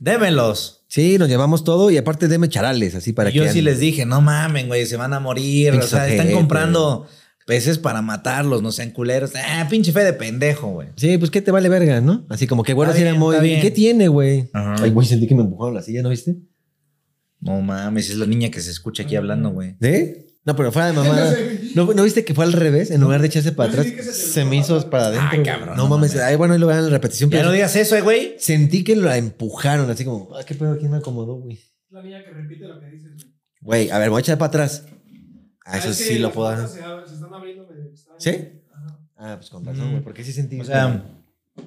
[0.00, 0.80] Démelos.
[0.88, 3.52] Sí, nos llevamos todo y aparte deme charales, así para Y yo que.
[3.52, 5.72] sí les dije, no mamen, güey, se van a morir.
[5.74, 7.06] O sea, están comprando
[7.46, 9.32] peces para matarlos, no sean culeros.
[9.34, 10.88] Ah, pinche fe de pendejo, güey.
[10.96, 12.26] Sí, pues qué te vale verga, ¿no?
[12.28, 13.38] Así como que güero Está sí era muy.
[13.40, 13.60] bien.
[13.60, 14.48] ¿Qué tiene, güey?
[14.52, 14.76] Ajá.
[14.82, 16.36] Ay, güey, sentí que me empujaron la silla, ¿no viste?
[17.40, 19.76] No mames, es la niña que se escucha aquí hablando, güey.
[19.80, 20.26] ¿Sí?
[20.44, 21.34] No, pero fuera de mamada.
[21.74, 22.90] ¿No, ¿No viste que fue al revés?
[22.90, 25.28] En lugar de echarse para atrás, se me hizo para adentro.
[25.30, 26.12] Ay, cabrón, No no mames.
[26.14, 26.24] mames.
[26.26, 27.30] Ay, bueno, ahí lo vean en la repetición.
[27.30, 28.34] Ya pero no digas eso, eh, güey.
[28.38, 31.58] Sentí que la empujaron, así como, ah, qué pedo, ¿quién me acomodó, güey?
[31.90, 33.10] La niña que repite lo que dices.
[33.14, 33.32] güey.
[33.60, 34.84] Güey, a ver, voy a echar para atrás.
[35.72, 36.80] Ah, eso sí lo puedo puertas dar.
[36.82, 38.20] Se, abren, se están abriendo medio extraño.
[38.20, 38.60] ¿Sí?
[38.72, 38.98] Ajá.
[39.16, 40.60] Ah, pues con razón, güey, porque sí sentí.
[40.60, 41.04] O sea,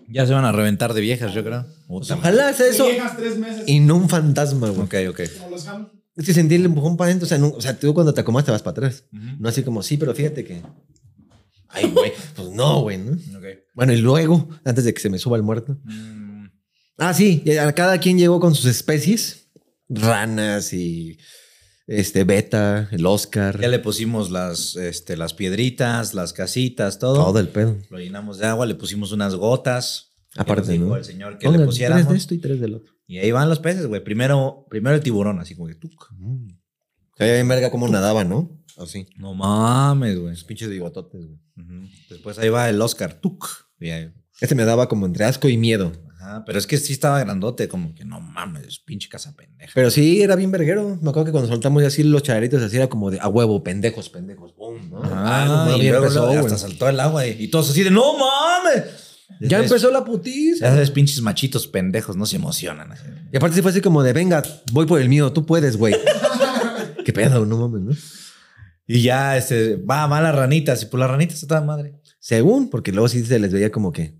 [0.07, 1.65] ya se van a reventar de viejas, yo creo.
[1.87, 2.87] Pues ojalá sea eso.
[2.89, 3.63] Y llegas tres meses.
[3.67, 4.81] Y no un fantasma, güey.
[4.81, 5.21] Ok, ok.
[5.39, 5.89] Como los ham.
[6.15, 7.25] Es que sentí el empujón para adentro.
[7.25, 9.03] O sea, no- o sea, tú cuando te acomodas te vas para atrás.
[9.11, 10.61] No así como, sí, pero fíjate que.
[11.69, 12.13] Ay, güey.
[12.35, 13.17] Pues no, güey, ¿no?
[13.73, 15.77] Bueno, y luego, antes de que se me suba el muerto.
[15.83, 16.25] Mm,
[16.97, 17.43] Ah, sí,
[17.75, 19.49] cada quien llegó con sus especies.
[19.89, 21.17] Ranas y
[21.87, 23.59] este beta, el Oscar.
[23.61, 27.15] Ya le pusimos las, este, las piedritas, las casitas, todo.
[27.23, 27.77] Todo el pedo.
[27.89, 30.11] Lo llenamos de agua, le pusimos unas gotas.
[30.37, 30.95] Aparte, dijo ¿no?
[30.97, 32.13] el señor que le tres de pusiéramos.
[32.13, 32.93] esto y tres del otro.
[33.07, 34.03] Y ahí van los peces, güey.
[34.03, 35.89] Primero, primero el tiburón, así como que tú.
[37.17, 38.59] Se veía bien verga cómo nadaba, ¿no?
[38.77, 39.07] Así.
[39.17, 40.31] No mames, güey.
[40.31, 41.39] Los pinches bigototes, güey.
[42.09, 43.13] Después ahí va el Oscar.
[43.21, 43.47] Tuc.
[43.79, 45.93] Y ahí- Este me daba como entre asco y miedo.
[46.45, 49.71] Pero es que sí estaba grandote, como que no mames, pinche casa pendeja.
[49.75, 50.97] Pero sí, era bien verguero.
[51.01, 53.63] Me acuerdo que cuando soltamos ya así los charitos, así era como de a huevo,
[53.63, 54.55] pendejos, pendejos.
[54.55, 55.01] Boom, ¿no?
[55.03, 57.83] Ah, no mames, y ya luego, empezó, hasta saltó el agua y, y todos así
[57.83, 58.83] de no mames.
[59.41, 60.69] Ya empezó la Ya putiza.
[60.69, 62.91] sabes, pinches machitos pendejos, no se emocionan.
[62.91, 63.03] así.
[63.31, 65.95] Y aparte sí fue así como de, venga, voy por el mío, tú puedes, güey.
[67.05, 67.91] Qué pedo, no mames, ¿no?
[68.87, 71.99] Y ya, este, va, va las ranitas, y por las ranitas está madre.
[72.19, 74.15] Según, porque luego sí se les veía como que...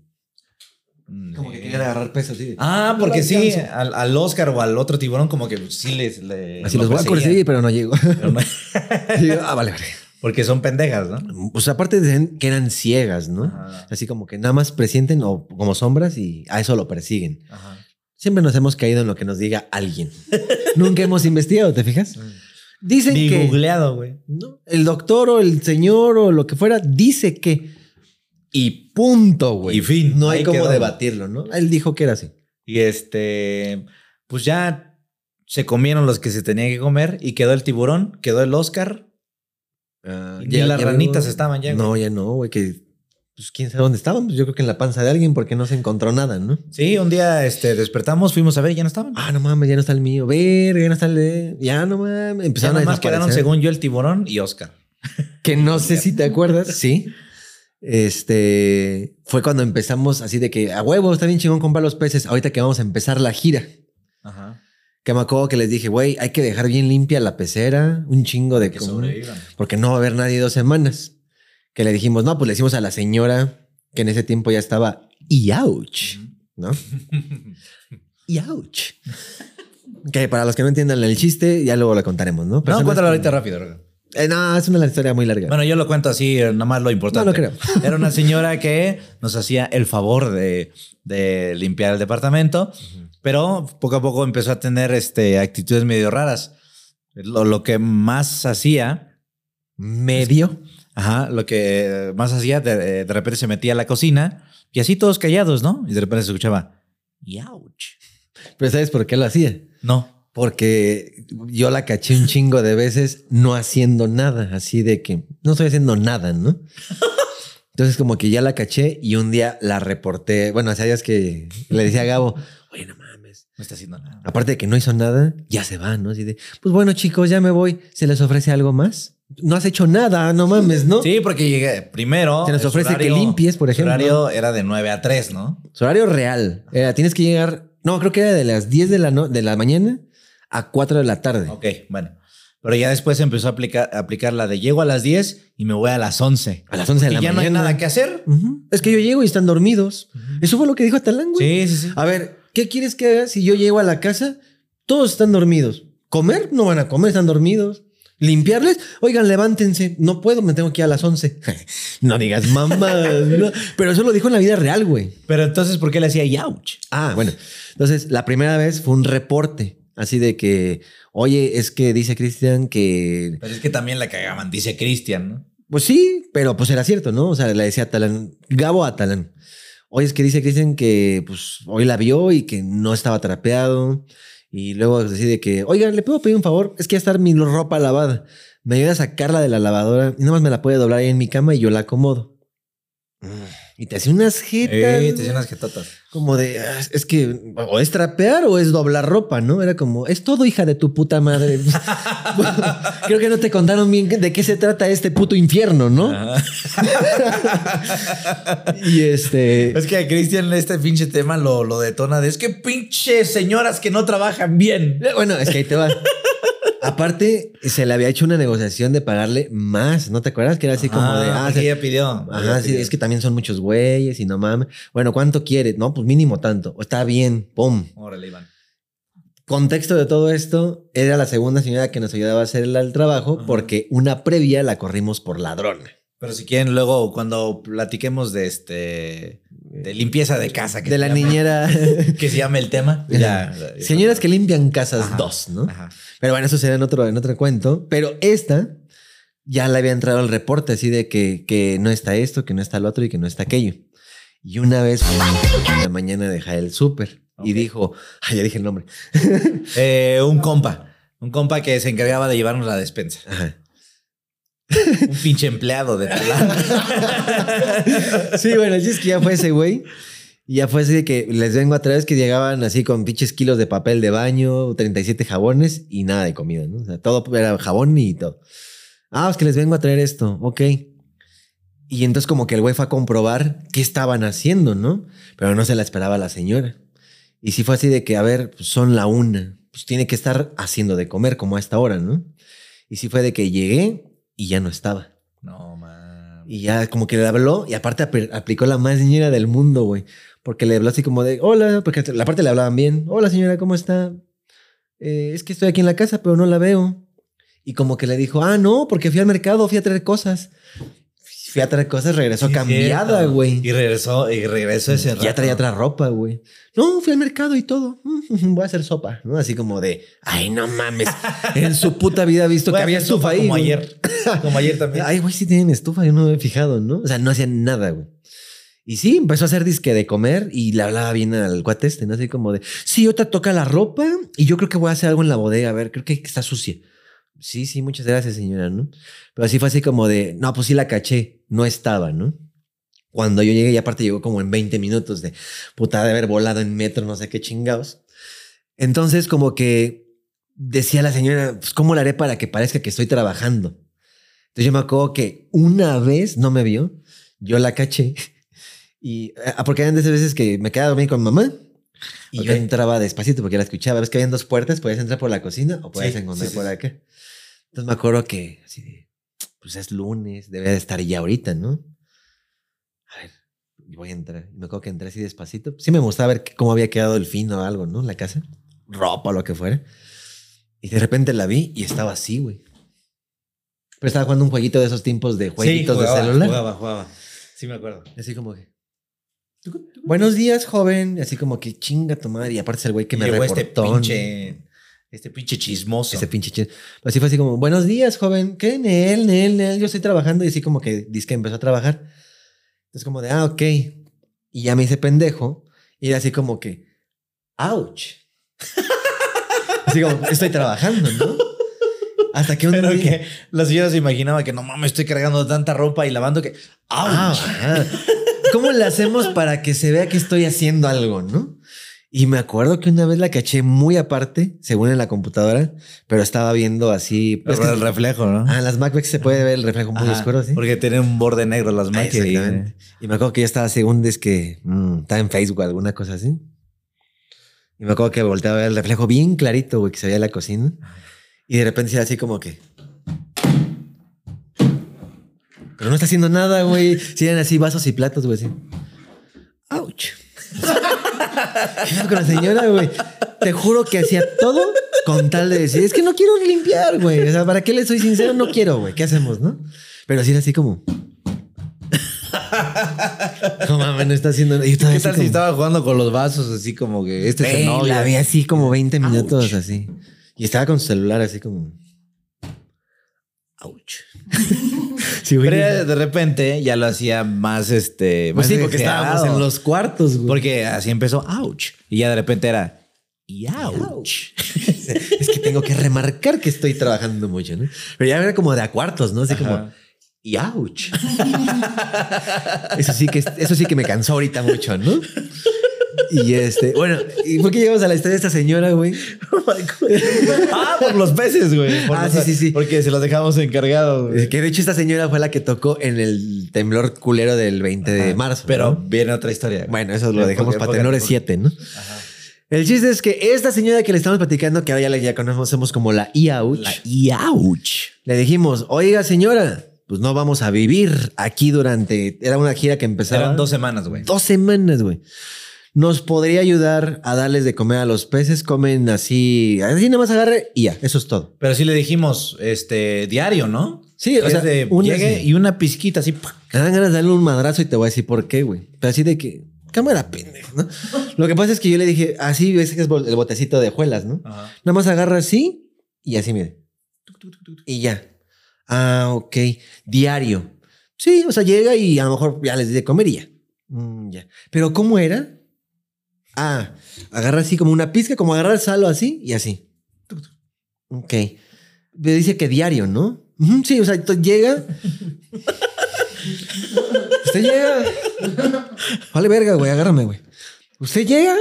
[1.08, 1.62] Mm, Como que sí.
[1.62, 2.44] querían agarrar peso así.
[2.46, 5.56] de- Ah, No porque la sí, al, al Oscar o al otro tiburón, como que
[5.70, 6.22] sí les.
[6.22, 7.92] le- Así lo los voy a conseguir, pero no llego.
[8.02, 8.40] Pero no-
[9.42, 9.84] ah, vale, vale.
[10.20, 11.50] porque son pendejas, ¿no?
[11.52, 13.44] Pues aparte decían que eran ciegas, ¿no?
[13.44, 13.86] Ajá.
[13.90, 17.40] Así como que nada más presienten o como sombras y a eso lo persiguen.
[17.50, 17.78] Ajá.
[18.16, 20.10] Siempre nos hemos caído en lo que nos diga alguien.
[20.76, 22.18] Nunca hemos investigado, ¿te fijas?
[22.80, 24.16] Dicen Ni que googleado, güey.
[24.26, 24.60] ¿no?
[24.66, 27.75] el doctor o el señor o lo que fuera dice que
[28.56, 29.78] y punto, güey.
[29.78, 30.68] Y fin, No hay quedó.
[30.68, 31.44] debatirlo, ¿no?
[31.52, 32.30] Él dijo que era así.
[32.64, 33.84] Y este,
[34.26, 34.98] pues ya
[35.46, 39.06] se comieron los que se tenían que comer y quedó el tiburón, quedó el Oscar.
[40.42, 42.86] Y ni las ranitas estaban ya, No, ya no, güey, que
[43.36, 44.24] pues quién sabe dónde estaban.
[44.26, 46.58] Pues yo creo que en la panza de alguien porque no se encontró nada, ¿no?
[46.70, 49.12] Sí, un día este, despertamos, fuimos a ver y ya no estaban.
[49.16, 50.26] Ah, no mames, ya no está el mío.
[50.26, 51.56] Verga, ya no está el de...
[51.60, 52.38] Ya no mames.
[52.38, 53.42] ya Empezaron a nomás quedaron desaparecer.
[53.42, 54.72] según yo el tiburón y Oscar.
[55.42, 56.68] Que no sé si te acuerdas.
[56.68, 57.06] Sí.
[57.80, 62.26] Este fue cuando empezamos así de que a huevo está bien chingón comprar los peces.
[62.26, 63.62] Ahorita que vamos a empezar la gira.
[64.22, 64.60] Ajá.
[65.02, 68.24] Que me acuerdo que les dije, güey, hay que dejar bien limpia la pecera, un
[68.24, 68.80] chingo de Que
[69.56, 71.12] porque no va a haber nadie dos semanas.
[71.74, 74.58] Que le dijimos, no, pues le decimos a la señora que en ese tiempo ya
[74.58, 76.16] estaba y ouch,
[76.56, 76.70] ¿no?
[78.28, 78.80] Y ouch.
[80.12, 82.56] Que para los que no entiendan el chiste, ya luego la contaremos, ¿no?
[82.56, 83.85] No, Personas cuéntalo que- ahorita rápido.
[84.16, 85.48] Eh, no, es una historia muy larga.
[85.48, 87.26] Bueno, yo lo cuento así, nada más lo importante.
[87.26, 87.82] No, no creo.
[87.86, 90.72] Era una señora que nos hacía el favor de,
[91.04, 92.72] de limpiar el departamento,
[93.22, 96.52] pero poco a poco empezó a tener este, actitudes medio raras.
[97.14, 99.20] Lo, lo que más hacía,
[99.76, 100.60] Medio.
[100.94, 104.96] ajá, lo que más hacía, de, de repente se metía a la cocina y así
[104.96, 105.84] todos callados, ¿no?
[105.88, 106.82] Y de repente se escuchaba,
[107.20, 107.96] ¡yauch!
[108.58, 109.58] Pero ¿sabes por qué lo hacía?
[109.82, 110.28] No.
[110.32, 111.15] Porque
[111.48, 115.66] yo la caché un chingo de veces no haciendo nada, así de que no estoy
[115.68, 116.60] haciendo nada, ¿no?
[117.72, 120.50] Entonces como que ya la caché y un día la reporté.
[120.52, 122.34] Bueno, sabías que le decía a Gabo,
[122.72, 123.48] oye, no mames.
[123.58, 124.20] No está haciendo nada.
[124.24, 126.10] Aparte de que no hizo nada, ya se va, ¿no?
[126.10, 127.78] Así de, pues bueno chicos, ya me voy.
[127.94, 129.14] ¿Se les ofrece algo más?
[129.42, 131.02] No has hecho nada, no mames, ¿no?
[131.02, 132.46] Sí, porque llegué primero.
[132.46, 133.92] Se nos su ofrece que limpies, por su ejemplo.
[133.94, 135.60] horario era de 9 a 3, ¿no?
[135.72, 136.64] Su horario real.
[136.72, 139.42] Era, tienes que llegar, no, creo que era de las 10 de la, no- de
[139.42, 140.00] la mañana
[140.56, 141.48] a 4 de la tarde.
[141.48, 142.10] Ok, bueno.
[142.62, 145.64] Pero ya después empezó a aplicar, a aplicar la de llego a las 10 y
[145.66, 146.64] me voy a las 11.
[146.68, 147.60] A las 11 de la ya no hay mañana.
[147.60, 148.24] nada que hacer.
[148.72, 150.08] Es que yo llego y están dormidos.
[150.40, 151.68] Eso fue lo que dijo Talán, güey.
[151.68, 151.92] Sí, sí, sí.
[151.94, 154.38] A ver, ¿qué quieres que haga si yo llego a la casa?
[154.84, 155.84] Todos están dormidos.
[156.08, 156.48] ¿Comer?
[156.52, 157.84] No van a comer, están dormidos.
[158.18, 158.78] ¿Limpiarles?
[159.00, 159.94] Oigan, levántense.
[159.98, 161.38] No puedo, me tengo que ir a las 11.
[162.00, 162.92] no digas mamá.
[163.38, 163.52] no.
[163.76, 165.12] Pero eso lo dijo en la vida real, güey.
[165.26, 166.78] Pero entonces, ¿por qué le hacía yauch?
[166.90, 167.32] Ah, bueno.
[167.72, 169.85] Entonces, la primera vez fue un reporte.
[169.96, 170.82] Así de que,
[171.12, 175.46] oye, es que dice Cristian que Pero es que también la cagaban, dice Cristian, ¿no?
[175.68, 177.30] Pues sí, pero pues era cierto, ¿no?
[177.30, 179.32] O sea, le decía a Talán, Gabo a Talán.
[179.88, 184.04] Oye, es que dice Cristian que pues hoy la vio y que no estaba trapeado.
[184.50, 186.74] Y luego decide que, oigan, ¿le puedo pedir un favor?
[186.78, 188.24] Es que ya está mi ropa lavada.
[188.62, 191.08] Me ayuda a sacarla de la lavadora y nada más me la puede doblar ahí
[191.08, 192.38] en mi cama y yo la acomodo.
[193.20, 193.65] Mm.
[193.78, 194.74] Y te hace unas jetas.
[194.74, 195.86] Eh, te hacen unas jetotas.
[196.10, 199.62] Como de, "Ah, es que o es trapear o es doblar ropa, ¿no?
[199.62, 201.60] Era como, es todo hija de tu puta madre.
[202.36, 202.56] Bueno,
[203.06, 206.12] creo que no te contaron bien de qué se trata este puto infierno, ¿no?
[208.84, 209.78] y este...
[209.78, 213.80] Es que a Cristian este pinche tema lo, lo detona de es que pinche señoras
[213.80, 215.00] que no trabajan bien.
[215.14, 215.88] Bueno, es que ahí te va.
[216.82, 220.58] Aparte, se le había hecho una negociación de pagarle más, ¿no te acuerdas?
[220.58, 222.06] Que era así como de, ah, se- ella pidió.
[222.30, 222.80] Ajá, sí, pidió.
[222.80, 224.68] es que también son muchos güeyes y no mames.
[224.92, 225.78] Bueno, ¿cuánto quieres?
[225.78, 226.76] No, pues mínimo tanto.
[226.80, 227.86] Está bien, pum.
[227.94, 228.46] Órale, Iván.
[229.46, 232.92] Contexto de todo esto, era la segunda señora que nos ayudaba a hacer el, el
[232.92, 233.46] trabajo Ajá.
[233.46, 235.84] porque una previa la corrimos por ladrona.
[236.18, 239.42] Pero si quieren, luego cuando platiquemos de este
[239.82, 241.68] de limpieza de casa, que De la llama- niñera.
[242.18, 243.06] que se llama el tema.
[243.08, 243.52] Ya.
[243.80, 245.16] Señoras que limpian casas Ajá.
[245.16, 245.62] dos, ¿no?
[245.68, 245.88] Ajá.
[246.20, 247.86] Pero bueno, eso será en otro, en otro cuento.
[247.88, 248.68] Pero esta
[249.44, 252.62] ya le había entrado el reporte así de que, que no está esto, que no
[252.62, 253.74] está lo otro y que no está aquello.
[254.42, 257.92] Y una vez en la mañana deja el súper y dijo,
[258.22, 258.86] ay, ya dije el nombre.
[259.76, 260.92] Eh, un compa.
[261.18, 263.20] Un compa que se encargaba de llevarnos la despensa.
[263.28, 263.56] Ajá.
[265.08, 266.50] Un pinche empleado de talán.
[268.38, 269.84] Sí, bueno, es que ya fue ese güey.
[270.46, 273.04] Y ya fue así de que les vengo a traer, es que llegaban así con
[273.04, 276.82] pinches kilos de papel de baño, 37 jabones y nada de comida, ¿no?
[276.82, 278.40] O sea, todo era jabón y todo.
[279.10, 280.60] Ah, es que les vengo a traer esto, ok.
[281.88, 285.06] Y entonces como que el güey fue a comprobar qué estaban haciendo, ¿no?
[285.36, 286.76] Pero no se la esperaba la señora.
[287.40, 290.14] Y sí fue así de que, a ver, pues son la una, pues tiene que
[290.14, 292.24] estar haciendo de comer como a esta hora, ¿no?
[292.88, 294.04] Y sí fue de que llegué
[294.36, 295.08] y ya no estaba.
[295.42, 296.44] No, man.
[296.46, 299.82] Y ya como que le habló y aparte ap- aplicó la más niñera del mundo,
[299.84, 300.04] güey.
[300.42, 303.04] Porque le habló así como de, hola, porque la parte le hablaban bien.
[303.08, 304.12] Hola señora, ¿cómo está?
[305.00, 307.02] "Eh, es que estoy aquí en la casa, pero no la veo.
[307.64, 310.50] Y como que le dijo, ah, no, porque fui al mercado, fui a traer cosas.
[311.56, 313.66] Fui a traer cosas, regresó Sí, cambiada, güey.
[313.66, 315.24] Y regresó, y regresó ese rato.
[315.24, 316.42] Ya traía otra ropa, güey.
[316.74, 318.02] No, fui al mercado y todo.
[318.28, 319.38] Voy a hacer sopa, ¿no?
[319.38, 321.08] Así como de, ay, no mames.
[321.54, 323.38] En su puta vida ha visto que había estufa ahí.
[323.38, 323.98] Como ayer.
[324.42, 325.04] Como ayer también.
[325.08, 326.98] Ay, güey, sí tienen estufa, yo no me he fijado, ¿no?
[326.98, 328.06] O sea, no hacían nada, güey.
[328.84, 332.06] Y sí, empezó a hacer disque de comer y le hablaba bien al cuate este,
[332.06, 332.12] ¿no?
[332.12, 334.06] Así como de, sí, otra toca la ropa
[334.36, 336.20] y yo creo que voy a hacer algo en la bodega, a ver, creo que
[336.22, 336.76] está sucia.
[337.40, 338.90] Sí, sí, muchas gracias, señora, ¿no?
[339.34, 342.34] Pero así fue así como de, no, pues sí la caché, no estaba, ¿no?
[343.10, 345.32] Cuando yo llegué, y aparte llegó como en 20 minutos de
[345.74, 348.00] puta de haber volado en metro, no sé qué chingados.
[348.76, 350.06] Entonces, como que
[350.54, 353.78] decía la señora, pues, ¿cómo la haré para que parezca que estoy trabajando?
[354.48, 356.92] Entonces yo me acuerdo que una vez no me vio,
[357.40, 358.14] yo la caché.
[359.00, 361.52] Y ah, porque eran de esas veces que me quedaba dormir con mamá
[362.32, 364.00] y yo entraba despacito porque la escuchaba.
[364.00, 366.52] Ves que habían dos puertas, podías entrar por la cocina o podías Sí, encontrar sí,
[366.52, 366.94] sí, por acá.
[367.76, 369.10] Entonces me acuerdo que así de,
[369.60, 371.84] pues es lunes, debe de estar ya ahorita, ¿no?
[373.14, 373.30] A ver,
[373.94, 374.48] voy a entrar.
[374.50, 375.74] Y me acuerdo que entré así despacito.
[375.78, 378.00] Sí me gustaba ver cómo había quedado el fin o algo, ¿no?
[378.00, 378.42] La casa,
[378.86, 379.84] ropa o lo que fuera.
[380.80, 382.64] Y de repente la vi y estaba así, güey.
[384.00, 386.48] Pero estaba jugando un jueguito de esos tiempos de jueguitos jugaba, de celular.
[386.48, 387.08] Jugaba, jugaba.
[387.56, 388.04] Sí, me acuerdo.
[388.16, 388.72] Así como que.
[390.02, 391.20] Buenos días, joven.
[391.20, 392.54] Así como que chinga tu madre.
[392.54, 393.84] Y aparte es el güey que me llegó reportó.
[393.84, 394.65] este pinche.
[395.10, 396.16] Este pinche chismoso.
[396.16, 396.68] Ese pinche chin-
[397.04, 398.56] Así fue así como, buenos días, joven.
[398.56, 398.78] ¿Qué?
[398.78, 399.78] Nel, Nel, Nel.
[399.78, 400.44] Yo estoy trabajando.
[400.44, 402.08] Y así como que dice que empezó a trabajar.
[402.86, 403.62] Entonces como de, ah, ok.
[403.62, 405.64] Y ya me hice pendejo.
[406.00, 406.86] Y era así como que,
[407.56, 408.02] ouch.
[409.86, 411.36] así como, estoy trabajando, ¿no?
[412.34, 415.46] Hasta que un Pero día- que la señora se imaginaba que no mames, estoy cargando
[415.46, 416.52] tanta ropa y lavando que.
[416.90, 417.38] Ah, ¡Auch!
[417.48, 417.86] ajá.
[418.52, 421.55] ¿Cómo le hacemos para que se vea que estoy haciendo algo, no?
[422.18, 425.74] Y me acuerdo que una vez la caché muy aparte, según en la computadora,
[426.06, 427.42] pero estaba viendo así.
[427.44, 428.46] Pero es que- el reflejo, ¿no?
[428.48, 430.54] ah, en las MacBooks se puede ver el reflejo muy Ajá, oscuro, ¿sí?
[430.54, 432.26] Porque tienen un borde negro las Ah, máquinas.
[432.26, 432.74] y- exactamente.
[433.02, 435.92] Y me acuerdo que yo estaba según es que mm, estaba en Facebook o alguna
[435.92, 436.38] cosa así.
[437.78, 440.16] Y me acuerdo que volteaba a ver el reflejo bien clarito, güey, que se veía
[440.16, 440.72] en la cocina.
[441.46, 442.58] Y de repente era así como que.
[444.56, 446.98] Pero no está haciendo nada, güey.
[446.98, 448.48] Si eran así vasos y platos, güey, así.
[449.68, 449.92] ¡Auch!
[451.88, 452.90] ¿Qué pedo con la señora, güey?
[453.40, 454.60] Te juro que hacía todo
[455.04, 457.28] con tal de decir, es que no quiero limpiar, güey.
[457.28, 458.32] O sea, ¿para qué le soy sincero?
[458.32, 458.94] No quiero, güey.
[458.94, 459.58] ¿Qué hacemos, no?
[460.06, 460.82] Pero así era así como.
[463.68, 467.04] No mames, no está haciendo ¿Qué tal si estaba jugando con los vasos así como
[467.04, 467.94] que este es el Ey, novio?
[467.94, 469.88] La vi así como 20 minutos así.
[470.36, 471.72] Y estaba con su celular así como.
[473.60, 473.94] Ouch.
[475.26, 475.50] Sí, güey.
[475.50, 479.58] Pero de repente ya lo hacía más, este, Pues más sí, porque estábamos en los
[479.58, 480.28] cuartos, güey.
[480.28, 481.70] Porque así empezó, ouch.
[481.90, 482.78] Y ya de repente era,
[483.68, 484.30] ouch.
[484.86, 487.68] es que tengo que remarcar que estoy trabajando mucho, ¿no?
[487.98, 489.22] Pero ya era como de a cuartos, ¿no?
[489.22, 489.68] Así como,
[490.22, 490.92] y ouch.
[492.78, 494.92] eso sí que eso sí que me cansó ahorita mucho, ¿no?
[496.10, 498.94] Y este, bueno, ¿y por qué llegamos a la historia de esta señora, güey?
[500.52, 501.72] ah, por los peces, güey.
[501.90, 502.50] Ah, sí, sí, sí.
[502.50, 504.28] Porque se los dejamos encargados, güey.
[504.28, 507.90] Que de hecho esta señora fue la que tocó en el temblor culero del 20
[507.90, 508.44] de marzo.
[508.46, 508.84] Pero ¿no?
[508.88, 509.66] viene otra historia.
[509.68, 511.52] Bueno, eso lo dejamos porque- para porque- tenores 7, ¿no?
[512.48, 515.14] El chiste es que esta señora que le estamos platicando, que ahora ya la ya
[515.16, 517.70] conocemos como la IAUCH, La ouch.
[518.04, 522.18] le dijimos, oiga señora, pues no vamos a vivir aquí durante...
[522.20, 523.22] Era una gira que empezaba...
[523.24, 524.04] Eran dos semanas, güey.
[524.04, 525.00] Dos semanas, güey.
[525.76, 528.42] Nos podría ayudar a darles de comer a los peces.
[528.42, 531.36] Comen así, así nada más agarre y ya, eso es todo.
[531.38, 533.82] Pero sí le dijimos, este, diario, ¿no?
[533.98, 536.12] Sí, o sea, de, una llegue y una pizquita así.
[536.12, 538.70] Me dan ganas de darle un madrazo y te voy a decir por qué, güey.
[538.80, 540.66] Pero así de que, cámara pendejo, ¿no?
[541.18, 543.68] Lo que pasa es que yo le dije, así ves que es el botecito de
[543.68, 544.22] juelas, ¿no?
[544.24, 544.50] Ajá.
[544.64, 545.70] Nada más agarra así
[546.02, 546.58] y así, mire.
[547.66, 548.02] Y ya.
[548.66, 549.36] Ah, ok.
[549.84, 550.52] Diario.
[550.96, 553.28] Sí, o sea, llega y a lo mejor ya les di de comer y ya.
[553.68, 554.26] Mm, ya.
[554.50, 555.35] Pero ¿cómo era?
[556.36, 556.74] Ah,
[557.12, 559.68] agarra así como una pizca, como agarrar sal o así y así.
[560.88, 561.14] Ok.
[561.94, 563.22] Me dice que diario, ¿no?
[563.64, 564.64] Sí, o sea, llega.
[567.26, 567.84] Usted llega.
[569.14, 570.20] Vale, verga, güey, agárrame, güey.
[570.78, 571.34] Usted llega.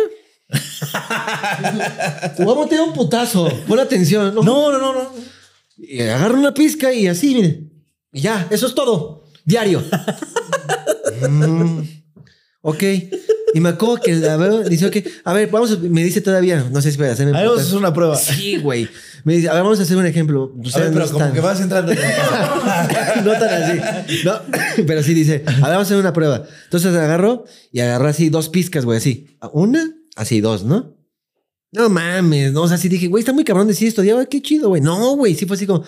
[2.39, 3.49] Voy a meter un putazo.
[3.67, 4.33] Pon atención.
[4.35, 5.11] No, No, no, no, no.
[5.77, 7.63] y agarra una pizca y así, mire.
[8.11, 9.25] Y ya, eso es todo.
[9.45, 9.83] Diario.
[11.29, 11.81] Mm,
[12.61, 12.83] ok.
[13.55, 16.81] Y me acuerdo que la veo, dice, ok, a ver, vamos, me dice todavía, no
[16.81, 17.31] sé si para hacerme.
[17.31, 18.17] Vamos a hacer una prueba.
[18.17, 18.89] Sí, güey.
[19.23, 20.51] Me dice, a ver, vamos a hacer un ejemplo.
[20.57, 21.93] A Ustedes ver, no pero como están- que vas entrando.
[23.23, 23.79] no tan así.
[24.25, 24.33] No,
[24.85, 26.43] pero sí dice, a ver, vamos a hacer una prueba.
[26.65, 29.37] Entonces agarró y agarró así dos pizcas, güey, así.
[29.53, 30.97] Una, así dos, ¿no?
[31.71, 34.03] No mames, no, o sea, sí dije, güey, está muy cabrón decir esto.
[34.03, 34.81] Ya, qué chido, güey.
[34.81, 35.83] No, güey, sí fue así como,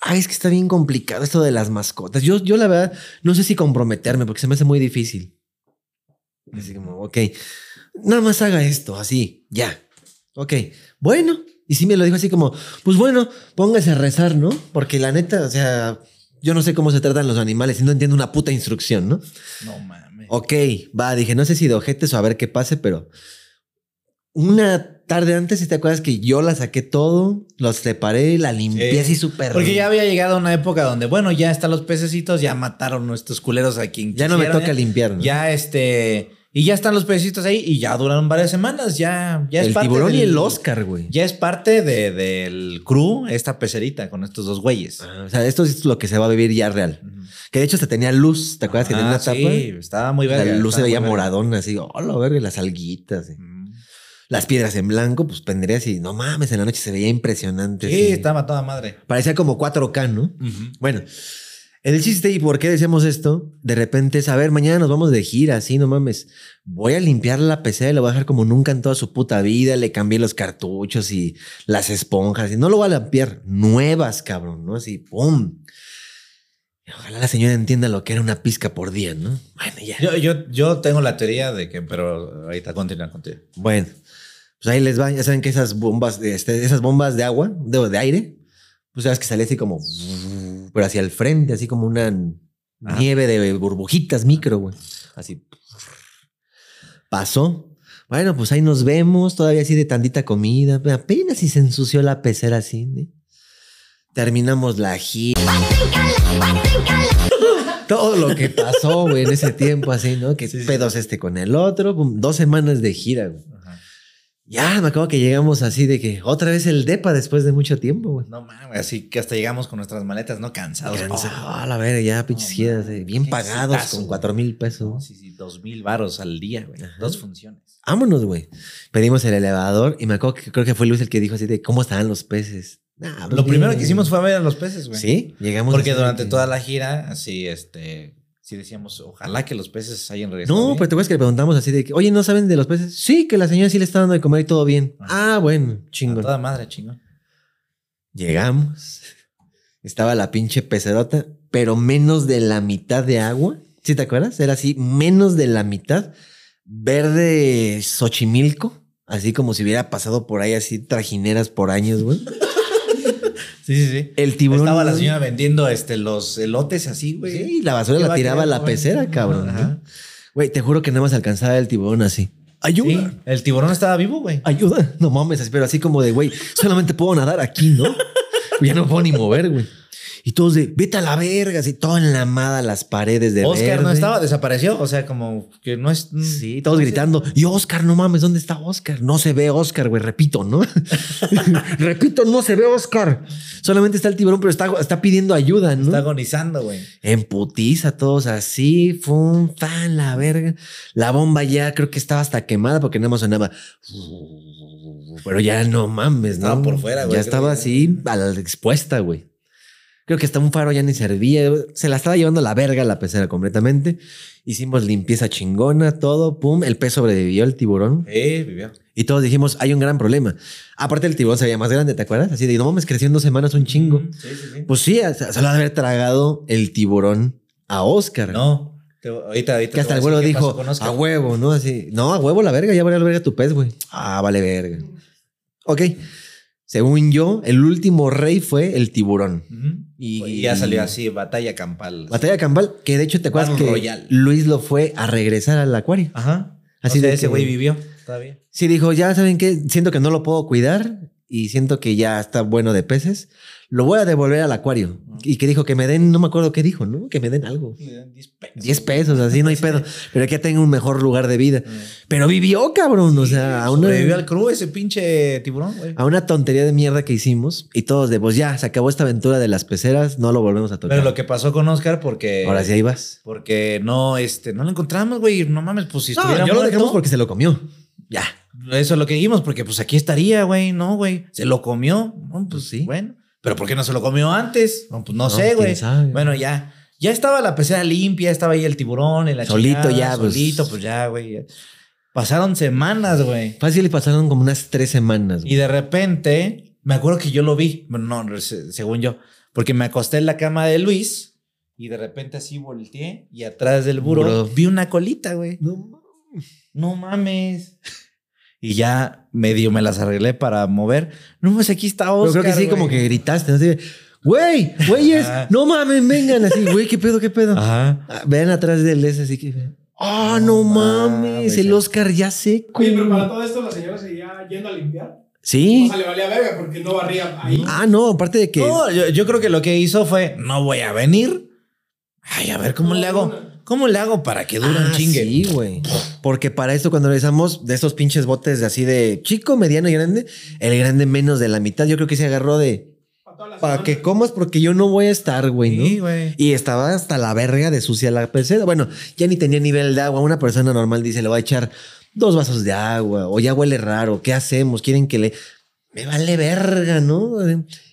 [0.00, 2.22] ay, es que está bien complicado esto de las mascotas.
[2.22, 2.92] Yo, yo la verdad,
[3.22, 5.36] no sé si comprometerme porque se me hace muy difícil.
[6.56, 7.18] Así como, ok,
[8.04, 9.80] nada más haga esto, así, ya.
[10.34, 10.54] Ok,
[10.98, 11.40] bueno.
[11.66, 12.52] Y sí me lo dijo así como,
[12.82, 14.50] pues bueno, póngase a rezar, ¿no?
[14.72, 16.00] Porque la neta, o sea,
[16.42, 19.20] yo no sé cómo se tratan los animales y no entiendo una puta instrucción, ¿no?
[19.64, 20.26] No mames.
[20.30, 20.52] Ok,
[20.98, 23.08] va, dije, no sé si de ojetes o a ver qué pase, pero
[24.32, 28.92] una tarde antes, si te acuerdas que yo la saqué todo, los separé, la limpié
[28.92, 28.98] Sí.
[28.98, 29.52] así súper.
[29.52, 33.40] Porque ya había llegado una época donde, bueno, ya están los pececitos, ya mataron nuestros
[33.40, 35.22] culeros a quien Ya no me toca limpiar, ¿no?
[35.22, 36.30] Ya este.
[36.52, 38.98] Y ya están los pececitos ahí y ya duraron varias semanas.
[38.98, 41.06] Ya, ya es el parte tiburón y del- el Oscar, güey.
[41.08, 45.00] Ya es parte de- del crew, esta pecerita con estos dos güeyes.
[45.00, 47.00] Ah, O sea, esto es lo que se va a vivir ya real.
[47.52, 49.36] Que de hecho hasta tenía luz, ¿te acuerdas que tenía Ah, una tapa?
[49.36, 50.56] Sí, estaba muy La verga.
[50.56, 53.26] luz se veía moradona, así, oh, la verga, y las alguitas.
[54.28, 57.88] Las piedras en blanco, pues prendería así, no mames, en la noche se veía impresionante.
[57.88, 58.12] Sí, así.
[58.12, 58.96] estaba toda madre.
[59.08, 60.32] Parecía como 4K, ¿no?
[60.78, 61.00] Bueno,
[61.82, 65.10] el chiste y por qué decíamos esto, de repente es, a ver, mañana nos vamos
[65.10, 66.28] de gira, así, no mames.
[66.64, 69.40] Voy a limpiar la PC, lo voy a dejar como nunca en toda su puta
[69.40, 71.36] vida, le cambié los cartuchos y
[71.66, 74.76] las esponjas, y no lo voy a limpiar, nuevas, cabrón, ¿no?
[74.76, 75.58] Así, ¡pum!
[76.86, 79.40] Y Ojalá la señora entienda lo que era una pizca por día, ¿no?
[79.54, 79.98] Bueno, ya.
[80.00, 83.38] Yo, yo, yo tengo la teoría de que, pero ahorita continúa contigo.
[83.56, 83.86] Bueno,
[84.60, 85.10] pues ahí les va.
[85.10, 88.36] Ya saben que esas bombas, este, esas bombas de agua, de, de aire,
[88.92, 89.78] pues sabes que sale así como,
[90.72, 92.12] pero hacia el frente, así como una
[92.80, 94.74] nieve de burbujitas micro, güey.
[95.14, 95.46] Así.
[97.08, 97.66] Pasó.
[98.08, 100.82] Bueno, pues ahí nos vemos, todavía así de tantita comida.
[100.92, 102.88] Apenas si se ensució la pecera así.
[102.96, 103.08] ¿eh?
[104.14, 105.40] Terminamos la gira.
[107.86, 110.36] Todo lo que pasó, güey, en ese tiempo así, ¿no?
[110.36, 111.94] Que pedos este con el otro.
[111.94, 113.44] dos semanas de gira, güey.
[114.50, 117.78] Ya, me acuerdo que llegamos así de que otra vez el DEPA después de mucho
[117.78, 118.26] tiempo, güey.
[118.28, 120.52] No mames, así que hasta llegamos con nuestras maletas, ¿no?
[120.52, 121.00] Cansados.
[121.00, 124.56] Cansado, Oh, a la verga, ya pinches no, eh, bien pagados exitazo, con cuatro mil
[124.56, 124.92] pesos.
[124.94, 126.80] no, sí, sí, dos mil varos al día, güey.
[126.98, 127.60] Dos funciones.
[127.86, 128.48] Vámonos, güey.
[128.90, 131.46] Pedimos el elevador y me acuerdo que creo que fue Luis el que dijo así
[131.46, 132.80] de cómo estaban los peces.
[132.96, 135.00] Nah, pues Lo primero que hicimos fue ver a los peces, güey.
[135.00, 135.72] Sí, llegamos.
[135.72, 138.14] Porque durante que- toda la gira, así, este,
[138.50, 140.58] sí decíamos, ojalá que los peces hayan regresado.
[140.58, 140.78] No, bien.
[140.78, 142.96] pero te acuerdas que le preguntamos así de que, oye, ¿no saben de los peces?
[142.98, 144.96] Sí, que la señora sí le está dando de comer y todo bien.
[144.98, 146.22] Ah, bueno, A chingón.
[146.22, 147.00] toda madre, chingón.
[148.12, 149.02] Llegamos.
[149.84, 153.56] Estaba la pinche pecerota, pero menos de la mitad de agua.
[153.84, 154.40] ¿Sí te acuerdas?
[154.40, 156.12] Era así, menos de la mitad.
[156.64, 158.76] Verde Xochimilco.
[159.06, 162.20] Así como si hubiera pasado por ahí así trajineras por años, güey.
[163.64, 164.12] Sí, sí, sí.
[164.16, 164.66] El tiburón.
[164.66, 167.32] Estaba la señora vendiendo este, los elotes así, güey.
[167.32, 169.48] Sí, la basura ¿Qué la tiraba a la pecera, cabrón.
[169.48, 169.78] Ajá.
[170.34, 172.30] Güey, te juro que nada más alcanzaba el tiburón así.
[172.60, 173.10] Ayuda.
[173.10, 174.40] Sí, el tiburón estaba vivo, güey.
[174.44, 174.94] Ayuda.
[174.98, 177.84] No mames, pero así como de, güey, solamente puedo nadar aquí, ¿no?
[178.60, 179.66] ya no puedo ni mover, güey.
[180.22, 183.90] Y todos de, vete a la verga, así, todo enlamada las paredes de Oscar no
[183.90, 184.78] estaba, desapareció.
[184.78, 186.10] O sea, como que no es.
[186.22, 187.22] Sí, todos gritando.
[187.34, 189.02] Y Oscar, no mames, ¿dónde está Oscar?
[189.02, 190.02] No se ve Oscar, güey.
[190.02, 190.60] Repito, ¿no?
[191.78, 193.24] Repito, no se ve Oscar.
[193.62, 195.84] Solamente está el tiburón, pero está, está pidiendo ayuda, ¿no?
[195.84, 196.80] Está agonizando, güey.
[197.02, 200.54] En putiza, todos así, fum, fan, la verga.
[200.94, 203.50] La bomba ya creo que estaba hasta quemada porque nada más sonaba.
[205.24, 206.46] Pero ya no mames, ¿no?
[206.46, 209.29] Estaba por fuera, güey, Ya estaba así, a la expuesta, güey.
[210.10, 211.52] Creo que hasta un faro ya ni servía.
[211.74, 213.98] Se la estaba llevando la verga la pecera completamente.
[214.44, 216.64] Hicimos limpieza chingona, todo, pum.
[216.64, 218.04] El pez sobrevivió el tiburón.
[218.08, 218.72] Eh, vivió.
[218.96, 220.34] Y todos dijimos, hay un gran problema.
[220.76, 222.32] Aparte, el tiburón se veía más grande, ¿te acuerdas?
[222.32, 224.02] Así de, no mames, creció en dos semanas un chingo.
[224.20, 224.62] Sí, sí, sí.
[224.66, 228.32] Pues sí, se lo ha de haber tragado el tiburón a Oscar.
[228.32, 228.80] No.
[229.00, 229.74] te- ahorita, ahorita.
[229.74, 231.52] Que hasta el güero dijo, a huevo, ¿no?
[231.52, 233.68] Así, no, a huevo la verga, ya vale la verga tu pez, güey.
[233.92, 234.78] Ah, vale verga.
[235.66, 235.82] Ok.
[236.64, 239.42] Según yo, el último rey fue el tiburón.
[240.02, 242.06] Y- Y, ya salió así, batalla campal.
[242.08, 244.06] Batalla campal, que de hecho te acuerdas Battle que.
[244.08, 246.10] Luis lo fue a regresar al acuario.
[246.14, 246.56] Ajá.
[246.80, 248.38] Así Así de de ese que- güey vivió todavía.
[248.50, 252.18] Sí, dijo, ya saben qué, siento que no lo puedo cuidar y siento que ya
[252.18, 253.28] está bueno de peces.
[253.70, 254.98] Lo voy a devolver al acuario.
[255.22, 257.08] Y que dijo que me den, no me acuerdo qué dijo, ¿no?
[257.08, 257.76] Que me den algo.
[257.78, 258.62] Le dan 10 pesos.
[258.62, 259.82] 10 pesos, así no hay pedo.
[260.12, 261.62] Pero que tenga un mejor lugar de vida.
[262.08, 263.16] Pero vivió, cabrón.
[263.16, 265.94] O sea, a una, Sobrevivió al crew ese pinche tiburón, güey.
[265.96, 267.68] a una tontería de mierda que hicimos.
[267.74, 270.72] Y todos de, pues ya, se acabó esta aventura de las peceras, no lo volvemos
[270.72, 270.96] a tocar.
[270.96, 272.46] Pero lo que pasó con Oscar porque...
[272.46, 273.20] Ahora sí ahí vas.
[273.22, 275.44] Porque no, este, no lo encontramos, güey.
[275.44, 277.60] No mames, pues si No, estuviera yo lo dejamos porque se lo comió.
[278.08, 278.24] Ya.
[278.72, 280.72] Eso es lo que dijimos, porque pues aquí estaría, güey.
[280.72, 281.26] No, güey.
[281.32, 282.14] Se lo comió.
[282.16, 282.78] No, pues Pues sí.
[282.80, 282.84] sí.
[282.86, 283.14] Bueno.
[283.42, 284.86] Pero ¿por qué no se lo comió antes?
[284.90, 285.74] No, pues no, No, sé, güey.
[286.12, 286.74] Bueno, ya.
[286.98, 290.34] Ya estaba la pecera limpia, estaba ahí el tiburón la Solito chingada, ya, pues.
[290.34, 291.46] Solito, pues ya, güey.
[292.12, 293.52] Pasaron semanas, güey.
[293.58, 295.40] Fácil y pasaron como unas tres semanas.
[295.42, 295.54] güey.
[295.54, 297.86] Y de repente, me acuerdo que yo lo vi.
[297.88, 299.16] Bueno, no, se- según yo.
[299.54, 301.40] Porque me acosté en la cama de Luis
[301.76, 304.44] y de repente así volteé y atrás del buró Buró.
[304.46, 305.56] vi una colita, güey.
[305.62, 306.68] No mames.
[306.74, 307.78] No mames.
[308.60, 311.10] Y ya medio me las arreglé para mover.
[311.40, 312.42] No, pues aquí está Pero Oscar.
[312.42, 313.52] creo que sí, como que gritaste.
[313.52, 313.56] ¿no?
[313.56, 313.78] Así de,
[314.22, 317.56] güey, güeyes, no mames, vengan así, güey, qué pedo, qué pedo.
[317.58, 318.04] Ajá.
[318.08, 319.54] Ah, Vean atrás del ese, así que.
[319.98, 321.72] Ah, No no, mames, mames, el.
[321.72, 322.80] Oscar ya seco.
[322.80, 325.18] Oye, pero para todo esto la señora seguía yendo a limpiar.
[325.42, 325.86] Sí.
[325.86, 327.64] O sea, le valía verga porque no barría ahí.
[327.66, 328.60] Ah, no, aparte de que.
[328.60, 331.50] No, yo, yo creo que lo que hizo fue, no voy a venir.
[332.22, 333.24] Ay, a ver cómo No, le hago.
[333.24, 333.49] una.
[333.70, 335.22] ¿Cómo le hago para que dure un Ah, chingue?
[335.22, 335.80] Sí, güey.
[336.22, 339.92] Porque para esto, cuando revisamos de estos pinches botes de así de chico, mediano y
[339.92, 340.26] grande,
[340.58, 342.96] el grande menos de la mitad, yo creo que se agarró de
[343.60, 345.86] Para, que comas, porque yo no voy a estar, güey, ¿no?
[345.86, 346.34] Sí, güey.
[346.36, 348.64] Y estaba hasta la verga de sucia la pecera.
[348.64, 350.20] Bueno, ya ni tenía nivel de agua.
[350.20, 351.70] Una persona normal dice, le voy a echar
[352.12, 354.20] dos vasos de agua o ya huele raro.
[354.20, 354.82] ¿Qué hacemos?
[354.82, 355.32] ¿Quieren que le...
[355.94, 357.36] Me vale verga, ¿no?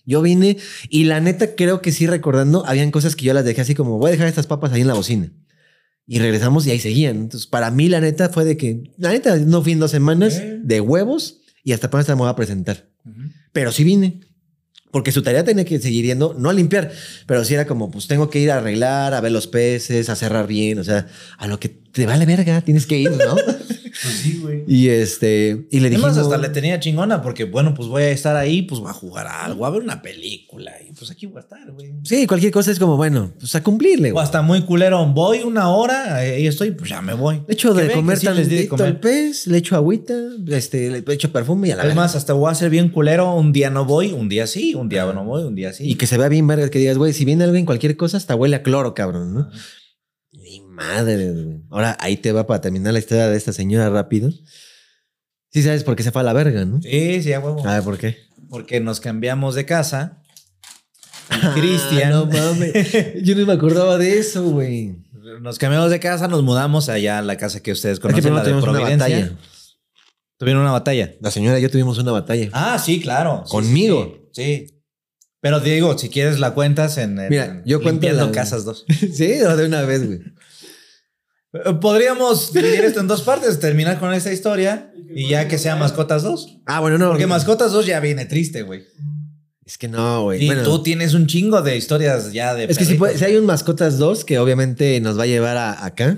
[0.07, 0.57] Yo vine
[0.89, 3.99] y la neta creo que sí recordando, habían cosas que yo las dejé así como,
[3.99, 5.31] voy a dejar estas papas ahí en la bocina.
[6.07, 7.17] Y regresamos y ahí seguían.
[7.17, 10.41] Entonces, para mí la neta fue de que, la neta, no fui en dos semanas
[10.63, 12.87] de huevos y hasta apenas me voy a presentar.
[13.51, 14.21] Pero sí vine.
[14.89, 16.91] Porque su tarea tenía que seguir yendo, no a limpiar,
[17.25, 20.15] pero sí era como, pues tengo que ir a arreglar, a ver los peces, a
[20.15, 23.35] cerrar bien, o sea, a lo que te vale verga, tienes que ir, ¿no?
[24.03, 24.63] Pues sí, güey.
[24.67, 26.11] y este, y le dijimos...
[26.11, 28.93] Además, hasta le tenía chingona porque, bueno, pues voy a estar ahí, pues voy a
[28.93, 31.93] jugar a algo, a ver una película y pues aquí voy a estar, güey.
[32.03, 34.11] Sí, cualquier cosa es como, bueno, pues a cumplirle.
[34.11, 34.23] O güey.
[34.23, 37.41] hasta muy culero, voy una hora, ahí estoy, pues ya me voy.
[37.47, 40.13] Le echo de comer sí tantito al pez, le echo agüita,
[40.49, 42.01] este, le echo perfume y a la Es verga.
[42.01, 44.89] más, hasta voy a ser bien culero, un día no voy, un día sí, un
[44.89, 45.89] día no voy, un día sí.
[45.89, 48.35] Y que se vea bien verga, que digas, güey, si viene alguien, cualquier cosa, hasta
[48.35, 49.49] huele a cloro, cabrón, ¿no?
[50.77, 51.61] Madre, güey.
[51.69, 54.31] Ahora ahí te va para terminar la historia de esta señora rápido.
[55.51, 56.81] Sí sabes por qué se fue a la verga, ¿no?
[56.81, 57.65] Sí, sí, a huevo.
[57.67, 58.17] A ver, ¿por qué?
[58.49, 60.21] Porque nos cambiamos de casa.
[61.55, 62.09] Cristian.
[62.11, 63.23] No mames.
[63.23, 64.97] Yo no me acordaba de eso, güey.
[65.41, 68.33] Nos cambiamos de casa, nos mudamos allá a la casa que ustedes Es que conocen,
[68.33, 69.37] la de una.
[70.37, 71.15] Tuvieron una batalla.
[71.19, 72.49] La señora y yo tuvimos una batalla.
[72.53, 73.43] Ah, sí, claro.
[73.45, 74.29] Sí, ¿Conmigo?
[74.31, 74.67] Sí.
[74.67, 74.73] sí.
[75.39, 78.85] Pero digo, si quieres la cuentas en, en- Mira, yo cuento la- casas dos.
[79.13, 80.19] sí, de una vez, güey.
[81.53, 85.75] Eh, Podríamos dividir esto en dos partes, terminar con esta historia y ya que sea
[85.75, 86.57] mascotas dos.
[86.65, 87.09] Ah, bueno, no.
[87.09, 88.83] Porque mascotas dos ya viene triste, güey.
[89.65, 90.43] Es que no, güey.
[90.43, 92.65] Y Bueno, tú tienes un chingo de historias ya de.
[92.65, 92.97] es que si, perritos.
[92.99, 96.17] puede- si hay un mascotas 2 que obviamente nos va a llevar a, acá.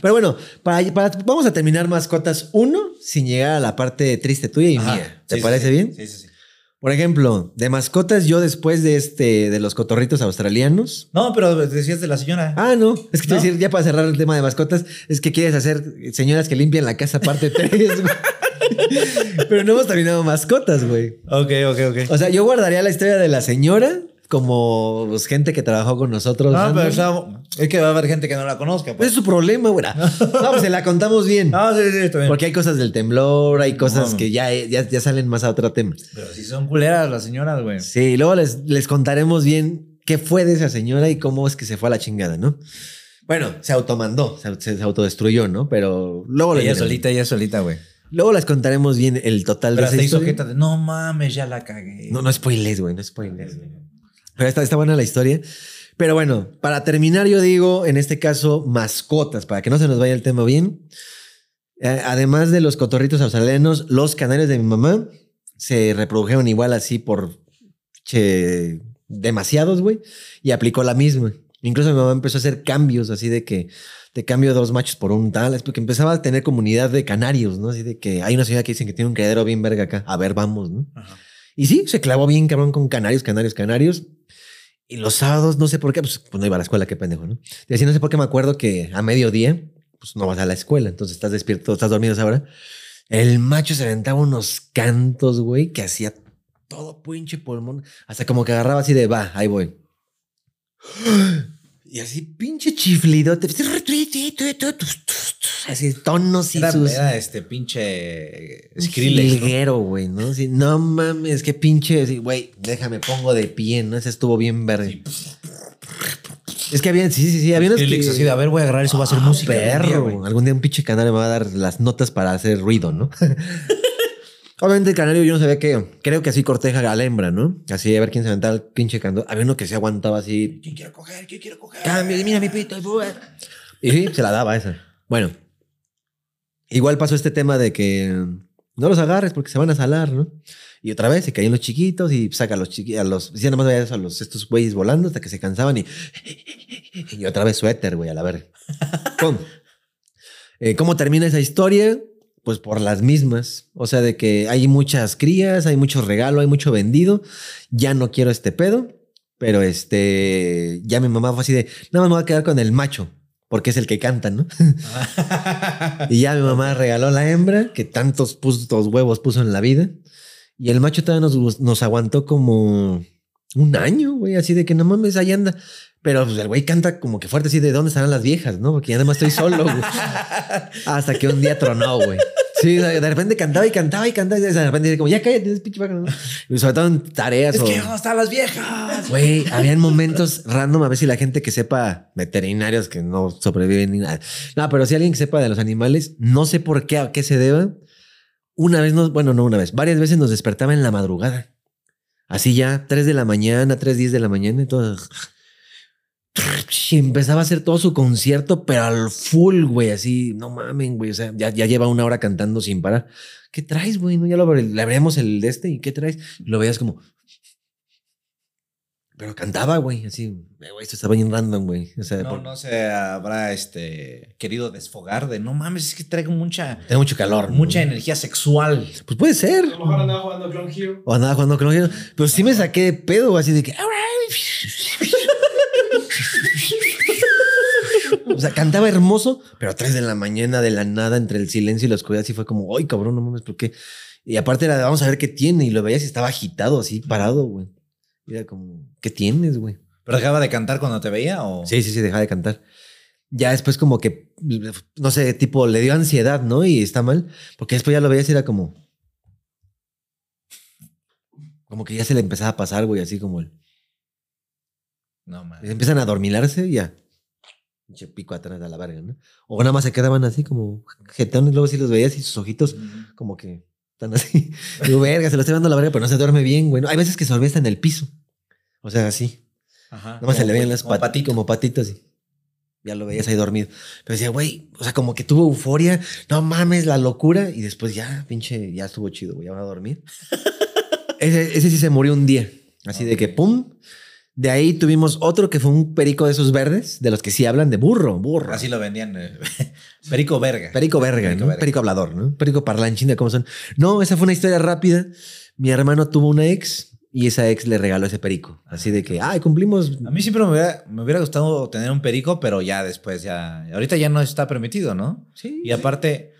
[0.00, 4.48] Pero bueno, para, para- vamos a terminar mascotas 1 sin llegar a la parte triste
[4.48, 4.94] tuya y Ajá.
[4.94, 5.22] mía.
[5.26, 5.72] ¿Te sí, parece sí.
[5.72, 5.94] bien?
[5.94, 6.26] Sí, sí, sí.
[6.86, 11.10] Por ejemplo, de mascotas, yo después de este, de los cotorritos australianos.
[11.12, 12.54] No, pero decías de la señora.
[12.56, 12.94] Ah, no.
[13.12, 13.40] Es que te ¿No?
[13.40, 15.82] a decir, ya para cerrar el tema de mascotas, es que quieres hacer
[16.12, 17.90] señoras que limpian la casa parte 3,
[19.48, 21.16] Pero no hemos terminado mascotas, güey.
[21.28, 21.98] Ok, ok, ok.
[22.08, 26.10] O sea, yo guardaría la historia de la señora como pues, gente que trabajó con
[26.10, 26.52] nosotros.
[26.52, 27.12] No, pero o sea,
[27.58, 28.96] es que va a haber gente que no la conozca.
[28.96, 29.86] Pues es su problema, güey.
[29.86, 31.50] No, pues se la contamos bien.
[31.50, 32.28] No, sí, sí, está bien.
[32.28, 34.16] Porque hay cosas del temblor, hay cosas No.
[34.16, 35.94] que ya, ya, ya salen más a otro tema.
[36.14, 37.80] Pero si son culeras las señoras, güey.
[37.80, 41.56] Sí, y luego les, les contaremos bien qué fue de esa señora y cómo es
[41.56, 42.58] que se fue a la chingada, ¿no?
[43.26, 45.68] Bueno, se automandó, se, se autodestruyó, ¿no?
[45.68, 46.88] Pero luego les Ella diremos.
[46.88, 47.76] solita, ella solita, güey.
[48.12, 51.64] Luego les contaremos bien el total Pero de esa hizo de, no mames, ya la
[51.64, 52.08] cagué.
[52.12, 53.56] No, no spoilers, güey, no spoilers.
[53.56, 53.68] güey.
[54.36, 55.40] Pero está, está buena la historia.
[55.96, 59.98] Pero bueno, para terminar, yo digo, en este caso, mascotas, para que no se nos
[59.98, 60.86] vaya el tema bien.
[61.80, 65.08] Eh, además de los cotorritos australianos, los canarios de mi mamá
[65.56, 67.38] se reprodujeron igual así por
[68.04, 70.00] che, demasiados, güey,
[70.42, 71.32] y aplicó la misma.
[71.62, 73.68] Incluso mi mamá empezó a hacer cambios así de que
[74.12, 77.58] te cambio dos machos por un tal, es porque empezaba a tener comunidad de canarios,
[77.58, 77.70] ¿no?
[77.70, 80.04] Así de que hay una señora que dicen que tiene un criadero bien verga acá.
[80.06, 80.86] A ver, vamos, ¿no?
[80.94, 81.16] Ajá.
[81.56, 84.04] Y sí, se clavó bien cabrón con canarios, canarios, canarios.
[84.88, 86.96] Y los sábados, no sé por qué, pues, pues no iba a la escuela, qué
[86.96, 87.38] pendejo, ¿no?
[87.68, 89.60] Y así no sé por qué me acuerdo que a mediodía,
[89.98, 92.44] pues no vas a la escuela, entonces estás despierto, estás dormido esa hora.
[93.08, 96.14] El macho se aventaba unos cantos, güey, que hacía
[96.68, 99.74] todo pinche pulmón, hasta como que agarraba así de, va, ahí voy.
[101.84, 103.48] Y así pinche chiflidote.
[105.68, 106.90] Así tonos y Era, sus...
[106.92, 109.32] era este pinche Un Skrillex.
[109.32, 109.38] ¿no?
[109.40, 110.32] jilguero, güey, ¿no?
[110.34, 113.96] Sí, no mames, qué pinche, güey, déjame, pongo de pie, ¿no?
[113.96, 115.02] Ese estuvo bien verde.
[116.72, 118.64] Es que había, sí, sí, sí, había unos que- así de, a ver, voy a
[118.64, 119.52] agarrar eso, va a ser Ah, música.
[119.52, 122.32] algún día, Perro, algún día un pinche canario me va a dar las notas para
[122.32, 123.08] hacer ruido, ¿no?
[124.60, 127.58] Obviamente el canario yo no sabía que, creo que así corteja a la hembra, ¿no?
[127.70, 129.24] Así a ver quién se aventaba el pinche canto.
[129.28, 131.26] Había uno que se aguantaba así, ¿Quién quiere coger?
[131.26, 131.82] ¿Quién quiere coger?
[131.82, 132.76] Cambio, mira mi pito.
[133.82, 134.78] Y sí, se la daba esa.
[135.08, 135.30] Bueno,
[136.68, 138.08] igual pasó este tema de que
[138.76, 140.30] no los agarres porque se van a salar, ¿no?
[140.82, 143.50] Y otra vez se caían los chiquitos y saca a los chiquitos, a los, ya
[143.50, 145.84] nada más veía a los, estos güeyes volando hasta que se cansaban y,
[147.18, 148.44] y otra vez suéter, güey, a la verga.
[149.18, 149.38] ¿Cómo?
[150.60, 152.00] Eh, ¿Cómo termina esa historia?
[152.42, 153.70] Pues por las mismas.
[153.74, 157.22] O sea, de que hay muchas crías, hay mucho regalo, hay mucho vendido.
[157.70, 158.88] Ya no quiero este pedo.
[159.38, 162.58] Pero este, ya mi mamá fue así de, nada más me voy a quedar con
[162.58, 163.10] el macho,
[163.48, 164.46] porque es el que canta, ¿no?
[166.10, 169.88] y ya mi mamá regaló la hembra, que tantos putos huevos puso en la vida.
[170.58, 173.04] Y el macho todavía nos, nos aguantó como
[173.54, 175.56] un año, güey, así de que no mames, ahí anda.
[176.02, 178.72] Pero pues, el güey canta como que fuerte así de dónde estarán las viejas, ¿no?
[178.72, 179.76] Porque ya nada más estoy solo, güey.
[180.86, 182.18] Hasta que un día tronó, güey.
[182.60, 185.78] Sí, de repente cantaba y cantaba y cantaba y de repente como, ya cállate, pinche
[185.78, 186.06] pájaro", ¿no?
[186.48, 187.64] Y sobre todo en tareas Es o...
[187.64, 189.08] que ¿dónde están las viejas?
[189.10, 193.92] Güey, habían momentos random, a ver si la gente que sepa veterinarios que no sobreviven
[193.92, 194.20] ni nada.
[194.56, 197.22] No, pero si alguien que sepa de los animales, no sé por qué, a qué
[197.22, 197.74] se deba.
[198.54, 201.52] Una vez nos, bueno, no una vez, varias veces nos despertaba en la madrugada.
[202.26, 204.96] Así ya, 3 de la mañana, 3, 10 de la mañana y todo.
[206.90, 211.10] Y empezaba a hacer todo su concierto, pero al full, güey, así, no mamen, güey.
[211.10, 213.06] O sea, ya, ya lleva una hora cantando sin parar.
[213.52, 214.18] ¿Qué traes, güey?
[214.18, 216.18] No, ya lo le abríamos el de este y ¿qué traes?
[216.40, 217.00] Y lo veías como.
[219.18, 220.26] Pero cantaba, güey, así,
[220.58, 221.90] güey, esto estaba bien random, güey.
[221.98, 226.04] O sea, No, por- no se habrá este, querido desfogar de no mames, es que
[226.04, 227.50] traigo mucha, tengo mucho calor.
[227.50, 228.86] mucha energía sexual.
[229.06, 229.64] Pues puede ser.
[229.64, 231.02] A lo mejor andaba jugando Clone Hero.
[231.06, 233.74] O andaba jugando con los Pero sí me saqué de pedo, así de que.
[238.28, 241.48] O sea, cantaba hermoso, pero a 3 de la mañana, de la nada, entre el
[241.48, 243.72] silencio y la oscuridad, sí fue como, ay, cabrón, no mames, ¿por qué?
[244.24, 245.64] Y aparte era, de, vamos a ver qué tiene.
[245.64, 247.68] Y lo veías y estaba agitado, así, parado, güey.
[248.26, 249.78] Y Era como, ¿qué tienes, güey?
[250.02, 251.64] ¿Pero dejaba de cantar cuando te veía o...?
[251.64, 252.62] Sí, sí, sí, dejaba de cantar.
[253.30, 254.32] Ya después como que,
[254.96, 256.64] no sé, tipo, le dio ansiedad, ¿no?
[256.64, 258.74] Y está mal, porque después ya lo veías y era como...
[261.66, 263.52] Como que ya se le empezaba a pasar, güey, así como el...
[265.24, 265.70] No mames.
[265.70, 266.94] Empiezan a dormilarse y ya.
[267.86, 269.16] Pinche pico atrás de la verga, ¿no?
[269.46, 272.74] O nada más se quedaban así como jetones, luego sí los veías y sus ojitos
[273.14, 274.50] como que están así.
[274.86, 276.82] Digo, verga, se lo estoy dando a la verga, pero no se duerme bien, güey.
[276.82, 276.88] ¿no?
[276.88, 278.08] Hay veces que se hasta en el piso.
[278.82, 279.48] O sea, así.
[279.90, 280.14] Ajá.
[280.14, 281.00] Nada más se le veían las patitas.
[281.00, 281.30] patito.
[281.30, 281.88] Como patitas.
[281.88, 282.02] y
[282.84, 283.68] Ya lo veías ahí dormido.
[284.04, 286.00] Pero decía, güey, o sea, como que tuvo euforia.
[286.28, 287.50] No mames, la locura.
[287.50, 289.46] Y después ya, pinche, ya estuvo chido, güey.
[289.46, 290.02] Ya van a dormir.
[291.20, 292.50] ese, ese sí se murió un día.
[292.84, 293.72] Así de que, pum.
[294.36, 297.46] De ahí tuvimos otro que fue un perico de esos verdes, de los que sí
[297.46, 298.52] hablan de burro, burro.
[298.52, 299.16] Así lo vendían.
[299.16, 299.38] eh,
[300.10, 300.70] Perico verga.
[300.72, 301.46] Perico verga, Perico ¿no?
[301.46, 301.60] verga.
[301.60, 302.36] Perico hablador, ¿no?
[302.36, 303.46] Perico parlanchín de cómo son.
[303.78, 305.06] No, esa fue una historia rápida.
[305.56, 308.62] Mi hermano tuvo una ex y esa ex le regaló ese perico.
[308.66, 309.98] Así de que, ay, cumplimos.
[310.06, 313.64] A mí siempre me hubiera, me hubiera gustado tener un perico, pero ya después, ya.
[313.72, 315.26] Ahorita ya no está permitido, ¿no?
[315.32, 315.62] Sí.
[315.64, 316.34] Y aparte,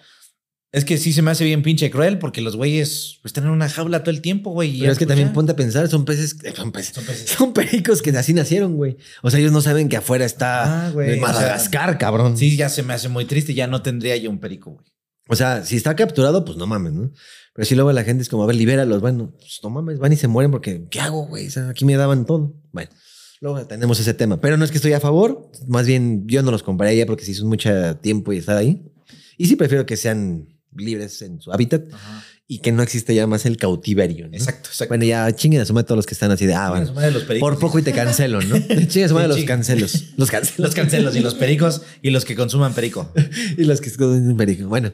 [0.77, 3.67] es que sí se me hace bien pinche cruel porque los güeyes están en una
[3.67, 4.79] jaula todo el tiempo, güey.
[4.79, 7.31] Pero es que también ponte a pensar, son peces, eh, son peces, Son peces.
[7.31, 8.99] son pericos que así nacieron, güey.
[9.23, 12.37] O sea, ellos no saben que afuera está Ah, güey, de o sea, Madagascar, cabrón.
[12.37, 13.55] Sí, ya se me hace muy triste.
[13.55, 14.85] Ya no tendría yo un perico, güey.
[15.29, 17.11] O sea, si está capturado, pues no mames, ¿no?
[17.55, 19.01] Pero si luego la gente es como, a ver, libéralos.
[19.01, 21.47] Bueno, pues no mames, van y se mueren porque, ¿qué hago, güey?
[21.47, 22.55] O sea, aquí me daban todo.
[22.73, 22.91] Bueno,
[23.41, 24.43] luego tenemos ese tema.
[24.43, 27.33] Pero no es que estoy a favor, más bien yo no los compraría porque si
[27.33, 28.93] son mucho tiempo y estar ahí.
[29.39, 31.85] Y sí prefiero que sean libres en su hábitat
[32.49, 34.29] y que no existe ya más el cautiverio.
[34.29, 34.35] ¿no?
[34.37, 34.91] Exacto, exacto.
[34.91, 36.93] Bueno, ya chinguen a su madre todos los que están así de, ah, bueno.
[36.93, 37.25] de los.
[37.41, 38.57] Por poco y te cancelo, ¿no?
[38.87, 40.05] Chingue a su madre los cancelos.
[40.17, 40.59] Los cancelos.
[40.59, 43.13] Los cancelos y los pericos y los que consuman perico.
[43.57, 44.69] y los que esconden perico.
[44.69, 44.93] Bueno.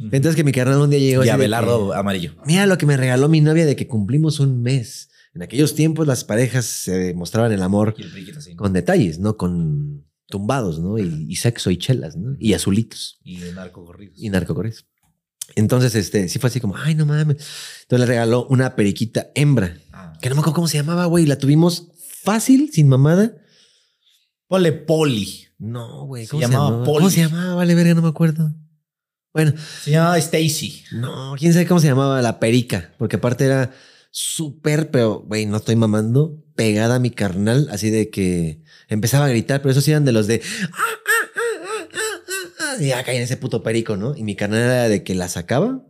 [0.00, 2.36] Entonces que mi carnal un día llegó Y de Abelardo amarillo.
[2.46, 5.10] Mira lo que me regaló mi novia de que cumplimos un mes.
[5.34, 9.36] En aquellos tiempos las parejas se mostraban el amor el con detalles, ¿no?
[9.36, 10.98] Con tumbados, ¿no?
[10.98, 12.36] Y, y sexo y chelas, ¿no?
[12.38, 14.16] Y azulitos Y narco corridos.
[14.20, 14.86] y narcocorridos.
[15.54, 17.36] Entonces, este, sí fue así como, ay, no mames.
[17.82, 20.12] Entonces le regaló una periquita hembra, Ah.
[20.20, 21.26] que no me acuerdo cómo se llamaba, güey.
[21.26, 21.88] La tuvimos
[22.22, 23.32] fácil, sin mamada.
[24.46, 25.46] Ponle poli.
[25.58, 26.26] No, güey.
[26.26, 26.84] ¿Cómo se, llamaba llamaba?
[26.84, 26.98] Polly.
[26.98, 27.54] ¿Cómo se llamaba?
[27.56, 28.54] Vale, verga, no me acuerdo.
[29.34, 29.52] Bueno,
[29.84, 30.84] Se llamaba Stacy.
[30.92, 33.72] no, quién sabe cómo se llamaba la perica, porque aparte era
[34.10, 39.28] súper, pero, güey, no estoy mamando, pegada a mi carnal, así de que empezaba a
[39.28, 40.40] gritar, pero esos sí eran de los de.
[40.44, 41.17] "Ah, ah, ah, ah, ah, ah",
[42.80, 44.16] Y ya caía en ese puto perico, ¿no?
[44.16, 45.84] Y mi carnal era de que la sacaba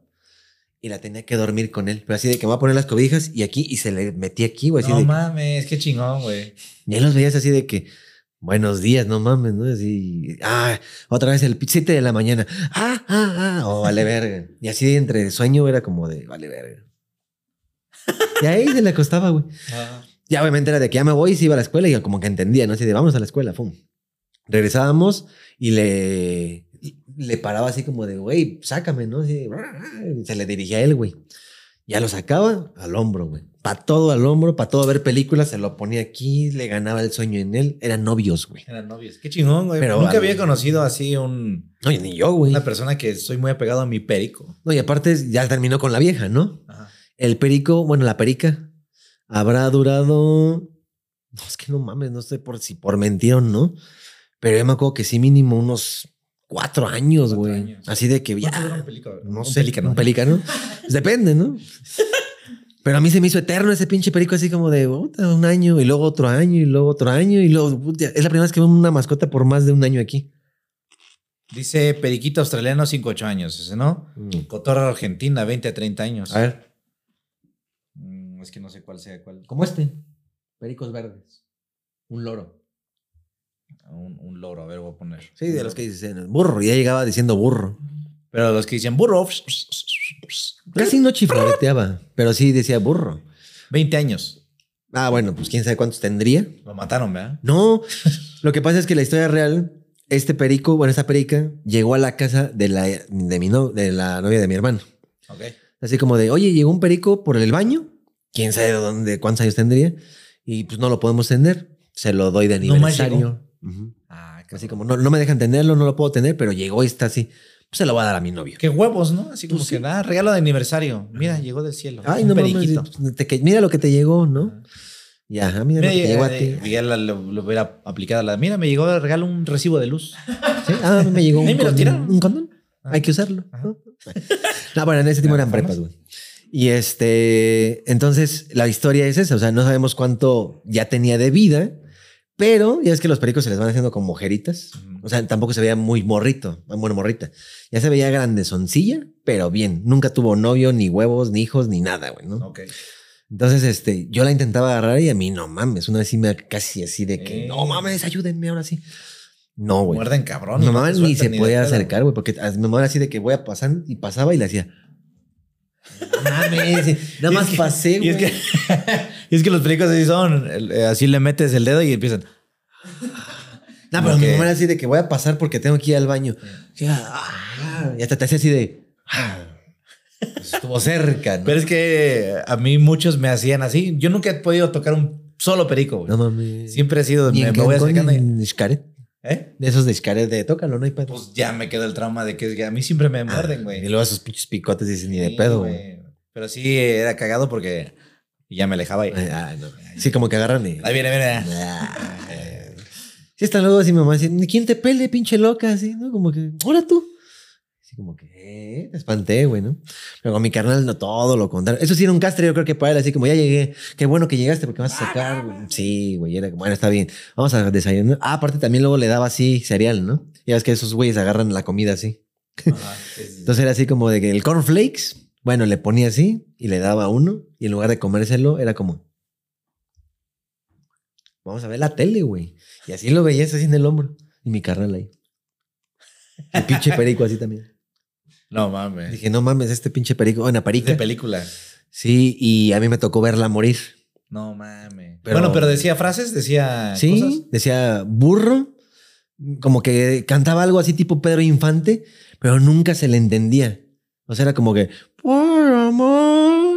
[0.80, 2.76] y la tenía que dormir con él, pero así de que me va a poner
[2.76, 5.04] las cobijas y aquí, y se le metía aquí, güey, No de.
[5.04, 6.54] mames, qué chingón, güey.
[6.86, 7.86] Y los veías así de que,
[8.38, 9.64] buenos días, no mames, ¿no?
[9.64, 14.46] Así, ah, otra vez el 7 de la mañana, ah, ah, ah, oh, vale verga.
[14.60, 16.84] Y así entre sueño era como de, vale verga.
[18.40, 19.44] Y ahí se le acostaba, güey.
[20.28, 22.00] Ya obviamente era de que ya me voy y se iba a la escuela y
[22.00, 22.74] como que entendía, ¿no?
[22.74, 23.74] Así de, vamos a la escuela, pum.
[24.46, 25.26] Regresábamos
[25.58, 26.67] y le,
[27.18, 29.20] le paraba así como de, güey, sácame, ¿no?
[29.20, 29.48] Así
[30.24, 31.14] se le dirigía a él, güey.
[31.86, 33.44] Ya lo sacaba al hombro, güey.
[33.62, 37.12] Para todo al hombro, para todo ver películas, se lo ponía aquí, le ganaba el
[37.12, 37.78] sueño en él.
[37.80, 38.62] Eran novios, güey.
[38.66, 39.18] Eran novios.
[39.18, 39.80] Qué chingón, güey.
[39.80, 42.50] Pero Nunca había conocido así un, No, ni yo, güey.
[42.52, 44.54] una persona que soy muy apegado a mi perico.
[44.64, 46.62] No, y aparte ya terminó con la vieja, ¿no?
[46.68, 46.88] Ajá.
[47.16, 48.70] El perico, bueno, la perica,
[49.26, 50.68] habrá durado.
[51.30, 53.74] No, es que no mames, no sé por si por mentir o no.
[54.40, 56.14] Pero yo me acuerdo que sí, mínimo unos
[56.48, 57.76] cuatro años, güey.
[57.86, 58.80] Así de que ¿Cuánto dura ya.
[58.80, 59.20] un pelico?
[59.24, 59.60] No sé.
[59.60, 59.90] pelícano.
[59.90, 60.42] Un pelícano.
[60.80, 61.56] Pues depende, ¿no?
[62.82, 65.44] Pero a mí se me hizo eterno ese pinche perico, así como de puta, un
[65.44, 67.92] año y luego otro año y luego otro año y luego.
[67.98, 70.32] Es la primera vez que veo una mascota por más de un año aquí.
[71.54, 73.58] Dice periquito australiano, 5 8 años.
[73.60, 74.10] Ese, ¿no?
[74.16, 74.40] Mm.
[74.48, 76.34] Cotorra argentina, 20 a 30 años.
[76.34, 76.68] A ver,
[77.94, 79.42] Mm, es que no sé cuál sea cuál.
[79.46, 79.90] como este.
[80.58, 81.44] Pericos verdes.
[82.08, 82.57] Un loro.
[83.90, 85.20] Un, un loro, a ver, voy a poner.
[85.34, 86.60] Sí, de los que dicen burro.
[86.60, 87.78] Ya llegaba diciendo burro.
[88.30, 89.26] Pero los que dicen burro,
[90.74, 93.20] Casi no chiflareteaba, pero sí decía burro.
[93.70, 94.46] 20 años.
[94.92, 96.46] Ah, bueno, pues quién sabe cuántos tendría.
[96.64, 97.38] Lo mataron, ¿verdad?
[97.42, 97.82] No,
[98.42, 99.72] lo que pasa es que la historia real,
[100.08, 103.92] este perico, bueno, esta perica, llegó a la casa de la, de mi no, de
[103.92, 104.80] la novia de mi hermano.
[105.28, 105.42] Ok.
[105.80, 107.86] Así como de, oye, llegó un perico por el baño.
[108.32, 109.94] Quién sabe de dónde, cuántos años tendría.
[110.44, 111.78] Y pues no lo podemos tener.
[111.92, 113.84] Se lo doy de No aniversario.
[113.86, 113.94] Ujú.
[114.08, 116.86] Ah, Así como, no, no me dejan tenerlo, no lo puedo tener, pero llegó y
[116.86, 117.24] está así.
[117.70, 118.56] Pues se lo voy a dar a mi novio.
[118.58, 119.30] qué huevos, ¿no?
[119.30, 119.82] Así como Pues que sí.
[119.82, 121.08] nada, regalo de aniversario.
[121.12, 122.02] Mira, llegó del cielo.
[122.06, 124.62] Ay, Un no mames, te- que- mira lo que te llegó, ¿no?
[125.28, 126.62] Ya, ah, mira, Mira, lo que llegó a eh, ti.
[126.62, 128.36] Miguel lo, lo hubiera aplicado a la.
[128.38, 130.14] Mira, me llegó el regalo un recibo de luz.
[130.66, 132.10] Sí, Ah, me llegó un, Ahí me lo condón, tiraron.
[132.10, 132.50] un condón.
[132.82, 132.90] Ah.
[132.94, 133.44] Hay que usarlo.
[133.62, 133.76] ¿no?
[134.76, 135.92] No, bueno, en ese tiempo ¿De eran prepas, güey.
[136.50, 141.30] Y este, entonces la historia es esa, o sea, no sabemos cuánto ya tenía de
[141.30, 141.72] vida,
[142.38, 144.70] pero ya es que los pericos se les van haciendo como mojeritas.
[145.02, 147.32] O sea, tampoco se veía muy morrito, bueno, morrita.
[147.72, 149.82] Ya se veía grandezoncilla, pero bien.
[149.84, 152.36] Nunca tuvo novio, ni huevos, ni hijos, ni nada, güey, ¿no?
[152.36, 152.60] Ok.
[153.28, 155.88] Entonces, este, yo la intentaba agarrar y a mí no mames.
[155.88, 157.48] Una vez sí me casi así de que, Eh.
[157.48, 158.80] no mames, ayúdenme ahora sí.
[159.56, 159.96] No, güey.
[159.96, 160.64] Muerden cabrón.
[160.64, 163.34] No mamá te ni se podía acercar, güey, porque mi mamá así de que voy
[163.34, 164.68] a pasar y pasaba y le hacía.
[166.00, 166.86] "No Mames,
[167.22, 168.10] nada Y más pasé, Y güey.
[168.10, 168.32] es que,
[169.30, 170.48] y es que los pericos así son.
[170.72, 172.24] eh, Así le metes el dedo y empiezan.
[173.90, 175.96] No, pero mi mamá era así de que voy a pasar porque tengo que ir
[175.96, 176.36] al baño.
[176.78, 178.84] Y, ah, y hasta te hacía así de.
[179.10, 179.38] ah.
[180.20, 181.44] Pues estuvo cerca, ¿no?
[181.44, 183.94] Pero es que a mí muchos me hacían así.
[183.98, 186.10] Yo nunca he podido tocar un Solo perico, güey.
[186.10, 186.74] No mames.
[186.74, 188.44] Siempre he sido, me, me voy acercando y-.
[189.22, 189.54] ¿Eh?
[189.58, 191.06] De esos de Xcaret de tócalo, no hay pedo.
[191.06, 193.84] Pues ya me quedó el trauma de que a mí siempre me muerden, güey.
[193.84, 196.00] Y luego esos pinches picotes dicen ni de pedo, güey.
[196.32, 197.94] Pero sí era cagado porque
[198.48, 199.10] ya me alejaba y.
[199.10, 199.68] No.
[199.96, 200.78] Sí, como que agarran y.
[200.84, 201.24] Ahí viene, viene.
[201.24, 202.76] Ah, eh.
[203.34, 205.72] Sí, están luego así mamá diciendo, ¿quién te pele, pinche loca?
[205.72, 206.10] Así, ¿no?
[206.10, 207.04] Como que, hola tú.
[207.88, 209.78] Así como que, eh, te espanté, güey, ¿no?
[210.22, 211.82] Pero con mi carnal no, todo lo contrario.
[211.82, 213.74] Eso sí era un castre, yo creo que para él, así como, ya llegué.
[213.96, 215.56] Qué bueno que llegaste porque vas a sacar, güey.
[215.70, 217.08] Sí, güey, era como, bueno, está bien.
[217.34, 218.18] Vamos a desayunar.
[218.20, 220.30] Ah, aparte también luego le daba así cereal, ¿no?
[220.44, 222.26] Ya ves que esos güeyes agarran la comida así.
[222.66, 223.36] Ajá, sí, sí.
[223.38, 227.08] Entonces era así como de que el cornflakes, bueno, le ponía así y le daba
[227.08, 229.08] uno y en lugar de comérselo era como,
[231.42, 232.54] vamos a ver la tele, güey.
[232.86, 235.10] Y así lo veías así en el hombro y mi carnal ahí.
[236.52, 237.77] El pinche perico así también.
[238.50, 239.10] No mames.
[239.12, 240.96] Dije, no mames, este pinche perico, bueno, de perica.
[240.96, 241.44] película.
[241.90, 243.76] Sí, y a mí me tocó verla morir.
[244.30, 245.18] No mames.
[245.22, 247.50] Pero- Bueno, pero decía frases, decía Sí, cosas.
[247.50, 248.68] decía burro,
[249.60, 252.04] como que cantaba algo así tipo Pedro Infante,
[252.38, 253.80] pero nunca se le entendía.
[254.26, 254.90] O sea, era como que,
[255.22, 256.67] por amor,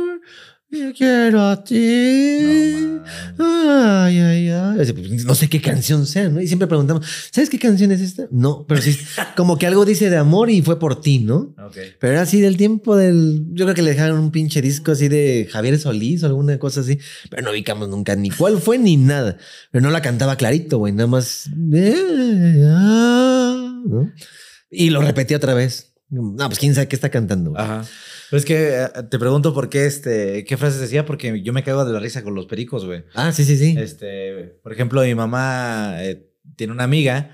[0.71, 2.77] yo quiero a ti.
[3.37, 3.45] No.
[4.03, 4.93] Ay, ay, ay.
[4.93, 6.39] Pues, No sé qué canción sea, ¿no?
[6.41, 8.27] Y siempre preguntamos, ¿sabes qué canción es esta?
[8.31, 8.97] No, pero sí,
[9.35, 11.53] como que algo dice de amor y fue por ti, ¿no?
[11.65, 11.77] Ok.
[11.99, 13.45] Pero era así del tiempo del.
[13.51, 16.81] Yo creo que le dejaron un pinche disco así de Javier Solís o alguna cosa
[16.81, 16.99] así.
[17.29, 19.37] Pero no ubicamos nunca ni cuál fue ni nada.
[19.71, 20.93] Pero no la cantaba clarito, güey.
[20.93, 21.49] Nada más.
[23.85, 24.11] ¿no?
[24.69, 25.93] Y lo repetí otra vez.
[26.09, 27.51] No, pues quién sabe qué está cantando.
[27.51, 27.61] güey.
[27.61, 27.85] Ajá.
[28.31, 31.63] Pero es que eh, te pregunto por qué este, qué frases decía, porque yo me
[31.63, 33.03] cago de la risa con los pericos, güey.
[33.13, 33.75] Ah, sí, sí, sí.
[33.77, 37.31] Este, por ejemplo, mi mamá eh, tiene una amiga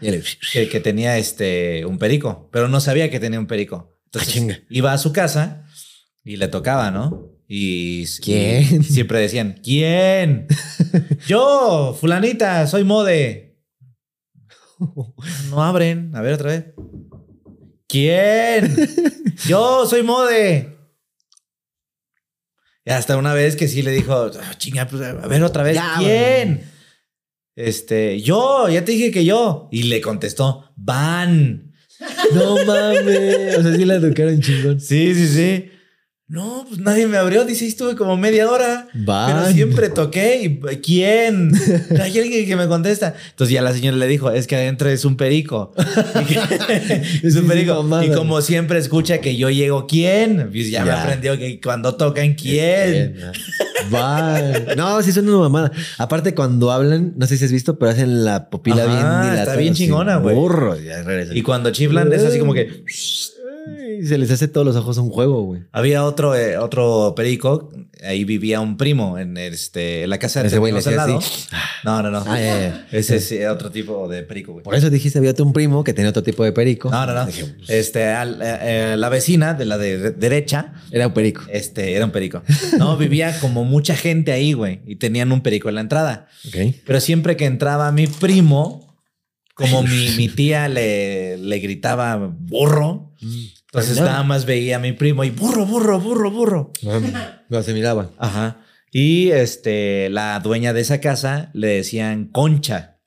[0.51, 3.95] que, que tenía este un perico, pero no sabía que tenía un perico.
[4.05, 4.59] Entonces Ah, chinga.
[4.71, 5.65] iba a su casa
[6.23, 7.31] y le tocaba, ¿no?
[7.47, 8.81] Y, ¿Quién?
[8.81, 10.47] y siempre decían, ¿quién?
[11.27, 13.55] Yo, fulanita, soy mode.
[15.49, 16.11] No abren.
[16.15, 16.65] A ver otra vez.
[17.87, 18.75] ¿Quién?
[19.47, 20.76] Yo soy mode.
[22.87, 25.75] Hasta una vez que sí le dijo, "Ah, chinga, pues, a ver otra vez.
[25.75, 26.61] Ya, ¿Quién?
[27.55, 29.67] Este, yo, ya te dije que yo.
[29.71, 31.73] Y le contestó, van.
[32.33, 33.57] No mames.
[33.57, 34.79] O sea, sí la educaron chingón.
[34.79, 35.71] Sí, sí, sí.
[36.29, 37.45] No, pues nadie me abrió.
[37.45, 38.89] Dice, "Ahí estuve como media hora.
[38.93, 39.33] Van.
[39.33, 40.41] Pero siempre toqué.
[40.43, 41.53] ¿Y quién?
[42.01, 43.15] Hay alguien que me contesta.
[43.29, 45.73] Entonces ya la señora le dijo, es que adentro es un perico.
[47.23, 47.87] es un sí, perico.
[48.03, 50.49] y como siempre escucha que yo llego, ¿quién?
[50.51, 53.15] Pues ya, me aprendió que cuando tocan, ¿quién?
[53.93, 54.41] Va.
[54.75, 55.71] No, sí son una mamada.
[55.97, 59.31] Aparte, cuando hablan, no sé si has visto, pero hacen la pupila Ajá, bien está
[59.31, 59.57] dilatada.
[59.57, 60.35] bien así, chingona, güey.
[60.35, 60.77] Burro.
[60.77, 61.05] Ya.
[61.33, 62.83] Y cuando chiflan es así como que...
[63.79, 65.61] Ay, se les hace todos los ojos un juego, güey.
[65.71, 67.71] Había otro, eh, otro perico,
[68.03, 70.73] ahí vivía un primo en, este, en la casa de Ese güey.
[71.83, 72.23] No, no, no.
[72.27, 72.85] Ah.
[72.91, 74.63] Ese es otro tipo de perico, güey.
[74.63, 76.89] Por eso dijiste, había un primo que tenía otro tipo de perico.
[76.89, 77.25] No, no, no.
[77.25, 78.57] Dije, pues, Este, al- eh,
[78.93, 81.41] eh, la vecina de la de de- derecha, Era un perico.
[81.49, 82.43] este, era un perico.
[82.77, 86.27] No, vivía como mucha gente ahí, güey, y tenían un perico en la entrada.
[86.47, 86.75] Ok.
[86.85, 88.95] Pero siempre que entraba mi primo,
[89.53, 93.13] como mi, mi tía le, le gritaba burro,
[93.81, 96.71] entonces nada más veía a mi primo y burro, burro, burro, burro.
[97.49, 98.11] No, se miraba.
[98.17, 98.61] Ajá.
[98.91, 102.99] Y este, la dueña de esa casa le decían concha,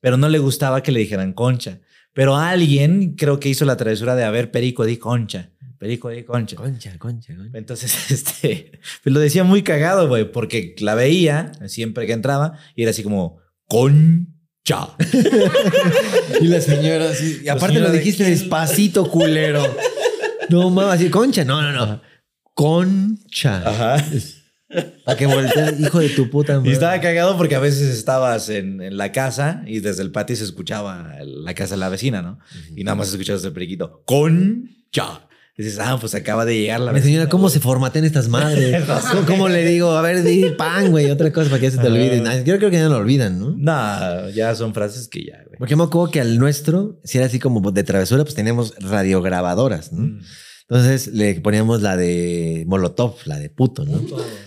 [0.00, 1.80] pero no le gustaba que le dijeran concha.
[2.12, 5.50] Pero alguien creo que hizo la travesura de haber perico di concha.
[5.78, 6.56] Perico di concha.
[6.56, 7.56] Concha, concha, concha.
[7.56, 12.82] Entonces, este, pues lo decía muy cagado, güey, porque la veía siempre que entraba y
[12.82, 14.28] era así como concha.
[16.40, 17.40] Y la señora así.
[17.42, 19.64] Y aparte señora lo dijiste despacito, culero.
[20.50, 21.44] No mames, así, concha.
[21.44, 22.00] No, no, no.
[22.54, 23.62] Concha.
[23.68, 24.04] Ajá.
[25.04, 26.72] Para que voltee, hijo de tu puta Y madre.
[26.72, 30.44] estaba cagado porque a veces estabas en, en la casa y desde el patio se
[30.44, 32.38] escuchaba la casa de la vecina, ¿no?
[32.76, 34.02] Y nada más escuchabas el periquito.
[34.04, 35.27] Concha.
[35.58, 38.84] Dices, ah, pues acaba de llegar la Mi señora, ¿cómo se formatean estas madres?
[39.10, 39.90] ¿Cómo, cómo le digo?
[39.90, 42.20] A ver, di pan, güey, otra cosa para que ya se te olvide.
[42.20, 43.56] Nah, Yo creo que ya no lo olvidan, ¿no?
[43.58, 45.58] No, ya son frases que ya, güey.
[45.58, 49.92] Porque me acuerdo que al nuestro, si era así como de travesura, pues teníamos radiograbadoras,
[49.92, 50.02] ¿no?
[50.02, 50.20] Mm.
[50.70, 53.98] Entonces le poníamos la de Molotov, la de puto, ¿no?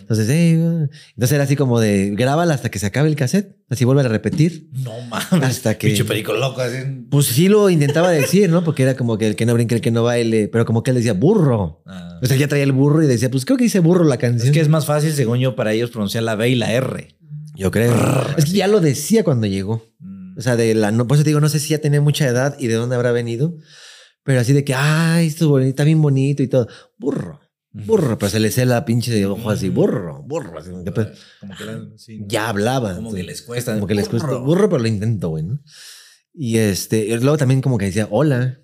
[0.01, 0.51] Entonces, güey.
[0.51, 4.07] entonces era así como de grábala hasta que se acabe el cassette, así vuelve a
[4.07, 4.69] repetir.
[4.71, 5.49] No mames.
[5.49, 6.61] Hasta que- Pinche perico loco.
[6.61, 6.77] Así.
[7.09, 8.63] Pues sí lo intentaba decir, ¿no?
[8.63, 10.91] Porque era como que el que no brinque, el que no baile, pero como que
[10.91, 11.81] él decía burro.
[11.87, 12.19] Ah.
[12.21, 14.45] O sea, ya traía el burro y decía, pues creo que dice burro la canción.
[14.47, 17.15] Es que es más fácil, según yo, para ellos pronunciar la B y la R.
[17.55, 17.95] Yo creo.
[18.37, 19.83] es que ya lo decía cuando llegó.
[19.99, 20.37] Mm.
[20.37, 22.27] O sea, de la, no, por eso te digo, no sé si ya tenía mucha
[22.27, 23.55] edad y de dónde habrá venido,
[24.23, 26.67] pero así de que, ay, esto es bonito, está bien bonito y todo.
[26.97, 27.39] Burro,
[27.71, 28.17] burro.
[28.17, 30.59] Pero se le sé la pinche de ojo así, burro, burro.
[30.59, 32.23] Así, que, sí.
[32.27, 32.97] Ya hablaban.
[32.97, 33.73] Como que les cuesta.
[33.73, 34.01] Como que burro.
[34.01, 34.35] les cuesta.
[34.37, 35.45] Burro, pero lo intento, güey.
[36.33, 38.59] Y este, luego también como que decía, hola,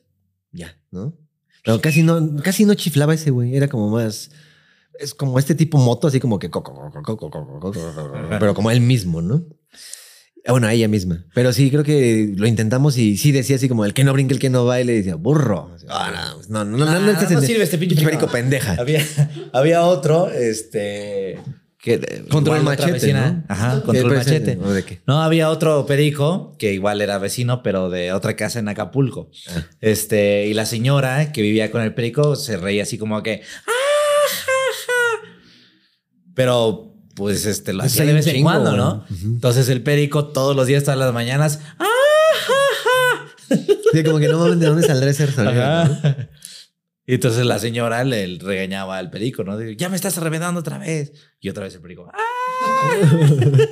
[0.52, 1.18] ya, ¿no?
[1.64, 4.32] Pero casi no, casi no chiflaba ese güey, era como más,
[5.00, 6.50] es como este tipo moto, así como que,
[8.40, 9.46] pero como él mismo, ¿no?
[10.48, 11.26] Ah, Bueno, ella misma.
[11.34, 14.34] Pero sí, creo que lo intentamos y sí decía así como el que no brinque,
[14.34, 15.76] el que no baile, decía burro.
[15.90, 18.76] Ah, no, no, no, no, Ah, no, no sirve este pinche perico pendeja.
[18.80, 19.06] Había,
[19.54, 21.40] había otro, este.
[21.80, 23.44] Que, Control machete, ¿no?
[23.48, 24.58] Ajá, ¿Qué control machete.
[24.62, 25.00] ¿O de qué?
[25.06, 29.30] No, había otro perico que igual era vecino, pero de otra casa en Acapulco.
[29.50, 29.64] Ah.
[29.80, 33.42] Este, y la señora que vivía con el perico se reía así como que.
[33.68, 33.72] "Ah,
[34.32, 34.52] ja,
[34.88, 35.30] ja".
[36.34, 39.06] Pero, pues, este, lo Pues hacía de vez en cuando, ¿no?
[39.24, 41.60] Entonces el perico todos los días, todas las mañanas.
[41.80, 41.86] "Ah,
[42.46, 43.58] ja, ja".
[43.92, 45.98] Sí, como que no mames, ¿de dónde saldrá ese sonido?
[47.10, 49.58] Y entonces la señora le regañaba al perico, ¿no?
[49.58, 51.14] De, ya me estás reventando otra vez.
[51.40, 52.10] Y otra vez el perico.
[52.14, 52.18] "Ah".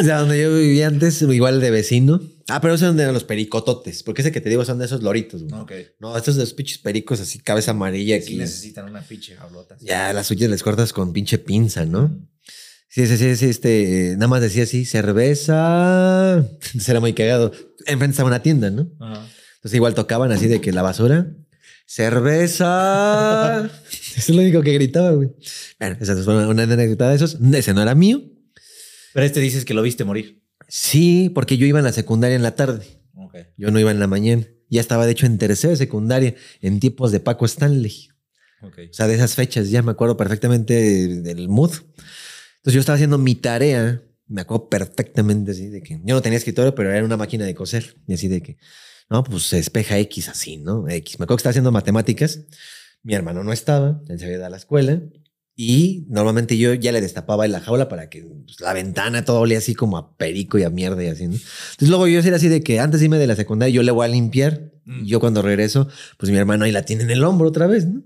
[0.00, 2.20] O sea, donde yo vivía antes, igual de vecino.
[2.48, 4.02] Ah, pero esos de los pericototes.
[4.04, 5.60] Porque ese que te digo son de esos loritos, güey.
[5.60, 5.72] Ok.
[5.98, 8.16] No, estos de los pinches pericos así, cabeza amarilla.
[8.20, 8.36] Sí Aquí.
[8.36, 9.76] necesitan una pinche jaulota.
[9.80, 12.16] ya las suyas les cortas con pinche pinza, ¿no?
[12.88, 16.44] Sí, sí, sí, sí, este, nada más decía así, cerveza.
[16.88, 17.52] Era muy cagado.
[17.86, 18.90] Enfrente estaba una tienda, ¿no?
[18.98, 19.28] Ajá.
[19.56, 21.26] Entonces igual tocaban así de que la basura.
[21.86, 23.70] Cerveza.
[24.16, 25.28] Es lo único que gritaba, güey.
[25.78, 27.38] Bueno, esa es una, anécdota de esos.
[27.54, 28.20] Ese no era mío.
[29.14, 30.42] Pero este dices que lo viste morir.
[30.66, 32.84] Sí, porque yo iba en la secundaria en la tarde.
[33.56, 34.44] Yo no iba en la mañana.
[34.68, 38.08] Ya estaba, de hecho, en tercera secundaria, en tiempos de Paco Stanley.
[38.60, 40.74] O sea, de esas fechas, ya me acuerdo perfectamente
[41.22, 41.70] del mood.
[42.68, 46.36] Entonces yo estaba haciendo mi tarea, me acuerdo perfectamente así, de que yo no tenía
[46.36, 47.96] escritorio, pero era una máquina de coser.
[48.06, 48.58] Y así de que,
[49.08, 50.86] no, pues se despeja X así, ¿no?
[50.86, 51.18] X.
[51.18, 52.40] Me acuerdo que estaba haciendo matemáticas.
[53.02, 55.00] Mi hermano no estaba, él se había ido a la escuela.
[55.56, 59.40] Y normalmente yo ya le destapaba en la jaula para que pues, la ventana todo
[59.40, 61.36] olía así como a perico y a mierda y así, ¿no?
[61.36, 63.92] Entonces luego yo era así de que antes de irme de la secundaria yo le
[63.92, 64.74] voy a limpiar.
[64.84, 65.06] Mm.
[65.06, 65.88] Y yo cuando regreso,
[66.18, 68.02] pues mi hermano ahí la tiene en el hombro otra vez, ¿no?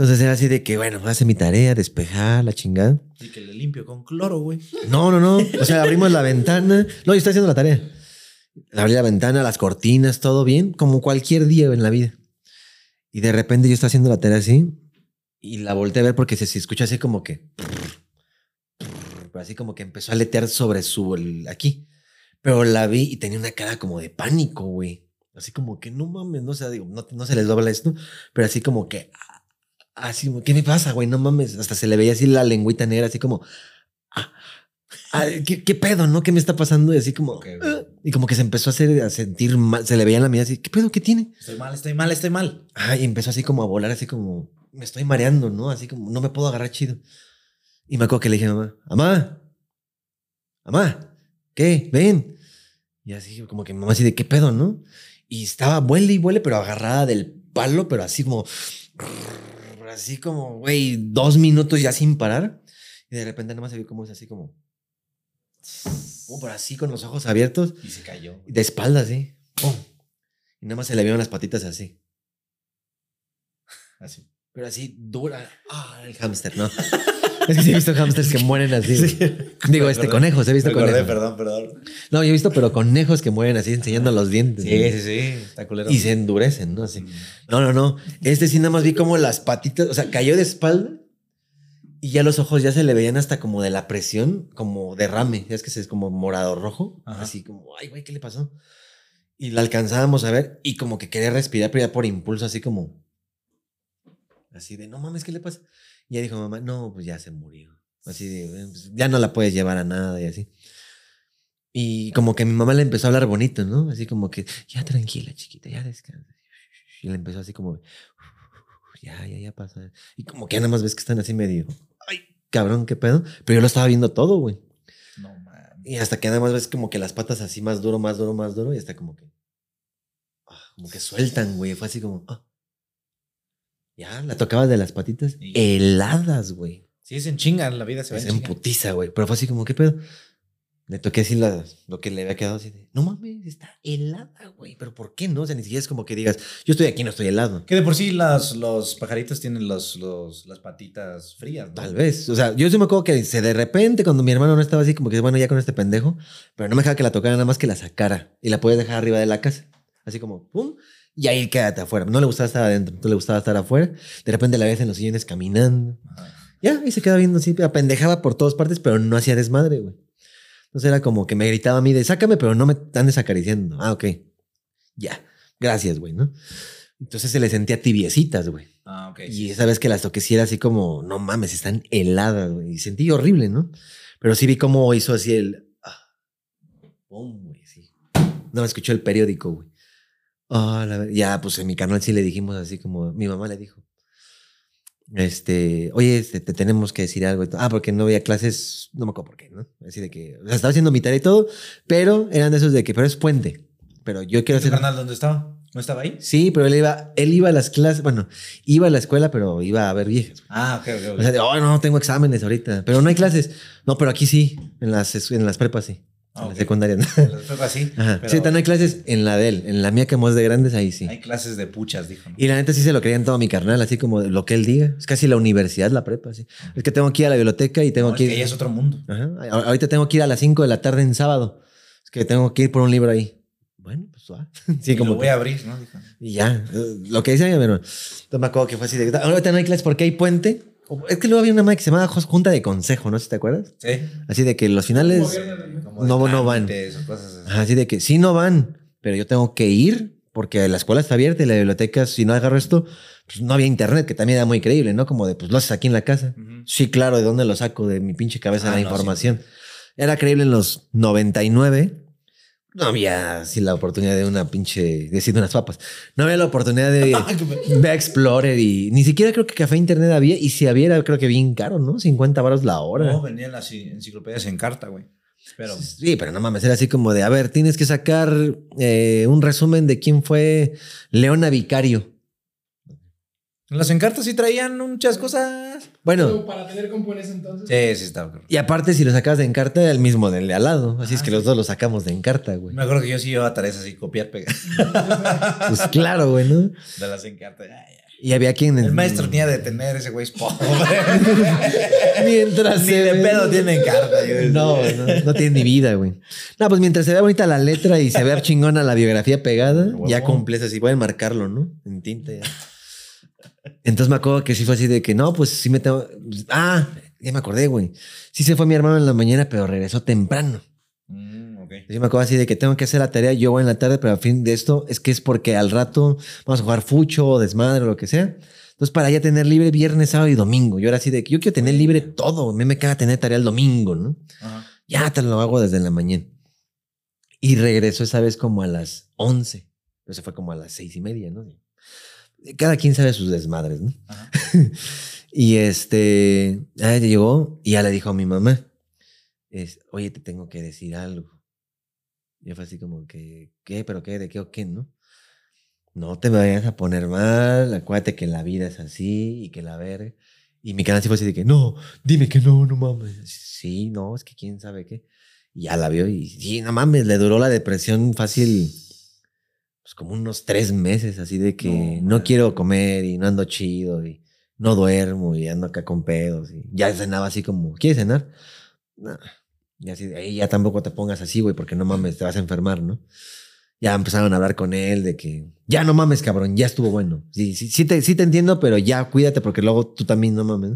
[0.00, 2.98] Entonces era así de que, bueno, hace mi tarea, despejar, la chingada.
[3.20, 4.58] Y que le limpio con cloro, güey.
[4.88, 5.36] No, no, no.
[5.60, 6.86] O sea, abrimos la ventana.
[7.04, 7.86] No, yo estoy haciendo la tarea.
[8.72, 12.14] Abrí la ventana, las cortinas, todo bien, como cualquier día en la vida.
[13.12, 14.72] Y de repente yo estaba haciendo la tarea así
[15.38, 17.50] y la volteé a ver porque se, se escucha así como que.
[18.78, 21.14] Pero así como que empezó a letear sobre su.
[21.14, 21.86] el- aquí.
[22.40, 25.10] Pero la vi y tenía una cara como de pánico, güey.
[25.34, 27.94] Así como que no mames, no sé, digo, no, no se les dobla esto,
[28.32, 29.10] pero así como que.
[29.94, 31.06] Así como, ¿qué me pasa, güey?
[31.08, 31.56] No mames.
[31.56, 33.42] Hasta se le veía así la lengüita negra, así como.
[34.10, 34.32] ah,
[35.12, 36.22] ah, ¿qué, qué pedo, no?
[36.22, 36.94] ¿Qué me está pasando?
[36.94, 37.40] Y así como.
[37.62, 39.86] Ah, y como que se empezó a, hacer, a sentir mal.
[39.86, 40.90] Se le veía en la mirada así, ¿qué pedo?
[40.90, 41.32] ¿Qué tiene?
[41.38, 42.66] Estoy mal, estoy mal, estoy mal.
[42.74, 44.50] Ah, y empezó así como a volar, así como.
[44.72, 45.70] Me estoy mareando, ¿no?
[45.70, 46.96] Así como, no me puedo agarrar chido.
[47.88, 49.42] Y me acuerdo que le dije a mamá, mamá,
[50.64, 51.16] mamá,
[51.54, 51.90] ¿qué?
[51.92, 52.36] Ven.
[53.04, 54.80] Y así como que mamá así de, ¿qué pedo, no?
[55.26, 58.44] Y estaba, vuele y vuele, pero agarrada del palo, pero así como.
[59.90, 62.62] Así como, güey, dos minutos ya sin parar.
[63.10, 64.54] Y de repente nada más se vio como es así como.
[66.26, 67.74] Pum, pero así con los ojos abiertos.
[67.82, 68.40] Y se cayó.
[68.46, 69.36] De espaldas, sí.
[69.60, 69.74] Pum.
[70.60, 72.00] Y nada más se le vieron las patitas así.
[73.98, 74.30] Así.
[74.52, 75.50] Pero así dura.
[75.68, 76.70] Ah, el hámster, ¿no?
[77.50, 78.94] es que sí he visto hámsters que mueren así.
[79.68, 81.08] Digo, este, conejos, he visto Me acordé, conejos.
[81.08, 81.82] perdón, perdón.
[82.10, 84.64] No, yo he visto, pero conejos que mueren así enseñando los dientes.
[84.64, 84.90] Sí, ¿no?
[84.90, 85.18] sí, sí.
[85.44, 85.90] Está culero.
[85.90, 86.84] Y se endurecen, ¿no?
[86.84, 87.04] Así.
[87.48, 87.96] No, no, no.
[88.22, 90.90] Este sí nada más vi como las patitas, o sea, cayó de espalda
[92.00, 95.46] y ya los ojos ya se le veían hasta como de la presión, como derrame.
[95.48, 97.02] Ya es que es como morado rojo.
[97.04, 97.22] Ajá.
[97.22, 98.52] Así como, ay, güey, ¿qué le pasó?
[99.36, 102.60] Y la alcanzábamos a ver y como que quería respirar, pero ya por impulso, así
[102.60, 103.02] como,
[104.52, 105.60] así de, no mames, ¿qué le pasa?
[106.10, 107.70] Y ya dijo mamá, no, pues ya se murió.
[108.04, 110.50] Así de, "Eh, pues, ya no la puedes llevar a nada y así.
[111.72, 113.88] Y como que mi mamá le empezó a hablar bonito, ¿no?
[113.90, 116.34] Así como que, ya tranquila, chiquita, ya descansa.
[117.02, 117.80] Y le empezó así como,
[119.02, 119.92] ya, ya, ya pasa.
[120.16, 121.64] Y como que nada más ves que están así medio,
[122.08, 122.18] ay,
[122.50, 123.22] cabrón, qué pedo.
[123.44, 124.58] Pero yo lo estaba viendo todo, güey.
[125.18, 125.80] No, man.
[125.84, 128.34] Y hasta que nada más ves como que las patas así más duro, más duro,
[128.34, 128.74] más duro.
[128.74, 129.30] Y hasta como que,
[130.48, 131.74] ah, como que sueltan, güey.
[131.74, 132.44] Fue así como, ah.
[134.00, 136.86] Ya, la tocaba de las patitas heladas, güey.
[137.02, 139.10] Sí, es en chinga, la vida se ve Es en putiza, güey.
[139.14, 139.94] Pero fue así como, ¿qué pedo?
[140.86, 144.48] Le toqué así la- lo que le había quedado así de, no mames, está helada,
[144.56, 144.74] güey.
[144.76, 145.42] Pero ¿por qué no?
[145.42, 147.64] O sea, ni siquiera es como que digas, yo estoy aquí, no estoy helado.
[147.66, 151.74] Que de por sí las, los pajaritos tienen los, los, las patitas frías, ¿no?
[151.74, 152.28] Tal vez.
[152.28, 154.82] O sea, yo sí me acuerdo que se de repente, cuando mi hermano no estaba
[154.82, 156.16] así, como que bueno, ya con este pendejo,
[156.56, 158.76] pero no me dejaba que la tocara nada más que la sacara y la podía
[158.78, 159.66] dejar arriba de la casa.
[160.04, 160.74] Así como, pum,
[161.14, 162.06] Y ahí quédate afuera.
[162.06, 163.92] No le gustaba estar adentro, no le gustaba estar afuera.
[164.24, 165.98] De repente la ves en los sillones caminando.
[166.62, 169.94] Ya, y se quedaba viendo así, apendejaba por todas partes, pero no hacía desmadre, güey.
[170.66, 173.78] Entonces era como que me gritaba a mí de sácame, pero no me andes acariciando.
[173.80, 174.04] Ah, ok.
[174.94, 175.20] Ya.
[175.58, 176.32] Gracias, güey, ¿no?
[177.00, 178.68] Entonces se le sentía tibiecitas, güey.
[178.84, 179.20] Ah, ok.
[179.28, 182.72] Y esa vez que las toqué, sí era así como, no mames, están heladas, güey.
[182.72, 183.70] Y sentí horrible, ¿no?
[184.20, 185.66] Pero sí vi cómo hizo así el.
[185.82, 185.98] ah,
[187.08, 187.90] pum, güey, sí.
[188.52, 189.69] No me escuchó el periódico, güey.
[190.50, 193.56] Ah, la ya, pues en mi canal sí le dijimos así como mi mamá le
[193.56, 193.82] dijo.
[195.14, 197.44] Este, oye, este, te tenemos que decir algo.
[197.44, 197.48] y.
[197.54, 199.66] Ah, porque no había clases, no me acuerdo por qué, ¿no?
[199.86, 201.48] Así de que, o sea, estaba haciendo mi tarea y todo,
[201.86, 203.68] pero eran de esos de que, pero es puente.
[204.04, 204.70] Pero yo quiero ¿Tu hacer.
[204.72, 205.56] carnal dónde estaba?
[205.74, 206.16] ¿No estaba ahí?
[206.20, 208.28] Sí, pero él iba, él iba a las clases, bueno,
[208.64, 210.42] iba a la escuela, pero iba a ver viejas.
[210.48, 211.18] Ah, ok, ok.
[211.18, 213.50] O sea, de, oh, no, tengo exámenes ahorita, pero no hay clases.
[213.86, 216.00] No, pero aquí sí, en las, en las prepas sí,
[216.34, 216.48] Ah, en ok.
[216.50, 216.98] las secundarias.
[216.98, 217.64] no.
[217.64, 217.92] Así.
[217.96, 218.20] Ajá.
[218.26, 220.74] Sí, también hay clases en la de él, en la mía que más de grandes,
[220.74, 221.06] ahí sí.
[221.08, 222.30] Hay clases de puchas, dijo.
[222.30, 222.36] ¿no?
[222.38, 224.64] Y la neta sí se lo creían todo mi carnal, así como lo que él
[224.64, 224.94] diga.
[224.96, 226.46] Es casi la universidad, la prepa, sí.
[226.76, 228.38] Es que tengo que ir a la biblioteca y tengo No, es que que ir.
[228.38, 229.02] ya es otro mundo.
[229.08, 229.30] Ajá.
[229.50, 231.60] Ahorita tengo que ir a las 5 de la tarde en sábado.
[232.04, 233.36] Es que tengo que ir por un libro ahí.
[233.76, 234.48] Bueno, pues va.
[234.80, 235.76] Sí, y como lo voy que- a abrir, ¿no?
[235.80, 235.98] Dijo.
[236.20, 237.80] Y ya, eh, lo que dice ella, pero
[238.30, 239.16] no me acuerdo que fue así de.
[239.18, 240.62] Ahorita no hay clases porque hay puente.
[241.08, 243.18] Es que luego había una madre que se llamaba Junta de Consejo, ¿no?
[243.18, 243.74] ¿Sí ¿Te acuerdas?
[243.78, 243.88] Sí.
[244.28, 245.40] Así de que los finales.
[246.00, 246.66] No, no van.
[247.06, 247.74] cosas así.
[247.74, 251.42] De que sí no van, pero yo tengo que ir porque la escuela está abierta
[251.42, 252.84] y la biblioteca, si no agarro esto,
[253.26, 255.06] pues no había internet, que también era muy creíble, ¿no?
[255.06, 256.34] Como de, pues lo haces aquí en la casa.
[256.66, 257.86] Sí, claro, ¿de dónde lo saco?
[257.88, 259.40] De mi pinche cabeza Ah, la no, información.
[259.96, 261.92] Era creíble en los 99.
[262.74, 265.80] No había así la oportunidad de una pinche, decir unas papas.
[266.16, 267.16] No había la oportunidad de
[267.80, 270.36] ver Explorer y ni siquiera creo que café internet había.
[270.36, 271.98] Y si había, era creo que bien caro, ¿no?
[271.98, 273.12] 50 baros la hora.
[273.12, 275.04] No, vendían las enciclopedias en carta, güey.
[275.56, 278.32] Pero Sí, pero no mames, era así como de, a ver, tienes que sacar
[278.78, 280.74] eh, un resumen de quién fue
[281.10, 282.06] Leona Vicario.
[283.78, 285.88] Las encartas sí traían muchas cosas.
[286.02, 287.68] Bueno, para tener compones entonces.
[287.68, 288.32] Sí, sí, estaba.
[288.48, 290.98] y aparte si lo sacabas de encarta, era el mismo del de al lado.
[291.00, 292.74] Así es que los dos lo sacamos de encarta, güey.
[292.74, 294.54] Me acuerdo que yo sí llevaba tareas así, copiar, pegar
[295.68, 296.60] Pues claro, güey, ¿no?
[296.98, 297.66] de las encartas.
[297.70, 297.96] Ay.
[298.22, 298.78] Y había quien...
[298.78, 300.56] El maestro tenía de tener ese güey es pobre.
[302.24, 304.26] Mientras Ni se de ve- pedo tiene encarta.
[304.26, 304.50] yo decía.
[304.50, 306.20] No, no, no tiene ni vida, güey.
[306.58, 309.92] No, pues mientras se vea bonita la letra y se vea chingona la biografía pegada,
[310.06, 310.80] ya cumples así.
[310.80, 311.70] Pueden marcarlo, ¿no?
[311.86, 312.40] En tinta ya.
[313.84, 316.06] Entonces me acuerdo que sí fue así de que no, pues sí me tengo.
[316.48, 317.92] Ah, ya me acordé, güey.
[318.32, 320.60] Sí se fue mi hermano en la mañana, pero regresó temprano.
[321.06, 321.72] Mm, ok.
[321.88, 323.78] Sí me acuerdo así de que tengo que hacer la tarea yo voy en la
[323.78, 326.82] tarde, pero al fin de esto es que es porque al rato vamos a jugar
[326.82, 328.36] fucho o desmadre o lo que sea.
[328.72, 330.78] Entonces, para ya tener libre viernes, sábado y domingo.
[330.78, 332.50] Yo era así de que yo quiero tener libre todo.
[332.50, 334.16] A mí me caga tener tarea el domingo, ¿no?
[334.40, 334.66] Ajá.
[334.88, 336.24] Ya te lo hago desde la mañana.
[337.40, 339.70] Y regresó esa vez como a las 11.
[340.04, 341.44] Pero se fue como a las seis y media, ¿no?
[342.56, 343.92] Cada quien sabe sus desmadres, ¿no?
[344.08, 344.30] Ajá.
[345.32, 348.66] y este, ah, llegó y ya le dijo a mi mamá,
[349.50, 351.40] es, oye, te tengo que decir algo.
[352.42, 353.84] Y fue así como que, ¿qué?
[353.84, 354.18] ¿Pero qué?
[354.18, 354.64] ¿De qué o qué?
[354.64, 354.90] ¿No?
[355.92, 359.76] No te vayas a poner mal, acuérdate que la vida es así y que la
[359.76, 360.14] verga.
[360.62, 363.28] Y mi canal sí fue así de que, no, dime que no, no mames.
[363.28, 365.04] Sí, no, es que quién sabe qué.
[365.52, 368.72] Y ya la vio y sí, no mames, le duró la depresión fácil,
[369.82, 373.44] pues como unos tres meses, así de que No, no, quiero comer y no ando
[373.44, 374.22] chido y
[374.58, 376.50] no duermo y ando acá con pedos.
[376.50, 378.30] Y ya cenaba así como, ¿quieres cenar?
[378.96, 379.18] No.
[379.78, 382.40] Y así, "Ey, ya tampoco te pongas así, güey, porque no mames, te vas a
[382.40, 383.00] enfermar, ¿no?
[383.80, 387.24] Ya empezaron a hablar con él de que, ya no mames, cabrón, ya estuvo bueno.
[387.30, 390.44] Sí, sí, sí, te, sí te entiendo, pero ya cuídate porque luego tú también no
[390.44, 390.72] mames.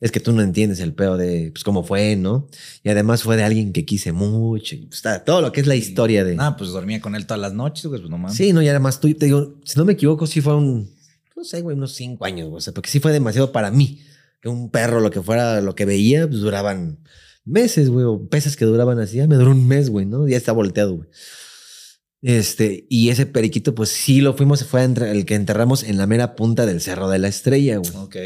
[0.00, 2.48] Es que tú no entiendes el pedo de, pues, cómo fue, ¿no?
[2.82, 4.74] Y además fue de alguien que quise mucho.
[4.74, 6.36] y, pues, está- todo lo que es la historia de...
[6.38, 8.36] Ah, pues dormía con él todas las noches, güey, pues no mames.
[8.36, 10.90] Sí, no, y además tú, te digo, si no me equivoco, sí fue un,
[11.36, 14.00] no sé, güey, unos cinco años, güey, o sea, porque sí fue demasiado para mí.
[14.40, 17.00] Que un perro, lo que fuera, lo que veía, pues duraban
[17.44, 20.26] meses, güey, o peces que duraban así, ya me duró un mes, güey, ¿no?
[20.26, 21.08] Ya está volteado, güey.
[22.22, 26.06] Este, y ese periquito, pues sí lo fuimos, fue entre- el que enterramos en la
[26.06, 27.90] mera punta del Cerro de la Estrella, güey.
[27.96, 28.16] Ok.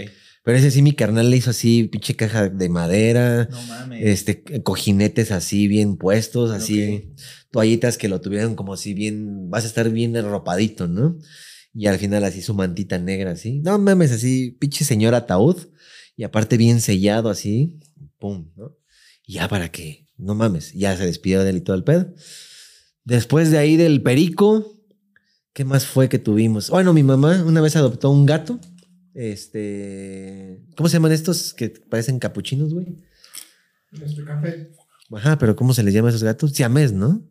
[0.44, 4.02] Pero ese sí, mi carnal le hizo así, pinche caja de madera, No mames.
[4.04, 7.14] este, cojinetes así bien puestos, así,
[7.50, 11.16] toallitas que lo tuvieron como así bien, vas a estar bien arropadito, ¿no?
[11.72, 13.60] Y al final así su mantita negra, así.
[13.60, 15.56] No mames, así, pinche señor ataúd.
[16.14, 17.80] Y aparte bien sellado, así,
[18.18, 18.76] pum, ¿no?
[19.26, 22.12] Y ya para qué, no mames, ya se despidió de él y todo el pedo.
[23.04, 24.78] Después de ahí del perico,
[25.54, 26.68] ¿qué más fue que tuvimos?
[26.70, 28.60] Bueno, mi mamá una vez adoptó un gato.
[29.14, 32.96] Este, ¿cómo se llaman estos que parecen capuchinos, güey?
[33.92, 34.72] Nuestro café.
[35.12, 36.50] Ajá, pero ¿cómo se les llama a esos gatos?
[36.52, 37.22] Siamés, ¿no?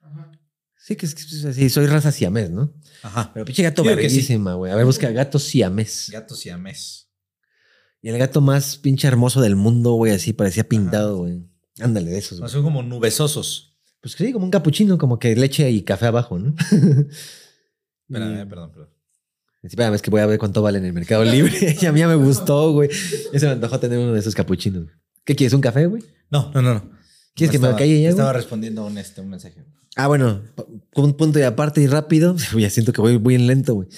[0.00, 0.30] Ajá.
[0.78, 2.72] Sí, que es que es así, soy raza siamés, ¿no?
[3.02, 3.32] Ajá.
[3.34, 3.88] Pero pinche gato sí.
[3.88, 4.70] verguísima, güey.
[4.72, 6.08] A ver, busca gato siamés.
[6.12, 7.08] Gato siamés.
[8.02, 11.44] Y el gato más pinche hermoso del mundo, güey, así parecía pintado, güey.
[11.80, 12.52] Ándale, de esos, No, güey.
[12.52, 13.78] son como nubesosos.
[14.00, 16.54] Pues sí, como un capuchino, como que leche y café abajo, ¿no?
[18.08, 18.88] Espérame, perdón, perdón.
[19.62, 21.76] Espérame, es que voy a ver cuánto vale en el Mercado Libre.
[21.80, 22.88] y a mí ya me gustó, güey.
[23.32, 24.86] Ya se me antojó tener uno de esos capuchinos.
[25.24, 25.52] ¿Qué quieres?
[25.52, 26.02] ¿Un café, güey?
[26.30, 26.74] No, no, no.
[26.74, 26.90] no.
[27.34, 28.06] ¿Quieres que me calle ya, güey?
[28.08, 29.64] Estaba respondiendo un, este, un mensaje.
[29.96, 30.64] Ah, bueno, p-
[31.00, 32.36] un punto y aparte y rápido.
[32.58, 33.88] Ya siento que voy bien lento, güey.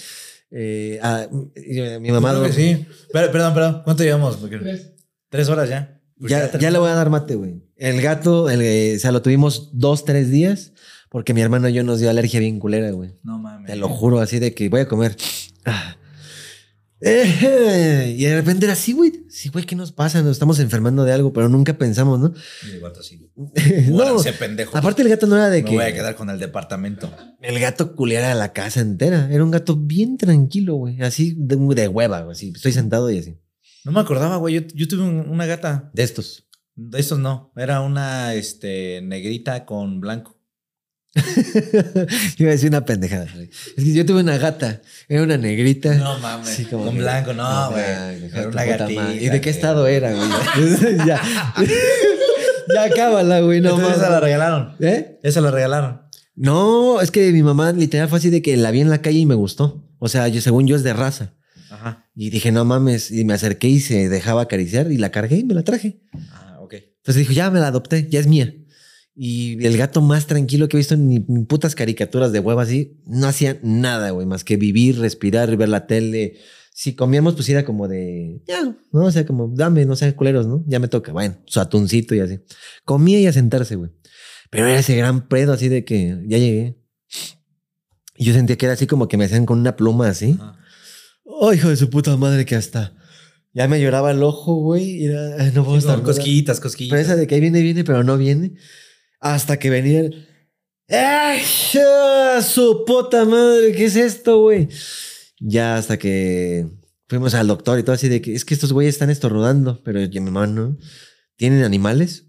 [0.51, 2.43] Eh, ah, y- mi mamá.
[2.45, 2.85] Que sí.
[3.11, 3.81] Pero- perdón, perdón.
[3.83, 4.35] ¿Cuánto llevamos?
[4.37, 4.91] Porque- Tres.
[5.29, 5.99] Tres horas ya.
[6.19, 6.71] Ya, ya terminó.
[6.71, 7.63] le voy a dar mate, güey.
[7.75, 10.71] El gato, el, eh, o sea, lo tuvimos dos, tres días
[11.13, 13.11] porque mi hermano y yo nos dio alergia bien culera, güey.
[13.21, 13.69] No mames.
[13.69, 15.15] Te lo juro, así de que voy a comer.
[15.63, 15.95] Ah.
[17.05, 19.25] Eh, y de repente era así, güey.
[19.29, 20.21] Sí, güey, ¿qué nos pasa?
[20.23, 22.33] Nos estamos enfermando de algo, pero nunca pensamos, ¿no?
[22.67, 23.29] Y el gato así.
[23.35, 23.93] no.
[23.93, 24.73] Muéranse, pendejos.
[24.73, 27.13] Aparte, el gato no era de Me que voy a quedar con el departamento.
[27.41, 29.29] el gato culiara la casa entera.
[29.31, 30.99] Era un gato bien tranquilo, güey.
[31.03, 32.31] Así de, de hueva, güey.
[32.31, 33.37] Así, estoy sentado y así.
[33.85, 34.55] No me acordaba, güey.
[34.55, 35.91] Yo, yo tuve un- una gata.
[35.93, 36.47] De estos.
[36.75, 37.51] De estos no.
[37.55, 40.39] Era una este, negrita con blanco.
[42.37, 43.25] Iba a decir una pendejada.
[43.25, 44.81] Es que yo tuve una gata.
[45.07, 45.93] Era una negrita.
[45.95, 46.49] No mames.
[46.49, 47.83] Sí, como que- blanco, no, güey.
[47.83, 49.13] Era una gatita.
[49.13, 50.27] ¿Y de qué estado era, güey?
[51.07, 51.21] ya.
[52.73, 53.61] ya acábala, güey.
[53.61, 54.75] No, Entonces esa la regalaron.
[54.79, 55.19] ¿Eh?
[55.23, 56.01] Esa la regalaron.
[56.35, 59.19] No, es que mi mamá literal fue así de que la vi en la calle
[59.19, 59.87] y me gustó.
[59.99, 61.35] O sea, yo, según yo es de raza.
[61.69, 62.07] Ajá.
[62.15, 63.11] Y dije, no mames.
[63.11, 66.01] Y me acerqué y se dejaba acariciar y la cargué y me la traje.
[66.31, 66.73] Ah, ok.
[66.73, 68.51] Entonces dijo, ya me la adopté, ya es mía.
[69.15, 72.59] Y el gato más tranquilo que he visto en ni ni putas caricaturas de huevo
[72.59, 76.37] así, no hacía nada, güey, más que vivir, respirar, ver la tele.
[76.73, 79.05] Si comíamos, pues era como de, ya, ¿no?
[79.05, 80.63] O sea, como, dame, no sean culeros, ¿no?
[80.67, 81.11] Ya me toca.
[81.11, 82.39] Bueno, su atuncito y así.
[82.83, 83.91] Comía y a sentarse, güey.
[84.49, 86.79] Pero era ese gran pedo así de que ya llegué.
[88.17, 90.37] Y yo sentía que era así como que me hacían con una pluma así.
[90.39, 90.57] Ajá.
[91.25, 92.95] Oh, hijo de su puta madre que hasta.
[93.53, 95.01] Ya me lloraba el ojo, güey.
[95.01, 96.01] y era, "Ay, no puedo estar.
[96.01, 96.95] Cosquillitas, cosquillitas.
[96.97, 98.53] Pero esa de que ahí viene, viene, pero no viene.
[99.23, 100.27] Hasta que venía el.
[100.89, 101.41] ¡Ay,
[102.43, 103.71] su puta madre!
[103.71, 104.67] ¿Qué es esto, güey?
[105.39, 106.67] Ya hasta que
[107.07, 110.01] fuimos al doctor y todo así de que es que estos güeyes están estornudando, pero
[110.03, 110.77] yo, mi mamá no.
[111.37, 112.25] ¿Tienen animales?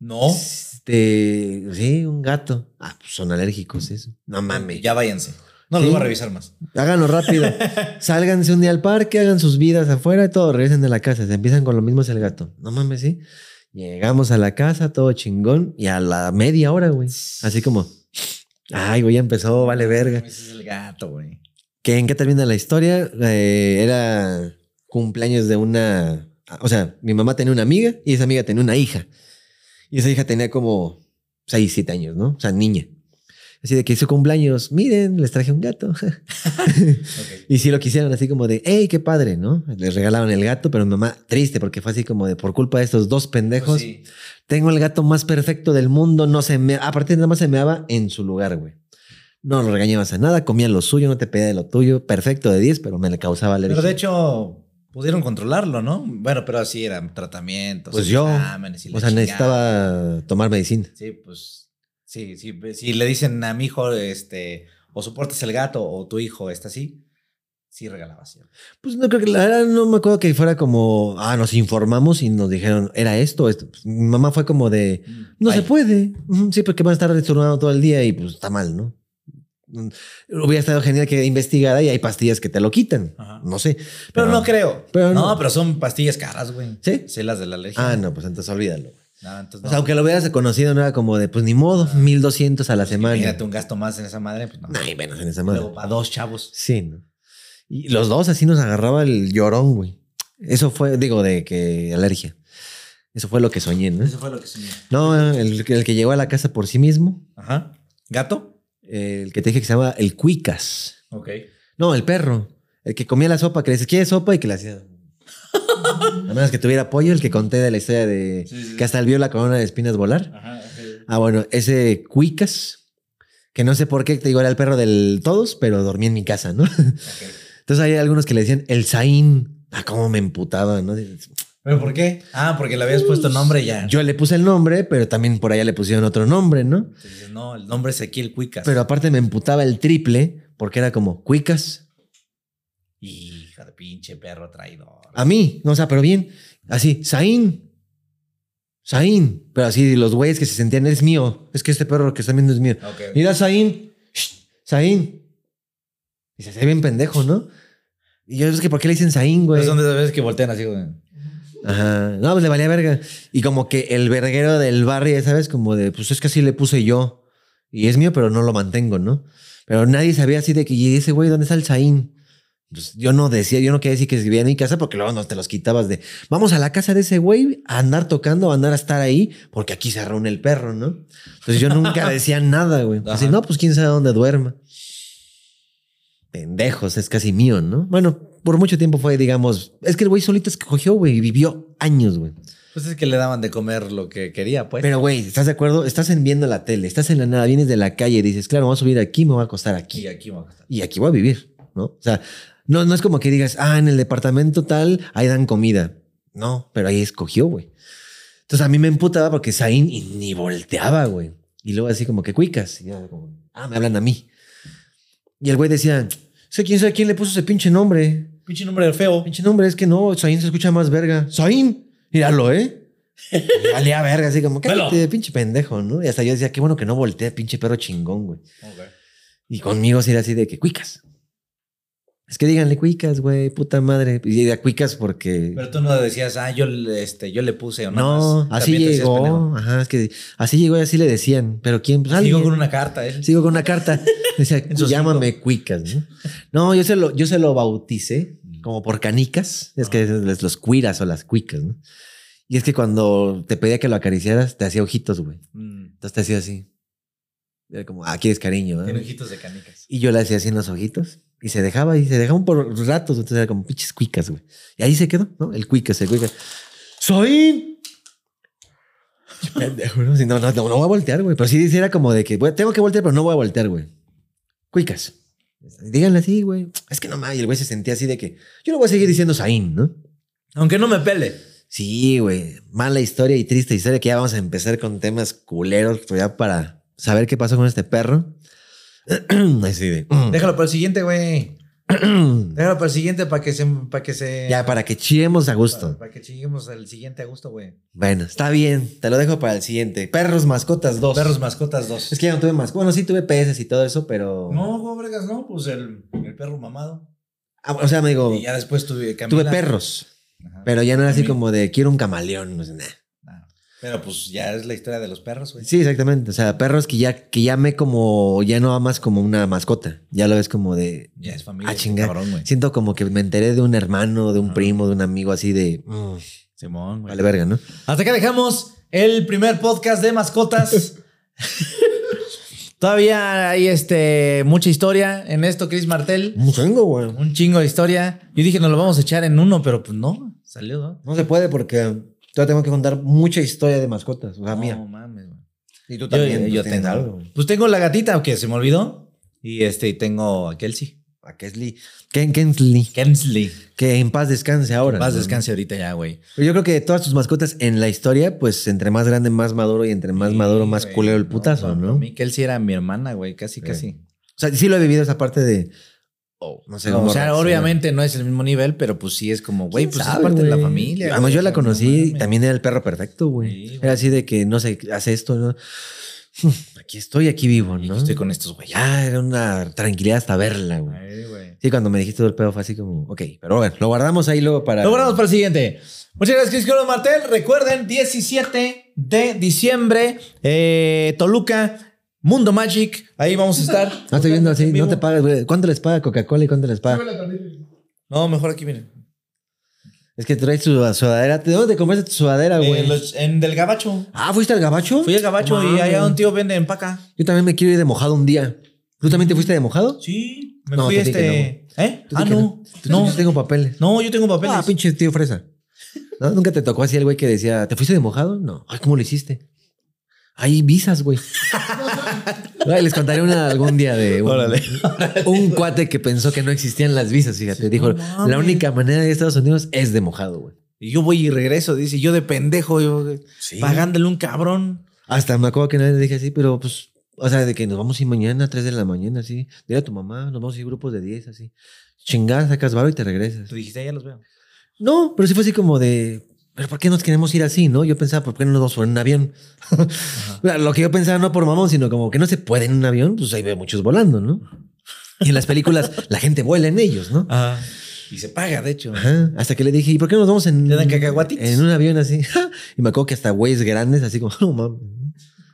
[0.00, 0.28] No.
[0.28, 2.74] Este, sí, un gato.
[2.80, 4.10] Ah, pues son alérgicos, eso.
[4.26, 4.82] No mames.
[4.82, 5.32] Ya váyanse.
[5.70, 5.92] No los Sí.
[5.92, 6.54] voy a revisar más.
[6.74, 7.44] Háganlo rápido.
[8.00, 11.28] Sálganse un día al parque, hagan sus vidas afuera y todo, regresen a la casa.
[11.28, 12.52] Se empiezan con lo mismo es el gato.
[12.58, 13.20] No mames, sí.
[13.72, 17.08] Llegamos a la casa, todo chingón, y a la media hora, güey.
[17.08, 17.86] Así como,
[18.72, 20.18] ay, güey, ya empezó, vale verga.
[20.18, 21.40] Ese es el gato, güey.
[21.82, 23.10] ¿Qué, ¿En qué termina la historia?
[23.20, 24.52] Eh, era
[24.86, 26.28] cumpleaños de una.
[26.60, 29.06] O sea, mi mamá tenía una amiga y esa amiga tenía una hija.
[29.88, 31.00] Y esa hija tenía como
[31.46, 32.34] 6, 7 años, ¿no?
[32.36, 32.86] O sea, niña.
[33.62, 35.92] Así de que hizo cumpleaños, miren, les traje un gato.
[37.48, 39.62] Y sí lo quisieron así como de, hey, qué padre, ¿no?
[39.76, 42.78] Les regalaron el gato, pero mi mamá triste porque fue así como de, por culpa
[42.78, 44.02] de estos dos pendejos, Pues sí.
[44.46, 47.84] tengo el gato más perfecto del mundo, no se me, aparte nada más se meaba
[47.88, 48.74] en su lugar, güey.
[49.42, 52.50] No lo regañabas a nada, comía lo suyo, no te pedía de lo tuyo, perfecto
[52.50, 53.74] de 10, pero me le causaba alergia.
[53.76, 56.04] Pero de hecho, pudieron controlarlo, ¿no?
[56.06, 57.92] Bueno, pero así eran tratamientos.
[57.92, 60.88] pues yo, o sea, necesitaba tomar medicina.
[60.94, 61.69] Sí, pues.
[62.10, 62.52] Sí, sí.
[62.74, 66.66] Si le dicen a mi hijo, este, o soportas el gato o tu hijo está
[66.66, 67.04] así,
[67.68, 68.40] sí regalaba así.
[68.80, 72.20] Pues no creo que la verdad no me acuerdo que fuera como, ah, nos informamos
[72.22, 73.70] y nos dijeron, era esto, esto.
[73.70, 75.04] Pues, mi mamá fue como de,
[75.38, 76.12] No se puede.
[76.50, 78.92] Sí, porque van a estar estornudando todo el día y pues está mal, ¿no?
[79.68, 79.90] Mm,
[80.42, 83.14] Hubiera estado genial que investigara y hay pastillas que te lo quitan.
[83.18, 83.40] Ajá.
[83.44, 83.76] No sé.
[84.12, 84.84] Pero no creo.
[84.90, 85.38] pero no, no.
[85.38, 86.76] pero son pastillas caras, güey.
[86.80, 87.04] ¿Sí?
[87.06, 87.90] Sí, las de la alergia.
[87.92, 88.90] Ah, no, pues entonces olvídalo.
[89.22, 89.68] No, entonces O no.
[89.68, 92.86] sea, aunque lo hubieras conocido, no era como de, pues ni modo, 1200 a la
[92.86, 93.16] semana.
[93.16, 94.68] Imagínate un gasto más en esa madre, pues no.
[94.80, 95.60] Ay, menos en esa madre.
[95.60, 96.50] Luego para dos chavos.
[96.54, 97.02] Sí, ¿no?
[97.68, 100.00] Y los dos así nos agarraba el llorón, güey.
[100.38, 102.34] Eso fue, digo, de que alergia.
[103.12, 104.04] Eso fue lo que soñé, ¿no?
[104.04, 104.68] Eso fue lo que soñé.
[104.90, 107.72] No, el, el que llegó a la casa por sí mismo, Ajá.
[108.08, 108.62] ¿Gato?
[108.82, 110.96] el que te dije que se llama el Cuicas.
[111.10, 111.28] Ok.
[111.78, 112.48] No, el perro.
[112.82, 114.34] El que comía la sopa, que le decía, ¿quieres sopa?
[114.34, 114.82] Y que le hacía.
[116.00, 118.76] A menos que tuviera pollo, el que conté de la historia de Sí, sí.
[118.76, 120.32] que hasta él vio la corona de espinas volar.
[120.34, 120.60] Ajá.
[121.06, 122.86] Ah, bueno, ese Cuicas,
[123.52, 126.14] que no sé por qué te digo, era el perro del todos, pero dormía en
[126.14, 126.64] mi casa, ¿no?
[126.64, 129.64] Entonces hay algunos que le decían el Zain.
[129.72, 130.96] Ah, cómo me emputaba, ¿no?
[131.62, 132.22] ¿Pero por qué?
[132.32, 133.86] Ah, porque le habías puesto nombre ya.
[133.86, 136.78] Yo le puse el nombre, pero también por allá le pusieron otro nombre, ¿no?
[136.78, 138.64] Entonces, no, el nombre es aquí el Cuicas.
[138.64, 141.88] Pero aparte me emputaba el triple, porque era como Cuicas.
[143.00, 144.99] Hija de pinche perro traidor.
[145.14, 146.30] A mí, no, o sea, pero bien.
[146.68, 147.70] Así, Zain.
[148.82, 149.50] Saín.
[149.54, 151.48] Pero así, los güeyes que se sentían, es mío.
[151.54, 152.76] Es que este perro que están viendo es mío.
[152.82, 153.14] Ok.
[153.14, 153.92] Mira, Saín.
[154.12, 155.22] Shh, Saín.
[156.36, 157.46] Y se hace bien pendejo, ¿no?
[158.26, 159.60] Y yo, es que, ¿por qué le dicen Saín, güey?
[159.60, 160.86] Pues son de esas veces que voltean así, güey.
[161.64, 162.16] Ajá.
[162.20, 163.00] No, pues le valía verga.
[163.30, 165.48] Y como que el verguero del barrio, ¿sabes?
[165.48, 167.26] Como de, pues es que así le puse yo.
[167.70, 169.24] Y es mío, pero no lo mantengo, ¿no?
[169.66, 172.16] Pero nadie sabía así de que, y ese güey, ¿dónde está el Saín?
[172.72, 175.12] Pues yo no decía, yo no quería decir que vivía en mi casa porque luego
[175.12, 178.52] no te los quitabas de, vamos a la casa de ese güey a andar tocando,
[178.52, 180.98] a andar a estar ahí, porque aquí se reúne el perro, ¿no?
[181.40, 183.02] Entonces yo nunca decía nada, güey.
[183.06, 184.54] Así, no, pues quién sabe dónde duerma.
[186.30, 187.86] Pendejos, es casi mío, ¿no?
[187.86, 191.74] Bueno, por mucho tiempo fue, digamos, es que el güey solito escogió, güey, y vivió
[191.80, 192.32] años, güey.
[192.72, 194.82] Pues es que le daban de comer lo que quería, pues.
[194.82, 195.84] Pero, güey, ¿estás de acuerdo?
[195.84, 198.46] Estás en viendo la tele, estás en la nada, vienes de la calle y dices,
[198.46, 200.02] claro, vamos a subir aquí, me voy a acostar aquí.
[200.02, 200.66] y aquí va a estar.
[200.68, 201.86] Y aquí voy a vivir, ¿no?
[201.86, 202.20] O sea,
[202.70, 205.96] no, no es como que digas, ah, en el departamento tal, ahí dan comida.
[206.34, 207.68] No, pero ahí escogió, güey.
[208.42, 211.32] Entonces a mí me emputaba porque Zain y ni volteaba, güey.
[211.64, 212.80] Y luego así como que cuicas.
[212.80, 214.28] Y yo como, ah, me hablan a mí.
[215.40, 216.08] Y el güey decía,
[216.48, 218.30] sé quién sabe quién le puso ese pinche nombre.
[218.46, 219.24] Pinche nombre feo.
[219.24, 221.26] Pinche nombre, es que no, Zain se escucha más verga.
[221.28, 222.88] Zain, míralo, ¿eh?
[223.32, 226.04] Y valía verga, así como, cállate, pinche pendejo, ¿no?
[226.04, 228.38] Y hasta yo decía, qué bueno que no voltea, pinche perro chingón, güey.
[229.48, 231.02] Y conmigo sí era así de que cuicas.
[232.30, 234.20] Es que díganle cuicas, güey, puta madre.
[234.24, 235.50] Y de cuicas porque.
[235.54, 238.62] Pero tú no decías, ah, yo, le- este, yo le puse o no, más.
[238.62, 239.56] así llegó.
[239.56, 241.58] Ajá, es que así llegó y así le decían.
[241.60, 243.20] Pero quién, pues Sigo con una carta, ¿eh?
[243.24, 244.00] Sigo con una carta.
[244.38, 246.06] Decía, llámame cuicas, ¿no?
[246.52, 249.72] No, yo se lo, yo se lo bauticé como por canicas.
[249.74, 251.76] Es que es los cuiras o las cuicas, ¿no?
[252.46, 255.38] Y es que cuando te pedía que lo acariciaras, te hacía ojitos, güey.
[255.52, 256.72] Mm, Entonces te hacía así.
[257.68, 258.84] Era como, ah, quieres cariño, ¿no?
[258.84, 259.84] Tiene ojitos de canicas.
[259.88, 261.18] Y yo le hacía así en los ojitos.
[261.42, 263.16] Y se dejaba y se dejaban por ratos.
[263.16, 264.42] Entonces era como pinches cuicas, güey.
[264.76, 265.52] Y ahí se quedó, ¿no?
[265.52, 266.32] El cuicas, el cuicas.
[266.98, 267.80] ¡Soy!
[269.54, 270.14] Pendejo, ¿no?
[270.14, 271.36] No, no, no, no voy a voltear, güey.
[271.36, 273.36] Pero sí sí era como de que güey, tengo que voltear, pero no voy a
[273.36, 273.86] voltear, güey.
[274.70, 275.14] Cuicas.
[275.82, 276.68] Díganle así, güey.
[276.88, 277.36] Es que no mames.
[277.36, 279.74] Y el güey se sentía así de que yo no voy a seguir diciendo Saín,
[279.74, 279.94] ¿no?
[280.54, 281.34] Aunque no me pele.
[281.68, 282.56] Sí, güey.
[282.70, 286.36] Mala historia y triste historia que ya vamos a empezar con temas culeros, pero ya
[286.36, 288.34] para saber qué pasó con este perro.
[289.64, 290.06] Así de.
[290.30, 291.58] Déjalo para el siguiente, güey.
[291.88, 293.66] Déjalo para el siguiente para que se.
[293.66, 295.88] Para que se Ya, para que chillemos a gusto.
[295.88, 297.74] Para, para que lleguemos al siguiente a gusto, güey.
[297.92, 298.88] Bueno, está bien.
[299.00, 300.06] Te lo dejo para el siguiente.
[300.08, 301.16] Perros, mascotas, dos.
[301.18, 302.12] Perros mascotas dos.
[302.12, 302.72] Es que ya no tuve más.
[302.72, 304.50] Bueno, sí tuve peces y todo eso, pero.
[304.52, 305.46] No, no, bregas, no.
[305.48, 307.08] Pues el, el perro mamado.
[307.62, 309.50] Ah, o sea, me digo, Y ya después tuve tuve Camila.
[309.50, 310.06] perros.
[310.44, 310.62] Ajá.
[310.64, 312.56] Pero ya no era así como de quiero un camaleón.
[312.56, 312.74] No sé.
[313.80, 315.64] Pero pues ya es la historia de los perros, güey.
[315.64, 316.30] Sí, exactamente.
[316.30, 320.02] O sea, perros que ya, que ya me como, ya no amas como una mascota.
[320.10, 321.12] Ya lo ves como de.
[321.16, 321.72] Ya es familia.
[321.72, 322.06] Ah, chinga.
[322.06, 322.44] Cabrón, güey.
[322.44, 325.52] Siento como que me enteré de un hermano, de un primo, de un amigo así
[325.52, 325.82] de.
[325.86, 326.16] mm,
[326.54, 327.12] Simón, güey.
[327.12, 327.58] vale, verga, ¿no?
[327.86, 330.96] Hasta acá dejamos el primer podcast de mascotas.
[332.78, 336.34] Todavía hay este, mucha historia en esto, Chris Martel.
[336.36, 337.06] Un chingo, güey.
[337.06, 338.30] Un chingo de historia.
[338.34, 341.00] Yo dije, nos lo vamos a echar en uno, pero pues no, salió, ¿no?
[341.04, 341.94] No se puede porque
[342.34, 344.38] todavía tengo que contar mucha historia de mascotas.
[344.38, 344.76] O sea, no mía.
[344.76, 345.40] mames, güey.
[345.88, 346.46] Y tú también.
[346.48, 346.88] yo tengo.
[346.88, 347.18] algo.
[347.34, 349.12] Pues tengo la gatita, que se me olvidó.
[349.42, 350.98] Y este, y tengo a Kelsey.
[351.22, 351.76] A Kensley.
[352.12, 352.84] Ken Kensley.
[352.84, 353.52] Kensley.
[353.76, 354.98] Que en paz descanse ahora.
[354.98, 355.18] Más ¿no?
[355.18, 356.20] descanse ahorita ya, güey.
[356.34, 359.28] Pero yo creo que de todas tus mascotas en la historia, pues entre más grande,
[359.30, 360.94] más maduro y entre más Sí, maduro, más güey.
[360.94, 361.98] culero el putazo, ¿no?
[361.98, 363.98] mí Kelsey era mi hermana, güey, casi, casi.
[364.30, 365.70] O sea, sí lo he vivido esa parte de.
[366.42, 369.30] Oh, no sé No, o sea, obviamente no es el mismo nivel, pero pues sí
[369.30, 370.64] es como, güey, ¿Quién pues sabe, es parte de la güey?
[370.64, 371.06] familia.
[371.08, 372.18] Además, güey, yo la no conocí, mames.
[372.18, 373.50] también era el perro perfecto, güey.
[373.50, 373.78] Sí, güey.
[373.82, 375.54] era así de que, no sé, hace esto, ¿no?
[376.80, 377.96] Aquí estoy, aquí vivo, ¿no?
[377.96, 378.72] Estoy con estos güeyes.
[378.74, 381.24] Ya era una tranquilidad hasta verla, güey.
[381.28, 381.56] Güey.
[381.60, 384.28] Sí, cuando me dijiste todo el pedo fue así como, ok, pero bueno, lo guardamos
[384.28, 384.82] ahí luego para.
[384.82, 385.80] Lo guardamos para el siguiente.
[386.14, 387.22] Muchas gracias, Colón Martel.
[387.28, 391.89] Recuerden, 17 de diciembre, eh, Toluca,
[392.22, 393.04] Mundo Magic.
[393.16, 393.92] Ahí vamos a estar.
[394.10, 395.44] No estoy viendo así, no te pagas, güey.
[395.46, 397.02] ¿Cuánto les paga Coca-Cola y cuánto les paga?
[398.08, 398.90] No, mejor aquí, miren.
[400.16, 401.38] Es que traes tu sudadera.
[401.38, 402.80] ¿De dónde te compraste tu sudadera, güey?
[402.80, 404.06] En, los- en Del Gabacho.
[404.12, 405.02] Ah, ¿fuiste al gabacho?
[405.02, 406.98] Fui al Gabacho No y allá un tío vende empaca.
[407.16, 408.60] Yo también me quiero ir de mojado un día.
[409.00, 409.98] ¿Tú también te fuiste de mojado?
[410.02, 411.82] Sí, me No, fui tú di que este.
[411.82, 412.04] ¿Eh?
[412.10, 412.62] Tú di Ah, que no.
[412.82, 413.80] Tú No, Yo tengo papeles.
[413.80, 414.56] no, yo tengo papeles.
[414.58, 415.42] Ah, pinche tío fresa.
[416.20, 416.30] ¿No?
[416.32, 418.38] ¿Nunca te tocó así el güey que decía, ¿te fuiste de mojado?
[418.38, 418.66] No.
[418.68, 419.48] Ay, ¿cómo lo hiciste?
[420.36, 421.18] Hay visas, güey.
[422.82, 424.62] Les contaré una algún día de un, Órale.
[425.26, 427.70] un cuate que pensó que no existían las visas, fíjate.
[427.70, 430.54] Dijo, no la única manera de ir a Estados Unidos es de mojado, güey.
[430.78, 433.04] Y yo voy y regreso, dice, yo de pendejo, yo
[433.38, 433.58] Sí.
[433.60, 434.86] pagándole un cabrón.
[435.06, 437.66] Hasta me acuerdo que una vez le dije así, pero pues, o sea, de que
[437.66, 439.46] nos vamos a ir mañana a 3 de la mañana, así.
[439.68, 441.52] Dile a tu mamá, nos vamos a ir grupos de 10, así.
[442.02, 443.48] Chingada, sacas varo y te regresas.
[443.48, 444.20] Tú dijiste, "Ah, ya los veo.
[444.78, 446.26] No, pero sí fue así como de,
[446.60, 447.86] pero ¿por qué nos queremos ir así, no?
[447.86, 449.32] Yo pensaba, ¿por qué no nos vamos por un avión?
[450.42, 452.84] Lo que yo pensaba no por mamón, sino como que no se puede en un
[452.84, 454.42] avión, pues ahí ve muchos volando, ¿no?
[455.20, 457.26] Y en las películas la gente vuela en ellos, ¿no?
[457.30, 457.58] Ajá.
[458.10, 458.92] Y se paga, de hecho.
[458.94, 459.30] Ajá.
[459.38, 462.20] Hasta que le dije, ¿y por qué no nos vamos en, en un avión así?
[462.76, 464.80] y me acuerdo que hasta güeyes grandes, así como, no mames.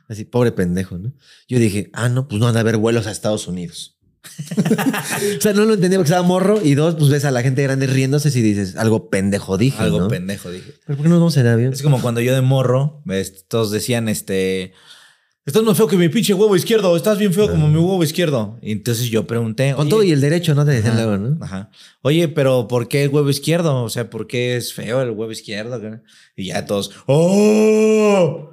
[0.09, 1.13] Así, pobre pendejo, ¿no?
[1.47, 3.96] Yo dije, ah, no, pues no van a haber vuelos a Estados Unidos.
[5.37, 6.59] o sea, no lo entendía porque estaba morro.
[6.63, 9.99] Y dos, pues ves a la gente grande riéndose si dices, algo pendejo dije, Algo
[10.01, 10.07] ¿no?
[10.07, 10.73] pendejo, dije.
[10.85, 11.73] ¿Pero por qué no nos vamos en avión?
[11.73, 14.73] Es como cuando yo de morro, ves, todos decían, este,
[15.45, 18.57] estás más feo que mi pinche huevo izquierdo, estás bien feo como mi huevo izquierdo.
[18.61, 20.65] Y entonces yo pregunté, Con "Oye, todo y el derecho, ¿no?
[20.65, 21.43] Te decían Ajá, luego, ¿no?
[21.45, 21.69] Ajá.
[22.01, 23.83] Oye, pero ¿por qué el huevo izquierdo?
[23.83, 25.79] O sea, ¿por qué es feo el huevo izquierdo?
[26.35, 28.51] Y ya todos, ¡oh!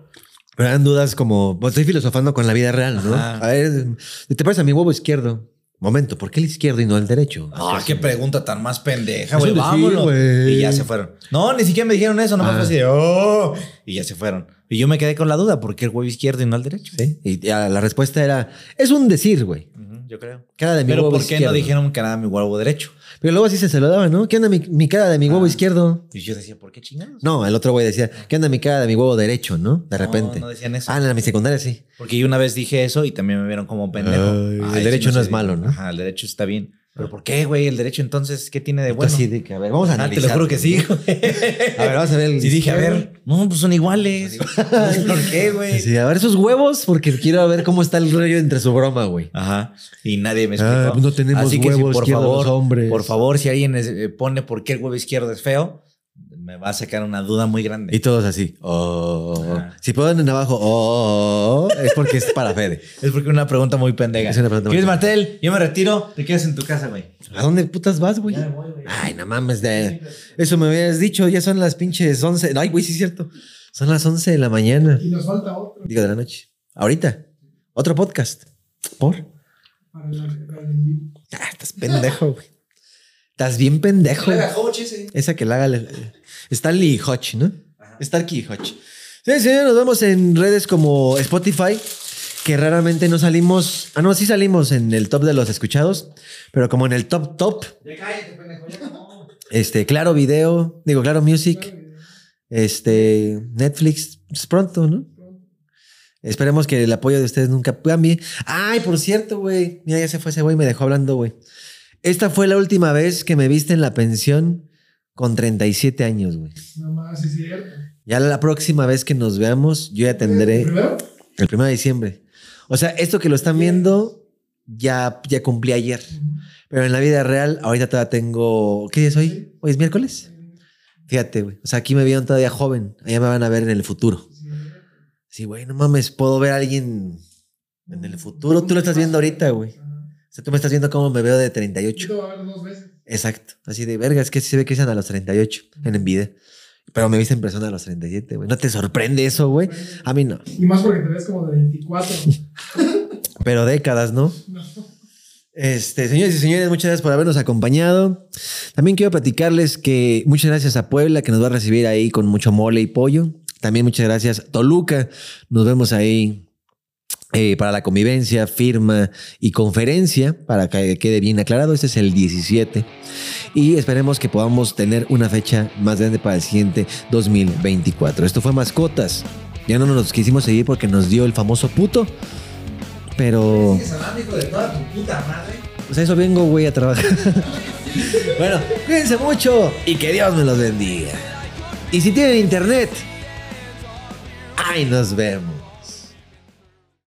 [0.56, 3.14] Pero eran dudas como, pues estoy filosofando con la vida real, ¿no?
[3.14, 3.38] Ajá.
[3.38, 3.86] A ver,
[4.28, 5.50] ¿te parece a mi huevo izquierdo?
[5.80, 7.50] Momento, ¿por qué el izquierdo y no el derecho?
[7.52, 9.54] Ah, qué pregunta tan más pendeja, Eso güey.
[9.54, 10.12] decir, Vámonos.
[10.48, 11.10] y ya se fueron.
[11.30, 12.56] No, ni siquiera me dijeron eso, nomás Ah.
[12.56, 13.54] fue así de, ¡oh!
[13.84, 14.46] Y ya se fueron.
[14.70, 16.62] Y yo me quedé con la duda, ¿por qué el huevo izquierdo y no el
[16.62, 16.94] derecho?
[16.96, 17.18] Sí.
[17.22, 19.68] Y ya la respuesta era, es un decir, güey.
[20.06, 20.44] Yo creo.
[20.56, 21.46] Cara de mi Pero huevo ¿por qué izquierdo.
[21.46, 22.92] no dijeron que era mi huevo derecho?
[23.20, 24.28] Pero luego así se se lo daban, ¿no?
[24.28, 25.48] ¿Qué onda mi, mi cara de mi huevo Ah.
[25.48, 26.06] izquierdo?
[26.12, 27.22] Y yo decía, ¿por qué chingados?
[27.22, 29.84] No, el otro güey decía, ¿qué onda mi cara de mi huevo derecho, no?
[29.88, 30.40] De repente.
[30.40, 30.92] No, no decían eso.
[30.92, 31.84] Ah, en la mi secundaria sí.
[31.98, 34.22] Porque yo una vez dije eso y también me vieron como pendejo.
[34.22, 35.68] Ay, el derecho no sé, es malo, ¿no?
[35.68, 36.74] Ajá, el derecho está bien.
[36.96, 37.66] ¿Pero por qué, güey?
[37.66, 39.12] El derecho entonces, ¿qué tiene de Bueno.
[39.12, 41.00] Así de que, a ver, vamos a Ah, te lo juro que sí, güey.
[41.76, 44.38] A ver, vamos a ver el Sí dije, a ver, no, pues son iguales.
[45.08, 45.80] ¿Por qué, güey?
[45.80, 49.06] Sí, a ver esos huevos, porque quiero ver cómo está el rollo entre su broma,
[49.06, 49.28] güey.
[49.32, 49.74] Ajá.
[50.04, 50.76] Y nadie me explicó.
[50.76, 52.88] Ah, pues no tenemos Así que si, por favor, los hombres.
[52.88, 55.82] por favor, si alguien eh, pone por qué el huevo izquierdo es feo,
[56.44, 57.96] me va a sacar una duda muy grande.
[57.96, 58.56] Y todos así.
[58.60, 59.42] Oh.
[59.42, 59.76] Ajá.
[59.80, 62.82] Si ponen abajo, oh, es porque es para Fede.
[63.02, 64.28] Es porque es una pregunta muy pendeja.
[64.30, 65.38] Es una pregunta muy ¿Quieres, Martel?
[65.42, 66.12] Yo me retiro.
[66.14, 67.04] Te quedas en tu casa, güey.
[67.34, 68.36] ¿A dónde putas vas, güey?
[68.36, 68.84] Ya me voy, güey.
[68.86, 70.02] Ay, no mames, de...
[70.36, 72.52] eso me habías dicho, ya son las pinches 11.
[72.56, 73.30] Ay, güey, sí es cierto.
[73.72, 74.98] Son las 11 de la mañana.
[75.02, 76.50] Y nos falta otro Digo, de la noche.
[76.74, 77.24] Ahorita.
[77.72, 78.44] Otro podcast.
[78.98, 79.16] ¿Por?
[79.92, 81.20] para el, para el en vivo.
[81.32, 82.53] Ah, estás pendejo, güey.
[83.34, 84.30] Estás bien pendejo.
[85.12, 85.82] Esa que la haga
[86.50, 87.50] Stanley Hodge, ¿no?
[87.98, 88.74] Stanley Hodge.
[89.24, 91.76] Sí, sí, nos vemos en redes como Spotify,
[92.44, 93.88] que raramente no salimos.
[93.96, 96.10] Ah, no, sí salimos en el top de los escuchados,
[96.52, 97.64] pero como en el top top.
[99.50, 101.74] Este, claro video, digo, claro music,
[102.50, 105.08] este, Netflix, pues pronto, ¿no?
[106.22, 108.20] Esperemos que el apoyo de ustedes nunca cambie.
[108.46, 109.82] Ay, por cierto, güey.
[109.86, 111.34] Mira, ya se fue ese güey, me dejó hablando, güey.
[112.04, 114.68] Esta fue la última vez que me viste en la pensión
[115.14, 116.52] con 37 años, güey.
[116.76, 117.74] Nada más, es cierto.
[118.04, 120.98] Ya la próxima vez que nos veamos, yo ya tendré Primero,
[121.38, 122.22] el 1 de diciembre.
[122.68, 124.28] O sea, esto que lo están viendo,
[124.66, 126.04] ya, ya cumplí ayer.
[126.68, 128.86] Pero en la vida real, ahorita todavía tengo.
[128.92, 129.56] ¿Qué día es hoy?
[129.60, 130.30] ¿Hoy es miércoles?
[131.06, 131.58] Fíjate, güey.
[131.64, 132.96] O sea, aquí me vieron todavía joven.
[133.06, 134.28] Allá me van a ver en el futuro.
[135.28, 137.18] Sí, güey, no mames, puedo ver a alguien
[137.88, 138.62] en el futuro.
[138.62, 139.74] Tú lo estás viendo ahorita, güey.
[140.34, 141.96] O sea, tú me estás viendo cómo me veo de 38.
[141.96, 142.86] yo te voy a ver dos veces.
[143.06, 143.54] Exacto.
[143.66, 146.32] Así de verga, es que se ve que dicen a los 38 en Envidia.
[146.92, 148.48] Pero me viste en persona a los 37, güey.
[148.48, 149.70] ¿No te sorprende eso, güey?
[150.04, 150.40] A mí no.
[150.58, 152.16] Y más porque te ves como de 24.
[153.44, 154.32] Pero décadas, ¿no?
[155.52, 158.28] Este, señores y señores, muchas gracias por habernos acompañado.
[158.74, 162.26] También quiero platicarles que muchas gracias a Puebla, que nos va a recibir ahí con
[162.26, 163.32] mucho mole y pollo.
[163.60, 165.08] También muchas gracias Toluca.
[165.48, 166.43] Nos vemos ahí
[167.34, 171.74] eh, para la convivencia, firma y conferencia, para que quede bien aclarado.
[171.74, 172.84] Este es el 17.
[173.54, 178.24] Y esperemos que podamos tener una fecha más grande para el siguiente 2024.
[178.24, 179.24] Esto fue Mascotas.
[179.66, 182.06] Ya no nos quisimos seguir porque nos dio el famoso puto.
[183.16, 183.78] Pero...
[185.86, 187.04] Pues a eso vengo, güey, a trabajar.
[188.38, 191.12] bueno, cuídense mucho y que Dios me los bendiga.
[191.92, 192.90] Y si tienen internet,
[194.56, 195.53] ahí nos vemos.